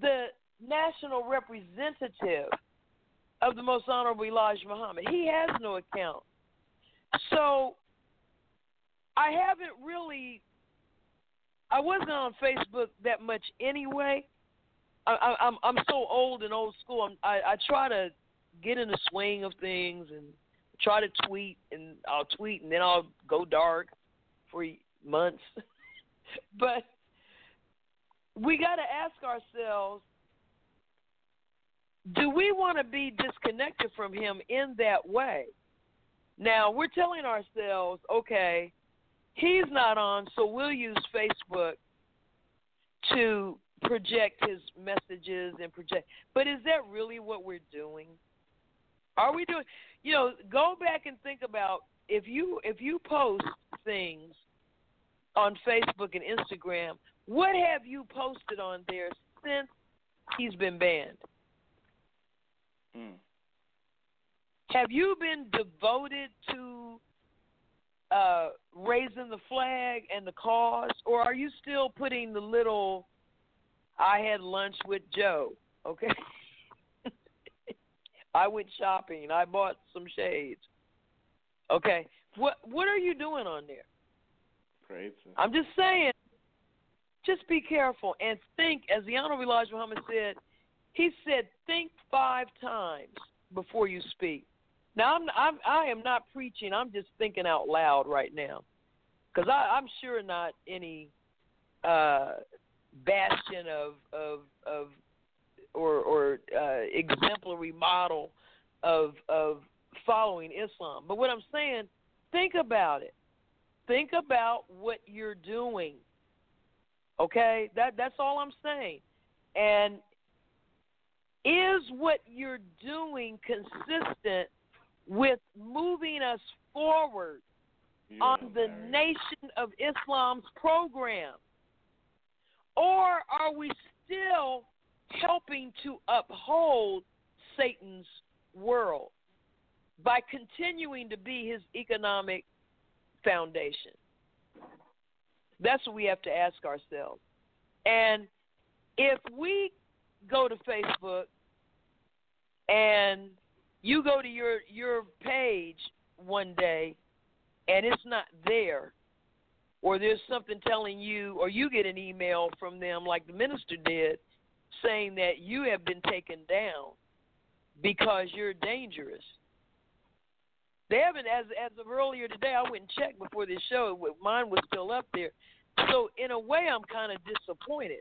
the 0.00 0.26
national 0.66 1.24
representative 1.24 2.48
of 3.42 3.56
the 3.56 3.62
most 3.62 3.84
honorable 3.88 4.24
Elijah 4.24 4.68
Muhammad, 4.68 5.04
he 5.10 5.30
has 5.32 5.56
no 5.60 5.76
account. 5.76 6.22
So 7.30 7.76
I 9.16 9.30
haven't 9.30 9.72
really 9.84 10.40
I 11.70 11.80
wasn't 11.80 12.10
on 12.10 12.34
Facebook 12.42 12.88
that 13.04 13.22
much 13.22 13.42
anyway. 13.60 14.24
I, 15.06 15.12
I, 15.12 15.46
I'm 15.46 15.56
I'm 15.62 15.76
so 15.88 16.06
old 16.10 16.42
and 16.42 16.52
old 16.52 16.74
school. 16.82 17.02
I'm, 17.02 17.16
I 17.22 17.52
I 17.52 17.56
try 17.66 17.88
to 17.88 18.08
get 18.62 18.78
in 18.78 18.88
the 18.88 18.98
swing 19.10 19.44
of 19.44 19.52
things 19.60 20.06
and 20.10 20.24
try 20.82 21.00
to 21.00 21.08
tweet 21.26 21.56
and 21.72 21.94
I'll 22.08 22.24
tweet 22.24 22.62
and 22.62 22.72
then 22.72 22.82
I'll 22.82 23.06
go 23.28 23.44
dark 23.44 23.88
for 24.50 24.64
months. 25.06 25.42
but 26.58 26.84
we 28.34 28.56
got 28.56 28.76
to 28.76 28.82
ask 28.82 29.14
ourselves 29.24 30.02
do 32.14 32.30
we 32.30 32.50
want 32.50 32.78
to 32.78 32.84
be 32.84 33.12
disconnected 33.18 33.90
from 33.94 34.12
him 34.12 34.40
in 34.48 34.74
that 34.78 35.06
way? 35.06 35.46
Now, 36.38 36.70
we're 36.70 36.88
telling 36.88 37.24
ourselves, 37.24 38.00
okay, 38.10 38.72
he's 39.40 39.64
not 39.70 39.98
on, 39.98 40.26
so 40.36 40.46
we'll 40.46 40.72
use 40.72 40.96
Facebook 41.14 41.72
to 43.12 43.58
project 43.82 44.44
his 44.46 44.60
messages 44.78 45.54
and 45.60 45.72
project. 45.72 46.06
But 46.34 46.46
is 46.46 46.58
that 46.64 46.80
really 46.90 47.18
what 47.18 47.44
we're 47.44 47.60
doing? 47.72 48.08
Are 49.16 49.34
we 49.34 49.44
doing? 49.46 49.64
You 50.02 50.12
know, 50.12 50.32
go 50.50 50.74
back 50.78 51.06
and 51.06 51.16
think 51.22 51.40
about 51.42 51.80
if 52.08 52.26
you 52.26 52.60
if 52.64 52.80
you 52.80 53.00
post 53.04 53.44
things 53.84 54.34
on 55.36 55.56
Facebook 55.66 56.14
and 56.14 56.22
Instagram, 56.22 56.92
what 57.26 57.54
have 57.54 57.86
you 57.86 58.06
posted 58.08 58.60
on 58.60 58.80
there 58.88 59.08
since 59.44 59.68
he's 60.36 60.54
been 60.54 60.78
banned? 60.78 61.16
Mm. 62.96 63.12
Have 64.70 64.90
you 64.90 65.16
been 65.20 65.46
devoted 65.52 66.30
to 66.50 67.00
uh, 68.10 68.48
raising 68.74 69.30
the 69.30 69.38
flag 69.48 70.02
and 70.14 70.26
the 70.26 70.32
cause, 70.32 70.90
or 71.06 71.20
are 71.20 71.34
you 71.34 71.48
still 71.60 71.90
putting 71.90 72.32
the 72.32 72.40
little 72.40 73.06
"I 73.98 74.18
had 74.18 74.40
lunch 74.40 74.76
with 74.86 75.02
Joe"? 75.14 75.52
Okay. 75.86 76.08
I 78.34 78.48
went 78.48 78.66
shopping. 78.78 79.30
I 79.30 79.44
bought 79.44 79.76
some 79.92 80.04
shades. 80.14 80.60
Okay. 81.70 82.06
What 82.36 82.58
What 82.64 82.88
are 82.88 82.98
you 82.98 83.14
doing 83.14 83.46
on 83.46 83.64
there? 83.66 83.84
Crazy. 84.86 85.14
I'm 85.36 85.52
just 85.52 85.68
saying. 85.76 86.12
Just 87.24 87.46
be 87.48 87.60
careful 87.60 88.16
and 88.20 88.38
think, 88.56 88.84
as 88.96 89.04
the 89.04 89.16
Honorable 89.16 89.44
Elijah 89.44 89.72
Muhammad 89.72 89.98
said. 90.08 90.36
He 90.92 91.10
said, 91.24 91.46
"Think 91.66 91.92
five 92.10 92.48
times 92.60 93.16
before 93.54 93.86
you 93.86 94.00
speak." 94.10 94.44
Now 94.96 95.14
I'm, 95.14 95.22
I'm 95.36 95.58
I 95.66 95.84
am 95.84 96.02
not 96.02 96.24
preaching. 96.32 96.72
I'm 96.72 96.92
just 96.92 97.08
thinking 97.18 97.46
out 97.46 97.68
loud 97.68 98.06
right 98.06 98.34
now, 98.34 98.62
because 99.34 99.48
I'm 99.50 99.86
sure 100.00 100.22
not 100.22 100.52
any 100.68 101.08
uh, 101.84 102.32
bastion 103.06 103.66
of 103.70 103.94
of 104.12 104.40
of 104.66 104.88
or 105.74 105.98
or 106.00 106.40
uh, 106.56 106.80
exemplary 106.92 107.72
model 107.72 108.30
of 108.82 109.14
of 109.28 109.58
following 110.04 110.50
Islam. 110.50 111.04
But 111.06 111.18
what 111.18 111.30
I'm 111.30 111.42
saying, 111.52 111.84
think 112.32 112.54
about 112.54 113.02
it. 113.02 113.14
Think 113.86 114.10
about 114.12 114.64
what 114.68 114.98
you're 115.06 115.34
doing. 115.34 115.94
Okay, 117.18 117.70
that 117.76 117.96
that's 117.96 118.14
all 118.18 118.38
I'm 118.38 118.52
saying. 118.62 119.00
And 119.56 119.94
is 121.44 121.82
what 121.92 122.20
you're 122.26 122.58
doing 122.84 123.38
consistent 123.46 124.48
with 125.08 125.38
moving 125.58 126.20
us 126.22 126.40
forward 126.72 127.40
yeah, 128.08 128.22
on 128.22 128.50
the. 128.54 128.68
Nation 128.90 129.50
of 129.56 129.70
Islam's 129.78 130.44
program? 130.56 131.34
Or 132.76 133.20
are 133.30 133.52
we 133.56 133.70
still 134.04 134.64
helping 135.20 135.72
to 135.82 135.98
uphold 136.08 137.04
Satan's 137.56 138.06
world 138.54 139.10
by 140.02 140.20
continuing 140.30 141.08
to 141.10 141.16
be 141.16 141.48
his 141.48 141.60
economic 141.74 142.44
foundation. 143.24 143.92
That's 145.62 145.86
what 145.86 145.94
we 145.94 146.04
have 146.04 146.22
to 146.22 146.30
ask 146.30 146.56
ourselves. 146.64 147.20
And 147.84 148.26
if 148.96 149.18
we 149.36 149.72
go 150.30 150.48
to 150.48 150.56
Facebook 150.56 151.24
and 152.68 153.28
you 153.82 154.02
go 154.02 154.20
to 154.20 154.28
your 154.28 154.58
your 154.68 155.02
page 155.22 155.78
one 156.16 156.54
day 156.58 156.94
and 157.68 157.86
it's 157.86 158.02
not 158.04 158.24
there 158.46 158.92
or 159.82 159.98
there's 159.98 160.20
something 160.28 160.60
telling 160.66 160.98
you 160.98 161.38
or 161.40 161.48
you 161.48 161.70
get 161.70 161.86
an 161.86 161.96
email 161.96 162.50
from 162.58 162.78
them 162.78 163.04
like 163.04 163.26
the 163.26 163.32
minister 163.32 163.76
did 163.84 164.18
saying 164.84 165.14
that 165.14 165.38
you 165.38 165.64
have 165.64 165.84
been 165.84 166.00
taken 166.08 166.38
down 166.48 166.92
because 167.82 168.28
you're 168.34 168.54
dangerous. 168.54 169.22
They 170.90 170.98
haven't 170.98 171.26
as 171.26 171.46
as 171.64 171.72
of 171.78 171.90
earlier 171.90 172.28
today 172.28 172.54
i 172.56 172.62
went 172.62 172.82
and 172.82 172.90
checked 172.90 173.18
before 173.18 173.46
this 173.46 173.62
show 173.70 173.98
mine 174.22 174.50
was 174.50 174.60
still 174.66 174.90
up 174.90 175.06
there. 175.14 175.30
So 175.90 176.10
in 176.22 176.32
a 176.32 176.38
way 176.38 176.68
i'm 176.72 176.82
kind 176.92 177.12
of 177.12 177.18
disappointed 177.24 178.00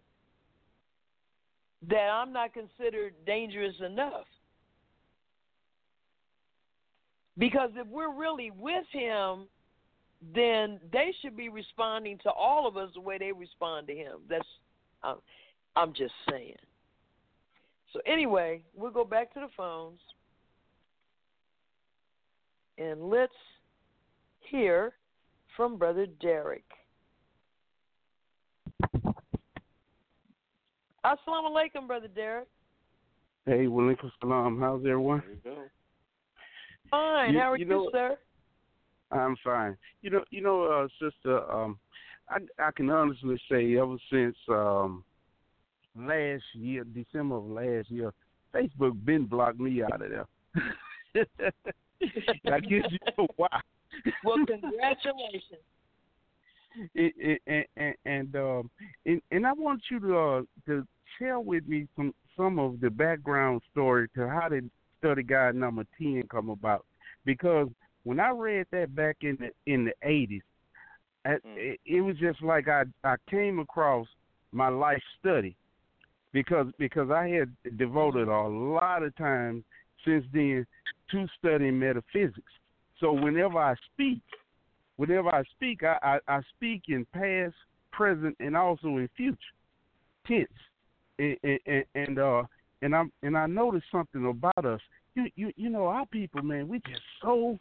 that 1.87 2.09
i'm 2.09 2.33
not 2.33 2.53
considered 2.53 3.13
dangerous 3.25 3.75
enough 3.85 4.25
because 7.39 7.71
if 7.75 7.87
we're 7.87 8.13
really 8.13 8.51
with 8.51 8.85
him, 8.91 9.47
then 10.35 10.79
they 10.91 11.13
should 11.21 11.37
be 11.37 11.49
responding 11.49 12.19
to 12.23 12.29
all 12.29 12.67
of 12.67 12.75
us 12.75 12.89
the 12.93 13.01
way 13.01 13.17
they 13.17 13.31
respond 13.31 13.87
to 13.87 13.95
him. 13.95 14.17
That's 14.29 14.45
I'm, 15.01 15.15
I'm 15.75 15.93
just 15.93 16.13
saying. 16.29 16.57
So 17.93 18.01
anyway, 18.05 18.61
we'll 18.75 18.91
go 18.91 19.05
back 19.05 19.33
to 19.33 19.39
the 19.39 19.47
phones 19.55 19.99
and 22.77 23.09
let's 23.09 23.33
hear 24.41 24.93
from 25.55 25.77
Brother 25.77 26.05
Derek. 26.21 26.65
Assalamu 31.05 31.49
alaikum, 31.49 31.87
Brother 31.87 32.09
Derek. 32.09 32.47
Hey, 33.45 33.65
walaikum 33.65 34.11
salam. 34.19 34.59
How's 34.59 34.81
everyone? 34.81 35.23
There 35.25 35.53
you 35.53 35.61
go. 35.61 35.63
Fine. 36.91 37.33
You- 37.33 37.39
How 37.39 37.51
are 37.53 37.57
you 37.57 37.65
you, 37.67 37.89
sir? 37.91 38.17
I'm 39.11 39.35
fine. 39.43 39.75
You 40.01 40.11
know, 40.11 40.23
you 40.29 40.41
know, 40.41 40.63
uh, 40.65 40.87
sister. 41.01 41.51
Um, 41.51 41.79
I 42.29 42.37
I 42.59 42.71
can 42.71 42.89
honestly 42.89 43.39
say, 43.49 43.75
ever 43.77 43.97
since 44.11 44.35
um 44.49 45.03
last 45.95 46.43
year, 46.53 46.83
December 46.83 47.37
of 47.37 47.45
last 47.45 47.89
year, 47.89 48.13
Facebook 48.53 49.03
been 49.05 49.25
blocked 49.25 49.59
me 49.59 49.81
out 49.83 50.01
of 50.01 50.09
there. 50.11 50.27
I 52.53 52.59
guess 52.59 52.85
you 52.91 52.99
know 53.17 53.27
why. 53.35 53.47
Well, 54.23 54.37
congratulations. 54.47 55.63
and, 56.95 57.39
and, 57.47 57.65
and, 57.77 57.95
and 58.05 58.35
um 58.35 58.69
and, 59.05 59.21
and 59.31 59.47
I 59.47 59.53
want 59.53 59.81
you 59.89 59.99
to 60.01 60.17
uh, 60.17 60.41
to 60.67 60.87
share 61.17 61.39
with 61.39 61.67
me 61.67 61.87
some 61.95 62.13
some 62.37 62.59
of 62.59 62.79
the 62.79 62.91
background 62.91 63.61
story 63.71 64.07
to 64.15 64.29
how 64.29 64.49
did 64.49 64.69
study 64.99 65.23
guide 65.23 65.55
number 65.55 65.85
ten 65.97 66.23
come 66.29 66.49
about 66.49 66.85
because 67.25 67.67
when 68.03 68.19
I 68.19 68.29
read 68.29 68.67
that 68.71 68.95
back 68.95 69.17
in 69.21 69.37
the 69.39 69.71
in 69.71 69.85
the 69.85 69.93
eighties, 70.07 70.41
it, 71.25 71.79
it 71.85 72.01
was 72.01 72.15
just 72.17 72.41
like 72.41 72.67
I 72.67 72.83
I 73.03 73.15
came 73.29 73.59
across 73.59 74.07
my 74.51 74.69
life 74.69 75.01
study 75.19 75.55
because 76.31 76.67
because 76.77 77.09
I 77.11 77.27
had 77.27 77.77
devoted 77.77 78.27
a 78.27 78.47
lot 78.47 79.03
of 79.03 79.15
time 79.15 79.63
since 80.05 80.25
then 80.33 80.65
to 81.11 81.27
studying 81.37 81.79
metaphysics. 81.79 82.51
So 82.99 83.13
whenever 83.13 83.57
I 83.57 83.75
speak, 83.93 84.21
whenever 84.97 85.33
I 85.33 85.43
speak, 85.55 85.83
I, 85.83 85.97
I, 86.01 86.19
I 86.27 86.41
speak 86.55 86.83
in 86.87 87.05
past, 87.13 87.55
present, 87.91 88.35
and 88.39 88.55
also 88.55 88.87
in 88.87 89.09
future 89.15 89.37
tense. 90.27 90.47
And, 91.17 91.37
and, 91.65 91.83
and 91.95 92.19
uh 92.19 92.43
and 92.81 92.95
I'm 92.95 93.11
and 93.23 93.37
I 93.37 93.45
noticed 93.47 93.85
something 93.91 94.25
about 94.25 94.65
us. 94.65 94.81
You 95.15 95.27
you 95.35 95.51
you 95.55 95.69
know 95.69 95.85
our 95.85 96.05
people, 96.07 96.41
man, 96.41 96.67
we 96.67 96.79
just 96.79 97.01
so 97.21 97.57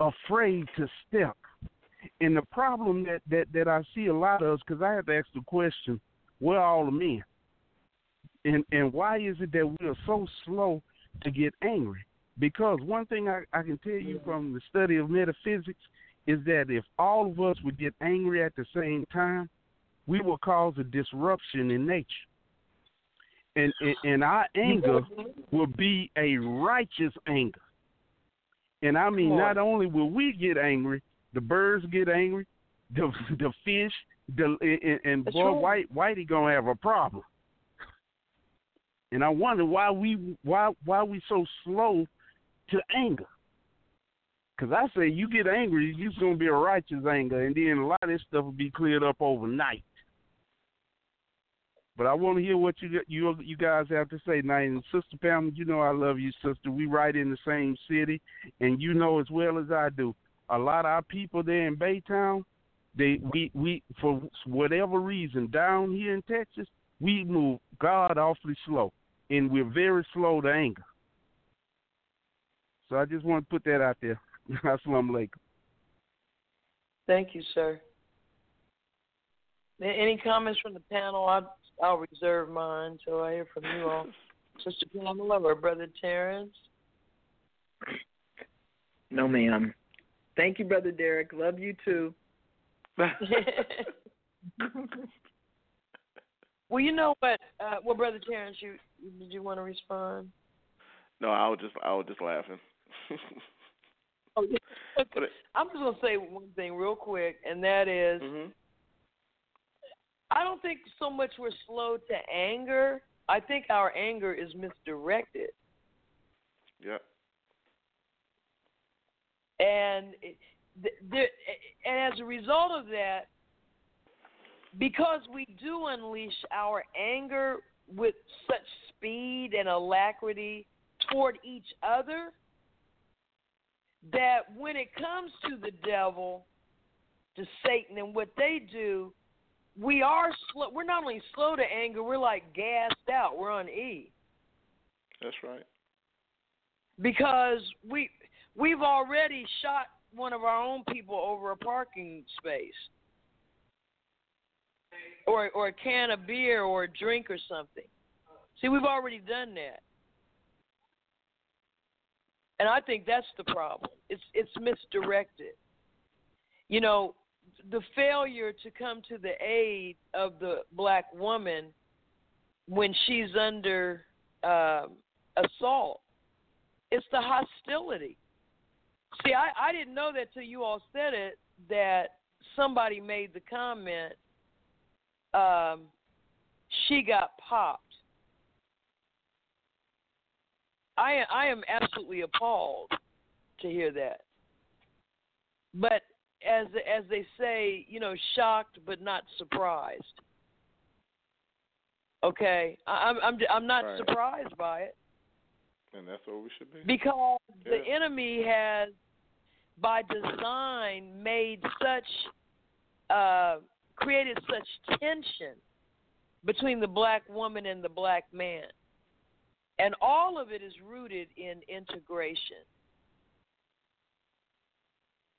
afraid 0.00 0.66
to 0.76 0.88
step. 1.08 1.36
And 2.20 2.36
the 2.36 2.42
problem 2.50 3.04
that 3.04 3.22
that 3.30 3.46
that 3.52 3.68
I 3.68 3.82
see 3.94 4.06
a 4.06 4.14
lot 4.14 4.42
of, 4.42 4.54
us 4.54 4.60
because 4.66 4.82
I 4.82 4.92
have 4.94 5.06
to 5.06 5.16
ask 5.16 5.26
the 5.34 5.42
question, 5.46 6.00
where 6.38 6.58
are 6.58 6.76
all 6.76 6.84
the 6.86 6.90
men? 6.90 7.22
And 8.44 8.64
and 8.72 8.92
why 8.92 9.18
is 9.18 9.36
it 9.40 9.52
that 9.52 9.66
we 9.66 9.86
are 9.86 9.96
so 10.06 10.26
slow 10.44 10.82
to 11.22 11.30
get 11.30 11.54
angry? 11.62 12.04
Because 12.38 12.78
one 12.80 13.04
thing 13.06 13.28
I, 13.28 13.42
I 13.52 13.62
can 13.62 13.78
tell 13.78 13.92
you 13.92 14.20
from 14.24 14.54
the 14.54 14.60
study 14.70 14.96
of 14.96 15.10
metaphysics 15.10 15.80
is 16.26 16.38
that 16.46 16.66
if 16.68 16.84
all 16.98 17.30
of 17.30 17.40
us 17.40 17.56
would 17.62 17.78
get 17.78 17.94
angry 18.00 18.42
at 18.42 18.56
the 18.56 18.64
same 18.74 19.04
time, 19.12 19.50
we 20.06 20.20
will 20.20 20.38
cause 20.38 20.74
a 20.78 20.84
disruption 20.84 21.70
in 21.70 21.86
nature. 21.86 22.06
And, 23.56 23.72
and, 23.80 23.96
and 24.04 24.24
our 24.24 24.46
anger 24.54 25.00
will 25.50 25.66
be 25.66 26.10
a 26.16 26.36
righteous 26.36 27.12
anger. 27.26 27.60
And 28.82 28.96
I 28.96 29.10
mean, 29.10 29.36
not 29.36 29.58
only 29.58 29.86
will 29.86 30.10
we 30.10 30.32
get 30.32 30.56
angry, 30.56 31.02
the 31.34 31.40
birds 31.40 31.84
get 31.86 32.08
angry, 32.08 32.46
the 32.94 33.10
the 33.38 33.52
fish, 33.64 33.92
the 34.36 34.56
and, 34.60 35.00
and 35.12 35.24
boy, 35.26 35.60
right. 35.60 35.90
White 35.92 36.16
Whitey 36.16 36.28
gonna 36.28 36.52
have 36.52 36.66
a 36.66 36.74
problem. 36.74 37.22
And 39.12 39.24
I 39.24 39.28
wonder 39.28 39.64
why 39.64 39.90
we 39.90 40.36
why 40.44 40.70
why 40.84 41.02
we 41.02 41.20
so 41.28 41.44
slow 41.64 42.06
to 42.70 42.78
anger. 42.96 43.26
Because 44.56 44.72
I 44.72 44.98
say 44.98 45.08
you 45.08 45.28
get 45.28 45.46
angry, 45.46 45.94
it's 45.98 46.18
gonna 46.18 46.36
be 46.36 46.46
a 46.46 46.52
righteous 46.52 47.04
anger, 47.10 47.44
and 47.44 47.54
then 47.54 47.78
a 47.78 47.86
lot 47.86 48.02
of 48.02 48.08
this 48.08 48.20
stuff 48.28 48.44
will 48.44 48.52
be 48.52 48.70
cleared 48.70 49.02
up 49.02 49.16
overnight. 49.20 49.82
But 51.96 52.06
I 52.06 52.14
want 52.14 52.38
to 52.38 52.44
hear 52.44 52.56
what 52.56 52.76
you 52.80 53.00
you 53.08 53.36
you 53.40 53.56
guys 53.56 53.86
have 53.90 54.08
to 54.10 54.18
say 54.26 54.40
tonight. 54.40 54.62
And 54.62 54.82
Sister 54.92 55.16
Pam, 55.20 55.52
you 55.54 55.64
know 55.64 55.80
I 55.80 55.90
love 55.90 56.18
you, 56.18 56.30
sister. 56.42 56.70
We 56.70 56.86
right 56.86 57.14
in 57.14 57.30
the 57.30 57.36
same 57.46 57.76
city, 57.88 58.20
and 58.60 58.80
you 58.80 58.94
know 58.94 59.20
as 59.20 59.30
well 59.30 59.58
as 59.58 59.70
I 59.70 59.90
do. 59.90 60.14
A 60.48 60.58
lot 60.58 60.80
of 60.80 60.86
our 60.86 61.02
people 61.02 61.42
there 61.42 61.66
in 61.66 61.76
Baytown, 61.76 62.42
they 62.96 63.20
we 63.32 63.50
we 63.54 63.82
for 64.00 64.22
whatever 64.46 64.98
reason 64.98 65.48
down 65.48 65.92
here 65.92 66.14
in 66.14 66.22
Texas, 66.22 66.66
we 67.00 67.24
move 67.24 67.58
God 67.80 68.16
awfully 68.18 68.56
slow, 68.66 68.92
and 69.28 69.50
we're 69.50 69.64
very 69.64 70.06
slow 70.12 70.40
to 70.40 70.48
anger. 70.48 70.84
So 72.88 72.96
I 72.96 73.04
just 73.04 73.24
want 73.24 73.44
to 73.44 73.50
put 73.50 73.64
that 73.64 73.80
out 73.80 73.96
there. 74.00 74.20
Assalamu 74.64 75.10
alaikum. 75.10 75.38
Thank 77.06 77.34
you, 77.34 77.42
sir. 77.54 77.80
Any 79.82 80.18
comments 80.18 80.60
from 80.60 80.74
the 80.74 80.80
panel? 80.80 81.26
I'll, 81.26 81.56
I'll 81.82 82.04
reserve 82.12 82.48
mine 82.50 82.92
until 82.92 83.22
I 83.22 83.34
hear 83.34 83.46
from 83.52 83.64
you 83.64 83.88
all. 83.88 84.06
Sister 84.64 84.86
Pamela 84.94 85.40
or 85.40 85.54
Brother 85.54 85.88
Terrence? 86.00 86.54
No, 89.10 89.26
ma'am. 89.26 89.74
Thank 90.36 90.58
you, 90.58 90.64
Brother 90.64 90.92
Derek. 90.92 91.32
Love 91.32 91.58
you 91.58 91.74
too. 91.84 92.14
well, 96.68 96.80
you 96.80 96.92
know 96.92 97.14
what? 97.20 97.40
Uh, 97.58 97.76
well, 97.82 97.96
Brother 97.96 98.20
Terrence, 98.28 98.58
you 98.60 98.74
did 99.18 99.32
you 99.32 99.42
want 99.42 99.58
to 99.58 99.62
respond? 99.62 100.30
No, 101.20 101.30
I 101.30 101.48
was 101.48 101.58
just 101.60 101.74
I 101.82 101.94
was 101.94 102.04
just 102.06 102.20
laughing. 102.20 102.58
Oh, 104.36 104.44
yeah. 104.48 104.58
But 105.14 105.24
I'm 105.54 105.68
just 105.68 105.78
gonna 105.78 105.96
say 106.02 106.16
one 106.16 106.48
thing 106.56 106.74
real 106.74 106.94
quick, 106.94 107.36
and 107.48 107.64
that 107.64 107.88
is, 107.88 108.20
Mhm. 108.20 108.52
I 110.30 110.44
don't 110.44 110.62
think 110.62 110.80
so 110.98 111.10
much 111.10 111.30
we're 111.38 111.50
slow 111.66 111.96
to 111.96 112.34
anger. 112.34 113.02
I 113.28 113.40
think 113.40 113.66
our 113.70 113.94
anger 113.96 114.32
is 114.32 114.54
misdirected. 114.54 115.50
Yep. 116.84 117.02
and 119.60 120.14
it- 120.22 120.38
th- 120.82 120.94
there, 121.02 121.28
and 121.84 122.12
as 122.12 122.18
a 122.18 122.24
result 122.24 122.72
of 122.72 122.86
that, 122.86 123.28
because 124.78 125.26
we 125.28 125.44
do 125.44 125.86
unleash 125.86 126.44
our 126.50 126.84
anger 126.94 127.62
with 127.86 128.14
such 128.46 128.66
speed 128.88 129.52
and 129.54 129.68
alacrity 129.68 130.66
toward 131.10 131.38
each 131.42 131.74
other, 131.82 132.32
that 134.12 134.50
when 134.54 134.76
it 134.76 134.94
comes 134.94 135.30
to 135.46 135.56
the 135.56 135.72
devil, 135.84 136.46
to 137.36 137.46
Satan, 137.64 137.98
and 137.98 138.14
what 138.14 138.34
they 138.36 138.58
do, 138.58 139.12
we 139.80 140.02
are 140.02 140.30
slow. 140.52 140.68
We're 140.72 140.84
not 140.84 141.02
only 141.02 141.22
slow 141.34 141.56
to 141.56 141.62
anger, 141.62 142.02
we're 142.02 142.18
like 142.18 142.42
gassed 142.54 142.94
out. 143.12 143.38
We're 143.38 143.50
on 143.50 143.68
E 143.68 144.10
That's 145.22 145.36
right. 145.42 145.64
because 147.00 147.60
we 147.88 148.10
we've 148.56 148.82
already 148.82 149.46
shot 149.62 149.86
one 150.14 150.32
of 150.32 150.42
our 150.42 150.62
own 150.62 150.82
people 150.92 151.16
over 151.16 151.52
a 151.52 151.56
parking 151.56 152.24
space 152.38 152.72
or 155.26 155.50
or 155.50 155.68
a 155.68 155.72
can 155.72 156.10
of 156.10 156.26
beer 156.26 156.62
or 156.62 156.84
a 156.84 156.88
drink 156.88 157.30
or 157.30 157.38
something. 157.48 157.84
See, 158.60 158.68
we've 158.68 158.84
already 158.84 159.18
done 159.18 159.54
that. 159.54 159.80
And 162.58 162.68
I 162.68 162.80
think 162.80 163.06
that's 163.06 163.26
the 163.38 163.44
problem. 163.44 163.90
It's 164.10 164.22
it's 164.34 164.50
misdirected. 164.60 165.54
You 166.68 166.82
know, 166.82 167.14
the 167.70 167.80
failure 167.94 168.52
to 168.52 168.70
come 168.70 169.02
to 169.08 169.18
the 169.18 169.32
aid 169.44 169.96
of 170.14 170.34
the 170.40 170.62
black 170.72 171.06
woman 171.14 171.66
when 172.68 172.94
she's 173.06 173.30
under 173.38 174.04
uh, 174.42 174.86
assault. 175.36 176.00
It's 176.90 177.06
the 177.12 177.20
hostility. 177.20 178.16
See, 179.24 179.32
I, 179.34 179.68
I 179.68 179.72
didn't 179.72 179.94
know 179.94 180.10
that 180.14 180.32
till 180.32 180.42
you 180.42 180.62
all 180.62 180.82
said 180.92 181.14
it 181.14 181.38
that 181.68 182.16
somebody 182.56 183.00
made 183.00 183.32
the 183.34 183.40
comment 183.40 184.14
um, 185.34 185.82
she 186.86 187.02
got 187.02 187.32
popped. 187.38 187.82
I 190.96 191.22
I 191.32 191.46
am 191.46 191.62
absolutely 191.68 192.22
appalled 192.22 192.90
to 193.60 193.68
hear 193.68 193.92
that. 193.92 194.22
But 195.74 196.02
as 196.48 196.66
as 196.92 197.04
they 197.08 197.26
say, 197.38 197.86
you 197.88 198.00
know, 198.00 198.14
shocked 198.34 198.78
but 198.86 199.00
not 199.00 199.22
surprised. 199.38 200.04
Okay, 202.22 202.76
I'm 202.86 203.16
I'm 203.22 203.38
I'm 203.50 203.66
not 203.66 203.84
right. 203.84 203.98
surprised 203.98 204.56
by 204.56 204.80
it. 204.80 204.96
And 205.96 206.06
that's 206.06 206.22
what 206.26 206.42
we 206.42 206.50
should 206.56 206.72
be. 206.72 206.80
Because 206.86 207.40
yeah. 207.64 207.72
the 207.72 207.92
enemy 207.92 208.44
has, 208.46 208.90
by 209.80 210.02
design, 210.02 211.20
made 211.20 211.60
such, 211.82 212.04
uh, 213.10 213.56
created 213.96 214.38
such 214.48 214.98
tension 215.00 215.54
between 216.44 216.80
the 216.80 216.86
black 216.86 217.22
woman 217.28 217.66
and 217.66 217.82
the 217.82 217.88
black 217.88 218.24
man. 218.32 218.64
And 219.78 219.94
all 220.00 220.38
of 220.38 220.52
it 220.52 220.62
is 220.62 220.74
rooted 220.86 221.28
in 221.36 221.60
integration. 221.68 222.62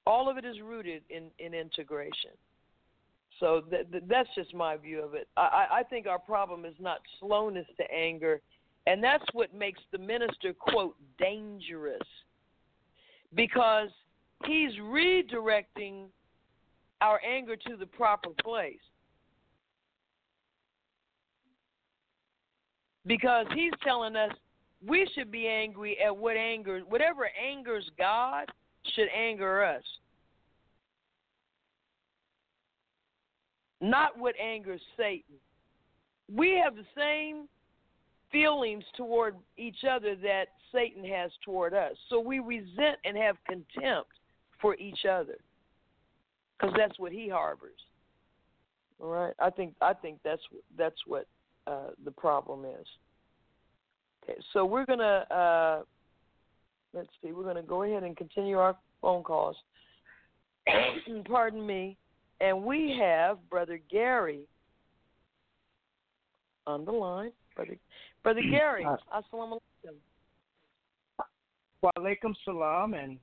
All 0.05 0.29
of 0.29 0.37
it 0.37 0.45
is 0.45 0.61
rooted 0.61 1.03
in, 1.09 1.25
in 1.39 1.53
integration. 1.53 2.31
So 3.39 3.61
th- 3.69 3.89
th- 3.91 4.03
that's 4.07 4.29
just 4.35 4.53
my 4.53 4.77
view 4.77 5.03
of 5.03 5.13
it. 5.13 5.27
I, 5.37 5.65
I 5.71 5.83
think 5.83 6.07
our 6.07 6.19
problem 6.19 6.65
is 6.65 6.75
not 6.79 6.99
slowness 7.19 7.67
to 7.77 7.91
anger, 7.91 8.41
and 8.87 9.03
that's 9.03 9.23
what 9.33 9.53
makes 9.53 9.79
the 9.91 9.97
minister, 9.97 10.53
quote, 10.53 10.95
dangerous. 11.19 12.01
Because 13.33 13.89
he's 14.45 14.71
redirecting 14.81 16.05
our 17.01 17.19
anger 17.27 17.55
to 17.55 17.75
the 17.75 17.85
proper 17.85 18.29
place. 18.43 18.75
Because 23.07 23.47
he's 23.55 23.73
telling 23.83 24.15
us 24.15 24.31
we 24.85 25.09
should 25.15 25.31
be 25.31 25.47
angry 25.47 25.97
at 26.03 26.15
what 26.15 26.37
angers, 26.37 26.83
whatever 26.87 27.29
angers 27.43 27.89
God 27.97 28.45
should 28.95 29.07
anger 29.15 29.63
us. 29.63 29.83
Not 33.79 34.17
what 34.17 34.35
angers 34.39 34.81
Satan. 34.95 35.35
We 36.33 36.61
have 36.63 36.75
the 36.75 36.85
same 36.95 37.47
feelings 38.31 38.83
toward 38.95 39.35
each 39.57 39.83
other 39.89 40.15
that 40.15 40.45
Satan 40.71 41.03
has 41.03 41.31
toward 41.43 41.73
us. 41.73 41.93
So 42.09 42.19
we 42.19 42.39
resent 42.39 42.97
and 43.03 43.17
have 43.17 43.35
contempt 43.45 44.11
for 44.61 44.75
each 44.75 45.05
other 45.09 45.37
because 46.57 46.73
that's 46.77 46.97
what 46.99 47.11
he 47.11 47.27
harbors. 47.27 47.79
All 49.01 49.09
right, 49.09 49.33
I 49.39 49.49
think 49.49 49.73
I 49.81 49.93
think 49.93 50.19
that's 50.23 50.43
that's 50.77 50.95
what 51.07 51.25
uh, 51.65 51.89
the 52.05 52.11
problem 52.11 52.65
is. 52.65 52.87
Okay, 54.23 54.39
so 54.53 54.63
we're 54.63 54.85
gonna 54.85 55.25
uh, 55.31 55.81
let's 56.93 57.09
see, 57.21 57.31
we're 57.31 57.43
gonna 57.43 57.63
go 57.63 57.83
ahead 57.83 58.03
and 58.03 58.15
continue 58.15 58.57
our 58.57 58.75
phone 59.01 59.23
calls. 59.23 59.55
Pardon 61.25 61.65
me, 61.65 61.97
and 62.39 62.63
we 62.63 62.97
have 62.99 63.37
Brother 63.49 63.79
Gary 63.89 64.41
on 66.67 66.85
the 66.85 66.91
line. 66.91 67.31
Brother 67.55 67.77
Brother 68.23 68.41
Gary, 68.51 68.85
assalamu 68.85 69.59
alaikum. 69.85 69.95
Wa 71.81 71.91
alaikum 71.97 72.33
salam 72.45 72.93
and 72.93 73.17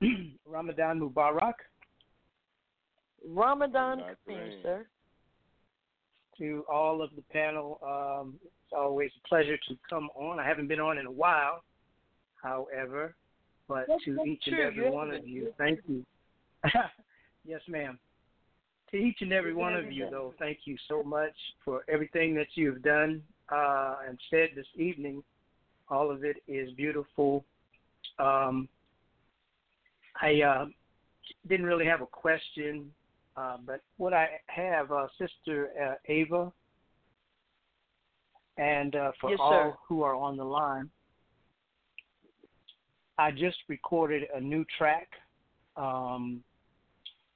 Ramadan 0.46 1.00
Mubarak. 1.00 1.54
Ramadan 3.26 4.02
Kareem, 4.28 4.62
sir. 4.62 4.86
To 6.38 6.64
all 6.70 7.00
of 7.00 7.10
the 7.14 7.22
panel, 7.22 7.78
um, 7.82 8.34
it's 8.42 8.72
always 8.76 9.10
a 9.24 9.28
pleasure 9.28 9.56
to 9.68 9.78
come 9.88 10.08
on. 10.16 10.40
I 10.40 10.46
haven't 10.46 10.66
been 10.66 10.80
on 10.80 10.98
in 10.98 11.06
a 11.06 11.10
while, 11.10 11.62
however, 12.44 13.16
but 13.66 13.86
That's 13.88 14.04
to 14.04 14.22
each 14.24 14.42
and 14.46 14.60
every 14.60 14.90
one 14.90 15.10
of 15.10 15.26
you, 15.26 15.52
thank 15.56 15.80
you. 15.88 16.04
yes, 17.44 17.60
ma'am. 17.68 17.98
To 18.90 18.96
each 18.96 19.22
and 19.22 19.32
every 19.32 19.54
one 19.54 19.74
of 19.74 19.90
you, 19.90 20.06
though, 20.10 20.34
thank 20.38 20.58
you 20.66 20.76
so 20.86 21.02
much 21.02 21.34
for 21.64 21.82
everything 21.88 22.34
that 22.34 22.46
you've 22.54 22.82
done 22.82 23.22
uh, 23.50 23.96
and 24.06 24.18
said 24.30 24.50
this 24.54 24.66
evening. 24.76 25.24
All 25.88 26.10
of 26.10 26.22
it 26.24 26.36
is 26.46 26.70
beautiful. 26.74 27.44
Um, 28.18 28.68
I 30.20 30.42
uh, 30.42 30.66
didn't 31.48 31.66
really 31.66 31.86
have 31.86 32.02
a 32.02 32.06
question, 32.06 32.90
uh, 33.36 33.56
but 33.66 33.80
what 33.96 34.12
I 34.14 34.28
have, 34.46 34.92
uh, 34.92 35.08
Sister 35.18 35.70
uh, 35.82 35.94
Ava, 36.06 36.52
and 38.56 38.94
uh, 38.94 39.12
for 39.20 39.30
Yes, 39.30 39.40
all 39.42 39.50
sir. 39.50 39.76
who 39.88 40.02
are 40.02 40.14
on 40.14 40.36
the 40.36 40.44
line, 40.44 40.88
I 43.18 43.30
just 43.30 43.56
recorded 43.68 44.24
a 44.34 44.40
new 44.40 44.64
track, 44.76 45.08
um, 45.76 46.42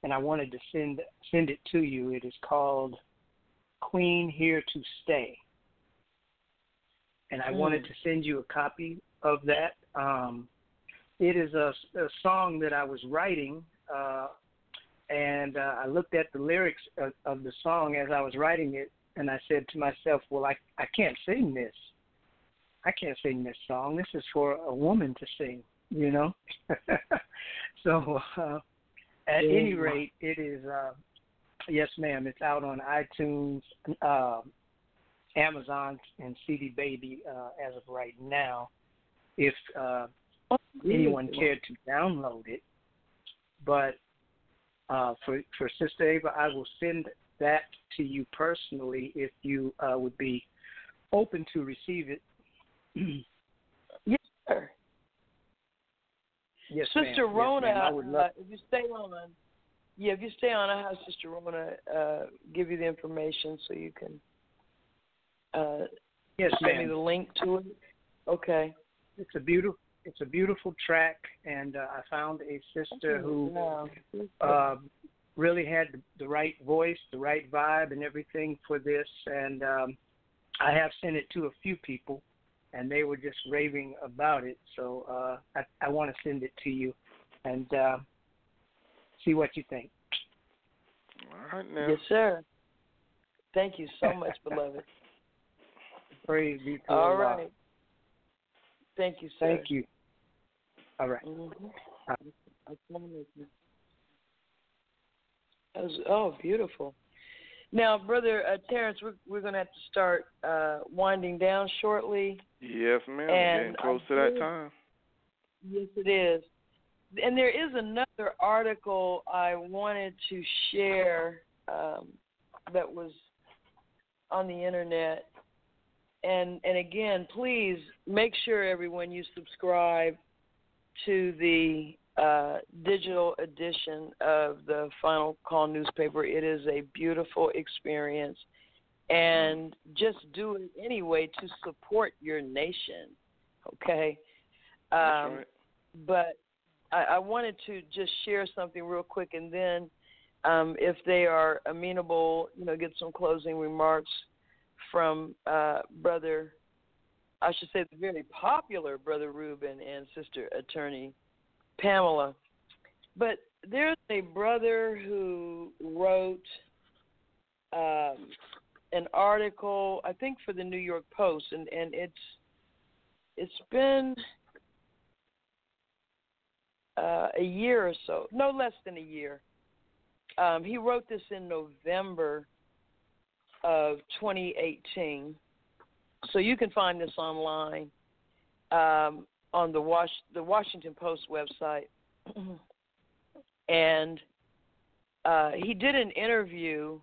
and 0.03 0.13
I 0.13 0.17
wanted 0.17 0.51
to 0.51 0.57
send 0.71 1.01
send 1.31 1.49
it 1.49 1.59
to 1.71 1.79
you. 1.83 2.11
It 2.11 2.25
is 2.25 2.33
called 2.41 2.95
"Queen 3.79 4.29
Here 4.29 4.61
to 4.61 4.83
Stay," 5.03 5.37
and 7.31 7.41
I 7.41 7.51
wanted 7.51 7.81
Hmm. 7.81 7.87
to 7.87 7.93
send 8.03 8.25
you 8.25 8.39
a 8.39 8.43
copy 8.43 9.01
of 9.23 9.39
that. 9.45 9.75
Um, 9.95 10.49
it 11.19 11.35
is 11.35 11.53
a, 11.53 11.73
a 11.95 12.09
song 12.21 12.59
that 12.59 12.73
I 12.73 12.83
was 12.83 13.03
writing, 13.05 13.63
uh, 13.93 14.27
and 15.09 15.57
uh, 15.57 15.75
I 15.83 15.87
looked 15.87 16.13
at 16.13 16.31
the 16.33 16.39
lyrics 16.39 16.81
of, 16.97 17.13
of 17.25 17.43
the 17.43 17.51
song 17.63 17.95
as 17.95 18.09
I 18.11 18.21
was 18.21 18.35
writing 18.35 18.75
it, 18.75 18.91
and 19.15 19.29
I 19.29 19.39
said 19.47 19.67
to 19.69 19.77
myself, 19.77 20.21
"Well, 20.29 20.45
I 20.45 20.57
I 20.77 20.85
can't 20.95 21.17
sing 21.25 21.53
this. 21.53 21.73
I 22.85 22.91
can't 22.91 23.17
sing 23.21 23.43
this 23.43 23.57
song. 23.67 23.95
This 23.95 24.07
is 24.13 24.23
for 24.33 24.53
a 24.53 24.73
woman 24.73 25.15
to 25.19 25.25
sing, 25.37 25.63
you 25.89 26.11
know." 26.11 26.35
so, 27.83 28.21
uh, 28.37 28.59
at 29.27 29.43
Yeah. 29.43 29.59
any 29.59 29.73
rate, 29.73 30.13
it 30.21 30.37
is. 30.39 30.65
Uh, 30.65 30.93
yes, 31.67 31.89
ma'am. 31.97 32.27
It's 32.27 32.41
out 32.41 32.63
on 32.63 32.79
iTunes, 32.79 33.61
uh, 34.01 34.41
Amazon, 35.35 35.99
and 36.19 36.35
CD 36.45 36.69
Baby 36.69 37.21
uh, 37.29 37.49
as 37.65 37.75
of 37.75 37.83
right 37.87 38.15
now. 38.19 38.69
If 39.37 39.53
uh, 39.77 40.07
anyone 40.85 41.29
cared 41.29 41.61
to 41.63 41.73
download 41.87 42.47
it, 42.47 42.63
but 43.65 43.95
uh, 44.89 45.13
for 45.25 45.41
for 45.57 45.69
Sister 45.79 46.09
Ava, 46.09 46.33
I 46.37 46.47
will 46.47 46.67
send 46.79 47.07
that 47.39 47.63
to 47.97 48.03
you 48.03 48.25
personally 48.31 49.11
if 49.15 49.31
you 49.41 49.73
uh, 49.79 49.97
would 49.97 50.17
be 50.17 50.43
open 51.11 51.45
to 51.53 51.63
receive 51.63 52.09
it. 52.09 52.21
Yes, 54.05 54.19
sir. 54.47 54.69
Yes, 56.71 56.87
ma'am. 56.95 57.05
Sister 57.05 57.25
Yes, 57.25 57.35
Rona, 57.35 57.67
ma'am. 57.67 57.77
I 57.77 57.91
would 57.91 58.05
love. 58.07 58.25
uh, 58.25 58.29
if 58.37 58.49
you 58.49 58.57
stay 58.67 58.81
on, 58.81 59.29
yeah, 59.97 60.13
if 60.13 60.21
you 60.21 60.29
stay 60.37 60.51
on, 60.51 60.69
I 60.69 60.81
have 60.81 60.97
Sister 61.05 61.29
Rona 61.29 61.71
uh, 61.95 62.25
give 62.53 62.71
you 62.71 62.77
the 62.77 62.85
information 62.85 63.57
so 63.67 63.73
you 63.73 63.91
can 63.91 64.19
uh, 65.53 65.85
yes, 66.37 66.51
send 66.63 66.79
me 66.79 66.85
the 66.85 66.97
link 66.97 67.29
to 67.43 67.57
it. 67.57 67.65
Okay. 68.27 68.73
It's 69.17 69.29
a 69.35 69.39
beautiful. 69.39 69.77
It's 70.05 70.21
a 70.21 70.25
beautiful 70.25 70.73
track, 70.85 71.17
and 71.43 71.75
uh, 71.75 71.79
I 71.79 72.01
found 72.09 72.39
a 72.41 72.59
sister 72.73 73.19
who 73.19 73.53
uh, 74.39 74.75
really 75.35 75.65
had 75.65 75.87
the, 75.91 75.99
the 76.19 76.27
right 76.27 76.55
voice, 76.65 76.97
the 77.11 77.17
right 77.17 77.51
vibe, 77.51 77.91
and 77.91 78.01
everything 78.01 78.57
for 78.65 78.79
this. 78.79 79.07
And 79.27 79.61
um, 79.61 79.97
I 80.61 80.71
have 80.71 80.91
sent 81.01 81.17
it 81.17 81.29
to 81.33 81.45
a 81.45 81.49
few 81.61 81.75
people, 81.83 82.23
and 82.73 82.89
they 82.89 83.03
were 83.03 83.17
just 83.17 83.37
raving 83.49 83.95
about 84.03 84.43
it. 84.43 84.57
So 84.75 85.05
uh, 85.09 85.37
I, 85.55 85.85
I 85.85 85.89
want 85.89 86.11
to 86.11 86.15
send 86.23 86.43
it 86.43 86.51
to 86.63 86.69
you 86.69 86.93
and 87.45 87.71
uh, 87.73 87.97
see 89.25 89.33
what 89.33 89.55
you 89.55 89.63
think. 89.69 89.89
All 91.31 91.59
right 91.59 91.73
now. 91.73 91.87
Yes, 91.89 91.99
sir. 92.07 92.43
Thank 93.53 93.79
you 93.79 93.87
so 93.99 94.13
much, 94.13 94.35
beloved. 94.47 94.83
Praise 96.25 96.59
be 96.63 96.77
to 96.77 96.91
All 96.91 97.11
Allah. 97.11 97.37
right. 97.37 97.51
Thank 98.97 99.17
you, 99.21 99.29
sir. 99.39 99.55
Thank 99.55 99.71
you. 99.71 99.83
All 100.99 101.07
right. 101.07 101.23
Mhm. 101.25 101.71
Assalamu. 102.69 103.25
That 105.75 105.83
was, 105.83 105.99
oh, 106.07 106.35
beautiful. 106.41 106.93
Now, 107.71 107.97
brother 107.97 108.43
uh, 108.45 108.57
Terrence, 108.69 108.99
we're 109.01 109.13
we're 109.27 109.41
going 109.41 109.53
to 109.53 109.59
have 109.59 109.67
to 109.67 109.89
start 109.89 110.25
uh, 110.43 110.79
winding 110.91 111.37
down 111.37 111.69
shortly. 111.81 112.39
Yes, 112.59 113.01
ma'am. 113.07 113.29
And 113.29 113.59
Getting 113.59 113.75
close 113.79 114.01
I 114.05 114.07
to 114.09 114.15
that 114.15 114.39
time. 114.39 114.71
Yes, 115.69 115.87
it 115.95 116.09
is. 116.09 116.43
And 117.23 117.37
there 117.37 117.49
is 117.49 117.73
another 117.73 118.33
article 118.39 119.23
I 119.31 119.55
wanted 119.55 120.13
to 120.29 120.43
share 120.71 121.41
um, 121.67 122.07
that 122.73 122.89
was 122.91 123.11
on 124.31 124.47
the 124.47 124.63
internet. 124.63 125.25
And 126.23 126.59
and 126.63 126.77
again, 126.77 127.27
please 127.33 127.79
make 128.05 128.33
sure 128.43 128.63
everyone 128.63 129.11
you 129.11 129.23
subscribe 129.33 130.15
to 131.05 131.33
the 131.39 131.95
uh, 132.21 132.57
digital 132.83 133.35
edition 133.39 134.11
of 134.19 134.57
the 134.67 134.89
Final 135.01 135.37
Call 135.43 135.67
newspaper. 135.67 136.25
It 136.25 136.43
is 136.43 136.61
a 136.67 136.81
beautiful 136.93 137.51
experience, 137.55 138.37
and 139.09 139.75
just 139.95 140.17
do 140.33 140.55
it 140.55 140.69
anyway 140.83 141.29
to 141.39 141.47
support 141.63 142.13
your 142.21 142.41
nation. 142.41 143.09
Okay. 143.73 144.17
Um, 144.91 144.99
right. 144.99 145.47
but 146.07 146.37
I, 146.91 147.03
I 147.03 147.19
wanted 147.19 147.55
to 147.65 147.81
just 147.93 148.11
share 148.25 148.45
something 148.55 148.83
real 148.83 149.03
quick, 149.03 149.31
and 149.33 149.51
then 149.51 149.89
um, 150.45 150.75
if 150.79 150.95
they 151.05 151.25
are 151.25 151.61
amenable, 151.67 152.49
you 152.57 152.65
know, 152.65 152.75
get 152.75 152.91
some 152.99 153.11
closing 153.11 153.57
remarks 153.57 154.09
from 154.91 155.35
uh, 155.45 155.81
brother. 156.01 156.53
I 157.41 157.53
should 157.57 157.69
say 157.71 157.85
the 157.89 157.97
very 157.97 158.23
popular 158.23 158.97
brother 158.97 159.31
Ruben 159.31 159.79
and 159.81 160.05
sister 160.15 160.49
attorney 160.57 161.13
Pamela. 161.79 162.35
But 163.15 163.39
there's 163.69 163.97
a 164.09 164.21
brother 164.21 164.99
who 165.05 165.71
wrote 165.81 166.43
um, 167.73 168.27
an 168.91 169.07
article, 169.13 170.01
I 170.03 170.13
think, 170.13 170.37
for 170.45 170.53
the 170.53 170.63
New 170.63 170.77
York 170.77 171.05
Post, 171.15 171.45
and 171.51 171.67
and 171.69 171.93
it's 171.93 172.13
it's 173.37 173.61
been 173.71 174.15
uh, 176.97 177.27
a 177.37 177.43
year 177.43 177.87
or 177.87 177.93
so, 178.05 178.27
no 178.31 178.49
less 178.51 178.73
than 178.85 178.97
a 178.97 179.01
year. 179.01 179.41
Um, 180.37 180.63
he 180.63 180.77
wrote 180.77 181.07
this 181.09 181.21
in 181.31 181.47
November 181.47 182.47
of 183.63 183.97
2018, 184.19 185.35
so 186.31 186.39
you 186.39 186.55
can 186.55 186.69
find 186.71 186.99
this 186.99 187.11
online 187.17 187.89
um, 188.71 189.25
on 189.53 189.71
the 189.71 189.81
Was- 189.81 190.09
the 190.33 190.43
Washington 190.43 190.93
Post 190.93 191.27
website. 191.29 191.87
and 193.69 194.19
uh, 195.25 195.51
he 195.55 195.73
did 195.73 195.95
an 195.95 196.11
interview. 196.11 196.99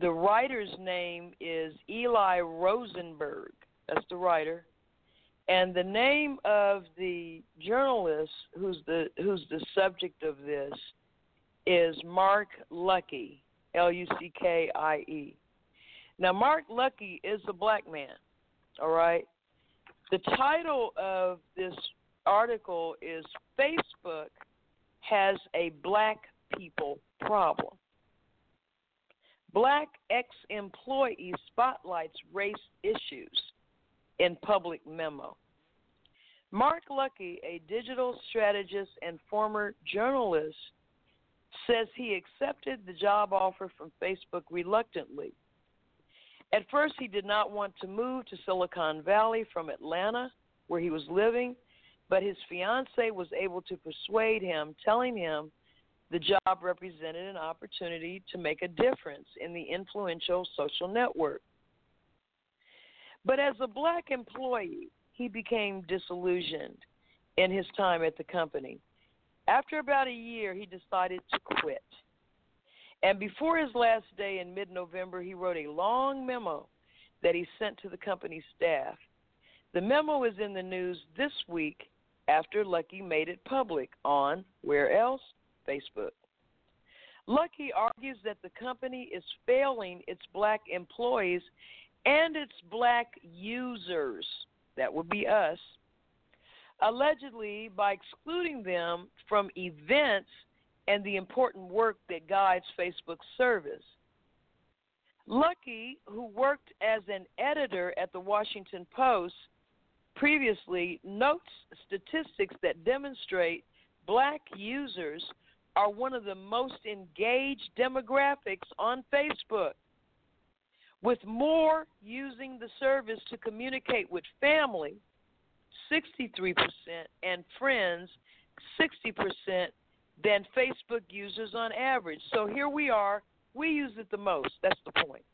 The 0.00 0.10
writer's 0.10 0.74
name 0.78 1.32
is 1.40 1.74
Eli 1.88 2.40
Rosenberg. 2.40 3.52
That's 3.88 4.04
the 4.10 4.16
writer 4.16 4.64
and 5.48 5.74
the 5.74 5.82
name 5.82 6.38
of 6.44 6.84
the 6.96 7.42
journalist 7.60 8.32
who's 8.58 8.78
the 8.86 9.06
who's 9.18 9.44
the 9.50 9.64
subject 9.74 10.22
of 10.22 10.36
this 10.46 10.72
is 11.66 11.96
Mark 12.04 12.48
Luckie, 12.70 13.42
L 13.74 13.92
U 13.92 14.06
C 14.18 14.32
K 14.38 14.70
I 14.74 14.96
E. 15.08 15.36
Now 16.18 16.32
Mark 16.32 16.64
Luckie 16.70 17.20
is 17.24 17.40
a 17.48 17.52
black 17.52 17.90
man, 17.90 18.16
all 18.80 18.90
right? 18.90 19.26
The 20.10 20.18
title 20.36 20.92
of 20.96 21.40
this 21.56 21.74
article 22.26 22.94
is 23.02 23.24
Facebook 23.58 24.28
has 25.00 25.36
a 25.54 25.70
black 25.82 26.18
people 26.56 26.98
problem. 27.20 27.74
Black 29.54 29.88
ex 30.10 30.28
employee 30.50 31.32
spotlights 31.46 32.16
race 32.32 32.54
issues 32.82 33.42
in 34.18 34.36
public 34.42 34.80
memo. 34.86 35.36
Mark 36.50 36.82
Luckie, 36.90 37.40
a 37.44 37.62
digital 37.68 38.18
strategist 38.28 38.90
and 39.00 39.18
former 39.30 39.74
journalist, 39.92 40.56
says 41.68 41.86
he 41.94 42.14
accepted 42.14 42.80
the 42.84 42.92
job 42.92 43.32
offer 43.32 43.70
from 43.78 43.92
Facebook 44.02 44.42
reluctantly. 44.50 45.32
At 46.52 46.68
first, 46.70 46.94
he 46.98 47.06
did 47.06 47.24
not 47.24 47.52
want 47.52 47.74
to 47.80 47.86
move 47.86 48.26
to 48.26 48.36
Silicon 48.44 49.02
Valley 49.02 49.44
from 49.52 49.68
Atlanta, 49.68 50.30
where 50.66 50.80
he 50.80 50.90
was 50.90 51.02
living, 51.08 51.54
but 52.08 52.22
his 52.22 52.36
fiancee 52.48 53.12
was 53.12 53.28
able 53.32 53.62
to 53.62 53.76
persuade 53.76 54.42
him, 54.42 54.74
telling 54.84 55.16
him 55.16 55.50
the 56.14 56.20
job 56.20 56.62
represented 56.62 57.28
an 57.28 57.36
opportunity 57.36 58.22
to 58.30 58.38
make 58.38 58.62
a 58.62 58.68
difference 58.68 59.26
in 59.44 59.52
the 59.52 59.62
influential 59.62 60.46
social 60.56 60.86
network. 60.86 61.42
But 63.24 63.40
as 63.40 63.56
a 63.60 63.66
black 63.66 64.12
employee, 64.12 64.92
he 65.10 65.26
became 65.26 65.82
disillusioned 65.88 66.78
in 67.36 67.50
his 67.50 67.66
time 67.76 68.04
at 68.04 68.16
the 68.16 68.22
company. 68.22 68.78
After 69.48 69.80
about 69.80 70.06
a 70.06 70.12
year, 70.12 70.54
he 70.54 70.66
decided 70.66 71.20
to 71.32 71.40
quit. 71.60 71.82
And 73.02 73.18
before 73.18 73.58
his 73.58 73.74
last 73.74 74.06
day 74.16 74.38
in 74.38 74.54
mid 74.54 74.70
November, 74.70 75.20
he 75.20 75.34
wrote 75.34 75.56
a 75.56 75.68
long 75.68 76.24
memo 76.24 76.68
that 77.24 77.34
he 77.34 77.44
sent 77.58 77.76
to 77.78 77.88
the 77.88 77.96
company 77.96 78.40
staff. 78.54 78.94
The 79.72 79.80
memo 79.80 80.22
is 80.22 80.34
in 80.38 80.54
the 80.54 80.62
news 80.62 80.96
this 81.16 81.32
week 81.48 81.90
after 82.28 82.64
Luckie 82.64 83.02
made 83.02 83.28
it 83.28 83.44
public 83.44 83.90
on 84.04 84.44
where 84.62 84.96
else? 84.96 85.20
Facebook. 85.68 86.10
Luckie 87.26 87.72
argues 87.74 88.18
that 88.24 88.36
the 88.42 88.50
company 88.58 89.10
is 89.14 89.24
failing 89.46 90.02
its 90.06 90.20
black 90.32 90.60
employees 90.70 91.42
and 92.04 92.36
its 92.36 92.52
black 92.70 93.06
users, 93.22 94.26
that 94.76 94.92
would 94.92 95.08
be 95.08 95.26
us, 95.26 95.58
allegedly 96.82 97.70
by 97.74 97.92
excluding 97.92 98.62
them 98.62 99.08
from 99.28 99.48
events 99.56 100.28
and 100.86 101.02
the 101.04 101.16
important 101.16 101.70
work 101.70 101.96
that 102.10 102.28
guides 102.28 102.64
Facebook's 102.78 103.26
service. 103.38 103.82
Luckie, 105.26 105.96
who 106.04 106.26
worked 106.26 106.72
as 106.82 107.00
an 107.08 107.24
editor 107.38 107.94
at 107.98 108.12
the 108.12 108.20
Washington 108.20 108.86
Post 108.94 109.34
previously, 110.14 111.00
notes 111.02 111.48
statistics 111.86 112.54
that 112.62 112.84
demonstrate 112.84 113.64
black 114.06 114.42
users 114.54 115.24
are 115.76 115.90
one 115.90 116.12
of 116.12 116.24
the 116.24 116.34
most 116.34 116.78
engaged 116.90 117.70
demographics 117.78 118.68
on 118.78 119.04
Facebook 119.12 119.72
with 121.02 121.18
more 121.26 121.86
using 122.02 122.58
the 122.58 122.68
service 122.80 123.20
to 123.28 123.36
communicate 123.36 124.10
with 124.10 124.24
family, 124.40 124.94
63%, 125.92 126.54
and 127.22 127.44
friends, 127.58 128.08
60%, 128.80 129.66
than 130.22 130.46
Facebook 130.56 131.02
users 131.10 131.50
on 131.54 131.72
average. 131.72 132.20
So 132.32 132.46
here 132.46 132.68
we 132.68 132.88
are. 132.88 133.22
We 133.52 133.70
use 133.70 133.92
it 133.98 134.10
the 134.10 134.16
most. 134.16 134.50
That's 134.62 134.78
the 134.84 134.92
point. 135.04 135.24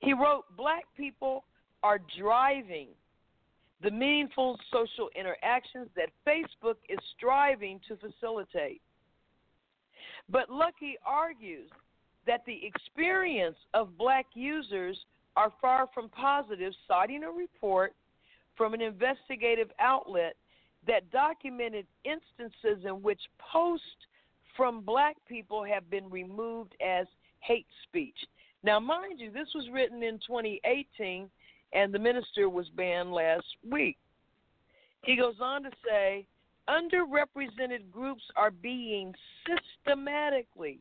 He 0.00 0.12
wrote 0.12 0.44
Black 0.56 0.84
people 0.96 1.44
are 1.82 2.00
driving 2.18 2.88
the 3.82 3.90
meaningful 3.90 4.58
social 4.72 5.10
interactions 5.18 5.88
that 5.96 6.08
Facebook 6.26 6.76
is 6.88 6.98
striving 7.16 7.80
to 7.88 7.96
facilitate. 7.96 8.80
But 10.28 10.50
Luckie 10.50 10.98
argues 11.04 11.70
that 12.26 12.44
the 12.46 12.60
experience 12.64 13.56
of 13.74 13.96
black 13.96 14.26
users 14.34 14.98
are 15.36 15.52
far 15.60 15.88
from 15.94 16.08
positive, 16.08 16.72
citing 16.88 17.22
a 17.22 17.30
report 17.30 17.94
from 18.56 18.74
an 18.74 18.80
investigative 18.80 19.70
outlet 19.78 20.34
that 20.86 21.10
documented 21.10 21.86
instances 22.04 22.84
in 22.84 23.02
which 23.02 23.20
posts 23.52 23.84
from 24.56 24.80
black 24.80 25.16
people 25.28 25.62
have 25.64 25.88
been 25.90 26.08
removed 26.08 26.74
as 26.84 27.06
hate 27.40 27.66
speech. 27.84 28.16
Now, 28.62 28.80
mind 28.80 29.20
you, 29.20 29.30
this 29.30 29.48
was 29.54 29.68
written 29.72 30.02
in 30.02 30.14
2018, 30.26 31.28
and 31.72 31.92
the 31.92 31.98
minister 31.98 32.48
was 32.48 32.66
banned 32.76 33.12
last 33.12 33.46
week. 33.70 33.98
He 35.04 35.16
goes 35.16 35.36
on 35.40 35.62
to 35.64 35.70
say 35.86 36.26
underrepresented 36.68 37.90
groups 37.90 38.22
are 38.36 38.50
being 38.50 39.14
systematically 39.46 40.78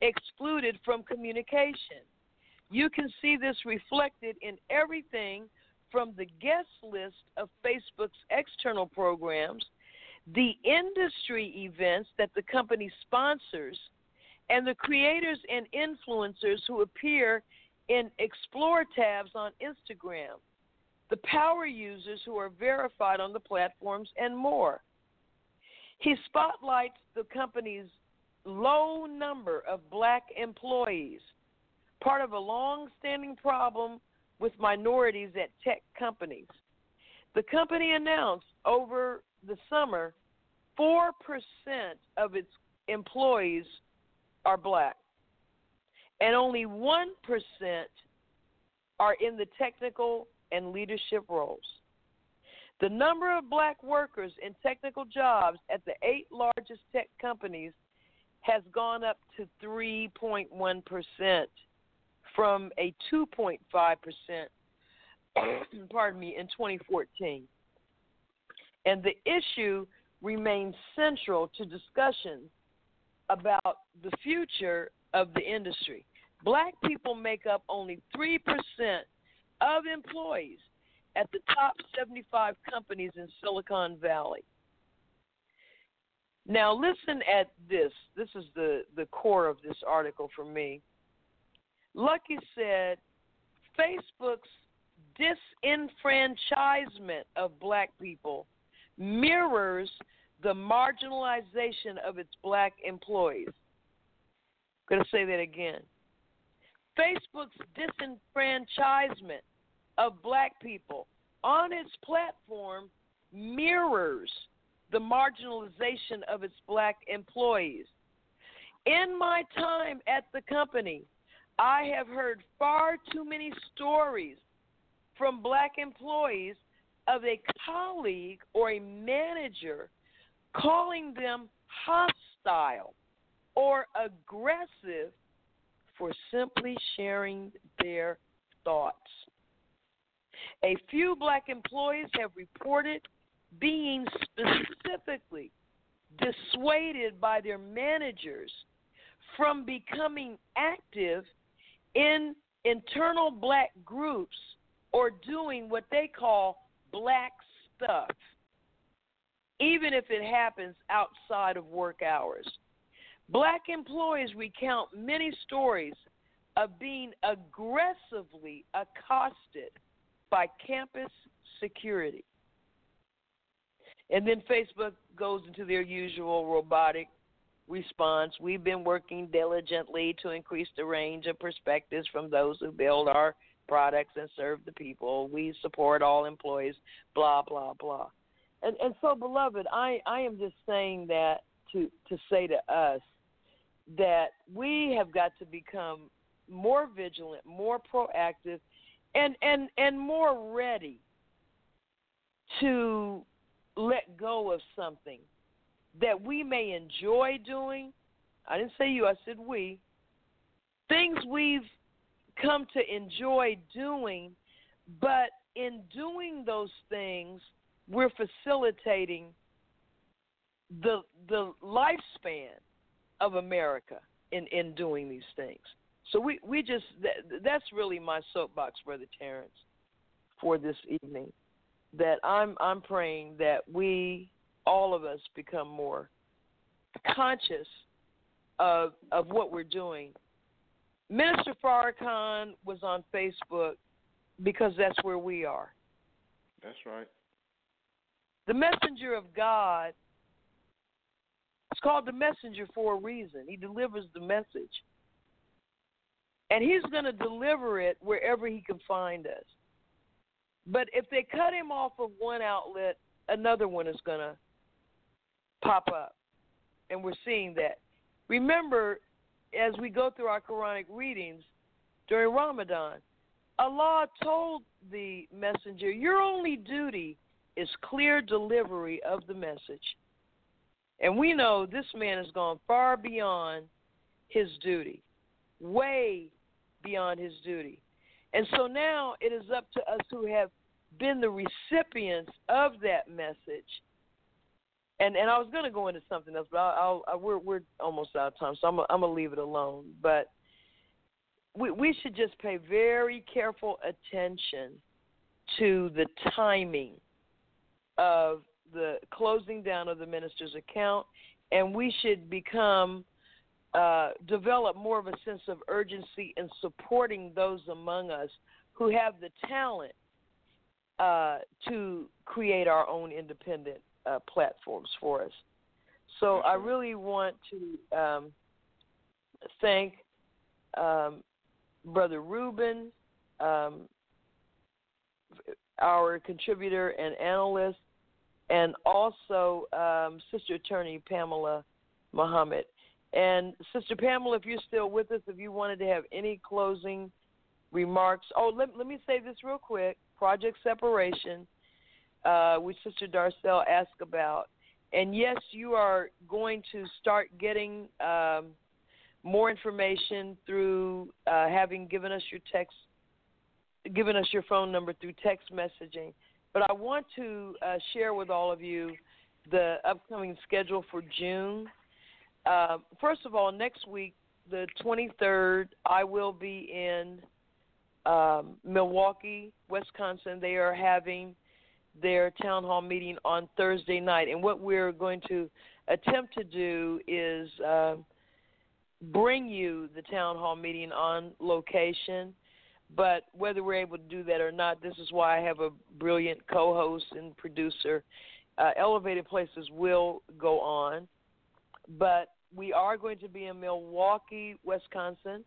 excluded 0.00 0.78
from 0.84 1.02
communication. 1.02 2.04
You 2.70 2.90
can 2.90 3.08
see 3.22 3.36
this 3.36 3.56
reflected 3.64 4.36
in 4.42 4.56
everything 4.70 5.44
from 5.90 6.12
the 6.16 6.26
guest 6.40 6.68
list 6.82 7.16
of 7.36 7.48
Facebook's 7.64 8.18
external 8.30 8.86
programs, 8.86 9.64
the 10.34 10.52
industry 10.64 11.54
events 11.56 12.08
that 12.18 12.30
the 12.34 12.42
company 12.42 12.90
sponsors, 13.02 13.78
and 14.50 14.66
the 14.66 14.74
creators 14.74 15.38
and 15.52 15.66
influencers 15.72 16.58
who 16.68 16.82
appear 16.82 17.42
in 17.88 18.10
Explore 18.18 18.84
tabs 18.94 19.30
on 19.34 19.52
Instagram, 19.62 20.38
the 21.10 21.18
power 21.18 21.66
users 21.66 22.20
who 22.26 22.36
are 22.36 22.50
verified 22.50 23.20
on 23.20 23.32
the 23.32 23.40
platforms, 23.40 24.08
and 24.20 24.36
more. 24.36 24.82
He 25.98 26.14
spotlights 26.26 26.98
the 27.14 27.24
company's 27.24 27.86
low 28.44 29.06
number 29.06 29.62
of 29.68 29.80
black 29.90 30.24
employees, 30.40 31.20
part 32.02 32.22
of 32.22 32.32
a 32.32 32.38
long 32.38 32.88
standing 32.98 33.36
problem 33.36 34.00
with 34.38 34.52
minorities 34.58 35.30
at 35.40 35.50
tech 35.64 35.82
companies. 35.98 36.46
The 37.34 37.42
company 37.42 37.92
announced 37.92 38.46
over 38.64 39.22
the 39.46 39.56
summer 39.68 40.14
4% 40.78 41.10
of 42.16 42.34
its 42.34 42.48
employees 42.88 43.64
are 44.44 44.56
black, 44.56 44.96
and 46.20 46.34
only 46.34 46.66
1% 46.66 47.06
are 49.00 49.16
in 49.20 49.36
the 49.36 49.46
technical 49.58 50.28
and 50.52 50.72
leadership 50.72 51.24
roles. 51.28 51.60
The 52.80 52.88
number 52.88 53.36
of 53.36 53.48
black 53.48 53.82
workers 53.82 54.32
in 54.44 54.54
technical 54.62 55.04
jobs 55.04 55.58
at 55.70 55.84
the 55.86 55.94
eight 56.02 56.26
largest 56.30 56.80
tech 56.92 57.08
companies 57.20 57.72
has 58.42 58.62
gone 58.72 59.02
up 59.02 59.18
to 59.36 59.48
3.1% 59.64 61.46
from 62.34 62.70
a 62.78 62.94
2.5%, 63.12 63.58
pardon 65.90 66.20
me, 66.20 66.36
in 66.38 66.46
2014. 66.46 67.42
And 68.84 69.02
the 69.02 69.16
issue 69.24 69.86
remains 70.22 70.74
central 70.94 71.50
to 71.56 71.64
discussions 71.64 72.50
about 73.30 73.78
the 74.04 74.10
future 74.22 74.90
of 75.14 75.32
the 75.34 75.40
industry. 75.40 76.04
Black 76.44 76.74
people 76.84 77.14
make 77.14 77.46
up 77.46 77.62
only 77.68 78.00
3% 78.16 78.38
of 79.62 79.84
employees 79.92 80.58
at 81.16 81.30
the 81.32 81.38
top 81.54 81.74
75 81.98 82.54
companies 82.70 83.10
in 83.16 83.26
Silicon 83.42 83.96
Valley. 84.00 84.44
Now, 86.46 86.72
listen 86.72 87.22
at 87.22 87.50
this. 87.68 87.92
This 88.16 88.28
is 88.36 88.44
the, 88.54 88.82
the 88.94 89.06
core 89.06 89.48
of 89.48 89.56
this 89.62 89.78
article 89.86 90.30
for 90.36 90.44
me. 90.44 90.80
Luckie 91.94 92.38
said 92.54 92.98
Facebook's 93.78 94.48
disenfranchisement 95.18 97.24
of 97.36 97.58
black 97.58 97.90
people 98.00 98.46
mirrors 98.98 99.90
the 100.42 100.52
marginalization 100.52 101.96
of 102.06 102.18
its 102.18 102.30
black 102.42 102.74
employees. 102.86 103.48
I'm 103.48 104.96
going 104.96 105.02
to 105.02 105.08
say 105.10 105.24
that 105.24 105.40
again. 105.40 105.80
Facebook's 106.98 107.56
disenfranchisement 107.76 109.40
of 109.98 110.22
black 110.22 110.60
people 110.60 111.06
on 111.44 111.72
its 111.72 111.90
platform 112.04 112.90
mirrors 113.32 114.30
the 114.92 114.98
marginalization 114.98 116.22
of 116.28 116.42
its 116.42 116.54
black 116.66 116.96
employees. 117.06 117.86
In 118.86 119.18
my 119.18 119.42
time 119.56 120.00
at 120.06 120.26
the 120.32 120.42
company, 120.42 121.02
I 121.58 121.90
have 121.96 122.06
heard 122.06 122.42
far 122.58 122.96
too 123.12 123.24
many 123.24 123.52
stories 123.74 124.36
from 125.16 125.42
black 125.42 125.72
employees 125.78 126.54
of 127.08 127.24
a 127.24 127.40
colleague 127.64 128.40
or 128.52 128.72
a 128.72 128.80
manager 128.80 129.88
calling 130.54 131.14
them 131.14 131.48
hostile 131.66 132.94
or 133.54 133.86
aggressive 133.96 135.12
for 135.98 136.12
simply 136.30 136.76
sharing 136.96 137.50
their 137.82 138.18
thoughts. 138.64 138.96
A 140.64 140.76
few 140.90 141.16
black 141.16 141.44
employees 141.48 142.08
have 142.18 142.30
reported 142.34 143.02
being 143.60 144.04
specifically 144.22 145.50
dissuaded 146.18 147.20
by 147.20 147.40
their 147.40 147.58
managers 147.58 148.50
from 149.36 149.64
becoming 149.64 150.38
active 150.56 151.24
in 151.94 152.34
internal 152.64 153.30
black 153.30 153.70
groups 153.84 154.36
or 154.92 155.10
doing 155.26 155.68
what 155.68 155.84
they 155.90 156.08
call 156.08 156.68
black 156.92 157.32
stuff, 157.76 158.10
even 159.60 159.92
if 159.92 160.04
it 160.10 160.24
happens 160.24 160.74
outside 160.90 161.56
of 161.56 161.66
work 161.66 162.00
hours. 162.02 162.46
Black 163.28 163.62
employees 163.68 164.30
recount 164.36 164.88
many 164.96 165.32
stories 165.44 165.94
of 166.56 166.78
being 166.78 167.12
aggressively 167.22 168.64
accosted 168.74 169.70
by 170.30 170.46
campus 170.64 171.10
security. 171.60 172.24
And 174.10 174.26
then 174.26 174.42
Facebook 174.48 174.92
goes 175.16 175.42
into 175.46 175.64
their 175.64 175.82
usual 175.82 176.46
robotic 176.46 177.08
response. 177.68 178.32
We've 178.40 178.62
been 178.62 178.84
working 178.84 179.28
diligently 179.32 180.14
to 180.22 180.30
increase 180.30 180.68
the 180.76 180.84
range 180.84 181.26
of 181.26 181.38
perspectives 181.38 182.06
from 182.12 182.30
those 182.30 182.58
who 182.60 182.70
build 182.70 183.08
our 183.08 183.34
products 183.66 184.12
and 184.16 184.28
serve 184.36 184.60
the 184.64 184.72
people. 184.72 185.28
We 185.28 185.54
support 185.60 186.02
all 186.02 186.24
employees, 186.24 186.74
blah, 187.14 187.42
blah, 187.42 187.74
blah. 187.74 188.08
And, 188.62 188.76
and 188.82 188.94
so, 189.00 189.14
beloved, 189.14 189.66
I, 189.72 190.00
I 190.06 190.20
am 190.20 190.38
just 190.38 190.54
saying 190.68 191.06
that 191.08 191.42
to, 191.72 191.90
to 192.08 192.16
say 192.30 192.46
to 192.46 192.58
us 192.72 193.00
that 193.98 194.28
we 194.54 194.94
have 194.96 195.12
got 195.12 195.32
to 195.38 195.44
become 195.44 196.10
more 196.50 196.88
vigilant, 196.94 197.42
more 197.44 197.78
proactive, 197.92 198.60
and, 199.16 199.34
and, 199.42 199.68
and 199.78 199.98
more 199.98 200.54
ready 200.54 200.98
to 202.60 203.22
let 203.76 204.16
go 204.16 204.52
of 204.52 204.60
something 204.76 205.18
that 206.00 206.20
we 206.20 206.42
may 206.42 206.72
enjoy 206.72 207.38
doing. 207.44 207.92
I 208.48 208.58
didn't 208.58 208.72
say 208.78 208.90
you, 208.90 209.06
I 209.06 209.14
said 209.24 209.38
we. 209.38 209.78
Things 210.88 211.18
we've 211.28 211.68
come 212.40 212.66
to 212.74 212.94
enjoy 212.94 213.56
doing, 213.74 214.32
but 215.00 215.30
in 215.56 215.80
doing 215.94 216.44
those 216.46 216.70
things, 216.90 217.40
we're 217.90 218.10
facilitating 218.10 219.26
the 220.82 221.00
the 221.28 221.52
lifespan 221.62 222.58
of 223.20 223.34
America 223.34 224.00
in 224.32 224.46
in 224.48 224.74
doing 224.74 225.08
these 225.08 225.22
things. 225.34 225.60
So 226.12 226.20
we 226.20 226.38
we 226.44 226.62
just 226.62 226.84
that, 227.02 227.42
that's 227.42 227.64
really 227.72 227.98
my 227.98 228.20
soapbox, 228.32 228.80
brother 228.84 229.06
Terrence, 229.18 229.50
for 230.40 230.58
this 230.58 230.76
evening. 231.02 231.32
That 231.96 232.18
I'm 232.22 232.56
I'm 232.60 232.80
praying 232.80 233.36
that 233.38 233.60
we 233.72 234.30
all 234.66 234.94
of 234.94 235.04
us 235.04 235.20
become 235.34 235.68
more 235.68 236.10
conscious 237.14 237.66
of 238.58 238.92
of 239.12 239.28
what 239.28 239.52
we're 239.52 239.64
doing. 239.64 240.12
Minister 241.08 241.54
Farrakhan 241.62 242.54
was 242.64 242.78
on 242.82 243.04
Facebook 243.14 243.74
because 244.42 244.72
that's 244.76 244.96
where 245.02 245.18
we 245.18 245.44
are. 245.44 245.72
That's 246.62 246.76
right. 246.84 247.08
The 248.48 248.54
messenger 248.54 249.14
of 249.14 249.24
God 249.34 249.92
it's 251.76 251.80
called 251.82 252.06
the 252.06 252.12
messenger 252.12 252.66
for 252.74 252.94
a 252.94 252.96
reason. 252.98 253.42
He 253.46 253.56
delivers 253.56 254.06
the 254.14 254.20
message. 254.20 254.72
And 256.50 256.62
he's 256.62 256.82
going 256.90 257.04
to 257.04 257.12
deliver 257.12 257.80
it 257.80 257.96
wherever 258.00 258.46
he 258.46 258.62
can 258.64 258.78
find 258.86 259.26
us. 259.26 259.44
But 260.66 260.88
if 260.92 261.08
they 261.10 261.26
cut 261.30 261.52
him 261.52 261.70
off 261.70 261.92
of 261.98 262.10
one 262.18 262.42
outlet, 262.42 262.98
another 263.28 263.68
one 263.68 263.86
is 263.86 263.96
going 264.04 264.20
to 264.20 264.36
pop 265.62 265.88
up. 265.88 266.14
And 266.90 267.02
we're 267.02 267.12
seeing 267.24 267.54
that. 267.54 267.78
Remember, 268.28 269.00
as 269.58 269.72
we 269.80 269.90
go 269.90 270.10
through 270.14 270.26
our 270.26 270.40
Quranic 270.40 270.86
readings 270.88 271.42
during 272.08 272.34
Ramadan, 272.34 272.98
Allah 273.58 274.06
told 274.22 274.62
the 274.90 275.26
messenger, 275.34 275.90
Your 275.90 276.18
only 276.18 276.56
duty 276.56 277.16
is 277.56 277.68
clear 277.82 278.20
delivery 278.20 279.00
of 279.02 279.26
the 279.26 279.34
message. 279.34 279.96
And 281.00 281.16
we 281.16 281.32
know 281.32 281.66
this 281.66 281.86
man 281.94 282.18
has 282.18 282.30
gone 282.32 282.58
far 282.66 282.96
beyond 282.96 283.64
his 284.28 284.48
duty, 284.62 285.02
way 285.60 286.26
beyond 286.82 287.20
his 287.20 287.32
duty. 287.44 287.78
And 288.32 288.46
so 288.56 288.66
now 288.66 289.14
it 289.20 289.32
is 289.32 289.50
up 289.54 289.70
to 289.72 289.80
us 289.80 290.00
who 290.10 290.26
have 290.26 290.50
been 290.98 291.20
the 291.20 291.30
recipients 291.30 292.32
of 292.48 292.72
that 292.82 293.08
message. 293.08 293.64
And 294.98 295.14
and 295.14 295.28
I 295.28 295.38
was 295.38 295.48
going 295.52 295.64
to 295.64 295.70
go 295.70 295.88
into 295.88 296.00
something 296.08 296.34
else, 296.34 296.46
but 296.50 296.58
I'll, 296.58 297.02
I'll, 297.06 297.18
we're 297.18 297.38
we're 297.38 297.60
almost 297.80 298.16
out 298.16 298.28
of 298.28 298.38
time, 298.38 298.54
so 298.60 298.66
I'm 298.66 298.80
I'm 298.90 299.00
gonna 299.00 299.12
leave 299.12 299.32
it 299.32 299.38
alone. 299.38 299.84
But 300.02 300.30
we 301.56 301.70
we 301.70 301.94
should 302.02 302.16
just 302.16 302.38
pay 302.38 302.56
very 302.56 303.22
careful 303.32 303.78
attention 303.82 304.72
to 305.58 305.90
the 305.94 306.06
timing 306.34 306.92
of 307.98 308.42
the 308.72 308.96
closing 309.10 309.62
down 309.62 309.88
of 309.88 309.98
the 309.98 310.06
minister's 310.06 310.54
account, 310.54 311.06
and 311.52 311.74
we 311.74 311.94
should 312.00 312.30
become 312.30 313.04
uh, 313.76 314.10
develop 314.26 314.74
more 314.74 314.98
of 314.98 315.06
a 315.06 315.12
sense 315.24 315.42
of 315.48 315.58
urgency 315.68 316.32
in 316.36 316.48
supporting 316.60 317.30
those 317.34 317.60
among 317.70 318.10
us 318.10 318.30
who 318.72 318.90
have 318.90 319.14
the 319.20 319.28
talent 319.46 319.92
uh, 320.98 321.38
to 321.68 322.08
create 322.24 322.66
our 322.66 322.88
own 322.88 323.12
independent 323.12 323.78
uh, 324.06 324.18
platforms 324.32 324.88
for 324.98 325.22
us. 325.22 325.32
So 326.20 326.38
I 326.38 326.54
really 326.54 326.94
want 326.94 327.36
to 327.50 327.98
um, 327.98 328.32
thank 329.60 329.94
um, 330.78 331.22
Brother 331.84 332.22
Ruben, 332.22 332.90
um, 333.40 333.82
our 335.82 336.18
contributor 336.18 336.90
and 336.90 337.14
analyst, 337.16 337.78
and 338.48 338.74
also 338.86 339.66
um, 339.74 340.18
Sister 340.30 340.54
Attorney 340.54 341.02
Pamela 341.06 341.62
Muhammad. 342.12 342.64
And 343.12 343.54
Sister 343.72 343.96
Pamela, 343.96 344.36
if 344.36 344.44
you're 344.44 344.58
still 344.66 344.90
with 344.90 345.10
us, 345.10 345.20
if 345.26 345.38
you 345.38 345.52
wanted 345.52 345.78
to 345.78 345.86
have 345.86 346.04
any 346.12 346.40
closing 346.46 347.10
remarks. 347.72 348.26
Oh, 348.36 348.52
let, 348.54 348.76
let 348.76 348.86
me 348.86 348.98
say 349.06 349.20
this 349.20 349.36
real 349.44 349.58
quick 349.58 349.96
Project 350.18 350.56
Separation, 350.62 351.46
uh, 352.24 352.56
which 352.56 352.76
Sister 352.84 353.06
Darcel 353.06 353.62
asked 353.68 354.00
about. 354.00 354.46
And 354.92 355.14
yes, 355.16 355.36
you 355.50 355.72
are 355.72 356.10
going 356.28 356.62
to 356.72 356.84
start 357.00 357.28
getting 357.38 357.88
um, 358.00 358.46
more 359.22 359.50
information 359.50 360.36
through 360.46 361.08
uh, 361.26 361.48
having 361.48 361.86
given 361.86 362.12
us 362.12 362.22
your 362.30 362.40
text, 362.52 362.76
given 363.94 364.16
us 364.16 364.26
your 364.32 364.42
phone 364.44 364.70
number 364.70 364.92
through 364.94 365.12
text 365.22 365.52
messaging. 365.52 366.12
But 366.54 366.70
I 366.70 366.72
want 366.72 367.04
to 367.16 367.54
uh, 367.66 367.76
share 367.92 368.14
with 368.14 368.30
all 368.30 368.50
of 368.50 368.62
you 368.62 368.92
the 369.50 369.76
upcoming 369.84 370.36
schedule 370.46 370.84
for 370.90 371.02
June. 371.18 371.66
Uh, 372.46 372.78
first 373.00 373.26
of 373.26 373.34
all, 373.34 373.50
next 373.50 373.88
week, 373.88 374.14
the 374.50 374.66
23rd, 374.84 375.68
I 375.84 376.04
will 376.04 376.32
be 376.32 376.70
in 376.72 377.18
um, 378.06 378.50
Milwaukee, 378.64 379.52
Wisconsin. 379.68 380.38
They 380.40 380.54
are 380.54 380.72
having 380.72 381.34
their 382.00 382.30
town 382.42 382.62
hall 382.62 382.82
meeting 382.82 383.16
on 383.24 383.48
Thursday 383.56 383.98
night. 383.98 384.28
And 384.28 384.42
what 384.42 384.60
we're 384.60 384.92
going 384.92 385.20
to 385.28 385.50
attempt 385.88 386.34
to 386.34 386.44
do 386.44 387.00
is 387.08 387.48
uh, 387.66 387.96
bring 389.12 389.46
you 389.46 389.88
the 389.96 390.02
town 390.02 390.36
hall 390.36 390.54
meeting 390.54 390.92
on 390.92 391.32
location. 391.40 392.32
But 392.94 393.24
whether 393.36 393.64
we're 393.64 393.74
able 393.80 393.96
to 393.96 394.04
do 394.04 394.22
that 394.24 394.40
or 394.40 394.52
not, 394.52 394.80
this 394.80 394.94
is 394.98 395.10
why 395.10 395.38
I 395.38 395.42
have 395.42 395.58
a 395.58 395.70
brilliant 395.98 396.46
co 396.46 396.74
host 396.74 397.06
and 397.12 397.36
producer. 397.36 398.04
Uh, 398.58 398.70
Elevated 398.78 399.26
Places 399.26 399.68
will 399.72 400.22
go 400.38 400.60
on. 400.60 401.08
But 401.98 402.35
we 402.56 402.72
are 402.72 402.96
going 402.96 403.18
to 403.18 403.28
be 403.28 403.46
in 403.46 403.60
Milwaukee, 403.60 404.56
Wisconsin 404.64 405.44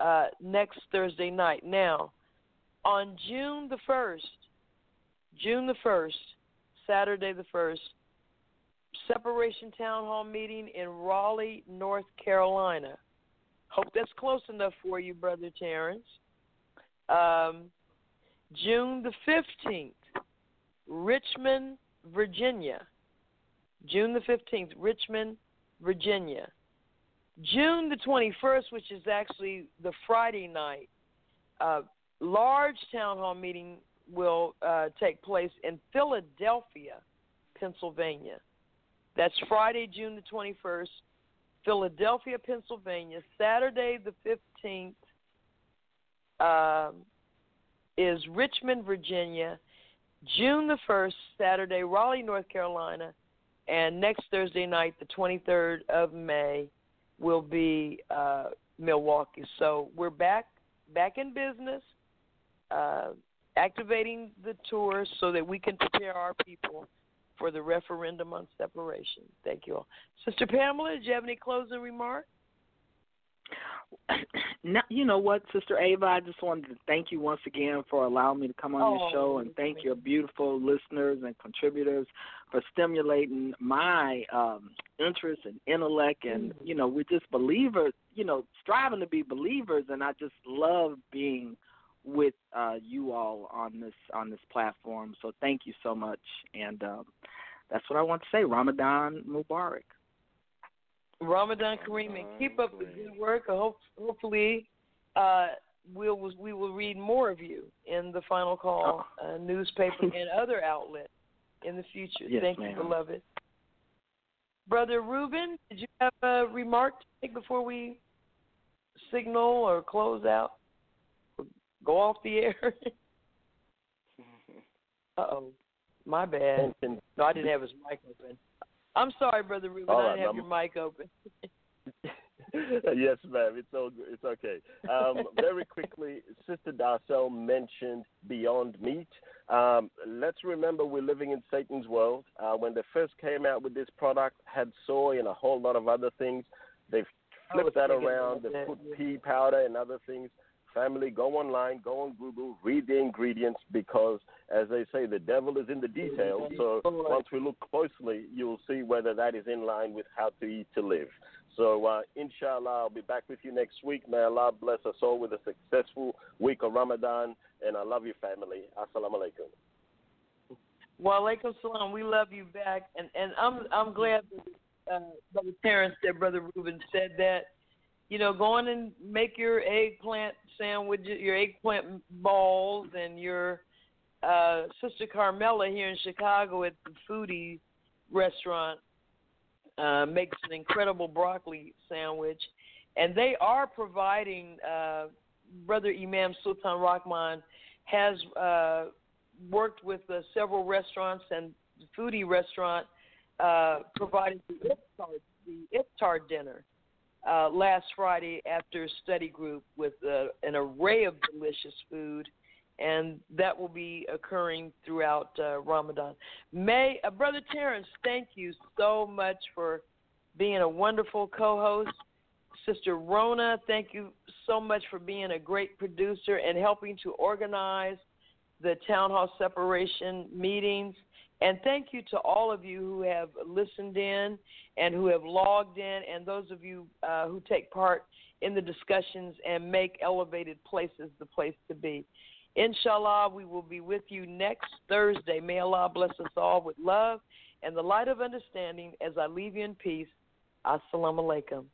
uh, 0.00 0.26
next 0.42 0.78
Thursday 0.92 1.30
night. 1.30 1.64
Now, 1.64 2.12
on 2.84 3.16
June 3.28 3.68
the 3.68 3.78
1st, 3.88 4.20
June 5.42 5.66
the 5.66 5.74
1st, 5.84 6.12
Saturday 6.86 7.32
the 7.32 7.44
1st, 7.52 7.78
Separation 9.08 9.70
Town 9.72 10.04
Hall 10.04 10.24
meeting 10.24 10.70
in 10.74 10.88
Raleigh, 10.88 11.64
North 11.68 12.06
Carolina. 12.22 12.96
Hope 13.68 13.88
that's 13.94 14.10
close 14.16 14.40
enough 14.48 14.72
for 14.82 15.00
you, 15.00 15.14
Brother 15.14 15.50
Terrence. 15.58 16.04
Um, 17.08 17.64
June 18.64 19.02
the 19.02 19.12
15th, 19.28 19.90
Richmond, 20.88 21.76
Virginia. 22.14 22.86
June 23.86 24.12
the 24.12 24.20
15th, 24.20 24.70
Richmond, 24.78 25.36
Virginia. 25.82 26.48
June 27.42 27.88
the 27.88 27.96
21st, 27.96 28.64
which 28.70 28.90
is 28.90 29.02
actually 29.10 29.66
the 29.82 29.92
Friday 30.06 30.46
night, 30.46 30.88
large 32.20 32.76
town 32.92 33.18
hall 33.18 33.34
meeting 33.34 33.76
will 34.12 34.54
uh, 34.62 34.88
take 34.98 35.20
place 35.22 35.50
in 35.64 35.78
Philadelphia, 35.92 36.96
Pennsylvania. 37.58 38.38
That's 39.16 39.34
Friday, 39.48 39.88
June 39.92 40.16
the 40.16 40.22
21st, 40.32 40.88
Philadelphia, 41.64 42.38
Pennsylvania. 42.38 43.20
Saturday, 43.38 43.98
the 44.02 44.14
15th, 44.64 44.94
um, 46.38 46.96
is 47.96 48.20
Richmond, 48.30 48.84
Virginia. 48.84 49.58
June 50.36 50.68
the 50.68 50.78
1st, 50.88 51.14
Saturday, 51.38 51.82
Raleigh, 51.82 52.22
North 52.22 52.48
Carolina. 52.48 53.12
And 53.68 54.00
next 54.00 54.24
Thursday 54.30 54.66
night, 54.66 54.94
the 55.00 55.06
23rd 55.06 55.78
of 55.88 56.12
May, 56.12 56.68
will 57.18 57.42
be 57.42 58.00
uh, 58.10 58.46
Milwaukee. 58.78 59.44
So 59.58 59.88
we're 59.96 60.10
back 60.10 60.46
back 60.94 61.18
in 61.18 61.34
business, 61.34 61.82
uh, 62.70 63.08
activating 63.56 64.30
the 64.44 64.54
tour 64.68 65.04
so 65.18 65.32
that 65.32 65.46
we 65.46 65.58
can 65.58 65.76
prepare 65.76 66.14
our 66.14 66.34
people 66.44 66.86
for 67.38 67.50
the 67.50 67.60
referendum 67.60 68.32
on 68.32 68.46
separation. 68.56 69.22
Thank 69.44 69.66
you 69.66 69.76
all. 69.76 69.86
Sister 70.24 70.46
Pamela, 70.46 70.96
do 70.98 71.04
you 71.04 71.12
have 71.12 71.24
any 71.24 71.36
closing 71.36 71.80
remarks? 71.80 72.28
Now, 74.64 74.82
you 74.88 75.04
know 75.04 75.18
what, 75.18 75.44
Sister 75.52 75.78
Ava, 75.78 76.06
I 76.06 76.18
just 76.18 76.42
wanted 76.42 76.66
to 76.70 76.74
thank 76.88 77.12
you 77.12 77.20
once 77.20 77.40
again 77.46 77.84
for 77.88 78.04
allowing 78.04 78.40
me 78.40 78.48
to 78.48 78.54
come 78.54 78.74
on 78.74 78.82
oh, 78.82 78.94
your 78.96 79.10
show 79.12 79.38
and 79.38 79.54
thank 79.54 79.84
your 79.84 79.94
beautiful 79.94 80.60
listeners 80.60 81.18
and 81.24 81.38
contributors 81.38 82.08
for 82.50 82.62
stimulating 82.72 83.52
my 83.60 84.24
um 84.32 84.70
interest 84.98 85.42
and 85.44 85.60
intellect 85.66 86.24
and 86.24 86.54
mm-hmm. 86.54 86.66
you 86.66 86.74
know, 86.74 86.86
we're 86.86 87.04
just 87.04 87.30
believers, 87.30 87.92
you 88.14 88.24
know, 88.24 88.44
striving 88.62 89.00
to 89.00 89.06
be 89.06 89.22
believers 89.22 89.84
and 89.88 90.02
I 90.02 90.12
just 90.18 90.34
love 90.46 90.98
being 91.12 91.56
with 92.04 92.34
uh 92.56 92.76
you 92.82 93.12
all 93.12 93.50
on 93.52 93.80
this 93.80 93.94
on 94.14 94.30
this 94.30 94.40
platform. 94.52 95.14
So 95.22 95.32
thank 95.40 95.62
you 95.64 95.72
so 95.82 95.94
much 95.94 96.20
and 96.54 96.82
um 96.82 97.06
that's 97.70 97.88
what 97.90 97.98
I 97.98 98.02
want 98.02 98.22
to 98.22 98.28
say. 98.30 98.44
Ramadan 98.44 99.24
Mubarak. 99.28 99.82
Ramadan 101.20 101.78
Kareem, 101.86 102.18
and 102.18 102.26
keep 102.38 102.58
up 102.58 102.78
the 102.78 102.84
good 102.84 103.18
work. 103.18 103.46
Hope, 103.48 103.78
hopefully, 103.98 104.68
uh, 105.16 105.48
we'll 105.94 106.32
we 106.38 106.52
will 106.52 106.72
read 106.72 106.96
more 106.96 107.30
of 107.30 107.40
you 107.40 107.64
in 107.86 108.12
the 108.12 108.20
Final 108.28 108.56
Call 108.56 109.06
Oh. 109.20 109.34
uh, 109.34 109.38
newspaper 109.38 110.02
and 110.02 110.28
other 110.38 110.62
outlets 110.62 111.08
in 111.66 111.76
the 111.76 111.84
future. 111.92 112.24
Yes, 112.28 112.42
Thank 112.42 112.58
ma'am. 112.58 112.70
you, 112.70 112.82
beloved. 112.82 113.20
Brother 114.68 115.00
Ruben, 115.02 115.58
did 115.70 115.80
you 115.80 115.86
have 116.00 116.12
a 116.22 116.46
remark 116.52 116.98
to 117.00 117.06
make 117.22 117.34
before 117.34 117.64
we 117.64 117.98
signal 119.12 119.42
or 119.42 119.82
close 119.82 120.24
out? 120.24 120.52
Go 121.84 122.00
off 122.00 122.16
the 122.24 122.38
air. 122.38 122.54
uh 125.18 125.26
oh, 125.30 125.44
my 126.04 126.24
bad. 126.26 126.74
No, 126.82 127.24
I 127.24 127.32
didn't 127.32 127.50
have 127.50 127.62
his 127.62 127.70
mic 127.88 128.00
open. 128.08 128.36
I'm 128.96 129.12
sorry, 129.18 129.42
Brother 129.42 129.70
Ruben. 129.70 129.88
All 129.94 130.00
I 130.00 130.16
didn't 130.16 130.18
have 130.20 130.28
I'm- 130.28 130.36
your 130.36 130.46
mic 130.62 130.76
open. 130.76 131.08
yes, 132.96 133.18
ma'am. 133.28 133.52
It's 133.56 133.68
all 133.74 133.90
good. 133.90 134.06
It's 134.10 134.24
okay. 134.24 134.56
Um, 134.90 135.24
very 135.36 135.64
quickly, 135.64 136.22
Sister 136.48 136.72
Darcel 136.72 137.30
mentioned 137.30 138.04
Beyond 138.28 138.80
Meat. 138.80 139.08
Um, 139.48 139.90
let's 140.06 140.42
remember 140.42 140.84
we're 140.84 141.02
living 141.02 141.30
in 141.30 141.42
Satan's 141.50 141.86
world. 141.86 142.24
Uh, 142.42 142.54
when 142.54 142.74
they 142.74 142.82
first 142.92 143.12
came 143.20 143.46
out 143.46 143.62
with 143.62 143.74
this 143.74 143.88
product, 143.96 144.36
had 144.44 144.72
soy 144.86 145.18
and 145.18 145.28
a 145.28 145.34
whole 145.34 145.60
lot 145.60 145.76
of 145.76 145.86
other 145.88 146.10
things. 146.18 146.44
They've 146.90 147.06
flipped 147.52 147.74
that 147.76 147.90
around. 147.90 148.42
They've 148.42 148.52
that, 148.52 148.66
put 148.66 148.78
pea 148.96 149.18
powder 149.18 149.60
and 149.60 149.76
other 149.76 149.98
things. 150.06 150.30
Family, 150.74 151.08
go 151.08 151.38
online, 151.38 151.80
go 151.82 152.02
on 152.02 152.16
Google, 152.18 152.58
read 152.62 152.86
the 152.86 152.98
ingredients 152.98 153.60
because, 153.72 154.20
as 154.54 154.68
they 154.68 154.84
say, 154.92 155.06
the 155.06 155.18
devil 155.18 155.56
is 155.56 155.70
in 155.70 155.80
the 155.80 155.88
details. 155.88 156.52
So 156.58 156.82
once 156.84 157.26
we 157.32 157.40
look 157.40 157.56
closely, 157.60 158.24
you'll 158.34 158.60
see 158.68 158.82
whether 158.82 159.14
that 159.14 159.34
is 159.34 159.46
in 159.46 159.64
line 159.64 159.94
with 159.94 160.04
how 160.14 160.32
to 160.40 160.46
eat 160.46 160.66
to 160.74 160.82
live. 160.86 161.08
So, 161.56 161.86
uh, 161.86 162.02
inshallah, 162.16 162.70
I'll 162.70 162.90
be 162.90 163.00
back 163.00 163.22
with 163.28 163.38
you 163.42 163.52
next 163.52 163.82
week. 163.82 164.08
May 164.08 164.18
Allah 164.18 164.52
bless 164.52 164.78
us 164.84 164.96
all 165.02 165.18
with 165.18 165.32
a 165.32 165.40
successful 165.44 166.14
week 166.38 166.62
of 166.62 166.74
Ramadan. 166.74 167.34
And 167.66 167.76
I 167.76 167.82
love 167.82 168.04
you, 168.04 168.12
family. 168.20 168.64
Assalamu 168.78 169.14
alaikum. 169.14 170.56
Wa 170.98 171.20
alaikum 171.20 171.54
salam. 171.62 171.92
We 171.92 172.02
love 172.02 172.28
you 172.30 172.44
back, 172.44 172.88
and 172.96 173.08
and 173.14 173.32
I'm 173.38 173.60
I'm 173.72 173.92
glad 173.92 174.22
that 174.34 174.94
uh, 174.94 175.00
Brother 175.32 175.50
Terrence 175.62 175.94
said, 176.04 176.18
Brother 176.18 176.42
Ruben 176.54 176.78
said 176.92 177.12
that. 177.18 177.46
You 178.08 178.20
know, 178.20 178.32
go 178.32 178.44
on 178.44 178.68
and 178.68 178.92
make 179.04 179.36
your 179.36 179.62
eggplant 179.62 180.34
sandwiches, 180.56 181.18
your 181.18 181.36
eggplant 181.36 182.02
balls, 182.22 182.86
and 182.96 183.18
your 183.18 183.62
uh, 184.22 184.62
Sister 184.80 185.06
Carmela 185.12 185.68
here 185.68 185.88
in 185.88 185.96
Chicago 186.04 186.62
at 186.62 186.74
the 186.84 186.92
Foodie 187.10 187.58
restaurant 188.12 188.78
uh, 189.78 190.06
makes 190.06 190.36
an 190.44 190.52
incredible 190.54 191.08
broccoli 191.08 191.74
sandwich, 191.88 192.40
and 192.96 193.14
they 193.14 193.36
are 193.40 193.66
providing. 193.66 194.56
Uh, 194.66 195.06
Brother 195.64 195.94
Imam 195.96 196.34
Sultan 196.42 196.80
Rahman 196.80 197.40
has 197.84 198.16
uh, 198.36 198.86
worked 199.50 199.84
with 199.84 200.00
uh, 200.10 200.20
several 200.34 200.64
restaurants 200.64 201.24
and 201.30 201.52
foodie 201.96 202.26
restaurant 202.26 202.86
uh, 203.38 203.80
provided 203.94 204.40
the 204.48 204.70
iftar, 204.70 205.06
the 205.46 205.78
iftar 205.78 206.28
dinner 206.28 206.64
uh, 207.28 207.48
last 207.50 207.86
Friday 207.94 208.42
after 208.50 208.88
study 209.02 209.28
group 209.28 209.62
with 209.76 209.92
uh, 210.04 210.26
an 210.42 210.54
array 210.54 211.04
of 211.04 211.14
delicious 211.32 211.74
food 211.90 212.28
and 212.78 213.18
that 213.36 213.58
will 213.58 213.68
be 213.68 214.06
occurring 214.12 214.72
throughout 214.84 215.30
uh, 215.38 215.60
Ramadan. 215.60 216.14
May 216.52 217.00
uh, 217.04 217.10
Brother 217.10 217.40
Terrence, 217.52 217.86
thank 218.04 218.28
you 218.34 218.52
so 218.76 219.06
much 219.06 219.38
for 219.54 219.82
being 220.38 220.58
a 220.58 220.68
wonderful 220.68 221.26
co-host. 221.28 221.90
Sister 222.66 222.96
Rona, 222.96 223.58
thank 223.66 223.88
you 223.92 224.08
so 224.46 224.60
much 224.60 224.82
for 224.90 224.98
being 224.98 225.32
a 225.32 225.38
great 225.38 225.78
producer 225.78 226.36
and 226.36 226.58
helping 226.58 226.98
to 227.02 227.12
organize 227.12 227.96
the 228.60 228.76
town 228.86 229.10
hall 229.10 229.32
separation 229.38 230.26
meetings. 230.34 230.94
And 231.40 231.58
thank 231.64 231.88
you 231.92 232.02
to 232.10 232.18
all 232.18 232.50
of 232.50 232.64
you 232.64 232.80
who 232.80 233.02
have 233.02 233.28
listened 233.46 233.96
in 233.96 234.38
and 234.78 234.94
who 234.94 235.06
have 235.06 235.22
logged 235.22 235.78
in, 235.78 236.00
and 236.12 236.24
those 236.24 236.50
of 236.50 236.64
you 236.64 236.86
uh, 237.02 237.28
who 237.28 237.42
take 237.48 237.70
part 237.70 238.04
in 238.42 238.54
the 238.54 238.60
discussions 238.60 239.34
and 239.48 239.70
make 239.70 239.98
elevated 240.02 240.62
places 240.64 241.10
the 241.18 241.26
place 241.26 241.54
to 241.68 241.74
be. 241.74 242.04
Inshallah, 242.56 243.28
we 243.28 243.44
will 243.44 243.62
be 243.62 243.80
with 243.80 244.02
you 244.08 244.26
next 244.26 244.70
Thursday. 244.88 245.40
May 245.40 245.58
Allah 245.58 245.90
bless 245.92 246.10
us 246.18 246.32
all 246.36 246.62
with 246.62 246.76
love 246.82 247.20
and 247.62 247.76
the 247.76 247.82
light 247.82 248.08
of 248.08 248.20
understanding 248.20 248.92
as 249.06 249.12
I 249.20 249.26
leave 249.26 249.56
you 249.56 249.64
in 249.64 249.74
peace. 249.74 250.08
Assalamu 250.64 251.20
alaikum. 251.20 251.64